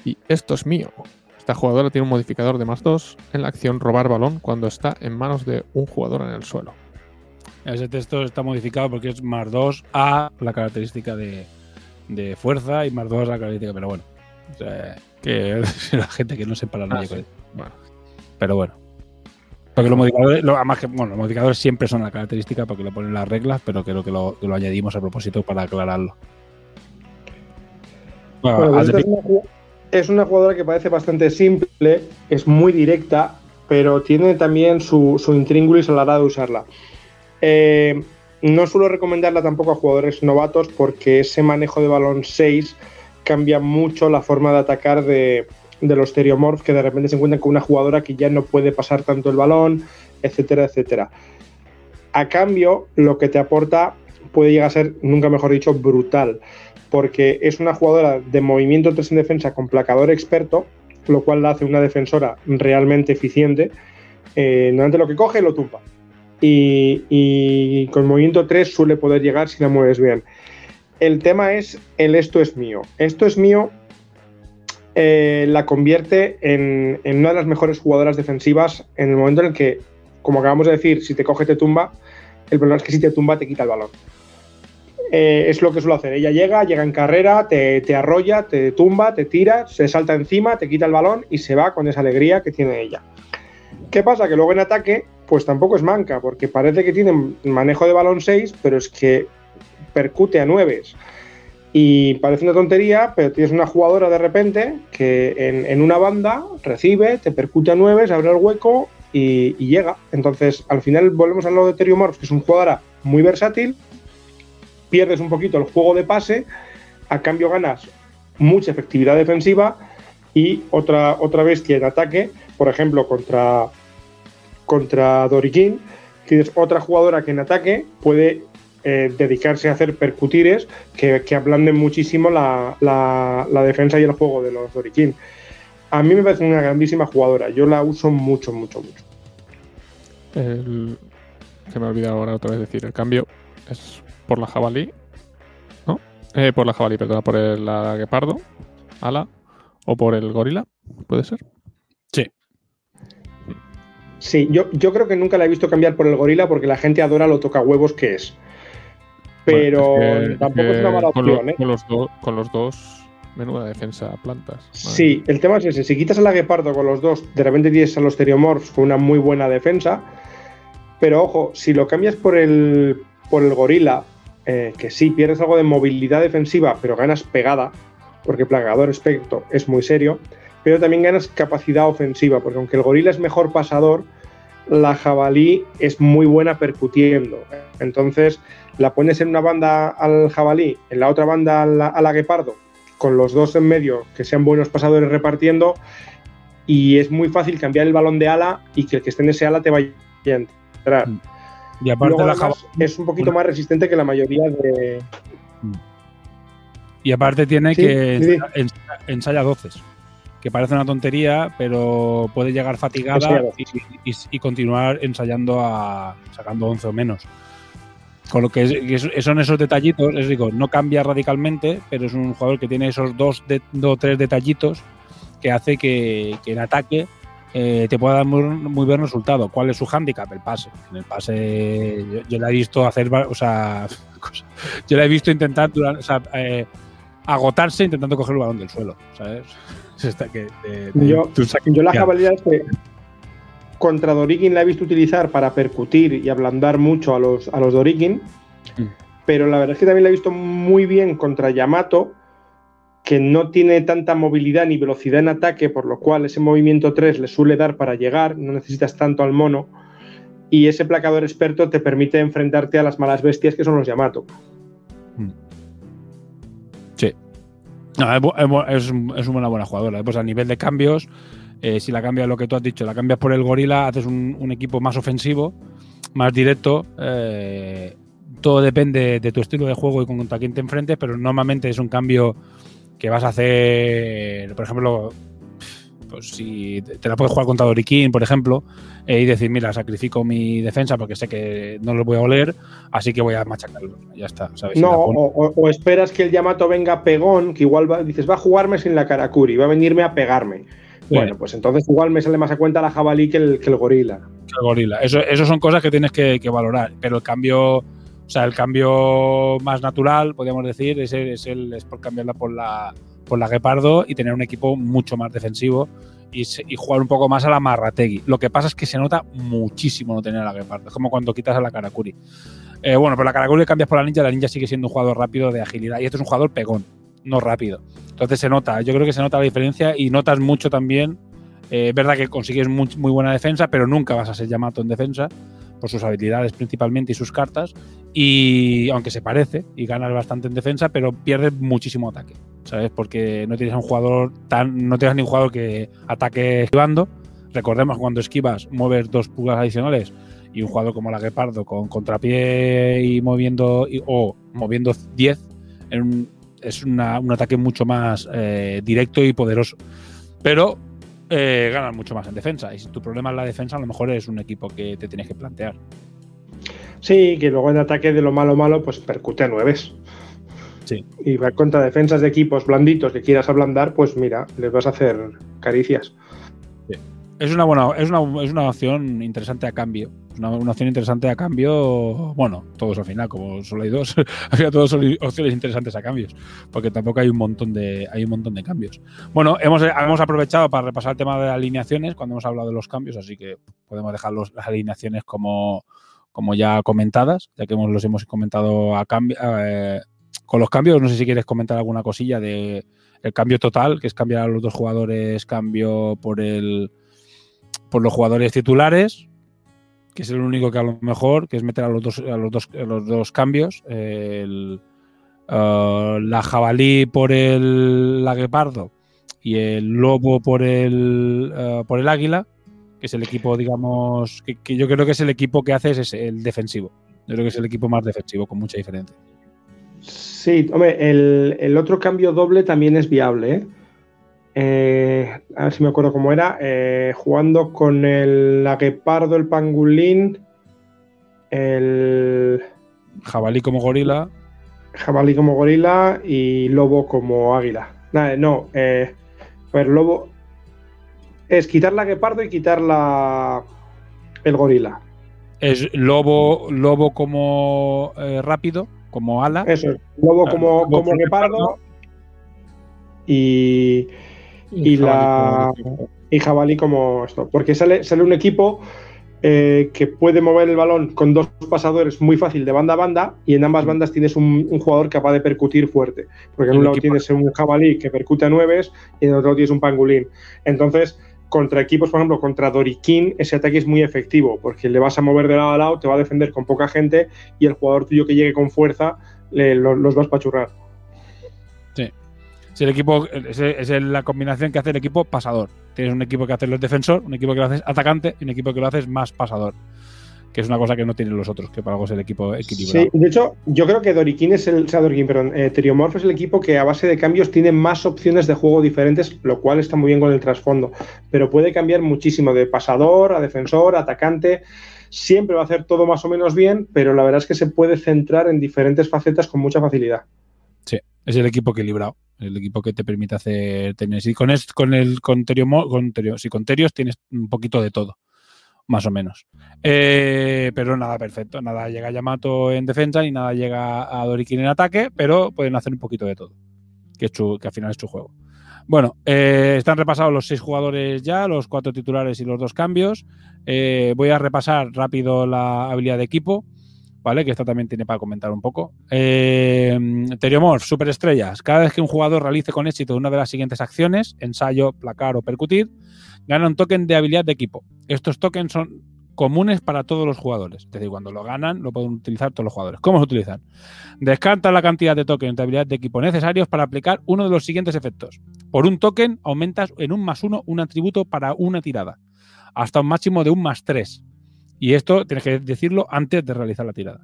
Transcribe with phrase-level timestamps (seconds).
[0.04, 0.92] Y esto es mío.
[1.38, 4.96] Esta jugadora tiene un modificador de más 2 en la acción robar balón cuando está
[5.00, 6.74] en manos de un jugador en el suelo.
[7.64, 11.46] Ese texto está modificado porque es más 2 a la característica de,
[12.08, 14.02] de fuerza y más 2 a la característica, pero bueno.
[14.54, 15.62] O sea, que
[15.92, 17.24] la gente que no sepa la Ah, sí.
[17.54, 17.72] Bueno,
[18.38, 18.79] Pero bueno.
[19.74, 22.92] Porque los modificadores, lo- además que, bueno, los modificadores siempre son la característica porque lo
[22.92, 26.14] ponen las reglas, pero creo que lo, que lo añadimos a propósito para aclararlo.
[28.42, 29.40] Bueno, Bueno, una,
[29.92, 33.38] es una jugadora que parece bastante simple, es muy directa,
[33.68, 36.64] pero tiene también su, su intríngulis a la hora de usarla.
[37.40, 38.02] Eh,
[38.42, 42.76] no suelo recomendarla tampoco a jugadores novatos porque ese manejo de balón 6
[43.24, 45.46] cambia mucho la forma de atacar de,
[45.80, 48.72] de los Theriomorphs que de repente se encuentran con una jugadora que ya no puede
[48.72, 49.84] pasar tanto el balón,
[50.22, 51.10] etcétera, etcétera.
[52.12, 53.94] A cambio, lo que te aporta
[54.32, 56.40] puede llegar a ser, nunca mejor dicho, brutal
[56.90, 60.66] porque es una jugadora de movimiento 3 en defensa con placador experto,
[61.06, 63.70] lo cual la hace una defensora realmente eficiente.
[64.36, 65.80] Eh, normalmente lo que coge lo tumba.
[66.40, 70.24] Y, y con movimiento 3 suele poder llegar si la mueves bien.
[70.98, 72.82] El tema es el esto es mío.
[72.98, 73.70] Esto es mío
[74.94, 79.52] eh, la convierte en, una de las mejores jugadoras defensivas en el momento en el
[79.52, 79.80] que,
[80.22, 81.92] como acabamos de decir, si te coge te tumba.
[82.50, 83.88] El problema es que si te tumba te quita el balón.
[85.12, 86.12] eh, es lo que suele hacer.
[86.12, 90.58] Ella llega, llega en carrera, te, te arrolla, te tumba, te tira, se salta encima,
[90.58, 93.02] te quita el balón y se va con esa alegría que tiene ella.
[93.90, 94.28] ¿Qué pasa?
[94.28, 98.20] Que luego en ataque, pues tampoco es manca, porque parece que tiene manejo de balón
[98.20, 99.26] 6, pero es que
[99.92, 100.82] percute a 9.
[101.72, 106.44] Y parece una tontería, pero tienes una jugadora de repente que en, en una banda
[106.64, 109.96] recibe, te percute a 9, abre el hueco y, llega.
[110.12, 113.76] Entonces, al final volvemos al lado de Teriomorphs, que es un jugadora muy versátil,
[114.88, 116.46] pierdes un poquito el juego de pase,
[117.08, 117.88] a cambio ganas
[118.38, 119.76] mucha efectividad defensiva
[120.32, 123.66] y otra, otra bestia en ataque, por ejemplo, contra,
[124.64, 125.80] contra Dorikin,
[126.26, 128.42] tienes otra jugadora que en ataque puede
[128.84, 134.12] eh, dedicarse a hacer percutires que, que ablanden muchísimo la, la- la defensa y el
[134.12, 135.14] juego de los Dorikin.
[135.90, 139.04] A mí me parece una grandísima jugadora, yo la uso mucho, mucho, mucho.
[140.34, 140.96] El,
[141.72, 143.26] se me ha olvidado ahora otra vez decir, el cambio
[143.68, 144.90] es por la jabalí,
[145.86, 145.98] ¿no?
[146.34, 148.40] Eh, por la jabalí, perdona, por el la guepardo,
[149.00, 149.26] ala,
[149.86, 150.64] o por el gorila,
[151.06, 151.40] ¿puede ser?
[154.20, 156.76] Sí, yo, yo creo que nunca la he visto cambiar por el gorila porque la
[156.76, 158.34] gente adora lo toca huevos que es.
[159.50, 161.54] Pero Bueno, es que- tampoco que es una mala con, lo- opción, ¿eh?
[161.56, 163.04] con los do- con los dos,
[163.36, 164.56] menuda defensa plantas.
[164.56, 165.84] Madre Sí, el tema es ese.
[165.84, 168.84] Si quitas a la Guepardo con los dos, de repente tienes a los Teriomorphs con
[168.84, 170.00] una muy buena defensa.
[170.98, 174.04] Pero ojo, si lo cambias por el, por el gorila,
[174.46, 177.72] eh, que sí, pierdes algo de movilidad defensiva, pero ganas pegada,
[178.24, 180.18] porque Plagador Espectro es muy serio,
[180.62, 184.04] pero también ganas capacidad ofensiva, porque aunque el gorila es mejor pasador,
[184.68, 187.42] la jabalí es muy buena percutiendo.
[187.80, 188.40] Entonces,
[188.78, 192.12] la pones en una banda al jabalí, en la otra banda a la, a la
[192.12, 192.54] guepardo,
[192.98, 195.74] con los dos en medio que sean buenos pasadores repartiendo,
[196.66, 199.30] y es muy fácil cambiar el balón de ala y que el que esté en
[199.30, 199.88] ese ala te vaya
[200.26, 201.08] a entrar.
[201.08, 201.20] Mm.
[201.82, 205.02] Y aparte Luego, la además, jabalí- es un poquito más resistente que la mayoría de.
[207.02, 208.66] Y aparte tiene Sí, que sí.
[209.06, 209.82] ensaya doces.
[210.40, 216.66] Que parece una tontería, pero puede llegar fatigada y, y- y continuar ensayando a sacando
[216.68, 217.22] 11 o menos.
[218.30, 222.06] Con lo que es- que es- son esos detallitos, es digo, no cambia radicalmente, pero
[222.06, 224.80] es un jugador que tiene esos dos, de, dos tres detallitos
[225.42, 227.06] que hace que, que en ataque
[227.52, 229.48] eh, te pueda dar muy, muy buen resultado.
[229.48, 230.30] ¿Cuál es su hándicap?
[230.32, 230.70] El pase.
[230.90, 233.88] En el pase yo, yo la he visto hacer, o sea,
[234.88, 236.64] yo la he visto intentar o sea, eh,
[237.26, 239.42] agotarse intentando coger el balón del suelo, ¿sabes?
[240.00, 241.30] Es esta que, de- de- Yo-
[241.82, 242.00] la ya.
[242.00, 242.62] jabalía es que
[243.78, 247.72] contra Dorikin la he visto utilizar para percutir y ablandar mucho a los, a los
[247.74, 248.20] Dorikin,
[248.78, 248.82] Mm.
[249.26, 252.12] pero la verdad es que también la he visto muy bien contra Yamato,
[253.04, 257.18] que no tiene tanta movilidad ni velocidad en ataque, por lo cual ese movimiento 3
[257.18, 259.68] le suele dar para llegar, no necesitas tanto al mono,
[260.50, 264.24] y ese placador experto te permite enfrentarte a las malas bestias que son los Yamato.
[267.98, 270.02] No, es, es una buena jugadora.
[270.02, 271.08] Pues a nivel de cambios,
[271.62, 274.06] eh, si la cambias lo que tú has dicho, la cambias por el gorila, haces
[274.06, 275.52] un, un equipo más ofensivo,
[276.14, 276.86] más directo.
[276.98, 277.96] eh,
[278.40, 281.78] todo depende de tu estilo de juego y contra quién te enfrentes, pero normalmente es
[281.78, 282.34] un cambio
[282.98, 285.12] que vas a hacer, por ejemplo,
[286.10, 288.62] pues si te la puedes jugar contra Dorikin, por ejemplo,
[289.06, 292.54] eh, y decir, mira, sacrifico mi defensa porque sé que no los voy a oler,
[292.90, 293.96] así que voy a machacarlo.
[294.16, 294.78] Ya está, ¿sabes?
[294.78, 298.34] No, o, o- o esperas que el Yamato venga pegón, que igual va- dices, va
[298.34, 300.64] a jugarme sin la Karakuri, va a venirme a pegarme.
[301.08, 303.76] Bueno, pues entonces igual me sale más a cuenta la jabalí que el, que el
[303.76, 304.18] gorila.
[304.46, 304.98] que el gorila.
[304.98, 306.92] Eso, eso son cosas que tienes que, que valorar.
[307.00, 307.84] Pero el cambio, o
[308.28, 312.52] sea, el cambio más natural, podríamos decir, es, el, es, el- es por cambiarla por
[312.52, 312.94] la,
[313.30, 315.88] por la Guepardo y tener un equipo mucho más defensivo
[316.32, 316.44] y,
[316.76, 318.24] jugar un poco más a la Marrategui.
[318.26, 320.88] Lo que pasa es que se nota muchísimo no tener a la Guepardo.
[320.88, 322.14] Es como cuando quitas a la Karakuri.
[322.82, 325.16] Eh, bueno, pero la Karakuri cambias por la ninja, la ninja sigue siendo un jugador
[325.16, 326.84] rápido de agilidad y este es un jugador pegón,
[327.24, 327.80] no rápido.
[328.10, 331.16] Entonces se nota, yo creo que se nota la diferencia y notas mucho también.
[331.70, 334.82] eh, Es verdad que consigues muy, muy buena defensa, pero nunca vas a ser Yamato
[334.82, 335.28] en defensa
[335.80, 337.74] por sus habilidades principalmente y sus cartas.
[338.12, 342.34] Y aunque se parece y ganas bastante en defensa, pero pierdes muchísimo ataque,
[342.64, 342.90] ¿sabes?
[342.94, 344.88] Porque no tienes un jugador tan.
[344.88, 347.08] No tienes ni un jugador que ataque esquivando.
[347.52, 350.12] Recordemos cuando esquivas, mueves dos pulgadas adicionales
[350.52, 355.38] y un jugador como la Guepardo con contrapié y moviendo o moviendo 10
[355.90, 356.28] en un-
[356.62, 359.76] es un ataque mucho más eh, directo y poderoso.
[360.42, 360.78] Pero
[361.30, 362.74] eh, ganas mucho más en defensa.
[362.74, 365.08] Y si tu problema es la defensa, a lo mejor es un equipo que te
[365.08, 365.74] tienes que plantear.
[367.00, 369.94] Sí, que luego en ataque de lo malo malo, pues percute a nueves.
[370.84, 371.04] Sí.
[371.24, 374.90] Y va contra defensas de equipos blanditos que quieras ablandar, pues mira, les vas a
[374.90, 375.30] hacer
[375.60, 376.12] caricias.
[377.38, 380.10] Es una buena, es una, es una opción interesante a cambio.
[380.48, 382.34] Una, opción interesante a cambio.
[382.34, 384.14] Bueno, todos al final, como solo hay dos,
[384.50, 386.34] había todos opciones interesantes a cambios.
[386.72, 389.00] Porque tampoco hay un montón de, hay un montón de cambios.
[389.34, 392.88] Bueno, hemos, hemos aprovechado para repasar el tema de alineaciones cuando hemos hablado de los
[392.88, 393.56] cambios, así que
[393.86, 395.84] podemos dejar los- las alineaciones como,
[396.32, 399.36] como ya comentadas, ya que hemos, los hemos comentado a cambio.
[399.42, 400.00] eh,
[400.46, 402.84] con los cambios, no sé si quieres comentar alguna cosilla de
[403.22, 406.90] el cambio total, que es cambiar a los dos jugadores, cambio por el
[407.90, 409.28] por los jugadores titulares,
[410.14, 412.36] que es el único que a lo mejor, que es meter a los dos, a
[412.36, 413.82] los dos, a los dos cambios.
[413.88, 414.80] El,
[415.48, 418.36] eh, la jabalí por el la
[419.42, 422.46] y el lobo por el eh, por el águila,
[423.00, 426.12] que es el equipo, digamos, que, yo creo que es el equipo que hace es
[426.12, 426.92] el defensivo.
[427.26, 429.16] Yo creo que es el equipo más defensivo, con mucha diferencia.
[430.00, 433.54] Sí, hombre, el, el otro cambio doble también es viable.
[433.54, 433.66] ¿eh?
[434.54, 436.58] Eh, a ver si me acuerdo cómo era.
[436.60, 440.38] eh, jugando con el aguepardo, el pangolín,
[441.50, 442.62] el
[443.24, 444.28] Jabalí como gorila,
[444.94, 447.88] jabalí como gorila y lobo como águila.
[448.12, 449.14] Nada, no, eh,
[449.72, 450.28] a ver, lobo
[451.48, 453.62] es quitar la guepardo y quitar la
[454.44, 455.00] el gorila.
[455.60, 459.64] es lobo, lobo como eh, rápido, como ala.
[459.66, 461.76] Eso, lobo Ah, como como guepardo
[463.26, 464.08] y,
[464.72, 465.72] Y la-
[466.30, 467.48] y jabalí como esto.
[467.50, 468.80] Porque sale, sale un equipo
[469.42, 473.34] eh, que puede mover el balón con dos pasadores muy fácil de banda a banda
[473.46, 476.26] y en ambas bandas tienes un, un jugador capaz de percutir fuerte.
[476.54, 479.54] Porque en un lado tienes un jabalí que percute a nueves y en el otro
[479.54, 480.28] tienes un pangolín.
[480.66, 481.18] Entonces,
[481.48, 485.22] contra equipos, por ejemplo, contra Doriquín, ese ataque es muy efectivo porque le vas a
[485.22, 487.28] mover de lado a lado, te va a defender con poca gente
[487.58, 489.16] y el jugador tuyo que llegue con fuerza
[489.50, 490.68] le- lo- los vas a pachurrar.
[492.74, 495.68] Es el equipo, es, la combinación que hace el equipo pasador.
[495.94, 498.50] Tienes un equipo que hace los defensor, un equipo que lo haces atacante y un
[498.50, 499.74] equipo que lo haces más pasador.
[500.52, 502.56] Que es una cosa que no tienen los otros, que para algo es el equipo
[502.56, 503.08] equilibrado.
[503.12, 504.84] Sí, de hecho, yo creo que Doriquín es el.
[504.84, 505.52] O sea, Doriquín, perdón.
[505.54, 508.82] Eh, Teriomorph es el equipo que a base de cambios tiene más opciones de juego
[508.82, 510.90] diferentes, lo cual está muy bien con el trasfondo.
[511.30, 514.62] Pero puede cambiar muchísimo de pasador a defensor, a atacante.
[515.08, 517.68] Siempre va a hacer todo más o menos bien, pero la verdad es que se
[517.68, 520.22] puede centrar en diferentes facetas con mucha facilidad.
[521.30, 522.16] Es el equipo equilibrado.
[522.38, 524.26] El equipo que te permite hacer tenis.
[524.26, 526.12] Y con, con el con con
[526.50, 528.18] con Terios tienes un poquito de todo.
[528.88, 529.46] Más o menos.
[529.84, 531.62] Eh, pero nada perfecto.
[531.62, 535.92] Nada llega Yamato en defensa y nada llega a Dorikin en ataque, pero pueden hacer
[535.92, 536.52] un poquito de todo.
[537.16, 538.34] Que, es su- que al final es su juego.
[538.88, 543.24] Bueno, eh, están repasados los seis jugadores ya, los cuatro titulares y los dos cambios.
[543.66, 546.64] Eh, voy a repasar rápido la habilidad de equipo.
[547.22, 547.44] ¿Vale?
[547.44, 548.92] Que esta también tiene para comentar un poco.
[549.10, 549.98] Eh,
[550.38, 551.62] Teriomorph, superestrellas.
[551.62, 555.36] Cada vez que un jugador realice con éxito una de las siguientes acciones, ensayo, placar
[555.36, 555.90] o percutir,
[556.46, 557.84] gana un token de habilidad de equipo.
[558.08, 559.02] Estos tokens son
[559.40, 560.84] comunes para todos los jugadores.
[560.84, 563.00] Es decir, cuando lo ganan, lo pueden utilizar todos los jugadores.
[563.00, 563.62] ¿Cómo se utilizan?
[564.18, 567.64] Descarta la cantidad de tokens de habilidad de equipo necesarios para aplicar uno de los
[567.64, 568.38] siguientes efectos.
[568.70, 572.18] Por un token, aumentas en un más uno un atributo para una tirada,
[572.74, 574.22] hasta un máximo de un más tres.
[574.80, 577.20] Y esto tienes que decirlo antes de realizar la tirada.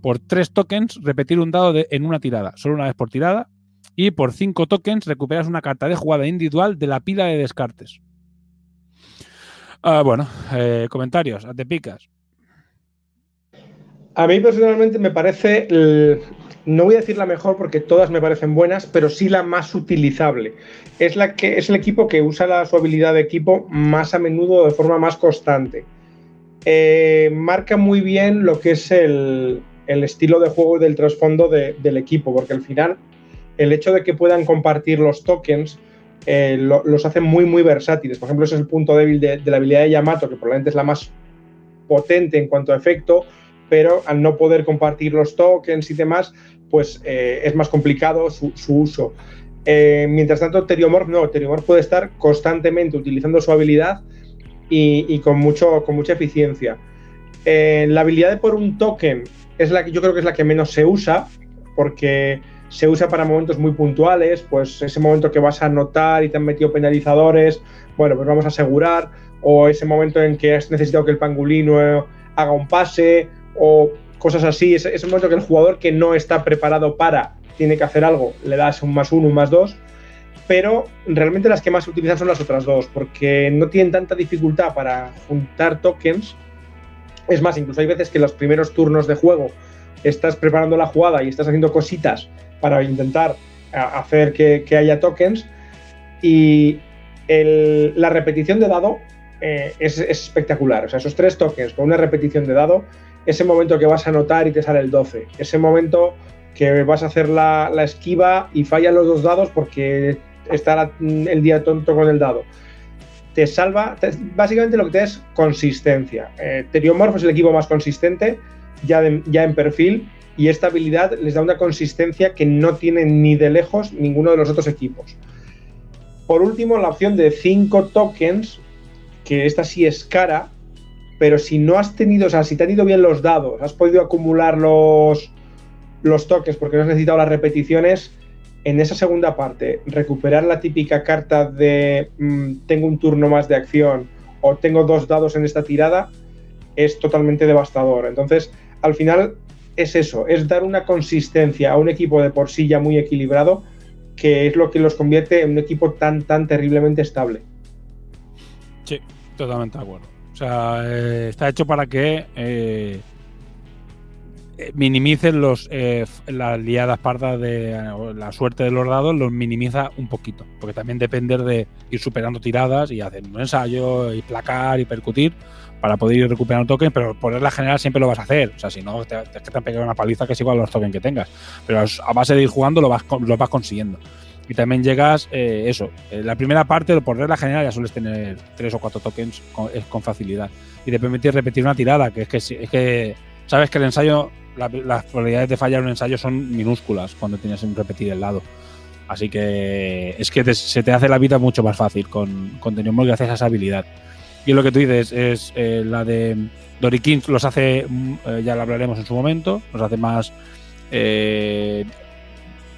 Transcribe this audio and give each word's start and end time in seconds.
Por 0.00 0.18
tres 0.18 0.50
tokens, 0.52 0.98
repetir 1.02 1.38
un 1.38 1.50
dado 1.50 1.74
en 1.76 2.06
una 2.06 2.18
tirada, 2.18 2.54
solo 2.56 2.74
una 2.74 2.86
vez 2.86 2.94
por 2.94 3.10
tirada. 3.10 3.48
Y 3.94 4.10
por 4.10 4.32
cinco 4.32 4.66
tokens, 4.66 5.04
recuperas 5.04 5.46
una 5.46 5.60
carta 5.60 5.86
de 5.86 5.94
jugada 5.94 6.26
individual 6.26 6.78
de 6.78 6.86
la 6.86 7.00
pila 7.00 7.26
de 7.26 7.36
descartes. 7.36 8.00
Ah, 9.82 10.02
bueno, 10.02 10.26
eh, 10.54 10.88
comentarios, 10.90 11.46
te 11.54 11.66
picas. 11.66 12.08
A 14.14 14.26
mí 14.26 14.40
personalmente 14.40 14.98
me 14.98 15.10
parece, 15.10 15.68
no 16.64 16.84
voy 16.84 16.94
a 16.94 17.00
decir 17.00 17.18
la 17.18 17.26
mejor 17.26 17.58
porque 17.58 17.80
todas 17.80 18.10
me 18.10 18.20
parecen 18.20 18.54
buenas, 18.54 18.86
pero 18.86 19.10
sí 19.10 19.28
la 19.28 19.42
más 19.42 19.74
utilizable. 19.74 20.54
Es, 20.98 21.16
la 21.16 21.34
que, 21.34 21.58
es 21.58 21.68
el 21.68 21.76
equipo 21.76 22.08
que 22.08 22.22
usa 22.22 22.64
su 22.64 22.76
habilidad 22.76 23.12
de 23.12 23.20
equipo 23.20 23.66
más 23.68 24.14
a 24.14 24.18
menudo 24.18 24.64
de 24.64 24.70
forma 24.70 24.98
más 24.98 25.18
constante. 25.18 25.84
Eh, 26.64 27.30
marca 27.32 27.76
muy 27.76 28.00
bien 28.00 28.44
lo 28.44 28.60
que 28.60 28.72
es 28.72 28.90
el, 28.90 29.62
estilo 29.86 30.40
de 30.40 30.48
juego 30.48 30.78
y 30.78 30.80
del 30.80 30.94
trasfondo 30.94 31.48
de- 31.48 31.74
del 31.82 31.98
equipo, 31.98 32.34
porque 32.34 32.54
al 32.54 32.62
final 32.62 32.96
el 33.58 33.72
hecho 33.72 33.92
de 33.92 34.02
que 34.02 34.14
puedan 34.14 34.44
compartir 34.46 34.98
los 34.98 35.24
tokens 35.24 35.78
eh, 36.26 36.56
lo- 36.58 36.82
los 36.84 37.04
hace 37.04 37.20
muy, 37.20 37.44
muy 37.44 37.62
versátiles. 37.62 38.18
Por 38.18 38.28
ejemplo, 38.28 38.46
ese 38.46 38.54
es 38.54 38.62
el 38.62 38.66
punto 38.66 38.96
débil 38.96 39.20
de, 39.20 39.42
la 39.44 39.58
habilidad 39.58 39.82
de 39.82 39.90
Yamato, 39.90 40.28
que 40.28 40.36
probablemente 40.36 40.70
es 40.70 40.74
la 40.74 40.82
más 40.82 41.10
potente 41.86 42.38
en 42.38 42.48
cuanto 42.48 42.72
a 42.72 42.76
efecto, 42.76 43.26
pero 43.68 44.02
al 44.06 44.22
no 44.22 44.38
poder 44.38 44.64
compartir 44.64 45.12
los 45.12 45.36
tokens 45.36 45.90
y 45.90 45.94
demás, 45.94 46.32
pues 46.70 47.02
eh, 47.04 47.42
es 47.44 47.54
más 47.54 47.68
complicado 47.68 48.30
su, 48.30 48.54
uso. 48.68 49.12
Mientras 49.66 50.40
tanto, 50.40 50.64
Teriomorph 50.64 51.08
no, 51.08 51.28
Teriomorph 51.28 51.64
puede 51.64 51.80
estar 51.80 52.10
constantemente 52.16 52.96
utilizando 52.96 53.40
su 53.42 53.52
habilidad 53.52 54.02
y, 54.68 55.18
con, 55.20 55.38
mucho, 55.38 55.84
con 55.84 55.96
mucha 55.96 56.14
eficiencia. 56.14 56.76
Eh, 57.44 57.86
la 57.88 58.00
habilidad 58.00 58.30
de 58.30 58.36
por 58.38 58.54
un 58.54 58.78
token 58.78 59.24
es 59.58 59.70
la 59.70 59.84
que 59.84 59.92
yo 59.92 60.00
creo 60.00 60.14
que 60.14 60.20
es 60.20 60.24
la 60.24 60.32
que 60.32 60.44
menos 60.44 60.70
se 60.70 60.84
usa, 60.84 61.28
porque 61.76 62.40
se 62.68 62.88
usa 62.88 63.08
para 63.08 63.24
momentos 63.24 63.58
muy 63.58 63.72
puntuales, 63.72 64.44
pues 64.48 64.82
ese 64.82 64.98
momento 65.00 65.30
que 65.30 65.38
vas 65.38 65.62
a 65.62 65.66
anotar 65.66 66.24
y 66.24 66.28
te 66.28 66.38
han 66.38 66.44
metido 66.44 66.72
penalizadores, 66.72 67.62
bueno, 67.96 68.16
pues 68.16 68.26
vamos 68.26 68.44
a 68.44 68.48
asegurar, 68.48 69.10
o 69.42 69.68
ese 69.68 69.84
momento 69.84 70.22
en 70.22 70.36
que 70.36 70.56
has 70.56 70.70
necesitado 70.70 71.04
que 71.04 71.12
el 71.12 71.18
pangolino 71.18 72.06
haga 72.34 72.52
un 72.52 72.66
pase, 72.66 73.28
o 73.54 73.90
cosas 74.18 74.42
así, 74.42 74.74
ese, 74.74 74.94
ese 74.94 75.06
momento 75.06 75.28
que 75.28 75.34
el 75.34 75.42
jugador 75.42 75.78
que 75.78 75.92
no 75.92 76.14
está 76.14 76.42
preparado 76.42 76.96
para 76.96 77.34
tiene 77.56 77.76
que 77.76 77.84
hacer 77.84 78.04
algo, 78.04 78.32
le 78.44 78.56
das 78.56 78.82
un 78.82 78.92
más 78.92 79.12
uno, 79.12 79.28
un 79.28 79.34
más 79.34 79.50
dos, 79.50 79.76
pero 80.46 80.84
realmente 81.06 81.48
las 81.48 81.62
que 81.62 81.70
más 81.70 81.84
se 81.84 81.90
utilizan 81.90 82.18
son 82.18 82.28
las 82.28 82.40
otras 82.40 82.64
dos, 82.64 82.86
porque 82.92 83.50
no 83.52 83.68
tienen 83.68 83.92
tanta 83.92 84.14
dificultad 84.14 84.74
para 84.74 85.10
juntar 85.28 85.80
tokens. 85.80 86.36
Es 87.28 87.40
más, 87.40 87.56
incluso 87.56 87.80
hay 87.80 87.86
veces 87.86 88.10
que 88.10 88.18
en 88.18 88.22
los 88.22 88.32
primeros 88.32 88.74
turnos 88.74 89.06
de 89.06 89.14
juego 89.14 89.50
estás 90.02 90.36
preparando 90.36 90.76
la 90.76 90.86
jugada 90.86 91.22
y 91.22 91.28
estás 91.28 91.46
haciendo 91.48 91.72
cositas 91.72 92.28
para 92.60 92.82
intentar 92.82 93.36
hacer 93.72 94.32
que, 94.34 94.64
que 94.66 94.76
haya 94.76 95.00
tokens 95.00 95.46
y 96.22 96.78
el- 97.28 97.92
la 97.96 98.10
repetición 98.10 98.60
de 98.60 98.68
dado 98.68 98.98
eh, 99.40 99.72
es, 99.78 99.98
es 99.98 100.20
espectacular. 100.26 100.84
O 100.84 100.88
sea, 100.88 100.98
esos 100.98 101.14
tres 101.14 101.36
tokens 101.38 101.72
con 101.74 101.86
una 101.86 101.96
repetición 101.96 102.44
de 102.46 102.52
dado, 102.54 102.84
ese 103.26 103.44
momento 103.44 103.78
que 103.78 103.86
vas 103.86 104.06
a 104.06 104.10
anotar 104.10 104.46
y 104.46 104.52
te 104.52 104.62
sale 104.62 104.80
el 104.80 104.90
12, 104.90 105.26
ese 105.38 105.58
momento 105.58 106.14
que 106.54 106.82
vas 106.84 107.02
a 107.02 107.06
hacer 107.06 107.28
la, 107.28 107.70
la 107.74 107.82
esquiva 107.84 108.48
y 108.54 108.64
fallan 108.64 108.94
los 108.94 109.06
dos 109.06 109.22
dados 109.22 109.50
porque 109.50 110.18
está 110.50 110.76
la- 110.76 110.90
el 111.00 111.42
día 111.42 111.64
tonto 111.64 111.94
con 111.94 112.08
el 112.08 112.18
dado. 112.18 112.44
Te 113.34 113.46
salva, 113.46 113.96
te- 114.00 114.10
básicamente 114.36 114.76
lo 114.76 114.84
que 114.86 114.90
te 114.92 114.98
da 114.98 115.04
es 115.04 115.22
consistencia. 115.34 116.30
Eh, 116.38 116.64
Teriomorph 116.70 117.16
es 117.16 117.22
el 117.24 117.30
equipo 117.30 117.52
más 117.52 117.66
consistente, 117.66 118.38
ya, 118.86 119.02
ya 119.26 119.44
en 119.44 119.54
perfil, 119.54 120.08
y 120.36 120.48
esta 120.48 120.66
habilidad 120.68 121.18
les 121.20 121.34
da 121.34 121.42
una 121.42 121.56
consistencia 121.56 122.34
que 122.34 122.44
no 122.46 122.74
tienen 122.76 123.22
ni 123.22 123.36
de 123.36 123.50
lejos 123.50 123.92
ninguno 123.92 124.30
de 124.32 124.36
los 124.36 124.50
otros 124.50 124.66
equipos. 124.66 125.16
Por 126.26 126.42
último, 126.42 126.78
la 126.78 126.88
opción 126.88 127.16
de 127.16 127.30
5 127.30 127.86
tokens, 127.86 128.58
que 129.24 129.46
esta 129.46 129.64
sí 129.64 129.84
es 129.86 130.04
cara, 130.04 130.48
pero 131.18 131.38
si 131.38 131.58
no 131.58 131.78
has 131.78 131.94
tenido, 131.96 132.26
o 132.26 132.30
sea, 132.30 132.44
si 132.44 132.56
te 132.56 132.64
han 132.64 132.70
ido 132.70 132.84
bien 132.84 133.02
los 133.02 133.22
dados, 133.22 133.60
has 133.62 133.72
podido 133.72 134.02
acumular 134.02 134.58
los, 134.58 135.30
los 136.02 136.26
tokens 136.26 136.56
porque 136.56 136.76
no 136.76 136.82
has 136.82 136.88
necesitado 136.88 137.18
las 137.18 137.28
repeticiones, 137.28 138.12
en 138.64 138.80
esa 138.80 138.94
segunda 138.94 139.36
parte, 139.36 139.80
recuperar 139.86 140.44
la 140.44 140.60
típica 140.60 141.02
carta 141.02 141.50
de 141.50 142.10
mm, 142.18 142.66
tengo 142.66 142.86
un 142.86 142.98
turno 142.98 143.28
más 143.28 143.46
de 143.46 143.56
acción 143.56 144.08
o 144.40 144.56
tengo 144.56 144.84
dos 144.84 145.06
dados 145.06 145.36
en 145.36 145.44
esta 145.44 145.62
tirada, 145.62 146.10
es 146.76 146.98
totalmente 146.98 147.46
devastador. 147.46 148.06
Entonces, 148.06 148.50
al 148.82 148.94
final 148.94 149.34
es 149.76 149.94
eso, 149.94 150.26
es 150.26 150.48
dar 150.48 150.62
una 150.62 150.84
consistencia 150.84 151.72
a 151.72 151.78
un 151.78 151.88
equipo 151.88 152.22
de 152.22 152.30
por 152.30 152.50
sí 152.50 152.66
ya 152.66 152.78
muy 152.80 152.98
equilibrado, 152.98 153.62
que 154.16 154.46
es 154.46 154.56
lo 154.56 154.70
que 154.70 154.78
los 154.78 154.94
convierte 154.94 155.42
en 155.42 155.52
un 155.52 155.58
equipo 155.58 155.92
tan, 155.92 156.22
tan 156.22 156.46
terriblemente 156.46 157.02
estable. 157.02 157.42
Sí, 158.84 159.00
totalmente 159.36 159.78
de 159.78 159.84
acuerdo. 159.84 160.06
O 160.32 160.36
sea, 160.36 160.82
eh, 160.84 161.28
está 161.30 161.48
hecho 161.48 161.66
para 161.66 161.86
que 161.86 162.26
eh, 162.34 163.00
minimicen 164.74 165.40
los, 165.40 165.68
eh, 165.70 166.04
las 166.26 166.60
liadas 166.60 166.98
pardas 166.98 167.40
de 167.40 167.72
eh, 167.72 168.14
la 168.14 168.32
suerte 168.32 168.64
de 168.64 168.70
los 168.70 168.86
dados, 168.86 169.14
los 169.14 169.32
minimiza 169.32 169.90
un 169.96 170.08
poquito. 170.08 170.46
Porque 170.60 170.74
también 170.74 170.98
depender 170.98 171.42
de 171.42 171.66
ir 171.90 172.00
superando 172.00 172.40
tiradas 172.40 172.90
y 172.90 173.00
hacer 173.00 173.24
un 173.24 173.40
ensayo 173.40 174.12
y 174.12 174.22
placar 174.22 174.80
y 174.80 174.84
percutir 174.84 175.32
para 175.80 175.96
poder 175.96 176.16
ir 176.16 176.28
recuperando 176.28 176.66
tokens, 176.66 176.92
pero 176.92 177.14
por 177.14 177.32
regla 177.32 177.50
general 177.50 177.78
siempre 177.78 178.00
lo 178.00 178.08
vas 178.08 178.18
a 178.18 178.22
hacer. 178.22 178.52
O 178.56 178.58
sea, 178.58 178.70
si 178.70 178.80
no, 178.80 179.04
te, 179.04 179.16
te, 179.24 179.40
te 179.40 179.58
han 179.58 179.64
pegado 179.64 179.84
una 179.84 179.94
paliza 179.94 180.26
que 180.26 180.32
es 180.32 180.40
igual 180.40 180.58
a 180.58 180.62
los 180.62 180.70
tokens 180.70 180.92
que 180.92 181.00
tengas. 181.00 181.28
Pero 181.66 181.80
a 181.80 182.12
base 182.12 182.34
de 182.34 182.42
ir 182.42 182.48
jugando 182.48 182.80
lo 182.80 182.88
vas, 182.88 183.04
lo 183.20 183.36
vas 183.36 183.48
consiguiendo. 183.48 183.98
Y 184.48 184.54
también 184.54 184.82
llegas, 184.82 185.28
eh, 185.32 185.64
eso, 185.68 185.90
eh, 186.10 186.22
la 186.22 186.36
primera 186.36 186.64
parte, 186.64 187.00
por 187.00 187.16
regla 187.16 187.36
general, 187.36 187.64
ya 187.64 187.72
sueles 187.72 187.92
tener 187.92 188.36
tres 188.56 188.74
o 188.74 188.78
cuatro 188.78 189.00
tokens 189.00 189.42
con, 189.52 189.70
es 189.72 189.84
con 189.86 190.02
facilidad. 190.02 190.50
Y 190.84 190.90
te 190.90 191.00
permite 191.00 191.30
repetir 191.30 191.64
una 191.64 191.74
tirada, 191.74 192.10
que 192.10 192.22
es 192.22 192.28
que, 192.28 192.36
es 192.36 192.70
que 192.70 193.14
sabes 193.46 193.70
que 193.70 193.78
el 193.78 193.84
ensayo, 193.84 194.30
la- 194.56 194.68
las 194.68 195.04
probabilidades 195.04 195.48
de 195.48 195.56
fallar 195.56 195.82
un 195.82 195.88
ensayo 195.88 196.16
son 196.18 196.56
minúsculas 196.56 197.14
cuando 197.18 197.38
tienes 197.38 197.62
un 197.62 197.74
repetir 197.74 198.12
el 198.12 198.20
lado. 198.20 198.42
Así 199.08 199.28
que 199.28 200.14
es 200.18 200.30
que 200.30 200.54
se 200.54 200.82
te 200.82 200.92
hace 200.92 201.08
la 201.08 201.18
vida 201.18 201.38
mucho 201.38 201.62
más 201.62 201.76
fácil 201.76 202.08
con, 202.08 202.56
con 202.60 202.74
Tenemos 202.74 203.06
gracias 203.06 203.28
a 203.30 203.34
esa 203.34 203.46
habilidad. 203.46 203.84
Y 204.46 204.52
lo 204.52 204.62
que 204.62 204.72
tú 204.72 204.78
dices 204.78 205.12
es 205.12 205.52
eh, 205.56 205.82
la 205.84 206.04
de 206.04 206.36
Dory 206.80 207.00
King 207.00 207.20
los 207.28 207.44
hace, 207.44 207.84
mm, 207.88 208.14
eh, 208.26 208.42
ya 208.44 208.54
lo 208.56 208.62
hablaremos 208.62 208.98
en 208.98 209.06
su 209.06 209.14
momento, 209.14 209.60
los 209.72 209.82
hace 209.82 209.96
más 209.96 210.32
eh, 210.90 211.84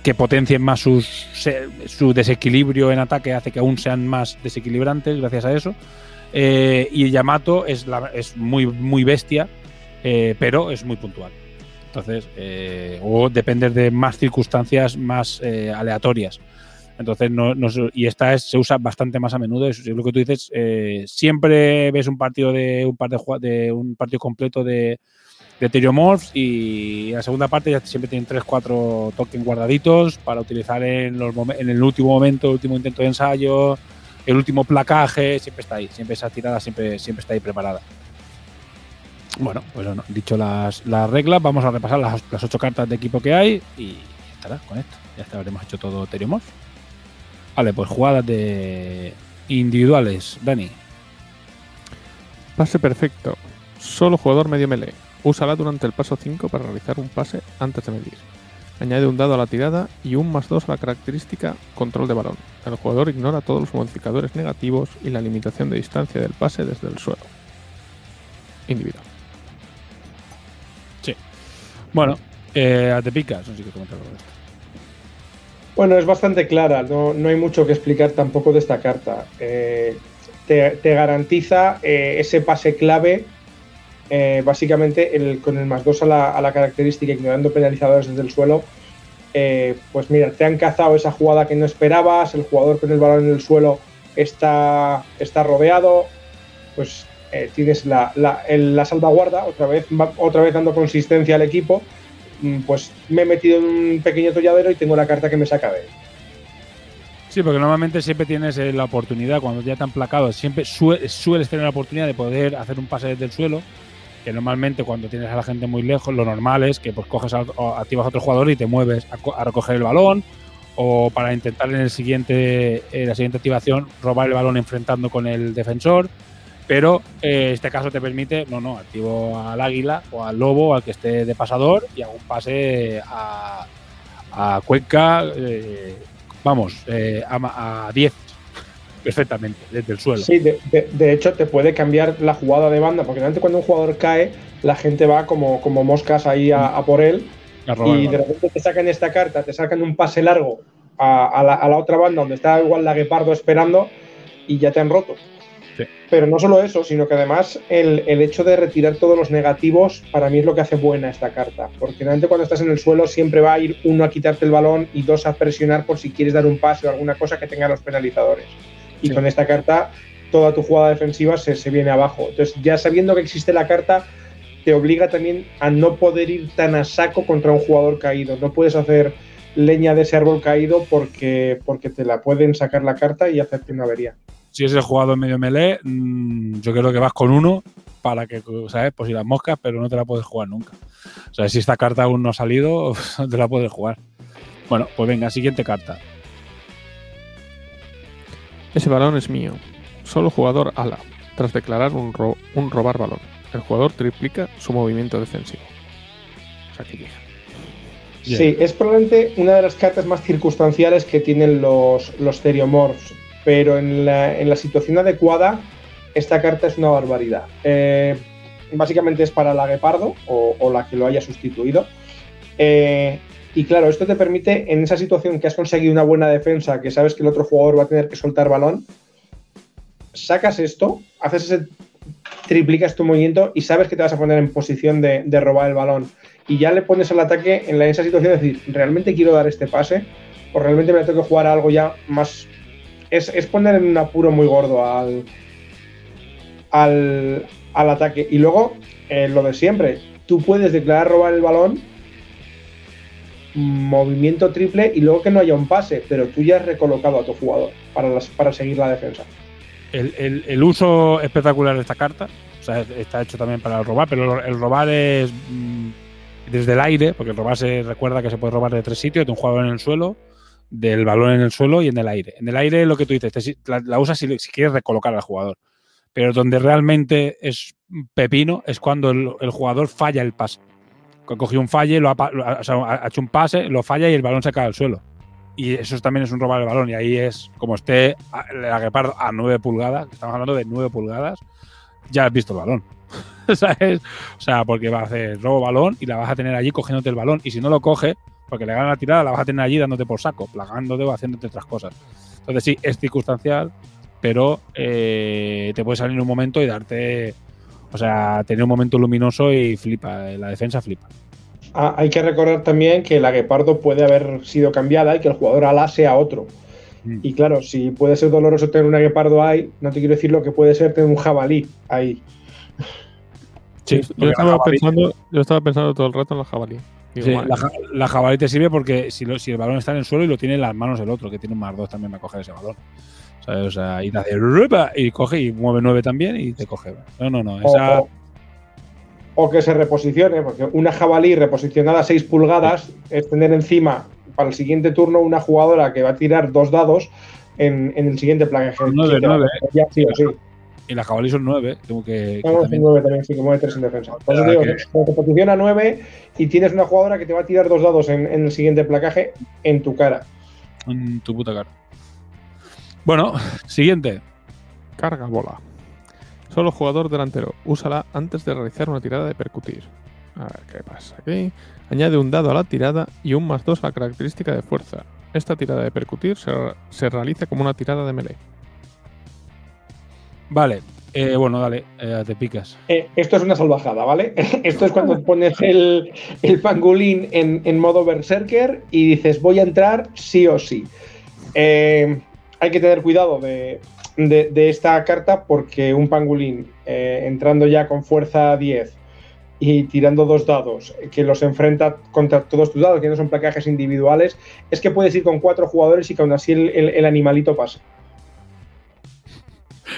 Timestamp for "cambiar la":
141.74-142.34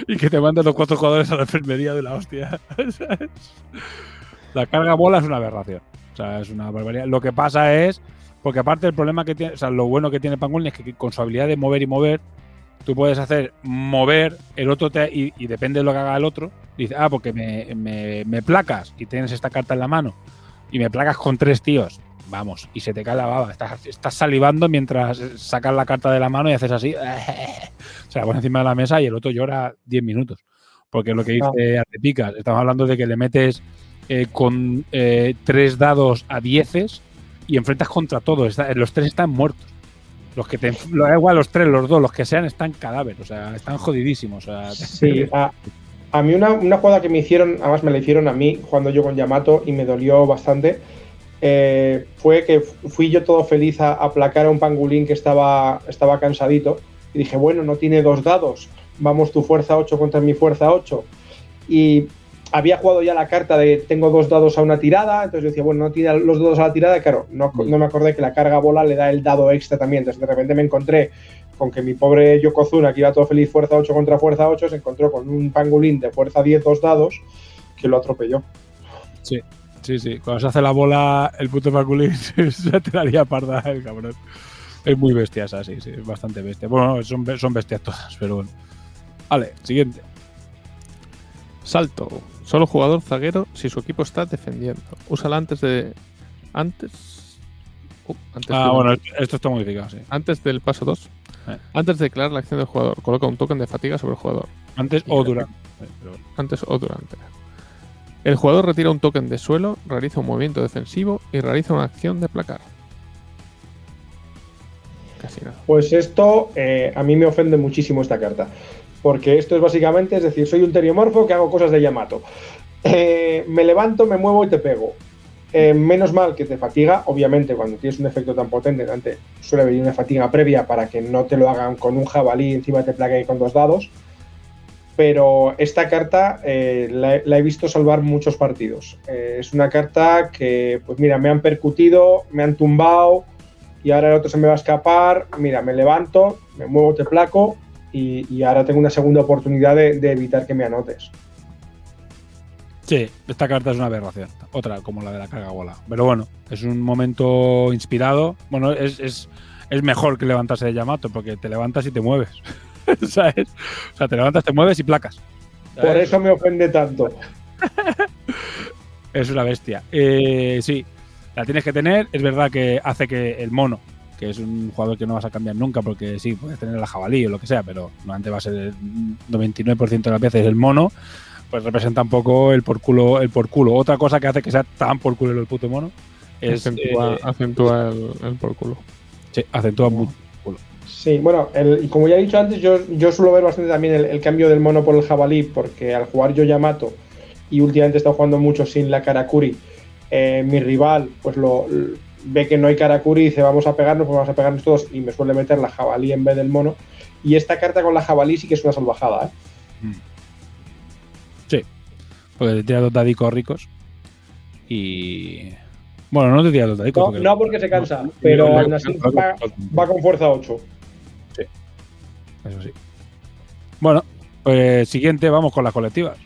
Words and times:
Y 0.07 0.17
que 0.17 0.31
te 0.31 0.41
mandan 0.41 0.65
los 0.65 0.75
cuatro 0.75 0.97
jugadores 0.97 1.31
a 1.31 1.37
la 1.37 1.43
enfermería 1.43 1.95
de 1.95 2.03
la 2.03 2.15
hostia. 2.15 2.61
la 4.55 4.67
carga 4.67 4.95
bola 4.95 5.19
es 5.19 5.25
una 5.25 5.37
aberración. 5.37 5.81
O 6.13 6.17
sea, 6.17 6.41
es 6.41 6.51
una 6.51 6.71
barbaridad. 6.71 7.07
Lo 7.07 7.21
que 7.21 7.33
pasa 7.33 7.75
es. 7.75 8.01
Porque 8.43 8.61
aparte 8.61 8.87
el 8.87 8.95
problema 8.95 9.25
que 9.25 9.35
tiene. 9.35 9.55
O 9.55 9.57
sea, 9.57 9.71
lo 9.71 9.87
bueno 9.87 10.11
que 10.11 10.21
tiene 10.21 10.39
Pangolin 10.39 10.69
es 10.69 10.73
que 10.75 10.93
con 10.95 11.13
su 11.13 11.21
habilidad 11.23 11.49
de 11.49 11.57
mover 11.57 11.83
y 11.83 11.87
mover. 11.87 12.21
Tú 12.85 12.95
puedes 12.95 13.19
hacer 13.19 13.53
mover 13.65 14.39
el 14.57 14.71
otro 14.71 14.89
te- 14.91 15.13
y, 15.13 15.33
y 15.37 15.47
depende 15.47 15.81
de 15.81 15.85
lo 15.85 15.93
que 15.93 15.99
haga 15.99 16.17
el 16.17 16.25
otro. 16.25 16.51
Dice, 16.79 16.95
ah, 16.97 17.09
porque 17.11 17.33
me, 17.33 17.67
me- 17.75 18.25
me 18.25 18.41
placas 18.41 18.95
y 18.99 19.07
tienes 19.07 19.33
esta 19.33 19.51
carta 19.51 19.75
en 19.75 19.81
la 19.81 19.89
mano 19.89 20.15
y 20.71 20.79
me 20.79 20.89
placas 20.89 21.17
con 21.19 21.37
tres 21.37 21.61
tíos. 21.61 22.01
Vamos, 22.31 22.69
y 22.75 22.81
se 22.81 22.93
te 22.93 23.03
cae 23.03 23.17
la 23.17 23.27
baba. 23.27 23.51
Estás, 23.51 23.87
estás 23.87 24.15
salivando 24.15 24.69
mientras 24.69 25.19
sacas 25.37 25.75
la 25.75 25.87
carta 25.87 26.11
de 26.13 26.21
la 26.21 26.29
mano 26.29 26.51
y 26.51 26.53
haces 26.53 26.71
así. 26.73 26.95
Se 28.09 28.19
la 28.19 28.25
pones 28.25 28.39
encima 28.41 28.61
de 28.61 28.65
la 28.67 28.75
mesa 28.75 29.01
y 29.01 29.07
el 29.07 29.15
otro 29.15 29.31
llora 29.31 29.75
10 29.87 30.03
minutos. 30.03 30.39
Porque 30.91 31.11
es 31.11 31.17
lo 31.17 31.25
que 31.25 31.33
dice 31.33 31.79
Artepicas. 31.79 32.35
Estamos 32.37 32.61
hablando 32.61 32.87
de 32.87 32.97
que 32.97 33.07
le 33.07 33.17
metes 33.17 33.63
eh, 34.09 34.27
con 34.33 34.85
eh, 34.93 35.35
tres 35.45 35.77
dados 35.79 36.25
a 36.29 36.41
dieces 36.41 37.03
y 37.47 37.57
enfrentas 37.57 37.89
contra 37.89 38.21
todos. 38.21 38.49
Está- 38.49 38.73
los 38.75 38.93
tres 38.93 39.07
están 39.09 39.31
muertos. 39.31 39.67
Los 40.37 40.47
que 40.49 40.57
te. 40.59 40.73
Lo 40.91 41.05
da 41.05 41.15
igual, 41.15 41.37
los 41.37 41.49
tres, 41.49 41.67
los 41.67 41.89
dos, 41.89 42.01
los 42.01 42.13
que 42.13 42.25
sean, 42.25 42.45
están 42.45 42.73
cadáveres. 42.73 43.21
O 43.21 43.25
sea, 43.25 43.55
están 43.57 43.77
jodidísimos. 43.79 44.47
O 44.49 44.51
sea, 44.51 44.71
Sí, 44.75 45.27
a, 45.33 45.51
a 46.13 46.23
mí 46.23 46.35
una, 46.35 46.53
una 46.53 46.79
jugada 46.79 47.01
que 47.03 47.09
me 47.09 47.19
hicieron, 47.19 47.57
además 47.61 47.83
me 47.83 47.91
la 47.91 47.99
hicieron 47.99 48.29
a 48.29 48.33
mí 48.33 48.59
jugando 48.63 48.91
yo 48.91 49.03
con 49.03 49.17
Yamato 49.17 49.63
y 49.67 49.73
me 49.73 49.85
dolió 49.85 50.27
bastante, 50.27 50.79
eh, 51.41 52.07
fue 52.17 52.45
que 52.45 52.61
fu- 52.61 52.89
fui 52.89 53.11
yo 53.11 53.25
todo 53.25 53.45
feliz 53.45 53.81
a 53.81 53.95
aplacar 53.95 54.47
a 54.47 54.51
un 54.51 54.59
pangolín 54.59 55.07
que 55.07 55.13
estaba, 55.13 55.81
estaba 55.89 56.19
cansadito. 56.21 56.79
Y 57.15 57.19
dije, 57.19 57.37
bueno, 57.37 57.63
no 57.63 57.77
tiene 57.77 58.03
dos 58.03 58.23
dados, 58.23 58.69
vamos 58.99 59.33
tu 59.33 59.43
fuerza 59.43 59.77
8 59.79 59.99
contra 59.99 60.21
mi 60.21 60.35
fuerza 60.35 60.73
8. 60.73 61.05
Y 61.69 62.07
había 62.53 62.79
jugado 62.79 63.03
ya 63.03 63.15
la 63.15 63.29
carta 63.29 63.57
de 63.59 63.77
tengo 63.77 64.11
dos 64.11 64.29
dados 64.29 64.57
a 64.59 64.63
una 64.63 64.79
tirada, 64.79 65.25
entonces 65.25 65.43
yo 65.45 65.49
decía, 65.51 65.63
bueno, 65.63 65.85
no 65.85 65.93
tiene 65.93 66.19
los 66.19 66.39
dados 66.39 66.59
a 66.59 66.69
la 66.69 66.73
tirada, 66.73 67.03
claro, 67.03 67.27
no, 67.31 67.53
no 67.55 67.79
me 67.79 67.85
acordé 67.85 68.15
que 68.17 68.23
la 68.23 68.33
carga 68.33 68.59
bola 68.59 68.85
le 68.85 68.95
da 68.95 69.11
el 69.11 69.23
dado 69.23 69.51
extra 69.51 69.77
también, 69.79 70.01
entonces 70.03 70.21
de 70.21 70.27
repente 70.27 70.55
me 70.55 70.63
encontré 70.63 71.11
con 71.59 71.71
que 71.71 71.83
mi 71.83 71.95
pobre 71.95 72.41
Yokozuna, 72.41 72.95
que 72.95 73.01
iba 73.01 73.13
todo 73.13 73.27
feliz 73.27 73.51
fuerza 73.51 73.77
8 73.77 73.93
contra 73.93 74.19
fuerza 74.19 74.49
8, 74.49 74.69
se 74.69 74.77
encontró 74.77 75.11
con 75.13 75.29
un 75.29 75.51
pangolín 75.51 76.01
de 76.01 76.11
fuerza 76.11 76.43
10, 76.43 76.63
dos 76.65 76.81
dados, 76.81 77.21
que 77.77 77.89
lo 77.89 77.97
atropelló. 77.99 78.43
Sí, 79.23 79.41
sí, 79.89 79.99
sí. 79.99 80.19
Cuando 80.19 80.41
se 80.41 80.47
hace 80.49 80.61
la 80.63 80.71
bola, 80.71 81.33
el 81.39 81.49
puto 81.49 81.73
pangolín 81.73 82.15
se 82.51 82.81
te 82.81 82.91
daría 82.91 83.25
parda 83.25 83.61
el 83.67 83.83
cabrón. 83.83 84.13
Es 84.85 84.97
muy 84.99 85.13
bestia 85.13 85.45
esa, 85.45 85.63
sí, 85.65 85.81
sí, 85.81 85.91
es 85.91 86.05
bastante 86.07 86.41
bestia. 86.43 86.69
Bueno, 86.69 87.03
son, 87.03 87.27
son 87.39 87.53
bestias 87.53 87.81
todas, 87.81 88.17
pero 88.19 88.37
bueno. 88.37 88.51
Vale, 89.29 89.55
siguiente. 89.63 90.01
Salto. 91.65 92.09
Solo 92.45 92.67
jugador 92.67 93.03
zaguero 93.03 93.47
si 93.53 93.69
su 93.69 93.81
equipo 93.81 94.03
está 94.03 94.25
defendiendo. 94.25 94.81
Úsala 95.09 95.37
antes 95.37 95.61
de. 95.61 95.93
Antes. 96.53 97.39
Uh, 98.07 98.15
antes, 98.35 98.51
Ah, 98.51 98.65
de- 98.65 98.71
bueno, 98.71 98.93
esto 99.19 99.37
está 99.37 99.49
modificado, 99.51 99.91
sí. 99.91 99.99
antes 100.09 100.43
del 100.43 100.63
paso 100.63 100.87
2. 100.87 101.09
Eh. 101.49 101.59
Antes 101.75 101.99
de 101.99 102.05
declarar 102.07 102.33
la 102.33 102.39
acción 102.39 102.59
del 102.59 102.67
jugador, 102.67 103.03
coloca 103.03 103.27
un 103.27 103.37
token 103.37 103.59
de 103.59 103.67
fatiga 103.67 103.99
sobre 103.99 104.13
el 104.15 104.19
jugador. 104.19 104.49
Antes 104.77 105.05
o 105.09 105.23
durante. 105.23 105.53
Eh. 105.83 106.17
Antes 106.39 106.65
o 106.67 106.79
durante. 106.79 107.17
El 108.25 108.37
jugador 108.37 108.67
retira 108.67 108.91
un 108.91 109.01
token 109.01 109.29
de 109.29 109.39
suelo, 109.39 109.79
realiza 109.87 110.21
un 110.21 110.27
movimiento 110.27 110.61
defensivo 110.61 111.21
y 111.33 111.41
realiza 111.41 111.75
una 111.75 111.85
acción 111.85 112.21
de 112.21 112.29
placar. 112.29 112.61
Casi 115.21 115.45
nada. 115.45 115.57
Pues 115.67 115.93
esto 115.93 116.51
eh, 116.55 116.93
a 116.95 117.03
mí 117.03 117.17
me 117.17 117.27
ofende 117.27 117.57
muchísimo 117.57 118.03
esta 118.03 118.19
carta. 118.19 118.49
Porque 119.03 119.39
esto 119.39 119.55
es 119.55 119.63
básicamente, 119.63 120.17
es 120.17 120.25
decir, 120.25 120.47
soy 120.47 120.63
un 120.63 120.73
teriomorfo 120.73 121.27
que 121.27 121.35
hago 121.35 121.51
cosas 121.51 121.71
de 121.71 121.81
Yamato. 121.81 122.23
Eh, 122.85 123.45
me 123.49 123.65
levanto, 123.65 124.07
me 124.07 124.17
muevo 124.17 124.45
y 124.45 124.49
te 124.49 124.59
pego. 124.59 124.95
Eh, 125.53 125.73
menos 125.73 126.13
mal 126.13 126.35
que 126.35 126.45
te 126.45 126.59
fatiga, 126.59 127.05
obviamente 127.07 127.55
cuando 127.55 127.79
tienes 127.79 127.99
un 127.99 128.07
efecto 128.07 128.35
tan 128.35 128.51
potente, 128.51 128.87
antes 128.91 129.19
suele 129.41 129.65
venir 129.65 129.83
una 129.83 129.95
fatiga 129.95 130.31
previa 130.31 130.67
para 130.67 130.89
que 130.89 131.01
no 131.01 131.25
te 131.25 131.39
lo 131.39 131.49
hagan 131.49 131.77
con 131.77 131.97
un 131.97 132.05
jabalí 132.05 132.53
encima 132.53 132.83
te 132.83 132.93
plague 132.93 133.25
con 133.25 133.39
dos 133.39 133.55
dados. 133.55 133.91
Pero 134.99 135.55
esta 135.59 135.89
carta 135.89 136.41
eh, 136.45 136.89
la, 136.91 137.39
he- 137.39 137.43
visto 137.43 137.69
salvar 137.69 138.03
muchos 138.03 138.37
partidos. 138.37 138.99
Eh, 139.07 139.37
es 139.39 139.53
una 139.53 139.69
carta 139.71 140.33
que, 140.33 140.83
pues 140.85 140.99
mira, 140.99 141.19
me 141.19 141.29
han 141.29 141.41
percutido, 141.41 142.25
me 142.33 142.43
han 142.43 142.57
tumbado, 142.57 143.25
y 143.85 143.93
ahora 143.93 144.09
el 144.09 144.15
otro 144.15 144.29
se 144.29 144.39
me 144.39 144.49
va 144.49 144.55
a 144.55 144.57
escapar, 144.57 145.29
mira, 145.39 145.63
me 145.63 145.73
levanto, 145.73 146.41
me 146.57 146.67
muevo, 146.67 146.97
te 146.97 147.05
placo 147.05 147.57
y, 147.93 148.43
ahora 148.43 148.65
tengo 148.65 148.81
una 148.81 148.91
segunda 148.91 149.21
oportunidad 149.21 149.77
de, 149.77 150.01
de 150.01 150.11
evitar 150.11 150.49
que 150.49 150.55
me 150.55 150.65
anotes. 150.65 151.13
Sí, 152.83 153.09
esta 153.29 153.47
carta 153.47 153.71
es 153.71 153.77
una 153.77 153.87
aberración. 153.87 154.29
Otra 154.51 154.81
como 154.81 155.01
la 155.03 155.13
de 155.13 155.21
la 155.21 155.29
carga 155.29 155.51
bola. 155.51 155.77
Pero 155.89 156.07
bueno, 156.07 156.27
es 156.51 156.65
un 156.65 156.81
momento 156.81 157.73
inspirado. 157.73 158.35
Bueno, 158.51 158.73
es, 158.73 158.99
es, 158.99 159.29
es 159.71 159.83
mejor 159.85 160.19
que 160.19 160.27
levantarse 160.27 160.65
de 160.65 160.73
Yamato 160.73 161.09
porque 161.09 161.37
te 161.37 161.49
levantas 161.49 161.87
y 161.87 161.93
te 161.93 162.01
mueves. 162.01 162.31
¿Sabes? 163.09 163.49
O 163.95 163.97
sea, 163.97 164.09
te 164.09 164.17
levantas, 164.17 164.45
te 164.45 164.53
mueves 164.53 164.79
y 164.79 164.83
placas. 164.83 165.21
Por 165.81 165.97
eso 165.97 166.19
me 166.19 166.31
ofende 166.31 166.69
tanto. 166.69 167.09
Es 169.13 169.31
una 169.31 169.43
bestia. 169.43 169.83
Eh, 169.91 170.61
sí, 170.63 170.85
la 171.35 171.45
tienes 171.45 171.65
que 171.65 171.73
tener. 171.73 172.09
Es 172.13 172.23
verdad 172.23 172.51
que 172.51 172.81
hace 172.85 173.09
que 173.09 173.43
el 173.43 173.51
mono, 173.51 173.81
que 174.19 174.31
es 174.31 174.39
un 174.39 174.71
jugador 174.71 174.99
que 174.99 175.07
no 175.07 175.15
vas 175.15 175.25
a 175.25 175.31
cambiar 175.31 175.57
nunca, 175.57 175.83
porque 175.83 176.19
sí, 176.19 176.35
puedes 176.35 176.59
tener 176.59 176.79
la 176.79 176.87
jabalí 176.87 177.25
o 177.27 177.31
lo 177.31 177.39
que 177.39 177.47
sea, 177.47 177.63
pero 177.63 177.91
normalmente 178.01 178.31
va 178.31 178.37
a 178.37 178.41
ser 178.43 178.55
el 178.55 178.75
99% 179.31 180.03
de 180.03 180.11
las 180.11 180.21
veces 180.21 180.47
el 180.47 180.55
mono, 180.55 180.93
pues 181.51 181.65
representa 181.65 182.03
un 182.03 182.11
poco 182.11 182.53
el 182.53 182.63
por 182.63 182.81
culo, 182.81 183.21
el 183.23 183.31
por 183.31 183.49
culo. 183.49 183.75
Otra 183.75 183.97
cosa 183.97 184.21
que 184.21 184.27
hace 184.27 184.43
que 184.43 184.53
sea 184.53 184.63
tan 184.63 184.99
por 184.99 185.17
culo 185.17 185.41
el 185.41 185.47
puto 185.47 185.69
mono 185.69 185.91
es 186.41 186.67
acentúa 186.67 187.15
eh, 187.15 187.19
acentúa 187.23 187.89
el, 187.89 188.13
el 188.23 188.35
por 188.37 188.55
culo. 188.55 188.77
sí, 189.33 189.45
acentúa 189.51 189.89
mucho. 189.89 190.13
Sí, 190.99 191.19
bueno, 191.19 191.49
el- 191.55 191.85
y 191.85 191.89
como 191.89 192.09
ya 192.09 192.17
he 192.17 192.23
dicho 192.23 192.39
antes, 192.41 192.61
yo, 192.61 192.81
yo 192.91 193.13
suelo 193.13 193.31
ver 193.31 193.45
bastante 193.45 193.71
también 193.71 193.95
el, 193.95 194.05
el 194.07 194.21
cambio 194.21 194.49
del 194.49 194.59
mono 194.59 194.85
por 194.85 194.97
el 194.97 195.03
jabalí, 195.03 195.45
porque 195.45 195.95
al 195.95 196.07
jugar 196.07 196.35
yo 196.35 196.43
Yamato 196.43 196.93
y 197.51 197.61
últimamente 197.61 197.97
he 197.97 198.01
estado 198.01 198.17
jugando 198.17 198.39
mucho 198.39 198.67
sin 198.67 198.91
la 198.91 199.01
Karakuri, 199.03 199.57
eh, 200.11 200.43
mi 200.45 200.59
rival 200.59 201.09
pues 201.23 201.37
lo 201.37 201.67
ve 202.25 202.49
que 202.49 202.59
no 202.59 202.67
hay 202.67 202.75
Karakuri 202.75 203.21
y 203.23 203.25
dice 203.27 203.43
vamos 203.43 203.67
a 203.69 203.77
pegarnos, 203.77 204.09
pues 204.09 204.17
vamos 204.17 204.29
a 204.29 204.35
pegarnos 204.35 204.65
todos 204.65 204.87
y 204.93 204.99
me 205.01 205.13
suele 205.13 205.35
meter 205.35 205.59
la 205.59 205.69
jabalí 205.69 206.11
en 206.13 206.25
vez 206.25 206.35
del 206.35 206.49
mono. 206.49 206.75
Y 207.23 207.37
esta 207.37 207.61
carta 207.61 207.81
con 207.83 207.95
la 207.95 208.03
jabalí 208.03 208.37
sí 208.37 208.49
que 208.49 208.55
es 208.55 208.65
una 208.65 208.73
salvajada, 208.73 209.27
¿eh? 209.27 209.29
Porque 212.39 212.55
te 212.55 212.63
tira 212.65 212.81
dos 212.81 212.93
dadicos 212.93 213.33
ricos. 213.33 213.69
Y. 214.69 215.51
Bueno, 216.11 216.35
no 216.35 216.43
te 216.43 216.53
tira 216.53 216.67
dos 216.67 216.79
dadicos. 216.79 217.13
No, 217.13 217.19
no 217.23 217.39
porque 217.39 217.59
se 217.61 217.69
cansa, 217.69 218.03
pero 218.23 218.47
aún 218.61 218.75
así 218.75 218.93
va, 219.17 219.35
va 219.79 219.87
con 219.87 220.01
fuerza 220.03 220.31
8. 220.31 220.61
Eso 222.45 222.63
sí. 222.63 222.71
Bueno, 223.81 224.05
pues 224.43 224.89
siguiente, 224.89 225.29
vamos 225.31 225.53
con 225.53 225.65
las 225.65 225.73
colectivas. 225.73 226.17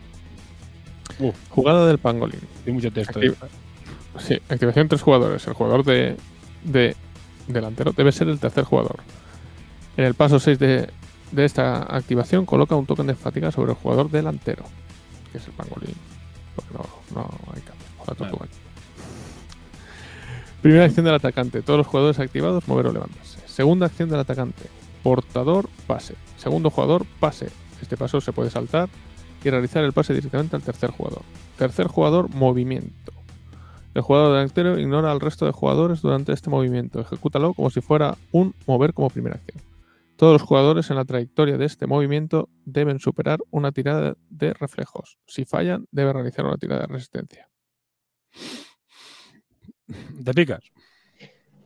Jugada 1.49 1.85
del 1.87 1.97
pangolín. 1.97 2.39
Hay 2.65 2.73
mucho 2.73 2.91
texto. 2.91 3.19
Sí, 4.19 4.35
activación 4.49 4.87
tres 4.87 5.01
jugadores. 5.01 5.45
El 5.47 5.53
jugador 5.53 5.83
de, 5.83 6.17
de 6.63 6.95
delantero 7.47 7.91
debe 7.91 8.11
ser 8.11 8.27
el 8.29 8.39
tercer 8.39 8.63
jugador. 8.63 8.97
En 9.97 10.05
el 10.05 10.13
paso 10.13 10.39
6 10.39 10.57
de, 10.57 10.89
de 11.31 11.45
esta 11.45 11.83
activación 11.95 12.45
coloca 12.45 12.75
un 12.75 12.85
token 12.85 13.07
de 13.07 13.15
fatiga 13.15 13.51
sobre 13.51 13.71
el 13.71 13.77
jugador 13.77 14.09
delantero, 14.09 14.63
que 15.31 15.37
es 15.37 15.47
el 15.47 15.53
pangolín. 15.53 15.95
Porque 16.55 16.73
no, 16.73 16.85
no 17.15 17.29
hay 17.53 17.61
cambio. 17.61 17.85
la 18.07 18.15
tortuga. 18.15 18.45
Primera 20.61 20.85
acción 20.85 21.05
del 21.05 21.15
atacante. 21.15 21.61
Todos 21.61 21.79
los 21.79 21.87
jugadores 21.87 22.19
activados 22.19 22.67
mover 22.67 22.87
o 22.87 22.93
levantarse. 22.93 23.39
Segunda 23.47 23.87
acción 23.87 24.09
del 24.09 24.19
atacante. 24.19 24.63
Portador, 25.03 25.69
pase. 25.85 26.15
Segundo 26.37 26.69
jugador, 26.69 27.05
pase. 27.19 27.49
Este 27.81 27.97
paso 27.97 28.21
se 28.21 28.31
puede 28.31 28.49
saltar 28.49 28.89
y 29.43 29.49
realizar 29.49 29.83
el 29.83 29.93
pase 29.93 30.13
directamente 30.13 30.55
al 30.55 30.61
tercer 30.61 30.91
jugador. 30.91 31.21
Tercer 31.57 31.87
jugador, 31.87 32.29
movimiento. 32.29 33.11
El 33.93 34.01
jugador 34.01 34.33
delantero 34.33 34.79
ignora 34.79 35.11
al 35.11 35.19
resto 35.19 35.45
de 35.45 35.51
jugadores 35.51 36.01
durante 36.01 36.33
este 36.33 36.49
movimiento. 36.49 37.01
Ejecútalo 37.01 37.53
como 37.53 37.69
si 37.69 37.81
fuera 37.81 38.17
un 38.31 38.55
mover 38.65 38.93
como 38.93 39.09
primera 39.09 39.35
acción. 39.35 39.61
Todos 40.15 40.33
los 40.33 40.41
jugadores 40.41 40.89
en 40.89 40.95
la 40.95 41.05
trayectoria 41.05 41.57
de 41.57 41.65
este 41.65 41.85
movimiento 41.85 42.49
deben 42.65 42.99
superar 42.99 43.39
una 43.51 43.71
tirada 43.71 44.15
de 44.29 44.53
reflejos. 44.53 45.17
Si 45.27 45.43
fallan, 45.45 45.87
debe 45.91 46.13
realizar 46.13 46.45
una 46.45 46.57
tirada 46.57 46.81
de 46.81 46.87
resistencia. 46.87 47.49
¿Te 50.23 50.33
picas? 50.33 50.71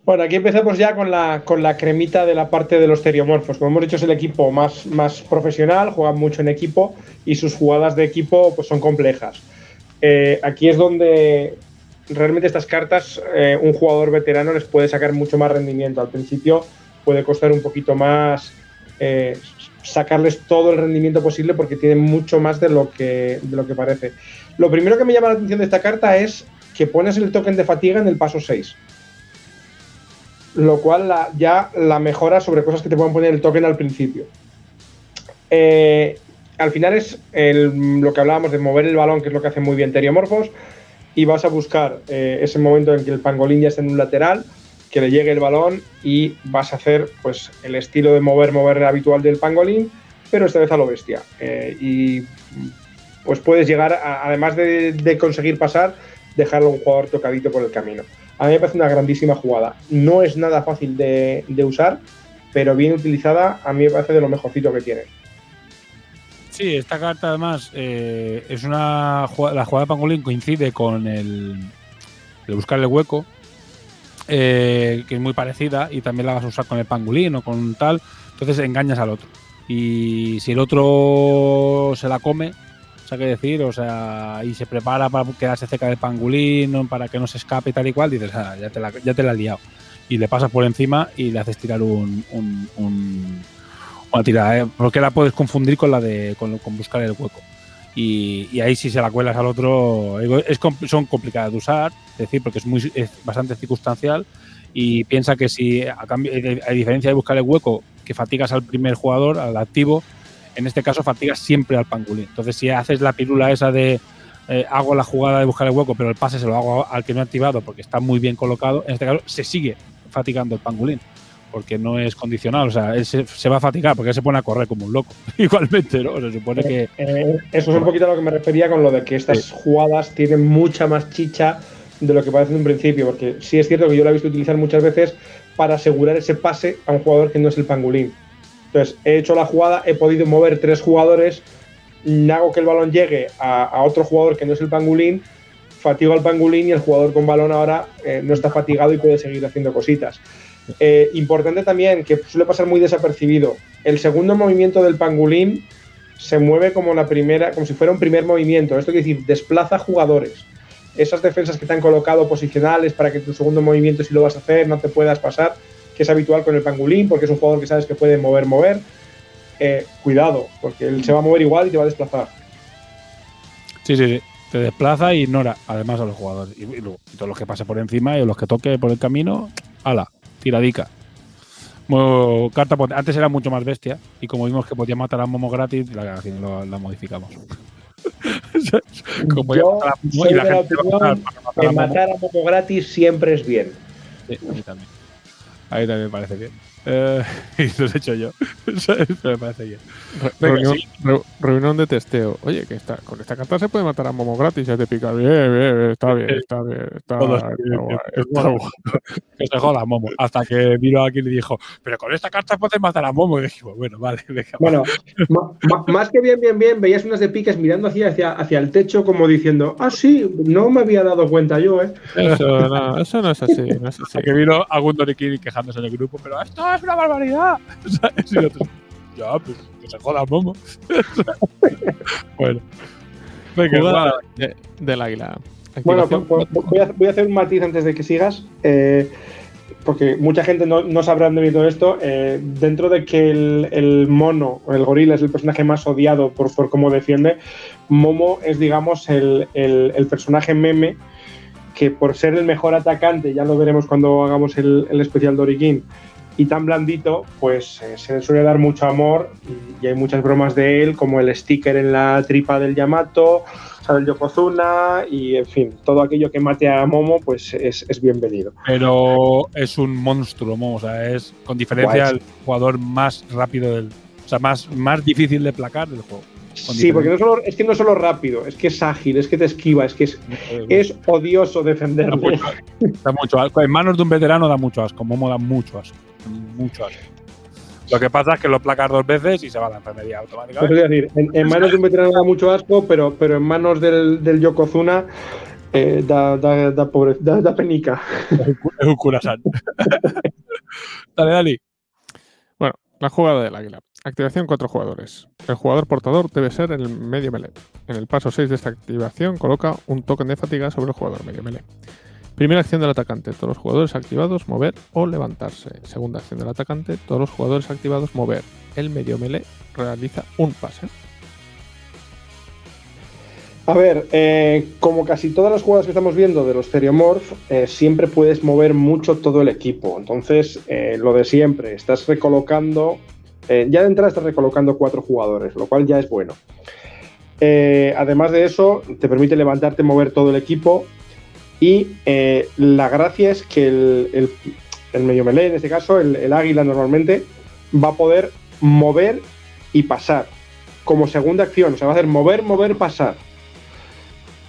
Bueno, 0.08 0.24
aquí 0.24 0.38
empezamos 0.38 0.78
ya 0.78 0.96
con 0.96 1.12
la, 1.12 1.42
con 1.44 1.62
la 1.62 1.76
cremita 1.76 2.26
de 2.26 2.34
la 2.34 2.50
parte 2.50 2.80
de 2.80 2.88
los 2.88 3.04
teriomorfos. 3.04 3.58
Como 3.58 3.72
hemos 3.72 3.82
dicho, 3.82 3.98
es 3.98 4.04
el 4.04 4.12
equipo 4.12 4.50
más, 4.54 4.86
más 4.86 5.20
profesional, 5.20 5.90
juegan 5.90 6.18
mucho 6.18 6.40
en 6.40 6.48
equipo 6.48 6.96
y 7.26 7.36
sus 7.36 7.54
jugadas 7.54 7.98
de 7.98 8.06
equipo 8.06 8.56
pues, 8.56 8.70
son 8.70 8.80
complejas. 8.80 9.42
Eh, 10.02 10.40
aquí 10.44 10.70
es 10.70 10.78
donde 10.78 11.58
realmente 12.08 12.48
estas 12.48 12.66
cartas 12.66 13.22
eh, 13.36 13.60
un 13.62 13.74
jugador 13.74 14.12
veterano 14.12 14.54
les 14.54 14.64
puede 14.64 14.88
sacar 14.88 15.12
mucho 15.12 15.38
más 15.38 15.52
rendimiento. 15.52 16.00
Al 16.00 16.08
principio 16.08 16.66
puede 17.04 17.26
costar 17.26 17.52
un 17.52 17.62
poquito 17.62 17.94
más 17.94 18.54
eh, 19.02 19.38
sacarles 19.84 20.40
todo 20.48 20.72
el 20.72 20.78
rendimiento 20.78 21.22
posible 21.22 21.54
porque 21.54 21.76
tienen 21.76 22.00
mucho 22.00 22.40
más 22.40 22.62
de 22.62 22.70
lo, 22.70 22.92
que, 22.92 23.42
de 23.42 23.58
lo 23.58 23.68
que 23.68 23.76
parece. 23.76 24.14
Lo 24.58 24.72
primero 24.72 24.98
que 24.98 25.04
me 25.04 25.12
llama 25.12 25.28
la 25.28 25.34
atención 25.34 25.60
de 25.60 25.66
esta 25.66 25.82
carta 25.82 26.16
es 26.16 26.46
que 26.78 26.88
pones 26.88 27.18
el 27.18 27.30
token 27.30 27.58
de 27.58 27.66
fatiga 27.66 28.00
en 28.00 28.08
el 28.08 28.16
paso 28.16 28.40
6 28.40 28.74
lo 30.58 30.82
cual 30.82 31.14
ya 31.38 31.72
la 31.76 32.00
mejora 32.00 32.42
sobre 32.42 32.64
cosas 32.64 32.82
que 32.82 32.90
te 32.90 32.98
pueden 32.98 33.14
poner 33.14 33.34
el 33.34 33.42
token 33.42 33.64
al 33.64 33.78
principio. 33.78 34.26
Eh, 35.50 36.18
al 36.58 36.72
final 36.72 36.94
es 36.96 37.20
lo 37.32 38.14
que 38.14 38.20
hablábamos 38.22 38.52
de 38.52 38.58
mover 38.58 38.86
el 38.86 38.96
balón, 38.96 39.22
que 39.22 39.28
es 39.28 39.34
lo 39.34 39.42
que 39.42 39.50
hace 39.50 39.60
muy 39.60 39.76
bien 39.76 39.94
Teriomorphos, 39.94 40.50
y 41.16 41.26
vas 41.26 41.46
a 41.46 41.50
buscar 41.50 42.00
eh, 42.10 42.40
ese 42.42 42.60
momento 42.60 42.94
en 42.94 43.06
que 43.06 43.12
el 43.12 43.20
pangolín 43.20 43.62
ya 43.62 43.68
está 43.68 43.82
en 43.82 43.92
un 43.92 43.98
lateral, 43.98 44.46
que 44.90 45.02
le 45.02 45.12
llegue 45.12 45.32
el 45.32 45.40
balón 45.40 45.82
y 46.04 46.34
vas 46.46 46.74
a 46.74 46.78
hacer 46.78 47.10
pues 47.22 47.52
el 47.64 47.76
estilo 47.76 48.14
de 48.14 48.22
mover, 48.22 48.52
mover 48.52 48.84
habitual 48.84 49.22
del 49.22 49.38
pangolín, 49.38 49.92
pero 50.32 50.46
esta 50.46 50.60
vez 50.60 50.72
a 50.72 50.78
lo 50.78 50.88
bestia. 50.88 51.22
Eh, 51.40 51.78
y 51.80 52.22
pues 53.24 53.40
puedes 53.40 53.68
llegar, 53.68 53.94
a- 53.94 54.26
además 54.26 54.56
de, 54.56 54.94
de 54.94 55.18
conseguir 55.18 55.60
pasar, 55.60 55.96
dejarlo 56.36 56.70
a 56.70 56.72
un 56.72 56.80
jugador 56.80 57.08
tocadito 57.10 57.52
por 57.52 57.64
el 57.64 57.72
camino. 57.72 58.04
A 58.40 58.48
mí 58.48 58.54
me 58.54 58.60
parece 58.60 58.78
una 58.78 58.90
grandísima 58.90 59.36
jugada. 59.36 59.76
No 59.90 60.22
es 60.22 60.38
nada 60.38 60.64
fácil 60.64 60.96
de, 60.96 61.44
de 61.48 61.64
usar, 61.64 62.00
pero 62.54 62.76
bien 62.76 62.94
utilizada, 62.94 63.60
a 63.64 63.74
mí 63.74 63.86
me 63.86 63.92
parece 63.92 64.14
de 64.14 64.22
lo 64.22 64.30
mejorcito 64.30 64.72
que 64.74 64.82
tiene. 64.82 65.02
Sí, 66.58 66.76
esta 66.76 67.00
carta 67.00 67.30
además 67.30 67.70
eh, 67.76 68.44
es 68.50 68.64
una 68.64 69.28
la 69.54 69.66
jugada 69.66 69.82
de 69.82 69.86
Pangolín 69.86 70.24
coincide 70.24 70.72
con 70.72 71.06
el, 71.06 71.56
el 72.48 72.56
buscar 72.56 72.80
el 72.80 72.88
hueco, 72.88 73.26
eh, 74.28 75.04
que 75.08 75.16
es 75.16 75.22
muy 75.22 75.34
parecida 75.34 75.90
y 75.92 76.02
también 76.02 76.26
la 76.26 76.34
vas 76.34 76.46
a 76.46 76.48
usar 76.48 76.66
con 76.66 76.80
el 76.80 76.86
Pangolín 76.86 77.36
o 77.36 77.44
con 77.44 77.76
tal, 77.76 78.02
entonces 78.32 78.58
engañas 78.60 78.98
al 78.98 79.12
otro. 79.12 79.28
Y 79.68 80.40
si 80.40 80.54
el 80.54 80.60
otro 80.60 81.94
se 81.96 82.08
la 82.08 82.18
come, 82.18 82.54
o 83.08 83.10
sea, 83.10 83.18
qué 83.18 83.24
decir, 83.26 83.64
o 83.64 83.72
sea, 83.72 84.42
y 84.44 84.54
se 84.54 84.66
prepara 84.66 85.08
para 85.08 85.32
quedarse 85.32 85.66
cerca 85.66 85.88
del 85.88 85.96
pangolín, 85.96 86.90
para 86.90 87.08
que 87.08 87.18
no 87.20 87.26
se 87.26 87.38
escape 87.38 87.72
tal 87.72 87.88
y 87.88 87.94
cual, 87.94 88.10
dices, 88.12 88.32
ah, 88.36 88.58
ya 88.60 88.70
te 88.70 88.82
la, 88.82 88.92
ya 89.02 89.14
te 89.14 89.24
la 89.24 89.32
has 89.32 89.38
liado. 89.38 89.60
Y 90.10 90.18
le 90.18 90.28
pasas 90.28 90.52
por 90.52 90.66
encima 90.66 91.08
y 91.16 91.32
le 91.32 91.40
haces 91.40 91.58
tirar 91.58 91.82
un, 91.82 92.26
un, 92.32 92.68
un- 92.76 93.42
Una 94.12 94.24
tirada, 94.24 94.58
¿eh? 94.60 94.66
porque 94.76 95.00
la 95.00 95.12
puedes 95.12 95.32
confundir 95.32 95.78
con 95.78 95.90
la 95.90 96.02
de 96.02 96.36
con, 96.38 96.58
con 96.58 96.76
buscar 96.78 97.02
el 97.02 97.12
hueco. 97.12 97.40
Y, 97.96 98.50
y 98.52 98.60
ahí 98.60 98.76
si 98.76 98.90
se 98.90 99.02
la 99.02 99.10
cuelas 99.10 99.38
al 99.38 99.46
otro 99.46 100.20
es, 100.20 100.60
son 100.88 101.06
complicadas 101.06 101.52
de 101.52 101.58
usar, 101.58 101.92
es 102.12 102.18
decir, 102.18 102.44
porque 102.44 102.60
es, 102.60 102.66
muy, 102.66 102.92
es 102.94 103.10
bastante 103.24 103.56
circunstancial 103.56 104.26
y 104.74 105.06
piensa 105.06 105.36
que 105.38 105.48
si 105.50 105.82
a, 105.88 105.96
cambio, 106.08 106.32
a 106.68 106.72
diferencia 106.74 107.10
de 107.10 107.14
buscar 107.16 107.38
el 107.38 107.44
hueco 107.44 107.84
que 108.06 108.14
fatigas 108.14 108.52
al 108.52 108.64
primer 108.64 108.94
jugador, 108.96 109.40
al 109.40 109.56
activo, 109.58 110.04
en 110.58 110.68
este 110.68 110.84
caso 110.84 111.04
fatigas 111.04 111.40
siempre 111.40 111.78
al 111.78 111.86
pangolín. 111.86 112.26
Entonces 112.28 112.56
si 112.56 112.70
haces 112.70 113.00
la 113.00 113.14
pirula 113.14 113.52
esa 113.52 113.72
de 113.72 114.00
eh, 114.50 114.66
hago 114.70 114.96
la 114.96 115.04
jugada 115.04 115.40
de 115.40 115.46
buscar 115.46 115.68
el 115.68 115.74
hueco, 115.74 115.94
pero 115.94 116.10
el 116.10 116.16
pase 116.16 116.40
se 116.40 116.46
lo 116.46 116.56
hago 116.56 116.88
al 116.90 117.04
que 117.04 117.14
no 117.14 117.20
he 117.20 117.24
activado 117.24 117.62
porque 117.62 117.82
está 117.82 118.00
muy 118.00 118.20
bien 118.20 118.36
colocado, 118.36 118.84
en 118.88 118.94
este 118.94 119.06
caso 119.06 119.22
se 119.26 119.44
sigue 119.44 119.76
fatigando 120.10 120.56
el 120.56 120.62
pangolín. 120.62 121.00
Porque 121.52 121.78
no 121.78 121.98
es 121.98 122.14
condicional, 122.14 122.68
o 122.68 122.72
sea, 122.72 122.94
él 122.94 123.06
se, 123.06 123.26
se 123.26 123.48
va 123.48 123.56
a 123.58 123.60
fatigar 123.62 123.96
porque 123.96 124.10
él 124.10 124.14
se 124.14 124.22
pone 124.22 124.38
a 124.38 124.42
correr 124.42 124.68
como 124.68 124.86
un 124.86 124.92
loco. 124.92 125.14
Igualmente, 125.38 126.04
¿no? 126.04 126.20
Se 126.20 126.34
supone 126.34 126.62
que. 126.62 126.90
Eh, 126.98 127.38
eso 127.54 127.72
es 127.72 127.78
un 127.78 127.86
poquito 127.86 128.06
a 128.06 128.10
lo 128.10 128.16
que 128.16 128.22
me 128.22 128.32
refería 128.32 128.70
con 128.70 128.84
lo 128.84 128.92
de 128.92 129.04
que 129.06 129.16
estas 129.16 129.50
jugadas 129.52 130.14
tienen 130.14 130.46
mucha 130.46 130.88
más 130.88 131.10
chicha 131.10 131.60
de 132.02 132.14
lo 132.14 132.22
que 132.22 132.32
parece 132.32 132.52
en 132.52 132.58
un 132.58 132.64
principio, 132.66 133.06
porque 133.06 133.38
sí 133.40 133.58
es 133.58 133.68
cierto 133.68 133.88
que 133.88 133.96
yo 133.96 134.04
la 134.04 134.10
he 134.10 134.14
visto 134.14 134.28
utilizar 134.28 134.58
muchas 134.58 134.84
veces 134.84 135.16
para 135.56 135.76
asegurar 135.76 136.18
ese 136.18 136.36
pase 136.36 136.78
a 136.86 136.92
un 136.92 137.00
jugador 137.00 137.32
que 137.32 137.40
no 137.40 137.48
es 137.48 137.58
el 137.58 137.66
pangolín. 137.66 138.14
Entonces, 138.78 139.00
he 139.06 139.18
hecho 139.18 139.34
la 139.34 139.46
jugada, 139.46 139.82
he 139.86 139.96
podido 139.96 140.26
mover 140.28 140.60
tres 140.60 140.82
jugadores, 140.82 141.42
hago 142.32 142.52
que 142.52 142.60
el 142.60 142.66
balón 142.68 142.92
llegue 142.92 143.28
a, 143.40 143.64
a 143.64 143.82
otro 143.82 144.04
jugador 144.04 144.38
que 144.38 144.46
no 144.46 144.54
es 144.54 144.62
el 144.62 144.70
pangolín, 144.70 145.24
fatigo 145.80 146.14
al 146.14 146.22
pangolín 146.22 146.68
y 146.68 146.72
el 146.74 146.80
jugador 146.80 147.12
con 147.12 147.26
balón 147.26 147.52
ahora 147.52 147.88
eh, 148.06 148.22
no 148.24 148.36
está 148.36 148.52
fatigado 148.52 148.94
y 148.94 149.00
puede 149.00 149.18
seguir 149.18 149.44
haciendo 149.44 149.74
cositas. 149.74 150.20
Eh, 150.80 151.10
importante 151.14 151.64
también, 151.64 152.04
que 152.04 152.18
suele 152.18 152.46
pasar 152.46 152.68
muy 152.68 152.80
desapercibido, 152.80 153.58
el 153.84 153.98
segundo 153.98 154.36
movimiento 154.36 154.84
del 154.84 154.96
pangolín 154.96 155.66
se 156.20 156.38
mueve 156.38 156.72
como 156.72 156.94
la 156.94 157.08
primera, 157.08 157.52
como 157.52 157.66
si 157.66 157.74
fuera 157.74 157.92
un 157.92 158.00
primer 158.00 158.26
movimiento. 158.26 158.78
Esto 158.78 158.92
quiere 158.92 159.08
decir, 159.08 159.26
desplaza 159.26 159.80
jugadores. 159.80 160.46
Esas 160.96 161.22
defensas 161.24 161.58
que 161.58 161.66
te 161.66 161.74
han 161.74 161.82
colocado 161.82 162.28
posicionales 162.28 162.94
para 162.94 163.12
que 163.12 163.22
tu 163.22 163.34
segundo 163.34 163.62
movimiento, 163.62 164.04
si 164.04 164.14
lo 164.14 164.22
vas 164.22 164.36
a 164.36 164.40
hacer, 164.40 164.68
no 164.68 164.78
te 164.78 164.90
puedas 164.90 165.20
pasar, 165.20 165.56
que 165.98 166.04
es 166.04 166.10
habitual 166.10 166.44
con 166.44 166.56
el 166.56 166.62
pangolín, 166.62 167.10
porque 167.10 167.26
es 167.26 167.32
un 167.32 167.38
jugador 167.38 167.60
que 167.60 167.68
sabes 167.68 167.86
que 167.88 167.96
puede 167.96 168.18
mover, 168.18 168.46
mover. 168.46 168.80
Eh, 169.60 169.86
cuidado, 170.04 170.48
porque 170.62 170.88
él 170.88 171.04
se 171.04 171.12
va 171.12 171.20
a 171.20 171.24
mover 171.24 171.42
igual 171.42 171.68
y 171.68 171.72
te 171.72 171.78
va 171.78 171.84
a 171.84 171.88
desplazar. 171.88 172.28
Sí, 173.84 173.98
sí, 173.98 174.06
sí. 174.06 174.22
Te 174.52 174.60
desplaza 174.60 175.12
e 175.12 175.18
ignora 175.18 175.58
además 175.68 176.00
a 176.00 176.06
los 176.06 176.16
jugadores. 176.16 176.56
Y, 176.58 176.64
y 176.64 176.80
luego, 176.82 177.00
y 177.12 177.16
todos 177.18 177.28
los 177.28 177.38
que 177.38 177.46
pase 177.48 177.66
por 177.66 177.80
encima 177.80 178.18
y 178.18 178.26
los 178.26 178.38
que 178.38 178.46
toque 178.48 178.78
por 178.78 178.92
el 178.92 179.00
camino, 179.00 179.50
ala, 179.84 180.08
tiradica. 180.42 180.88
Mo- 181.88 182.52
carta 182.54 182.76
Antes 182.96 183.16
era 183.18 183.30
mucho 183.30 183.50
más 183.50 183.64
bestia 183.64 183.98
y 184.22 184.28
como 184.28 184.46
vimos 184.46 184.66
que 184.66 184.76
podía 184.76 184.96
matar 184.96 185.22
a 185.22 185.26
Momo 185.26 185.50
gratis, 185.50 185.92
la, 185.94 186.04
la, 186.04 186.66
la 186.66 186.78
modificamos. 186.78 187.30
como 189.34 189.56
Yo 189.56 189.80
matar 189.80 189.94
a 189.94 190.12
soy 190.12 190.30
y 190.30 190.34
la 190.34 190.44
de 190.44 190.54
gente 190.54 190.76
matar 190.84 191.18
Que 191.60 191.66
a 191.66 191.72
Momo. 191.72 191.88
matar 191.88 192.10
a 192.12 192.16
Momo 192.18 192.44
gratis 192.46 192.88
siempre 192.94 193.34
es 193.34 193.46
bien. 193.46 193.72
Sí, 194.28 194.38
a 194.50 194.54
mí 194.54 194.62
también. 194.62 194.88
A 195.70 195.80
mí 195.80 195.88
también 195.88 196.12
parece 196.12 196.36
bien. 196.38 196.62
Eh, 196.90 197.22
y 197.58 197.82
lo 197.82 197.88
he 197.88 197.98
hecho 197.98 198.14
yo. 198.14 198.32
Eso 198.68 198.96
me 199.24 199.38
parece 199.38 199.66
bien. 199.66 199.80
Venga, 200.40 200.56
reunión, 200.56 200.78
sí. 200.78 200.88
re- 201.04 201.22
reunión 201.42 201.76
de 201.78 201.86
testeo. 201.86 202.38
Oye, 202.44 202.66
que 202.66 202.76
está, 202.76 202.96
con 203.04 203.20
esta 203.20 203.36
carta 203.36 203.60
se 203.60 203.68
puede 203.68 203.84
matar 203.84 204.08
a 204.08 204.14
Momo 204.14 204.38
gratis, 204.38 204.66
ya 204.66 204.78
te 204.78 204.88
pica. 204.88 205.12
Bien, 205.12 205.30
bien, 205.30 205.78
bien, 205.78 205.92
está 205.92 206.14
bien, 206.14 206.30
está 206.30 206.62
bien, 206.64 206.88
está, 206.96 207.20
Todo 207.20 207.36
está 207.36 207.50
está 207.52 207.64
bien, 207.64 207.88
bien, 207.88 208.00
está 208.16 208.48
bien. 208.50 208.60
Que 209.38 209.48
se 209.48 209.60
joda 209.60 209.86
Momo. 209.86 210.08
Hasta 210.18 210.46
que 210.46 210.78
vino 210.78 211.04
aquí 211.04 211.20
y 211.20 211.24
le 211.24 211.32
dijo, 211.32 211.60
pero 211.84 211.98
con 211.98 212.14
esta 212.14 212.30
carta 212.30 212.58
puedes 212.58 212.80
matar 212.80 213.04
a 213.04 213.12
Momo. 213.12 213.40
Y 213.40 213.44
dijimos, 213.44 213.76
bueno, 213.76 214.00
vale, 214.00 214.24
venga. 214.30 214.52
Bueno, 214.60 214.84
más 215.88 216.10
que 216.10 216.22
bien, 216.22 216.40
bien, 216.40 216.58
bien, 216.58 216.80
veías 216.80 217.04
unas 217.04 217.20
de 217.20 217.28
piques 217.28 217.58
mirando 217.58 217.90
hacia, 217.90 218.08
hacia, 218.08 218.32
hacia 218.32 218.60
el 218.60 218.72
techo 218.72 219.04
como 219.04 219.28
diciendo, 219.28 219.76
ah, 219.80 219.92
sí, 219.92 220.30
no 220.46 220.70
me 220.70 220.82
había 220.82 221.04
dado 221.04 221.28
cuenta 221.28 221.60
yo, 221.60 221.82
¿eh? 221.82 221.94
Eso 222.16 222.62
no, 222.70 222.98
eso 223.00 223.22
no 223.22 223.32
es 223.32 223.44
así, 223.44 223.62
no 223.62 223.90
es 223.90 223.96
así. 223.96 224.04
Hasta 224.04 224.22
que 224.22 224.34
vino 224.34 224.66
algún 224.70 224.96
Dorikiri 224.96 225.38
quejándose 225.40 225.80
en 225.80 225.86
el 225.86 225.92
grupo, 225.92 226.18
pero 226.24 226.42
esto 226.42 226.64
es 226.78 226.84
una 226.84 226.96
barbaridad. 226.96 227.58
¿Sabes? 227.86 228.32
Y 228.34 228.38
otros, 228.38 228.68
ya, 229.18 229.38
pues 229.40 229.58
que 229.82 229.90
se 229.90 229.98
joda 230.00 230.24
Momo. 230.30 230.54
bueno. 232.38 232.60
Venga, 233.56 233.80
Jugada 233.80 234.04
va. 234.06 234.14
de- 234.36 234.56
del 234.80 235.02
águila. 235.02 235.38
Bueno, 235.84 236.04
Activación 236.04 236.26
po- 236.28 236.46
po- 236.46 236.62
voy, 236.70 236.80
a, 236.80 236.86
voy 236.96 237.08
a 237.08 237.12
hacer 237.12 237.26
un 237.28 237.34
matiz 237.34 237.62
antes 237.62 237.84
de 237.84 237.94
que 237.94 238.04
sigas, 238.04 238.46
eh, 238.64 239.12
porque 239.84 240.16
mucha 240.18 240.44
gente 240.44 240.66
no, 240.66 240.82
no 240.84 241.02
sabrá 241.04 241.26
dónde 241.28 241.42
viene 241.42 241.56
todo 241.58 241.68
esto. 241.68 241.98
eh, 242.02 242.40
dentro 242.42 242.90
de 242.90 243.06
que 243.06 243.32
el, 243.32 243.70
el 243.72 244.08
mono, 244.08 244.62
o 244.66 244.74
el 244.74 244.84
gorila, 244.86 245.16
es 245.16 245.22
el 245.22 245.30
personaje 245.32 245.64
más 245.64 245.86
odiado 245.88 246.32
por, 246.32 246.54
por 246.54 246.70
cómo 246.70 246.90
defiende, 246.90 247.38
Momo 247.90 248.40
es, 248.46 248.60
digamos, 248.60 249.10
el, 249.10 249.48
el- 249.54 249.94
el 249.96 250.08
personaje 250.08 250.54
meme 250.54 250.98
que 251.74 251.92
por 251.92 252.16
ser 252.16 252.34
el 252.34 252.44
mejor 252.44 252.74
atacante, 252.74 253.34
ya 253.36 253.46
lo 253.46 253.56
veremos 253.58 253.86
cuando 253.86 254.24
hagamos 254.24 254.58
el, 254.58 254.88
el 254.90 255.00
especial 255.00 255.36
Dorikin, 255.38 255.84
y 256.38 256.46
tan 256.46 256.66
blandito, 256.66 257.26
pues 257.40 257.82
eh, 257.82 257.98
se 257.98 258.16
le 258.16 258.22
suele 258.22 258.44
dar 258.44 258.60
mucho 258.60 258.86
amor 258.86 259.32
y, 259.82 259.86
y 259.86 259.88
hay 259.90 259.96
muchas 259.96 260.24
bromas 260.24 260.56
de 260.56 260.84
él, 260.84 260.96
como 260.96 261.20
el 261.20 261.36
sticker 261.36 261.76
en 261.76 261.92
la 261.92 262.24
tripa 262.26 262.60
del 262.60 262.76
Yamato, 262.76 263.44
sale 263.88 264.00
el 264.00 264.06
Yokozuna 264.06 265.06
y, 265.10 265.38
en 265.38 265.46
fin, 265.46 265.74
todo 265.84 266.02
aquello 266.02 266.30
que 266.30 266.40
mate 266.40 266.68
a 266.68 266.86
Momo, 266.86 267.20
pues 267.24 267.54
es, 267.54 267.86
es 267.88 268.02
bienvenido. 268.02 268.52
Pero 268.66 269.48
es 269.56 269.78
un 269.78 269.96
monstruo, 269.96 270.58
Momo. 270.58 270.76
O 270.76 270.80
sea, 270.80 271.10
es 271.10 271.34
con 271.46 271.58
diferencia 271.58 272.04
Guay. 272.04 272.16
el 272.16 272.22
jugador 272.46 272.78
más 272.78 273.24
rápido 273.32 273.76
del. 273.76 273.90
O 274.26 274.30
sea, 274.30 274.40
más, 274.40 274.70
más 274.76 275.06
difícil 275.06 275.42
de 275.44 275.54
placar 275.54 275.88
del 275.88 276.02
juego. 276.02 276.24
Sí, 276.58 276.92
porque 276.92 277.10
no 277.10 277.18
solo, 277.18 277.42
es 277.44 277.56
que 277.56 277.64
no 277.64 277.72
es 277.72 277.78
solo 277.78 277.96
rápido, 277.96 278.46
es 278.46 278.56
que 278.56 278.68
es 278.68 278.82
ágil, 278.84 279.18
es 279.18 279.28
que 279.28 279.38
te 279.38 279.46
esquiva, 279.46 279.86
es 279.86 279.94
que 279.94 280.06
es, 280.06 280.20
es 280.70 280.96
odioso 281.06 281.62
Da 281.64 281.70
defenderle. 281.72 282.16
mucho, 282.18 282.44
da 283.04 283.12
mucho 283.12 283.40
asco. 283.40 283.62
En 283.62 283.72
manos 283.72 283.96
de 283.98 284.04
un 284.04 284.10
veterano 284.10 284.48
da 284.48 284.58
mucho 284.58 284.82
asco. 284.82 285.04
Momo 285.04 285.30
da 285.30 285.38
mucho 285.38 285.80
asco. 285.80 285.96
Mucho 286.56 286.86
asco. 286.86 287.02
Lo 287.90 288.00
que 288.00 288.10
pasa 288.10 288.34
es 288.34 288.42
que 288.42 288.50
lo 288.50 288.60
placas 288.60 288.90
dos 288.92 289.06
veces 289.06 289.44
y 289.44 289.50
se 289.50 289.60
va 289.60 289.68
a 289.68 289.70
la 289.70 289.78
enfermería 289.78 290.20
automáticamente. 290.20 290.76
es 290.76 290.90
decir, 290.90 291.12
en, 291.16 291.30
en 291.34 291.48
manos 291.48 291.70
de 291.70 291.78
un 291.78 291.84
veterano 291.84 292.12
da 292.12 292.24
mucho 292.24 292.52
asco, 292.52 292.86
pero, 292.86 293.14
pero 293.18 293.38
en 293.38 293.44
manos 293.44 293.80
del, 293.80 294.22
del 294.24 294.42
Yokozuna 294.42 295.06
eh, 295.72 296.04
da, 296.06 296.36
da, 296.38 296.72
da, 296.72 296.92
pobre, 296.92 297.16
da, 297.20 297.40
da 297.42 297.56
penica. 297.56 298.02
Es 298.32 298.88
un 298.88 298.96
curasán. 298.96 299.42
dale, 301.16 301.32
dale. 301.32 301.62
Bueno, 302.60 302.76
la 303.00 303.10
jugada 303.10 303.44
del 303.44 303.56
águila. 303.56 303.80
Activación 304.08 304.48
cuatro 304.48 304.70
jugadores. 304.70 305.28
El 305.50 305.56
jugador 305.56 305.86
portador 305.86 306.32
debe 306.32 306.50
ser 306.50 306.72
el 306.72 306.88
medio 306.88 307.30
melee. 307.30 307.52
En 307.90 307.98
el 307.98 308.08
paso 308.08 308.32
6 308.32 308.48
de 308.48 308.56
esta 308.56 308.70
activación 308.70 309.36
coloca 309.36 309.76
un 309.86 310.02
token 310.02 310.30
de 310.30 310.38
fatiga 310.38 310.72
sobre 310.72 310.92
el 310.92 310.94
jugador 310.94 311.26
medio 311.26 311.44
melee. 311.44 311.62
Primera 312.34 312.62
acción 312.62 312.80
del 312.80 312.92
atacante, 312.92 313.34
todos 313.34 313.50
los 313.50 313.58
jugadores 313.58 313.96
activados, 313.96 314.48
mover 314.48 314.76
o 314.94 315.06
levantarse. 315.06 315.72
Segunda 315.84 316.20
acción 316.20 316.40
del 316.40 316.48
atacante, 316.48 316.96
todos 317.06 317.20
los 317.20 317.30
jugadores 317.30 317.70
activados, 317.70 318.16
mover. 318.16 318.44
El 318.78 318.92
medio 318.92 319.18
melee 319.18 319.44
realiza 319.76 320.24
un 320.38 320.54
pase. 320.54 320.88
A 323.66 323.74
ver, 323.74 324.08
eh, 324.14 324.70
como 324.80 325.04
casi 325.04 325.32
todas 325.32 325.52
las 325.52 325.64
jugadas 325.64 325.86
que 325.86 325.92
estamos 325.92 326.16
viendo 326.16 326.46
de 326.46 326.54
los 326.54 326.72
Theriomorph, 326.72 327.34
eh, 327.50 327.68
siempre 327.68 328.08
puedes 328.08 328.42
mover 328.42 328.74
mucho 328.74 329.18
todo 329.18 329.42
el 329.42 329.50
equipo. 329.50 329.98
Entonces, 330.00 330.62
eh, 330.68 330.96
lo 330.98 331.12
de 331.12 331.26
siempre, 331.26 331.74
estás 331.74 332.08
recolocando, 332.08 333.00
eh, 333.50 333.68
ya 333.70 333.82
de 333.82 333.88
entrada 333.88 334.10
estás 334.10 334.24
recolocando 334.24 334.78
cuatro 334.78 335.02
jugadores, 335.02 335.56
lo 335.56 335.68
cual 335.68 335.86
ya 335.86 336.00
es 336.00 336.10
bueno. 336.10 336.34
Eh, 337.40 337.94
además 337.98 338.32
de 338.32 338.46
eso, 338.46 338.82
te 339.00 339.08
permite 339.08 339.36
levantarte, 339.36 339.84
mover 339.84 340.12
todo 340.12 340.32
el 340.32 340.36
equipo. 340.36 340.86
Y 341.60 341.88
eh, 342.06 342.50
la 342.58 342.90
gracia 342.90 343.32
es 343.32 343.44
que 343.44 343.68
el, 343.68 344.30
medio 344.94 345.24
melee, 345.24 345.48
en 345.48 345.56
este 345.56 345.70
caso, 345.70 346.00
el, 346.00 346.32
águila 346.34 346.64
normalmente, 346.64 347.24
va 347.74 347.90
a 347.90 347.94
poder 347.94 348.32
mover 348.62 349.22
y 349.74 349.84
pasar 349.84 350.28
como 350.84 351.08
segunda 351.08 351.44
acción. 351.44 351.74
O 351.74 351.78
sea, 351.78 351.88
va 351.88 351.94
a 351.94 351.96
hacer 351.96 352.08
mover, 352.08 352.44
mover, 352.44 352.76
pasar. 352.76 353.16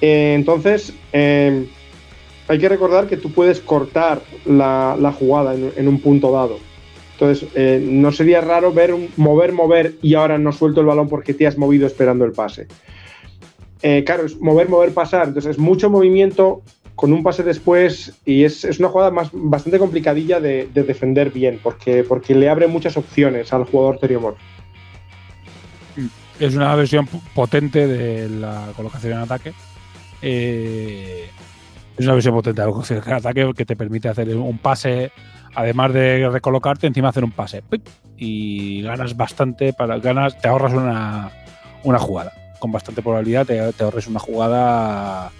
Entonces, 0.00 0.92
hay 1.12 2.58
que 2.58 2.68
recordar 2.68 3.06
que 3.06 3.16
tú 3.16 3.32
puedes 3.32 3.60
cortar 3.60 4.20
la, 4.44 5.14
jugada 5.18 5.54
en 5.54 5.88
un 5.88 6.00
punto 6.00 6.30
dado. 6.30 6.67
Entonces, 7.20 7.48
eh, 7.56 7.84
no 7.84 8.12
sería 8.12 8.40
raro 8.40 8.72
ver 8.72 8.94
mover, 9.16 9.52
mover 9.52 9.94
y 10.02 10.14
ahora 10.14 10.38
no 10.38 10.52
suelto 10.52 10.80
el 10.80 10.86
balón 10.86 11.08
porque 11.08 11.34
te 11.34 11.48
has 11.48 11.58
movido 11.58 11.84
esperando 11.84 12.24
el 12.24 12.30
pase. 12.30 12.68
Eh, 13.82 14.04
claro, 14.06 14.26
es 14.26 14.40
mover, 14.40 14.68
mover, 14.68 14.94
pasar. 14.94 15.26
Entonces, 15.26 15.52
es 15.52 15.58
mucho 15.58 15.90
movimiento 15.90 16.62
con 16.94 17.12
un 17.12 17.24
pase 17.24 17.42
después 17.42 18.20
y 18.24 18.44
es, 18.44 18.64
es 18.64 18.78
una 18.78 18.88
jugada 18.88 19.10
más, 19.10 19.30
bastante 19.32 19.80
complicadilla 19.80 20.38
de, 20.38 20.68
de 20.72 20.82
defender 20.84 21.30
bien 21.32 21.58
porque, 21.60 22.04
porque 22.04 22.36
le 22.36 22.48
abre 22.48 22.68
muchas 22.68 22.96
opciones 22.96 23.52
al 23.52 23.64
jugador 23.64 23.98
Teriomor. 23.98 24.36
Es 26.38 26.54
una 26.54 26.76
versión 26.76 27.08
potente 27.34 27.88
de 27.88 28.28
la 28.28 28.68
colocación 28.76 29.14
en 29.14 29.18
ataque. 29.18 29.52
Eh, 30.22 31.28
es 31.96 32.04
una 32.04 32.14
versión 32.14 32.34
potente 32.34 32.60
de 32.60 32.66
la 32.66 32.72
colocación 32.72 33.02
en 33.04 33.12
ataque 33.12 33.52
que 33.56 33.64
te 33.64 33.74
permite 33.74 34.08
hacer 34.08 34.36
un 34.36 34.58
pase 34.58 35.10
además 35.54 35.92
de 35.92 36.28
recolocarte, 36.30 36.86
encima 36.86 37.08
hacer 37.08 37.24
un 37.24 37.32
pase. 37.32 37.62
Y 38.16 38.82
ganas 38.82 39.16
bastante, 39.16 39.72
para 39.72 39.98
ganas, 39.98 40.38
te 40.40 40.48
ahorras 40.48 40.72
una, 40.72 41.30
una 41.84 41.98
jugada. 41.98 42.32
Con 42.58 42.72
bastante 42.72 43.02
probabilidad 43.02 43.46
te, 43.46 43.82
ahorres 43.82 44.06
una 44.06 44.20
jugada. 44.20 45.30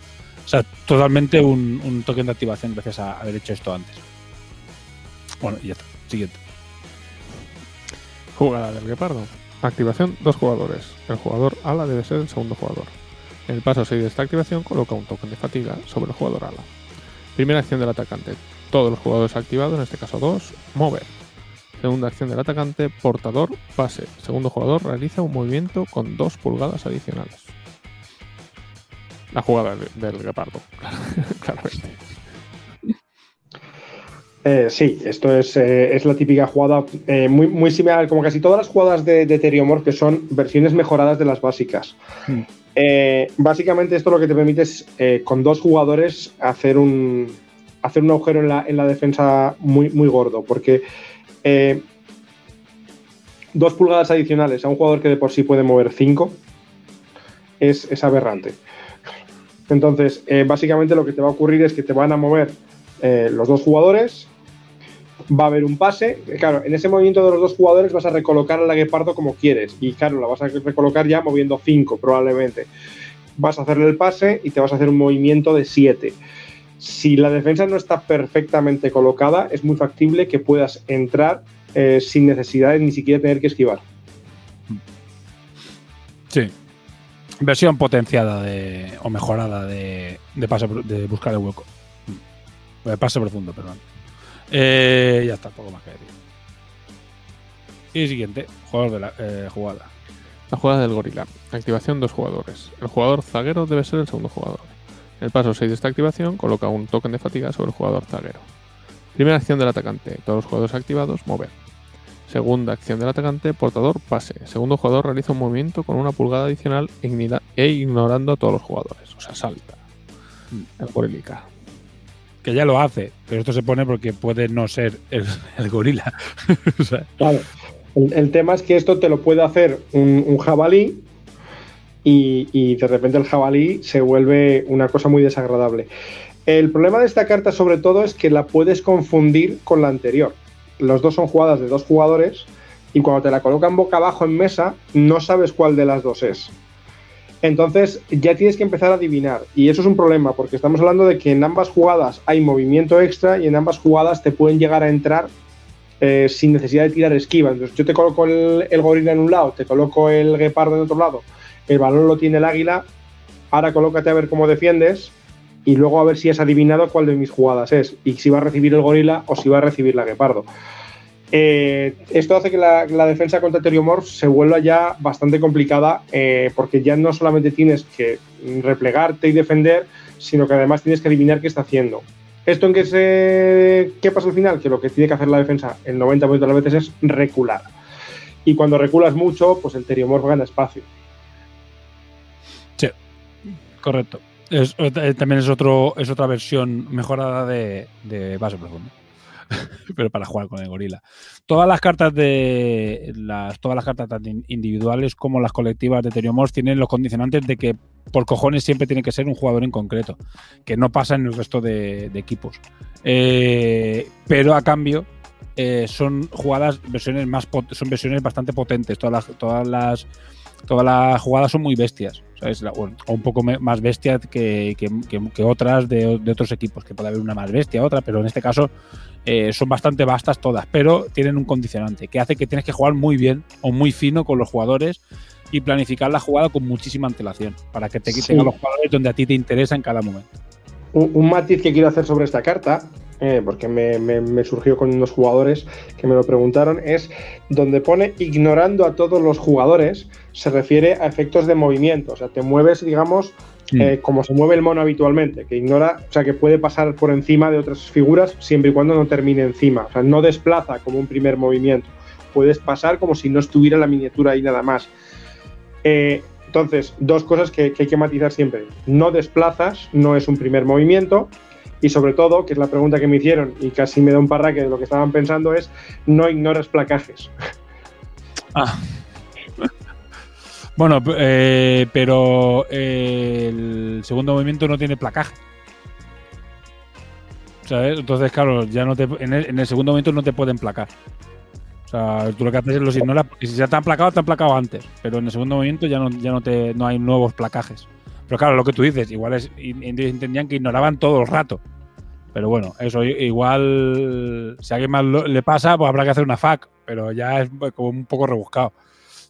O 0.45 0.49
sea, 0.49 0.63
totalmente 0.87 1.41
un, 1.41 1.81
un 1.85 2.03
token 2.03 2.27
de 2.27 2.33
activación 2.33 2.73
gracias 2.75 2.99
a 3.01 3.21
haber 3.21 3.37
hecho 3.37 3.53
esto 3.53 3.75
antes. 3.75 3.97
Bueno, 5.41 5.59
ya 5.63 5.73
está. 5.73 5.85
Siguiente. 6.09 6.37
Jugada 8.37 8.73
del 8.73 8.87
guepardo. 8.87 9.23
Activación, 9.63 10.17
dos 10.21 10.37
jugadores. 10.37 10.87
El 11.09 11.17
jugador 11.17 11.57
ala 11.65 11.87
debe 11.87 12.05
ser 12.05 12.21
el 12.21 12.29
segundo 12.29 12.55
jugador. 12.55 12.85
En 13.49 13.57
el 13.57 13.63
paso 13.63 13.85
6 13.85 14.03
de 14.03 14.09
esta 14.09 14.23
activación 14.23 14.63
coloca 14.63 14.95
un 14.95 15.07
token 15.07 15.31
de 15.31 15.37
fatiga 15.37 15.77
sobre 15.87 16.11
el 16.11 16.17
jugador 16.17 16.45
ala. 16.45 16.63
Primera 17.35 17.61
acción 17.61 17.81
del 17.81 17.89
atacante. 17.89 18.35
Todos 18.71 18.91
los 18.91 18.99
jugadores 18.99 19.37
activados, 19.37 19.77
en 19.77 19.83
este 19.83 19.97
caso 19.97 20.19
dos, 20.19 20.53
mover. 20.75 21.03
Segunda 21.81 22.09
acción 22.09 22.29
del 22.29 22.41
atacante, 22.41 22.89
portador, 22.91 23.51
pase. 23.77 24.05
Segundo 24.23 24.51
jugador 24.51 24.85
realiza 24.85 25.23
un 25.23 25.33
movimiento 25.33 25.87
con 25.91 26.17
dos 26.17 26.37
pulgadas 26.37 26.85
adicionales. 26.87 27.45
La 29.33 29.43
jugada 29.43 29.77
del, 29.77 29.89
del 29.95 30.23
guepardo, 30.23 30.61
claramente. 31.41 31.89
Eh, 34.45 34.69
sí, 34.71 34.99
esto 35.05 35.37
es, 35.37 35.57
eh, 35.57 35.95
es 35.95 36.05
la 36.05 36.15
típica 36.15 36.47
jugada 36.47 36.85
eh, 37.07 37.29
muy, 37.29 37.47
muy 37.47 37.71
similar, 37.71 38.09
como 38.09 38.23
casi 38.23 38.41
todas 38.41 38.59
las 38.59 38.69
jugadas 38.69 39.05
de, 39.05 39.27
de 39.27 39.39
Teriomorph, 39.39 39.85
que 39.85 39.93
son 39.93 40.23
versiones 40.31 40.73
mejoradas 40.73 41.19
de 41.19 41.25
las 41.25 41.41
básicas. 41.41 41.95
Hmm. 42.27 42.43
Eh, 42.81 43.27
básicamente 43.37 43.97
esto 43.97 44.09
lo 44.09 44.21
que 44.21 44.29
te 44.29 44.37
permite 44.37 44.63
es 44.63 44.87
eh, 44.99 45.23
con 45.25 45.43
dos 45.43 45.61
jugadores 45.61 46.33
hacer 46.39 46.79
un, 46.79 47.27
hacer 47.83 48.03
un 48.03 48.11
agujero 48.11 48.41
en 48.41 48.49
la, 48.49 48.65
en 48.67 48.77
la 48.77 48.87
defensa 48.87 49.57
muy, 49.61 49.91
muy 49.91 50.09
gordo, 50.09 50.43
porque 50.43 50.83
eh, 51.45 51.81
dos 53.53 53.75
pulgadas 53.75 54.11
adicionales 54.11 54.65
a 54.65 54.69
un 54.69 54.77
jugador 54.77 55.01
que 55.01 55.09
de 55.09 55.17
por 55.17 55.31
sí 55.31 55.43
puede 55.43 55.63
mover 55.63 55.93
cinco 55.93 56.31
es, 57.61 58.05
aberrante. 58.05 58.55
Entonces, 59.69 60.23
eh, 60.27 60.45
básicamente 60.47 60.95
lo 60.95 61.05
que 61.05 61.13
te 61.13 61.21
va 61.21 61.29
a 61.29 61.33
ocurrir 61.33 61.63
es 61.63 61.73
que 61.73 61.83
te 61.83 61.93
van 61.93 62.13
a 62.13 62.17
mover 62.17 62.51
eh, 63.03 63.29
los 63.33 63.49
dos 63.49 63.63
jugadores, 63.63 64.29
va 65.29 65.45
a 65.45 65.47
haber 65.49 65.65
un 65.65 65.77
pase. 65.77 66.23
Claro, 66.39 66.63
en 66.65 66.75
ese 66.75 66.89
movimiento 66.89 67.25
de 67.25 67.33
los 67.33 67.41
dos 67.41 67.57
jugadores 67.57 67.93
vas 67.93 68.07
a 68.07 68.11
recolocar 68.11 68.61
a 68.61 68.67
la 68.67 68.75
Guepardo 68.75 69.15
como 69.15 69.35
quieres. 69.35 69.77
Y 69.81 69.93
claro, 69.93 70.21
la 70.21 70.27
vas 70.27 70.41
a 70.43 70.49
recolocar 70.49 71.07
ya 71.07 71.21
moviendo 71.21 71.61
5 71.63 71.99
probablemente. 71.99 72.67
Vas 73.37 73.59
a 73.59 73.63
hacerle 73.63 73.87
el 73.87 73.97
pase 73.97 74.41
y 74.43 74.51
te 74.51 74.61
vas 74.61 74.73
a 74.73 74.77
hacer 74.77 74.89
un 74.89 74.97
movimiento 74.97 75.55
de 75.55 75.65
7. 75.65 76.13
Si 76.79 77.17
la 77.17 77.31
defensa 77.31 77.67
no 77.67 77.77
está 77.77 78.01
perfectamente 78.01 78.91
colocada, 78.91 79.49
es 79.51 79.65
muy 79.65 79.77
factible 79.77 80.29
que 80.29 80.39
puedas 80.39 80.85
entrar 80.87 81.43
eh, 81.75 82.01
sin 82.01 82.27
necesidad 82.27 82.73
de 82.73 82.79
ni 82.79 82.93
siquiera 82.93 83.21
tener 83.21 83.41
que 83.41 83.49
esquivar. 83.49 83.81
Sí. 86.29 86.49
Versión 87.41 87.77
potenciada 87.77 88.43
de, 88.43 88.93
o 89.03 89.11
mejorada 89.11 89.65
de, 89.67 90.19
de, 90.35 90.49
pase, 90.49 90.67
de 90.67 91.07
buscar 91.07 91.33
el 91.33 91.39
hueco. 91.39 91.65
De 92.85 92.97
pase 92.97 93.21
profundo, 93.21 93.53
perdón. 93.53 93.79
Eh, 94.51 95.25
ya 95.27 95.35
está, 95.35 95.51
poco 95.51 95.71
más 95.71 95.83
que 95.83 95.91
decir. 95.91 96.09
Y 97.93 98.09
siguiente, 98.09 98.47
jugador 98.71 98.93
de 98.93 99.01
la 99.01 99.13
eh, 99.19 99.49
jugada. 99.53 99.87
La 100.51 100.59
jugada 100.59 100.81
del 100.83 100.93
gorila. 100.93 101.27
Activación 101.53 102.01
dos 102.01 102.13
jugadores. 102.13 102.71
El 102.81 102.87
jugador 102.87 103.23
zaguero 103.23 103.67
debe 103.67 103.85
ser 103.85 104.01
el 104.01 104.07
segundo 104.07 104.29
jugador. 104.29 104.61
En 105.21 105.25
el 105.27 105.31
paso 105.31 105.53
6 105.53 105.71
de 105.71 105.75
esta 105.75 105.89
activación 105.89 106.37
coloca 106.37 106.69
un 106.69 106.87
token 106.87 107.13
de 107.13 107.19
fatiga 107.19 107.53
sobre 107.53 107.71
el 107.71 107.75
jugador 107.75 108.05
zaguero. 108.05 108.39
Primera 109.15 109.37
acción 109.37 109.59
del 109.59 109.69
atacante. 109.69 110.19
Todos 110.25 110.39
los 110.39 110.45
jugadores 110.45 110.75
activados, 110.75 111.27
mover. 111.27 111.49
Segunda 112.31 112.75
acción 112.75 113.01
del 113.01 113.09
atacante, 113.09 113.55
portador, 113.55 113.99
pase. 114.09 114.35
Segundo 114.45 114.77
jugador 114.77 115.07
realiza 115.07 115.33
un 115.33 115.39
movimiento 115.39 115.83
con 115.83 115.97
una 115.97 116.13
pulgada 116.13 116.45
adicional 116.45 116.91
e 117.03 117.41
e 117.57 117.69
ignorando 117.69 118.33
a 118.33 118.37
todos 118.37 118.53
los 118.53 118.63
jugadores. 118.63 119.15
O 119.17 119.21
sea, 119.21 119.35
salta. 119.35 119.75
El 120.79 120.87
gorilica. 120.89 121.45
Que 122.43 122.55
ya 122.55 122.65
lo 122.65 122.81
hace, 122.81 123.13
pero 123.29 123.41
esto 123.41 123.53
se 123.53 123.63
pone 123.63 123.85
porque 123.85 124.13
puede 124.13 124.49
no 124.49 124.69
ser 124.69 125.01
el, 125.11 125.25
el 125.59 125.69
gorila. 125.69 126.13
O 126.79 126.85
sea, 126.85 127.05
Claro. 127.17 127.41
El, 127.95 128.13
el 128.13 128.31
tema 128.31 128.55
es 128.55 128.63
que 128.63 128.77
esto 128.77 128.99
te 128.99 129.09
lo 129.09 129.23
puede 129.23 129.43
hacer 129.43 129.81
un, 129.93 130.23
un 130.27 130.39
jabalí 130.39 131.03
y, 132.05 132.77
de 132.77 132.87
repente 132.87 133.19
el 133.19 133.25
jabalí 133.25 133.83
se 133.83 134.01
vuelve 134.01 134.65
una 134.69 134.89
cosa 134.89 135.09
muy 135.09 135.23
desagradable. 135.23 135.89
El 136.47 136.71
problema 136.71 136.99
de 136.99 137.07
esta 137.07 137.27
carta 137.27 137.53
sobre 137.53 137.77
todo 137.77 138.05
es 138.05 138.15
que 138.15 138.31
la 138.31 138.47
puedes 138.47 138.81
confundir 138.81 139.59
con 139.65 139.83
la 139.83 139.89
anterior. 139.89 140.35
Los 140.79 141.03
dos 141.03 141.15
son 141.15 141.27
jugadas 141.27 141.61
de 141.61 141.69
dos 141.69 141.85
jugadores 141.85 142.47
y 142.95 143.01
cuando 143.01 143.23
te 143.23 143.31
la 143.31 143.43
colocan 143.43 143.77
boca 143.77 143.99
abajo 143.99 144.25
en 144.25 144.37
mesa 144.37 144.75
no 144.95 145.21
sabes 145.21 145.53
cuál 145.53 145.77
de 145.77 145.85
las 145.85 146.03
dos 146.03 146.23
es. 146.23 146.51
Entonces 147.43 148.01
ya 148.11 148.35
tienes 148.35 148.57
que 148.57 148.63
empezar 148.63 148.91
a 148.91 148.95
adivinar 148.95 149.43
y 149.55 149.69
eso 149.69 149.83
es 149.83 149.87
un 149.87 149.97
problema 149.97 150.33
porque 150.33 150.57
estamos 150.57 150.81
hablando 150.81 151.07
de 151.07 151.19
que 151.19 151.33
en 151.33 151.45
ambas 151.45 151.69
jugadas 151.69 152.21
hay 152.27 152.41
movimiento 152.41 153.01
extra 153.01 153.39
y 153.39 153.47
en 153.47 153.55
ambas 153.55 153.79
jugadas 153.79 154.23
te 154.23 154.33
pueden 154.33 154.59
llegar 154.59 154.83
a 154.83 154.89
entrar 154.89 155.29
eh, 156.01 156.29
sin 156.29 156.53
necesidad 156.53 156.85
de 156.85 156.91
tirar 156.91 157.13
esquiva. 157.13 157.51
Entonces 157.51 157.77
yo 157.77 157.85
te 157.85 157.93
coloco 157.93 158.25
el, 158.25 158.67
el 158.71 158.83
gorila 158.83 159.13
en 159.13 159.19
un 159.19 159.31
lado, 159.31 159.53
te 159.57 159.65
coloco 159.65 160.09
el 160.09 160.37
guepardo 160.37 160.77
en 160.77 160.83
otro 160.83 160.97
lado, 160.97 161.23
el 161.69 161.79
balón 161.79 162.07
lo 162.07 162.17
tiene 162.17 162.39
el 162.39 162.45
águila, 162.45 162.85
ahora 163.51 163.73
colócate 163.73 164.11
a 164.11 164.15
ver 164.15 164.29
cómo 164.29 164.47
defiendes 164.47 165.13
y 165.65 165.77
luego 165.77 166.01
a 166.01 166.05
ver 166.05 166.17
si 166.17 166.31
has 166.31 166.41
adivinado 166.41 166.89
cuál 166.89 167.07
de 167.07 167.15
mis 167.15 167.31
jugadas 167.31 167.73
es 167.73 167.97
y 168.05 168.15
si 168.15 168.31
va 168.31 168.39
a 168.39 168.43
recibir 168.43 168.75
el 168.75 168.81
gorila 168.81 169.25
o 169.27 169.37
si 169.37 169.49
va 169.49 169.59
a 169.59 169.63
recibir 169.63 169.95
la 169.95 170.05
guepardo. 170.05 170.45
Eh, 171.31 171.95
esto 172.09 172.37
hace 172.37 172.51
que 172.51 172.57
la, 172.57 172.87
defensa 173.07 173.41
contra 173.41 173.61
Teriomorph 173.61 174.07
se 174.07 174.27
vuelva 174.27 174.61
ya 174.61 174.97
bastante 174.99 175.39
complicada 175.39 176.03
eh, 176.11 176.51
porque 176.57 176.83
ya 176.83 176.97
no 176.97 177.13
solamente 177.13 177.51
tienes 177.51 177.85
que 177.85 178.19
replegarte 178.63 179.29
y 179.29 179.33
defender, 179.33 179.87
sino 180.17 180.49
que 180.49 180.55
además 180.55 180.83
tienes 180.83 181.03
que 181.03 181.09
adivinar 181.09 181.41
qué 181.41 181.49
está 181.49 181.61
haciendo. 181.63 182.03
¿Esto 182.47 182.65
en 182.65 182.73
qué, 182.73 182.85
se, 182.87 183.93
qué 184.01 184.11
pasa 184.11 184.29
al 184.29 184.35
final? 184.35 184.59
Que 184.59 184.71
lo 184.71 184.81
que 184.81 184.89
tiene 184.89 185.07
que 185.07 185.15
hacer 185.15 185.29
la 185.29 185.37
defensa 185.37 185.77
el 185.85 185.99
90% 185.99 186.39
de 186.39 186.47
las 186.47 186.65
veces 186.65 186.75
es 186.75 186.93
recular. 187.03 187.61
Y 188.47 188.55
cuando 188.55 188.79
reculas 188.79 189.15
mucho, 189.15 189.59
pues 189.61 189.75
el 189.75 189.85
Teriomorph 189.85 190.25
gana 190.25 190.45
espacio. 190.45 190.83
Correcto. 193.81 194.21
Es- 194.51 194.75
eh, 194.79 195.15
también 195.15 195.41
es 195.41 195.49
otro 195.49 195.95
es 195.99 196.09
otra 196.11 196.27
versión 196.27 196.93
mejorada 196.95 197.47
de, 197.47 197.89
de 198.05 198.37
base 198.39 198.57
profundo. 198.57 198.91
Pero 199.97 200.11
para 200.11 200.27
jugar 200.27 200.49
con 200.49 200.61
el 200.61 200.69
gorila. 200.69 201.03
Todas 201.47 201.67
las 201.67 201.81
cartas 201.81 202.13
de 202.15 203.13
las 203.17 203.59
todas 203.61 203.77
las 203.77 203.85
cartas 203.85 204.09
tanto 204.09 204.29
in- 204.29 204.45
individuales 204.49 205.15
como 205.15 205.41
las 205.41 205.53
colectivas 205.53 206.03
de 206.03 206.11
Teriomorph 206.11 206.53
tienen 206.53 206.79
los 206.79 206.89
condicionantes 206.89 207.47
de 207.47 207.57
que 207.57 207.75
por 208.13 208.25
cojones 208.27 208.65
siempre 208.65 208.87
tiene 208.87 209.03
que 209.03 209.13
ser 209.13 209.27
un 209.27 209.35
jugador 209.35 209.65
en 209.65 209.71
concreto, 209.71 210.17
que 210.65 210.77
no 210.77 210.91
pasa 210.91 211.15
en 211.15 211.27
el 211.27 211.33
resto 211.35 211.61
de, 211.61 212.11
equipos. 212.15 212.57
Eh, 213.05 214.07
pero 214.27 214.55
a 214.55 214.63
cambio 214.63 215.05
eh, 215.57 215.87
son 215.89 216.29
jugadas 216.29 216.81
versiones 216.89 217.27
más 217.27 217.49
son 217.73 217.89
versiones 217.91 218.23
bastante 218.23 218.53
potentes. 218.53 218.99
Todas 218.99 219.27
todas 219.39 219.67
las 219.67 220.07
todas 220.67 220.85
las 220.85 221.21
jugadas 221.21 221.53
son 221.53 221.63
muy 221.63 221.75
bestias. 221.75 222.23
¿sabes? 222.41 222.63
O 222.63 222.89
un 223.09 223.23
poco 223.23 223.43
más 223.43 223.81
bestias 223.81 224.21
que, 224.31 224.77
que- 224.79 224.89
que- 225.35 225.43
otras 225.43 225.89
de, 225.89 226.19
de 226.19 226.31
otros 226.33 226.53
equipos, 226.53 226.85
que 226.85 226.95
puede 226.95 227.09
haber 227.09 227.21
una 227.21 227.35
más 227.35 227.51
bestia, 227.51 227.83
otra, 227.85 228.01
pero 228.01 228.21
en 228.21 228.27
este 228.27 228.41
caso 228.41 228.71
eh, 229.27 229.53
son 229.53 229.69
bastante 229.69 230.05
vastas 230.05 230.39
todas, 230.39 230.65
pero 230.71 231.07
tienen 231.13 231.37
un 231.37 231.45
condicionante 231.45 232.07
que 232.07 232.21
hace 232.21 232.37
que 232.37 232.47
tienes 232.47 232.65
que 232.65 232.71
jugar 232.71 232.95
muy 232.95 233.17
bien 233.17 233.43
o 233.61 233.73
muy 233.73 233.91
fino 233.91 234.25
con 234.25 234.39
los 234.39 234.49
jugadores 234.49 235.01
y 235.51 235.63
planificar 235.63 236.13
la 236.13 236.21
jugada 236.21 236.49
con 236.49 236.65
muchísima 236.69 237.09
antelación 237.09 237.57
para 237.73 237.89
que 237.89 237.99
te 237.99 238.13
Sí. 238.13 238.33
a 238.33 238.37
los 238.37 238.55
jugadores 238.55 238.89
donde 238.91 239.09
a 239.09 239.13
ti 239.15 239.27
te 239.27 239.35
interesa 239.35 239.75
en 239.75 239.83
cada 239.83 240.01
momento. 240.01 240.29
Un, 240.93 241.11
un 241.15 241.29
matiz 241.31 241.61
que 241.61 241.73
quiero 241.73 241.89
hacer 241.89 242.05
sobre 242.05 242.25
esta 242.25 242.41
carta, 242.41 242.83
eh, 243.21 243.43
porque 243.45 243.69
me, 243.69 243.99
me- 243.99 244.21
me 244.21 244.45
surgió 244.45 244.77
con 244.77 244.95
unos 244.95 245.11
jugadores 245.11 245.67
que 245.97 246.07
me 246.07 246.15
lo 246.15 246.23
preguntaron, 246.25 246.81
es 246.85 247.11
donde 247.49 247.81
pone 247.81 248.15
ignorando 248.19 248.85
a 248.87 248.95
todos 248.95 249.21
los 249.21 249.39
jugadores, 249.39 250.09
se 250.33 250.51
refiere 250.51 250.95
a 250.95 251.07
efectos 251.07 251.47
de 251.47 251.55
movimiento. 251.55 252.13
O 252.13 252.17
sea, 252.17 252.29
te 252.29 252.43
mueves, 252.43 252.85
digamos, 252.85 253.33
Mm. 253.71 253.81
eh, 253.83 253.99
como 254.01 254.25
se 254.25 254.33
mueve 254.33 254.55
el 254.55 254.63
mono 254.63 254.81
habitualmente, 254.81 255.45
que 255.45 255.57
ignora, 255.57 255.99
o 256.09 256.11
sea, 256.13 256.25
que 256.25 256.33
puede 256.33 256.59
pasar 256.59 256.95
por 256.95 257.11
encima 257.11 257.51
de 257.51 257.59
otras 257.59 257.91
figuras 257.91 258.35
siempre 258.39 258.71
y 258.71 258.73
cuando 258.75 258.95
no 258.95 259.07
termine 259.07 259.43
encima. 259.43 259.87
O 259.91 259.93
sea, 259.93 260.03
no 260.03 260.23
desplaza 260.23 260.79
como 260.79 260.99
un 260.99 261.07
primer 261.07 261.37
movimiento. 261.37 261.87
Puedes 262.33 262.59
pasar 262.59 262.99
como 262.99 263.15
si 263.15 263.29
no 263.29 263.41
estuviera 263.41 263.77
la 263.77 263.87
miniatura 263.87 264.33
ahí 264.33 264.41
nada 264.41 264.63
más. 264.63 264.89
Eh, 265.85 266.23
entonces, 266.47 266.95
dos 266.99 267.25
cosas 267.25 267.51
que, 267.51 267.73
que 267.73 267.83
hay 267.83 267.89
que 267.89 267.97
matizar 267.99 268.33
siempre. 268.33 268.65
No 268.87 269.11
desplazas, 269.11 269.91
no 269.93 270.17
es 270.17 270.29
un 270.29 270.39
primer 270.39 270.65
movimiento. 270.65 271.29
Y 271.81 271.89
sobre 271.89 272.13
todo, 272.13 272.45
que 272.45 272.55
es 272.55 272.59
la 272.59 272.67
pregunta 272.67 272.99
que 272.99 273.07
me 273.07 273.17
hicieron 273.19 273.55
y 273.61 273.71
casi 273.71 274.01
me 274.01 274.13
da 274.13 274.19
un 274.19 274.29
parraque 274.29 274.63
de 274.63 274.69
lo 274.69 274.79
que 274.79 274.85
estaban 274.85 275.13
pensando, 275.13 275.55
es 275.55 275.71
no 276.07 276.29
ignoras 276.29 276.69
placajes. 276.69 277.31
Ah. 278.55 278.79
Bueno, 280.79 281.03
eh, 281.09 281.89
pero 281.93 282.65
eh, 282.71 283.49
el 283.49 284.01
segundo 284.05 284.35
movimiento 284.35 284.69
no 284.69 284.79
tiene 284.79 284.97
placaje. 284.97 285.35
¿Sabes? 287.65 287.99
Entonces, 287.99 288.31
claro, 288.31 288.63
ya 288.63 288.85
no 288.85 288.95
te, 288.95 289.09
en, 289.19 289.33
el, 289.33 289.67
segundo 289.67 289.91
momento 289.91 290.13
no 290.13 290.23
te 290.23 290.33
pueden 290.33 290.57
placar. 290.57 290.87
O 291.85 291.89
sea, 291.89 292.31
tú 292.31 292.45
lo 292.45 292.53
que 292.53 292.59
haces 292.59 292.77
es 292.77 292.81
los 292.81 292.97
ignoras. 292.97 293.27
porque 293.27 293.49
Si 293.49 293.57
ya 293.57 293.67
te 293.67 293.75
han 293.75 293.83
placado, 293.83 294.13
te 294.13 294.21
han 294.21 294.25
placado 294.25 294.57
antes. 294.57 294.87
Pero 295.03 295.19
en 295.19 295.25
el 295.25 295.33
segundo 295.33 295.57
momento 295.57 295.89
ya 295.89 295.99
no, 295.99 296.11
ya 296.11 296.31
no, 296.31 296.41
te, 296.41 296.73
no 296.75 296.87
hay 296.87 297.01
nuevos 297.01 297.33
placajes. 297.33 297.89
Pero 298.29 298.39
claro, 298.39 298.57
lo 298.57 298.65
que 298.65 298.73
tú 298.73 298.83
dices, 298.83 299.11
igual 299.11 299.33
es, 299.35 299.51
entendían 299.57 300.47
que 300.49 300.57
ignoraban 300.57 300.99
todo 300.99 301.23
el 301.23 301.27
rato. 301.27 301.61
Pero 302.35 302.49
bueno, 302.51 302.75
eso 302.79 303.03
igual, 303.03 304.57
si 304.61 304.73
a 304.73 304.77
alguien 304.77 304.91
más 304.91 305.05
lo- 305.05 305.27
le 305.27 305.43
pasa, 305.43 305.77
pues 305.79 305.89
habrá 305.89 306.05
que 306.05 306.11
hacer 306.11 306.25
una 306.25 306.37
FAC. 306.37 306.69
Pero 306.85 307.11
ya 307.13 307.41
es 307.41 307.51
como 307.75 307.89
un 307.89 308.05
poco 308.07 308.27
rebuscado. 308.27 308.73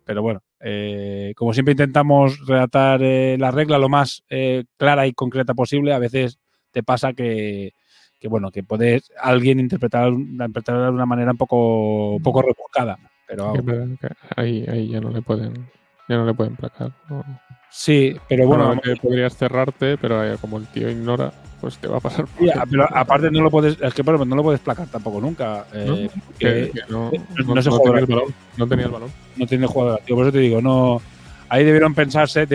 Pero 0.04 0.22
bueno, 0.22 0.40
eh, 0.60 1.32
como 1.36 1.52
siempre 1.54 1.72
intentamos 1.72 2.44
redactar 2.46 3.00
eh, 3.02 3.36
la 3.38 3.50
regla 3.50 3.78
lo 3.78 3.88
más 3.88 4.24
eh, 4.30 4.64
clara 4.76 5.06
y 5.06 5.12
concreta 5.12 5.54
posible, 5.54 5.92
a 5.92 5.98
veces 5.98 6.38
te 6.72 6.82
pasa 6.82 7.12
que, 7.12 7.72
que, 8.18 8.28
bueno, 8.28 8.50
que 8.50 8.62
puedes 8.64 9.12
alguien 9.20 9.60
interpretar, 9.60 10.08
interpretar 10.12 10.76
de 10.82 10.90
una 10.90 11.06
manera 11.06 11.30
un 11.32 11.36
poco, 11.38 12.16
un 12.16 12.22
poco 12.22 12.42
rebuscada. 12.42 12.98
Pero 13.28 13.52
ahí, 14.36 14.64
ahí 14.68 14.88
ya 14.88 15.00
no 15.00 15.10
le 15.10 15.22
pueden 15.22 15.68
ya 16.08 16.16
no 16.16 16.24
le 16.24 16.34
pueden 16.34 16.56
placar. 16.56 16.92
¿no? 17.10 17.22
Sí, 17.70 18.16
pero 18.28 18.46
Bueno, 18.46 18.66
bueno, 18.66 18.80
que 18.82 18.96
podrías 18.96 19.36
cerrarte, 19.36 19.96
pero 19.98 20.24
eh, 20.24 20.36
como 20.40 20.58
el 20.58 20.66
tío 20.66 20.88
ignora, 20.90 21.32
pues 21.60 21.76
te 21.78 21.88
va 21.88 21.98
a 21.98 22.00
pasar. 22.00 22.26
por 22.26 22.46
Sí, 22.46 22.52
que- 22.52 22.60
pero 22.70 22.86
aparte 22.96 23.30
no 23.30 23.42
lo 23.42 23.50
puedes, 23.50 23.76
es 23.80 23.94
que 23.94 24.02
no 24.02 24.36
lo 24.36 24.42
puedes 24.42 24.60
placar 24.60 24.86
tampoco 24.88 25.20
nunca. 25.20 25.66
eh, 25.72 26.08
que, 26.38 26.70
porque 26.70 26.70
que 26.74 26.80
no, 26.92 27.10
no 27.46 27.54
no- 27.54 27.62
se 27.62 27.70
no 27.70 27.76
juega. 27.76 27.98
tenía 28.00 28.00
el 28.00 28.06
balón. 28.06 28.34
No 28.56 28.66
tenía 28.66 28.86
el 28.86 28.92
balón. 28.92 29.10
no 29.36 29.46
tiene 29.46 29.66
jugador 29.66 29.98
activo. 30.00 30.18
Por 30.18 30.26
eso 30.26 30.32
te 30.32 30.38
digo, 30.40 30.60
no. 30.62 31.00
Ahí 31.50 31.64
debieron 31.64 31.94
pensarse, 31.94 32.46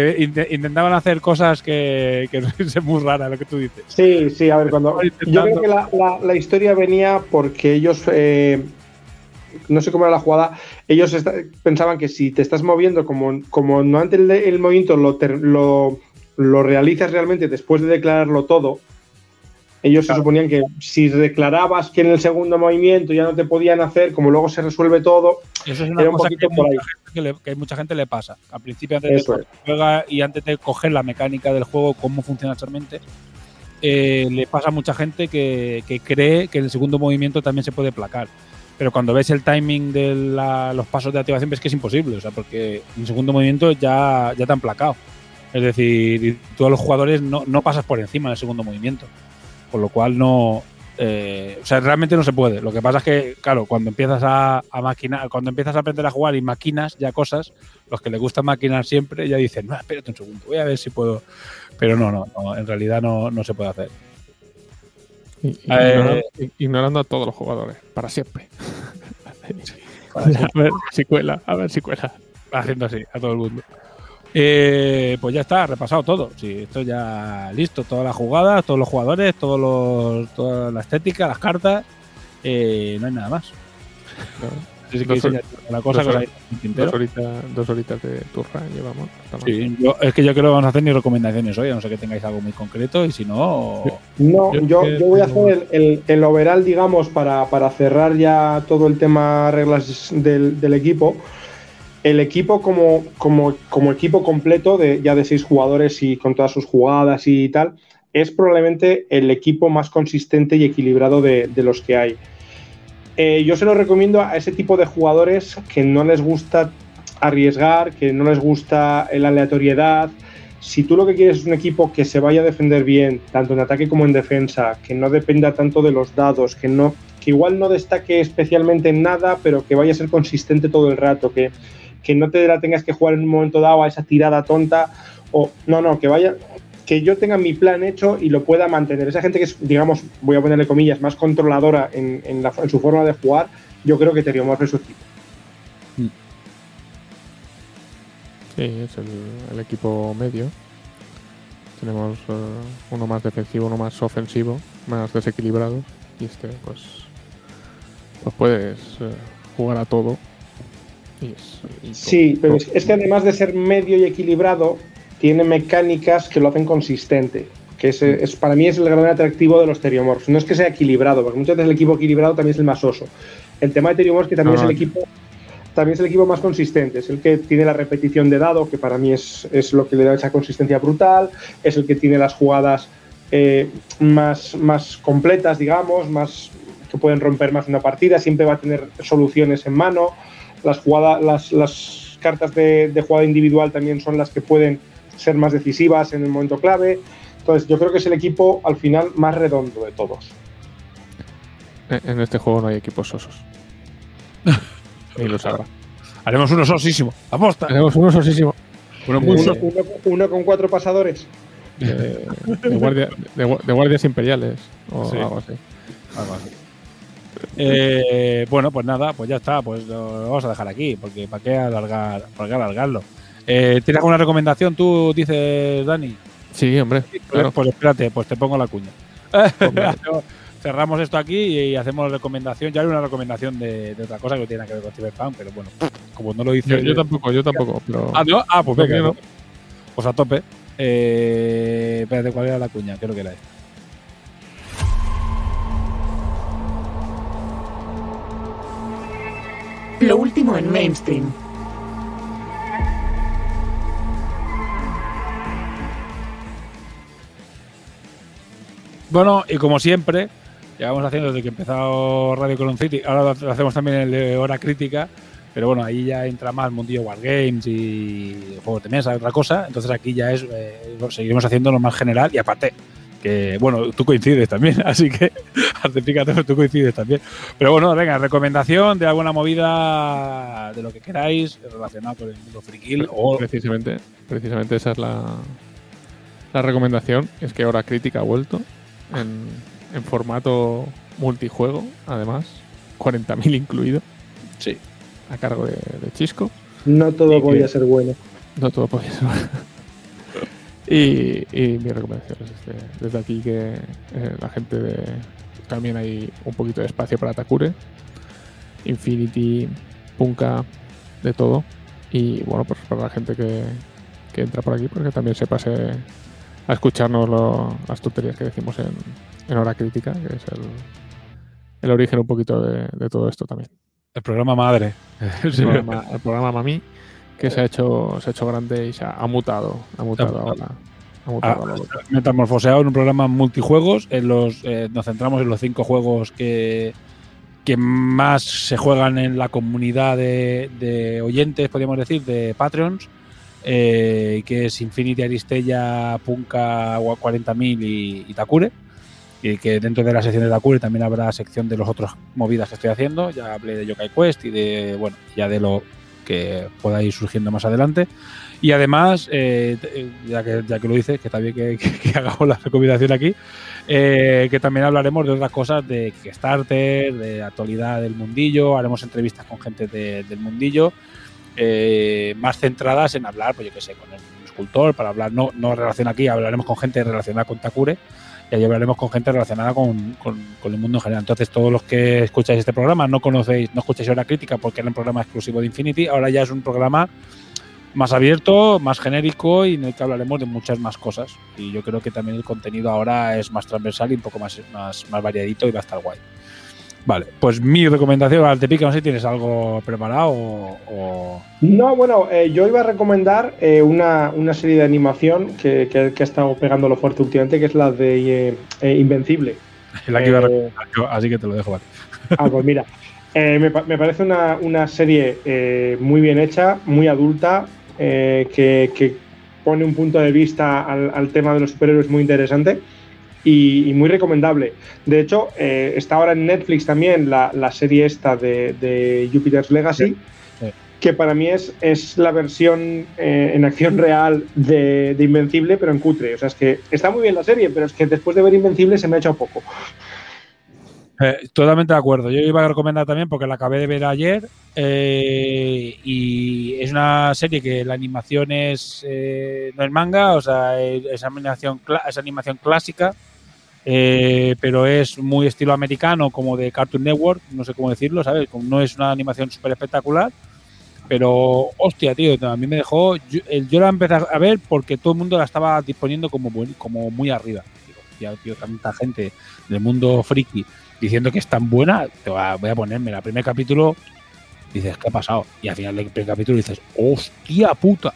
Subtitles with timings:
[0.51, 3.83] intentaban hacer cosas que, que es muy rara lo que tú dices.
[3.87, 5.01] Sí, sí, a ver, cuando.
[5.25, 8.03] Yo creo que la, la- la historia venía porque ellos.
[8.11, 8.63] eh,
[9.67, 10.57] no sé cómo era la jugada.
[10.87, 11.15] Ellos
[11.63, 15.39] pensaban que si te estás moviendo, como, como no antes el, el movimiento lo, ter-
[15.39, 15.99] lo,
[16.37, 18.79] lo realizas realmente después de declararlo todo.
[19.81, 23.81] Ellos se suponían que si declarabas que en el segundo movimiento ya no te podían
[23.81, 26.67] hacer, como luego se resuelve todo, Eso es una Era cosa que, poquito hay por
[26.67, 28.37] mucha gente que, le, que hay mucha gente le pasa.
[28.49, 32.21] Al principio, antes Eso de juega y antes de coger la mecánica del juego, cómo
[32.21, 33.01] funciona exactamente,
[33.81, 37.65] eh, le pasa a mucha gente que, que cree que en el segundo movimiento también
[37.65, 38.29] se puede placar.
[38.77, 42.17] Pero cuando ves el timing de la- los pasos de activación, ves que es imposible.
[42.17, 44.95] O sea, porque en el segundo movimiento ya, ya te han placado.
[45.53, 49.05] Es decir, todos los jugadores no, no pasas por encima del segundo movimiento.
[49.71, 50.63] Con lo cual no.
[50.97, 52.61] eh, o sea, realmente no se puede.
[52.61, 56.05] Lo que pasa es que, claro, cuando empiezas a, a maquinar, cuando empiezas a aprender
[56.05, 57.51] a jugar y maquinas ya cosas,
[57.89, 60.77] los que les gusta maquinar siempre ya dicen, no, espérate un segundo, voy a ver
[60.77, 61.21] si puedo.
[61.79, 63.89] Pero no, no, no en realidad no, no se puede hacer.
[65.43, 66.21] Eh,
[66.57, 68.47] ignorando a todos los jugadores, para siempre.
[70.15, 72.13] a ver si cuela, a ver si cuela.
[72.51, 73.63] Haciendo así a todo el mundo.
[74.35, 76.31] Eh, pues ya está, repasado todo.
[76.37, 81.27] Sí, esto ya listo, todas las jugadas, todos los jugadores, todos los, toda la estética,
[81.27, 81.83] las cartas.
[82.43, 83.51] eh, no hay nada más.
[84.93, 89.09] Sí, sí que Dos diseña la cosa dos horitas, dos horitas de turra llevamos.
[89.43, 91.81] Sí, yo- es que yo creo que vamos a hacer ni recomendaciones hoy, a no
[91.81, 93.83] ser que tengáis algo muy concreto y si no,
[94.19, 98.63] No, Yo yo, voy a hacer el, el, el overall, digamos, para, para cerrar ya
[98.67, 101.15] todo el tema reglas del, del equipo.
[102.03, 106.51] El equipo como, como, como equipo completo, de, ya de seis jugadores y con todas
[106.51, 107.73] sus jugadas y tal,
[108.13, 112.17] es probablemente el equipo más consistente y equilibrado de, de los que hay.
[113.17, 116.71] Eh, yo se lo recomiendo a ese tipo de jugadores que no les gusta
[117.19, 120.09] arriesgar, que no les gusta la aleatoriedad,
[120.63, 123.53] si tú lo que quieres es un equipo que se vaya a defender bien, tanto
[123.53, 127.31] en ataque como en defensa, que no dependa tanto de los dados, que no que
[127.31, 131.33] igual no destaque especialmente en nada, pero que vaya a ser consistente todo el rato,
[131.33, 131.51] que,
[132.01, 134.91] que no te la tengas que jugar en un momento dado a esa tirada tonta,
[135.31, 136.35] o no, no, que vaya,
[136.85, 139.07] que yo tenga mi plan hecho y lo pueda mantener.
[139.07, 142.69] Esa gente que es, digamos, voy a ponerle comillas, más controladora en, en la- en
[142.69, 143.47] su forma de jugar,
[143.83, 144.99] yo creo que Teriomorph es su equipo.
[148.55, 149.05] Sí, es el,
[149.51, 150.45] el equipo medio.
[151.79, 152.33] Tenemos eh,
[152.91, 155.83] uno más defensivo, uno más ofensivo, más desequilibrado.
[156.19, 156.79] Y este, pues,
[158.23, 159.09] pues puedes eh,
[159.57, 160.17] jugar a todo.
[161.21, 164.77] Y es- y todo- Sí, pero es que además de ser medio y equilibrado,
[165.23, 167.47] tiene mecánicas que lo hacen consistente.
[167.77, 170.27] Que es, es- para mí es el gran atractivo de los Teriomorphs.
[170.27, 172.83] No es que sea equilibrado, porque muchas veces el equipo equilibrado también es el más
[172.83, 173.05] oso.
[173.61, 174.99] El tema de Teriomorphs que también es el equipo
[175.73, 178.77] también es el equipo más consistente, es el que tiene la repetición de dado, que
[178.77, 181.29] para mí es, es lo que le da esa consistencia brutal,
[181.63, 182.89] es el que tiene las jugadas
[183.31, 183.69] eh,
[183.99, 186.51] más, más completas, digamos, más
[186.91, 190.09] que pueden romper más una partida, siempre va a tener soluciones en mano,
[190.65, 194.79] las, jugadas, las, las cartas de, de jugada individual también son las que pueden
[195.17, 196.99] ser más decisivas en el momento clave,
[197.39, 200.29] entonces yo creo que es el equipo al final más redondo de todos.
[201.89, 203.35] En en este juego no hay equipos sosos.
[205.17, 205.65] y lo sabrá.
[206.25, 207.13] haremos uno sosísimo.
[207.31, 207.67] ¡Aposta!
[207.67, 208.55] Tenemos uno sosísimo.
[209.07, 211.27] Uno Eh, muy Uno, so- uno- uno con cuatro pasadores.
[211.79, 212.27] De, de
[212.77, 214.59] guardia- de gua- de guardias imperiales
[214.91, 215.17] o Sí.
[215.17, 215.53] algo así.
[216.17, 216.49] algo así.
[217.57, 221.43] Eh, bueno, pues nada, pues ya está, pues lo vamos a dejar aquí, porque ¿para
[221.43, 223.03] qué alargar, para qué alargarlo?
[223.45, 226.15] Eh, ¿Tienes alguna recomendación tú, dices, Dani?
[226.53, 227.03] Sí, hombre.
[227.29, 228.89] Pues, pues espérate, pues te pongo la cuña.
[230.61, 232.71] Cerramos esto aquí y hacemos la recomendación.
[232.71, 235.51] Ya hay una recomendación de, otra cosa que no tiene que ver con Cyberpunk, pero
[235.51, 235.69] bueno,
[236.13, 236.81] como no lo hice.
[236.81, 237.81] Yo, tampoco, yo tampoco.
[238.13, 238.43] Ah, ¿no?
[238.47, 238.99] ah, pues venga.
[238.99, 239.13] No.
[239.13, 239.25] Pues,
[239.95, 240.41] pues a tope.
[240.77, 242.95] Eh, espérate, ¿cuál era la cuña?
[242.97, 243.53] Creo que era esta.
[249.99, 251.31] Lo último en mainstream.
[259.13, 260.27] Bueno, y como siempre,
[260.79, 264.57] llevamos haciendo desde que empezó Radio Colon City, ahora lo hacemos también el de Hora
[264.57, 265.07] Crítica,
[265.53, 269.91] pero bueno, ahí ya entra más mundillo Wargames y juegos de mesa, otra cosa, entonces
[269.91, 272.73] aquí ya es, eh, seguiremos haciendo lo más general y aparte,
[273.21, 275.31] que bueno, tú coincides también, así que
[276.03, 277.21] fíjate, tú coincides también.
[277.59, 282.61] Pero bueno, venga, recomendación de alguna movida de lo que queráis relacionado con el mundo
[282.61, 285.21] frikil o Precisamente, precisamente esa es la,
[286.51, 287.29] la recomendación.
[287.41, 288.59] Es que Hora Crítica ha vuelto
[289.15, 289.47] en,
[289.93, 290.85] en formato
[291.17, 292.45] multijuego, además,
[292.99, 294.01] 40.000 incluido,
[294.59, 294.77] sí.
[295.29, 296.49] a cargo de, de Chisco.
[296.85, 298.13] No todo Y podía que- ser bueno.
[298.59, 299.27] No todo podía ser.
[300.87, 302.73] y, y mi recomendación es este,
[303.05, 303.73] desde aquí que
[304.13, 304.95] eh, la gente de.
[305.67, 307.73] También hay un poquito de espacio para Takure,
[308.85, 309.67] Infinity,
[310.17, 310.63] Punka,
[311.23, 311.63] de todo.
[312.11, 313.63] Y bueno, pues para la gente que,
[314.33, 315.71] que entra por aquí, pues que también se pase
[316.67, 318.87] a escucharnos lo- las tonterías que decimos en,
[319.49, 320.61] en Hora Crítica, que es el,
[321.81, 323.69] el origen un poquito de, de todo esto también.
[324.13, 324.93] El programa madre.
[325.43, 326.81] El programa, el programa Mami,
[327.37, 329.79] que se ha hecho, se ha hecho grande y se ha, ha mutado.
[329.97, 330.49] Ha mutado mutado.
[330.49, 330.67] ahora.
[331.25, 334.07] Ha mutado Ah, metamorfoseado en un programa multijuegos.
[334.09, 336.93] En los, eh, nos centramos en los cinco juegos que,
[337.65, 343.07] que más se juegan en la comunidad de, de oyentes, podríamos decir, de Patreons,
[343.63, 348.71] eh, que es Infinity Aristella, Punka 40.000 y, y Takure.
[349.41, 352.69] Y que dentro de la sección de Takure también habrá sección de los otros movidas
[352.69, 353.29] que estoy haciendo.
[353.31, 355.83] Ya hablé de Yokai Quest y de, bueno, ya de lo
[356.25, 358.07] que pueda ir surgiendo más adelante.
[358.61, 361.91] Y además, eh, t- ya, que, ya que lo dices, que está bien que, que,
[361.99, 363.35] que hagamos la recomendación aquí,
[363.89, 369.45] eh, que también hablaremos de otras cosas de Kickstarter, de actualidad del mundillo, haremos entrevistas
[369.45, 370.93] con gente de- del mundillo,
[371.57, 375.51] eh, más centradas en hablar, pues yo qué sé, con el escultor, para hablar, no,
[375.55, 377.97] no relación aquí, hablaremos con gente relacionada con Takure,
[378.51, 381.21] y ahí hablaremos con gente relacionada con, con- con el mundo en general.
[381.23, 384.89] Entonces, todos los que escucháis este programa no conocéis, no escucháis Hora Crítica porque era
[384.89, 387.09] un programa exclusivo de Infinity, ahora ya es un programa
[387.95, 391.31] más abierto, más genérico y en el que hablaremos de muchas más cosas.
[391.57, 394.59] Y yo creo que también el contenido ahora es más transversal y un poco más,
[394.71, 396.17] más, más variadito y va a estar guay.
[397.05, 400.77] Vale, pues mi recomendación al Tepica, no sé si tienes algo preparado o.
[400.87, 405.89] o- No, bueno, eh, yo iba a recomendar eh, una, una serie de animación que,
[405.91, 409.55] que- que ha estado pegándolo fuerte últimamente, que es la de eh, eh, Invencible.
[410.07, 411.83] la que iba a recomendar yo, así que te lo dejo, vale.
[412.37, 412.85] Ah, pues mira,
[413.33, 417.65] eh, me, me parece una, una serie eh, muy bien hecha, muy adulta,
[417.97, 419.13] que, que
[419.63, 422.79] pone un punto de vista al, al tema de los superhéroes muy interesante
[423.43, 424.73] y, y muy recomendable.
[425.05, 429.71] De hecho, eh, está ahora en Netflix también la, la serie esta de, de Jupiter's
[429.71, 430.07] Legacy.
[430.07, 430.15] Sí,
[430.59, 430.65] sí.
[430.99, 435.91] Que para mí es, es la versión eh, en acción real de, de Invencible, pero
[435.91, 436.35] en cutre.
[436.35, 438.53] O sea, es que está muy bien la serie, pero es que después de ver
[438.53, 439.61] Invencible se me ha hecho poco.
[441.19, 442.31] Eh, totalmente de acuerdo.
[442.31, 447.35] Yo iba a recomendar también porque la acabé de ver ayer eh, y es una
[447.35, 452.01] serie que la animación es eh, no es manga, o sea, es, es animación, cla-
[452.09, 453.13] es animación clásica,
[453.85, 458.47] eh, pero es muy estilo americano, como de Cartoon Network, no sé cómo decirlo, ¿sabes?
[458.53, 460.31] No es una animación súper espectacular,
[461.07, 463.17] pero hostia, tío, a mí me dejó.
[463.17, 467.11] Yo, yo la empecé a ver porque todo el mundo la estaba disponiendo como, como
[467.11, 467.63] muy arriba.
[468.41, 469.33] Tío, tanta gente
[469.67, 470.65] del mundo friki
[471.01, 473.97] diciendo que es tan buena, te voy a ponerme el primer capítulo,
[474.73, 475.45] dices, ¿qué ha pasado?
[475.61, 478.13] Y al final del primer capítulo dices, ¡hostia puta!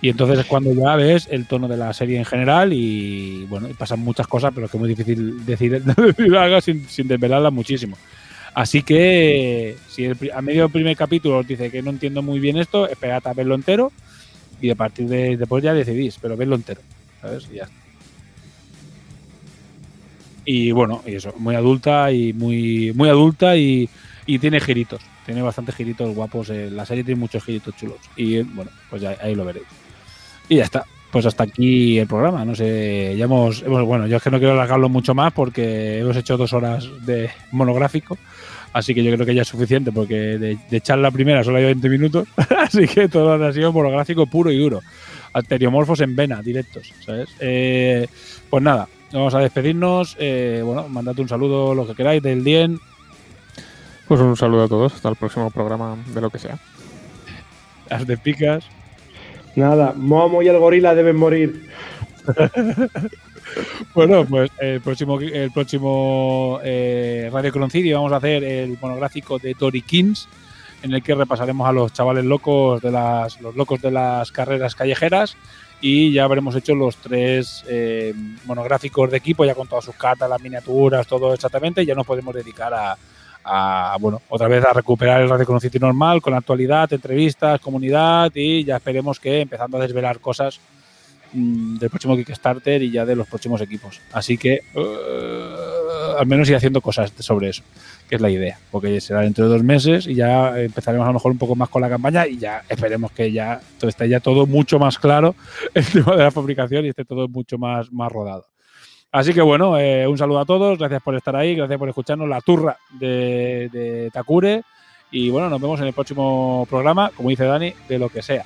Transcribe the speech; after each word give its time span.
Y 0.00 0.08
entonces 0.10 0.38
es 0.38 0.46
cuando 0.46 0.72
ya 0.72 0.94
ves 0.96 1.26
el 1.30 1.46
tono 1.46 1.66
de 1.66 1.76
la 1.76 1.92
serie 1.92 2.18
en 2.18 2.24
general 2.24 2.72
y 2.72 3.44
bueno, 3.46 3.68
pasan 3.76 4.00
muchas 4.00 4.28
cosas, 4.28 4.52
pero 4.54 4.66
es 4.66 4.70
que 4.70 4.76
es 4.76 4.80
muy 4.80 4.88
difícil 4.88 5.44
decir, 5.44 5.82
algo 6.38 6.60
sin, 6.60 6.88
sin 6.88 7.08
desvelarla 7.08 7.50
muchísimo. 7.50 7.96
Así 8.54 8.82
que 8.82 9.76
si 9.88 10.04
el 10.04 10.16
a 10.34 10.42
medio 10.42 10.62
del 10.62 10.72
primer 10.72 10.96
capítulo 10.96 11.38
os 11.38 11.46
dice 11.46 11.70
que 11.70 11.82
no 11.82 11.90
entiendo 11.90 12.22
muy 12.22 12.40
bien 12.40 12.56
esto, 12.56 12.88
esperad 12.88 13.26
a 13.26 13.32
verlo 13.32 13.54
entero 13.54 13.92
y 14.60 14.70
a 14.70 14.74
partir 14.74 15.08
de 15.08 15.36
después 15.36 15.62
ya 15.62 15.74
decidís, 15.74 16.18
pero 16.20 16.36
verlo 16.36 16.56
entero, 16.56 16.80
¿sabes? 17.20 17.48
Y 17.52 17.56
ya 17.56 17.64
está. 17.64 17.74
Y 20.44 20.72
bueno, 20.72 21.02
y 21.06 21.14
eso, 21.14 21.34
muy 21.36 21.54
adulta 21.54 22.10
y 22.10 22.32
muy, 22.32 22.92
muy 22.94 23.08
adulta 23.10 23.56
y, 23.56 23.88
y 24.26 24.38
tiene 24.38 24.60
giritos. 24.60 25.02
Tiene 25.26 25.42
bastantes 25.42 25.74
giritos 25.74 26.14
guapos. 26.14 26.48
eh, 26.48 26.70
la 26.70 26.86
serie 26.86 27.04
tiene 27.04 27.20
muchos 27.20 27.44
giritos 27.44 27.76
chulos. 27.76 27.98
Y 28.16 28.40
bueno, 28.42 28.70
pues 28.88 29.02
ya, 29.02 29.14
ahí 29.20 29.34
lo 29.34 29.44
veréis. 29.44 29.66
Y 30.48 30.56
ya 30.56 30.64
está. 30.64 30.84
Pues 31.10 31.24
hasta 31.24 31.44
aquí 31.44 31.98
el 31.98 32.06
programa. 32.06 32.44
No 32.44 32.54
sé, 32.54 33.14
ya 33.16 33.24
hemos, 33.24 33.62
hemos- 33.62 33.84
Bueno, 33.84 34.06
yo 34.06 34.16
es 34.18 34.22
que 34.22 34.30
no 34.30 34.38
quiero 34.38 34.52
alargarlo 34.54 34.88
mucho 34.88 35.14
más 35.14 35.32
porque 35.32 35.98
hemos 36.00 36.16
hecho 36.16 36.36
dos 36.36 36.52
horas 36.52 36.86
de 37.06 37.30
monográfico. 37.52 38.18
Así 38.72 38.94
que 38.94 39.02
yo 39.02 39.12
creo 39.14 39.24
que 39.24 39.34
ya 39.34 39.42
es 39.42 39.48
suficiente 39.48 39.90
porque 39.90 40.14
de, 40.14 40.58
de 40.70 40.76
echar 40.76 40.98
la 40.98 41.10
primera 41.10 41.42
solo 41.42 41.56
hay 41.58 41.64
20 41.64 41.88
minutos. 41.88 42.28
Así 42.58 42.86
que 42.86 43.08
todo 43.08 43.32
ha 43.42 43.52
sido 43.52 43.72
monográfico 43.72 44.26
puro 44.26 44.50
y 44.50 44.58
duro. 44.58 44.80
Anteriomorfos 45.32 46.00
en 46.00 46.14
vena, 46.14 46.42
directos, 46.42 46.92
¿sabes? 47.04 47.28
Eh, 47.40 48.06
pues 48.50 48.62
nada, 48.62 48.88
vamos 49.12 49.34
a 49.34 49.38
despedirnos. 49.40 50.16
Eh, 50.18 50.60
bueno, 50.64 50.88
mandad 50.88 51.18
un 51.18 51.28
saludo, 51.28 51.74
lo 51.74 51.86
que 51.86 51.94
queráis, 51.94 52.22
del 52.22 52.44
Dien. 52.44 52.78
Pues 54.06 54.20
un 54.20 54.36
saludo 54.36 54.64
a 54.64 54.68
todos. 54.68 54.94
Hasta 54.94 55.08
el 55.08 55.16
próximo 55.16 55.50
programa 55.50 55.96
de 56.14 56.20
lo 56.20 56.28
que 56.30 56.38
sea. 56.38 56.58
Las 57.90 58.06
de 58.06 58.16
picas. 58.18 58.64
Nada, 59.58 59.92
Momo 59.96 60.40
y 60.40 60.48
el 60.48 60.56
gorila 60.58 60.94
deben 60.94 61.16
morir. 61.16 61.68
Bueno, 63.94 64.26
pues 64.26 64.50
el 64.60 64.82
próximo, 64.82 65.18
el 65.18 65.50
próximo 65.50 66.60
eh, 66.62 67.30
Radio 67.32 67.50
Croncidio 67.50 67.96
vamos 67.96 68.12
a 68.12 68.16
hacer 68.16 68.44
el 68.44 68.76
monográfico 68.80 69.38
de 69.38 69.54
Tori 69.54 69.80
Kings, 69.80 70.28
en 70.82 70.92
el 70.92 71.02
que 71.02 71.14
repasaremos 71.14 71.66
a 71.66 71.72
los 71.72 71.92
chavales 71.92 72.26
locos 72.26 72.82
de 72.82 72.92
las, 72.92 73.40
los 73.40 73.56
locos 73.56 73.80
de 73.80 73.90
las 73.90 74.30
carreras 74.30 74.74
callejeras 74.74 75.36
y 75.80 76.12
ya 76.12 76.24
habremos 76.24 76.54
hecho 76.56 76.74
los 76.74 76.96
tres 76.96 77.64
eh, 77.68 78.12
monográficos 78.44 79.10
de 79.10 79.16
equipo, 79.16 79.46
ya 79.46 79.54
con 79.54 79.66
todas 79.66 79.86
sus 79.86 79.96
cartas, 79.96 80.28
las 80.28 80.42
miniaturas, 80.42 81.06
todo 81.06 81.32
exactamente, 81.32 81.82
y 81.82 81.86
ya 81.86 81.94
nos 81.94 82.06
podemos 82.06 82.34
dedicar 82.34 82.74
a, 82.74 82.98
a, 83.44 83.96
bueno, 84.00 84.20
otra 84.28 84.48
vez 84.48 84.64
a 84.64 84.72
recuperar 84.72 85.20
el 85.22 85.28
Radio 85.28 85.60
City 85.60 85.78
normal, 85.78 86.20
con 86.20 86.32
la 86.32 86.38
actualidad, 86.38 86.92
entrevistas, 86.92 87.60
comunidad, 87.60 88.30
y 88.34 88.64
ya 88.64 88.76
esperemos 88.76 89.18
que 89.18 89.40
empezando 89.40 89.78
a 89.78 89.80
desvelar 89.80 90.20
cosas 90.20 90.60
mm, 91.32 91.78
del 91.78 91.90
próximo 91.90 92.16
Kickstarter 92.16 92.82
y 92.82 92.90
ya 92.90 93.04
de 93.04 93.16
los 93.16 93.26
próximos 93.26 93.60
equipos. 93.60 94.00
Así 94.12 94.36
que, 94.36 94.60
uh, 94.74 96.18
al 96.18 96.26
menos 96.26 96.48
ir 96.48 96.56
haciendo 96.56 96.80
cosas 96.80 97.12
sobre 97.18 97.50
eso 97.50 97.62
que 98.08 98.16
es 98.16 98.20
la 98.20 98.30
idea, 98.30 98.58
porque 98.70 99.00
será 99.00 99.20
dentro 99.20 99.44
de 99.44 99.50
dos 99.50 99.62
meses 99.62 100.06
y 100.06 100.14
ya 100.14 100.58
empezaremos 100.58 101.04
a 101.04 101.08
lo 101.08 101.14
mejor 101.14 101.32
un 101.32 101.38
poco 101.38 101.54
más 101.54 101.68
con 101.68 101.82
la 101.82 101.90
campaña 101.90 102.26
y 102.26 102.38
ya 102.38 102.64
esperemos 102.68 103.12
que 103.12 103.30
ya 103.30 103.60
esté 103.82 104.08
ya 104.08 104.20
todo 104.20 104.46
mucho 104.46 104.78
más 104.78 104.98
claro 104.98 105.34
el 105.74 105.84
tema 105.84 106.16
de 106.16 106.22
la 106.24 106.30
fabricación 106.30 106.86
y 106.86 106.88
esté 106.88 107.04
todo 107.04 107.28
mucho 107.28 107.58
más, 107.58 107.92
más 107.92 108.10
rodado. 108.10 108.46
Así 109.10 109.32
que 109.32 109.40
bueno, 109.40 109.78
eh, 109.78 110.06
un 110.06 110.18
saludo 110.18 110.40
a 110.40 110.44
todos, 110.44 110.78
gracias 110.78 111.02
por 111.02 111.14
estar 111.14 111.34
ahí, 111.34 111.54
gracias 111.54 111.78
por 111.78 111.88
escucharnos 111.88 112.28
la 112.28 112.42
turra 112.42 112.76
de, 112.90 113.70
de 113.72 114.10
Takure 114.12 114.62
y 115.10 115.30
bueno, 115.30 115.48
nos 115.48 115.60
vemos 115.60 115.80
en 115.80 115.86
el 115.86 115.94
próximo 115.94 116.66
programa, 116.68 117.10
como 117.16 117.30
dice 117.30 117.44
Dani, 117.44 117.72
de 117.88 117.98
lo 117.98 118.10
que 118.10 118.20
sea. 118.20 118.44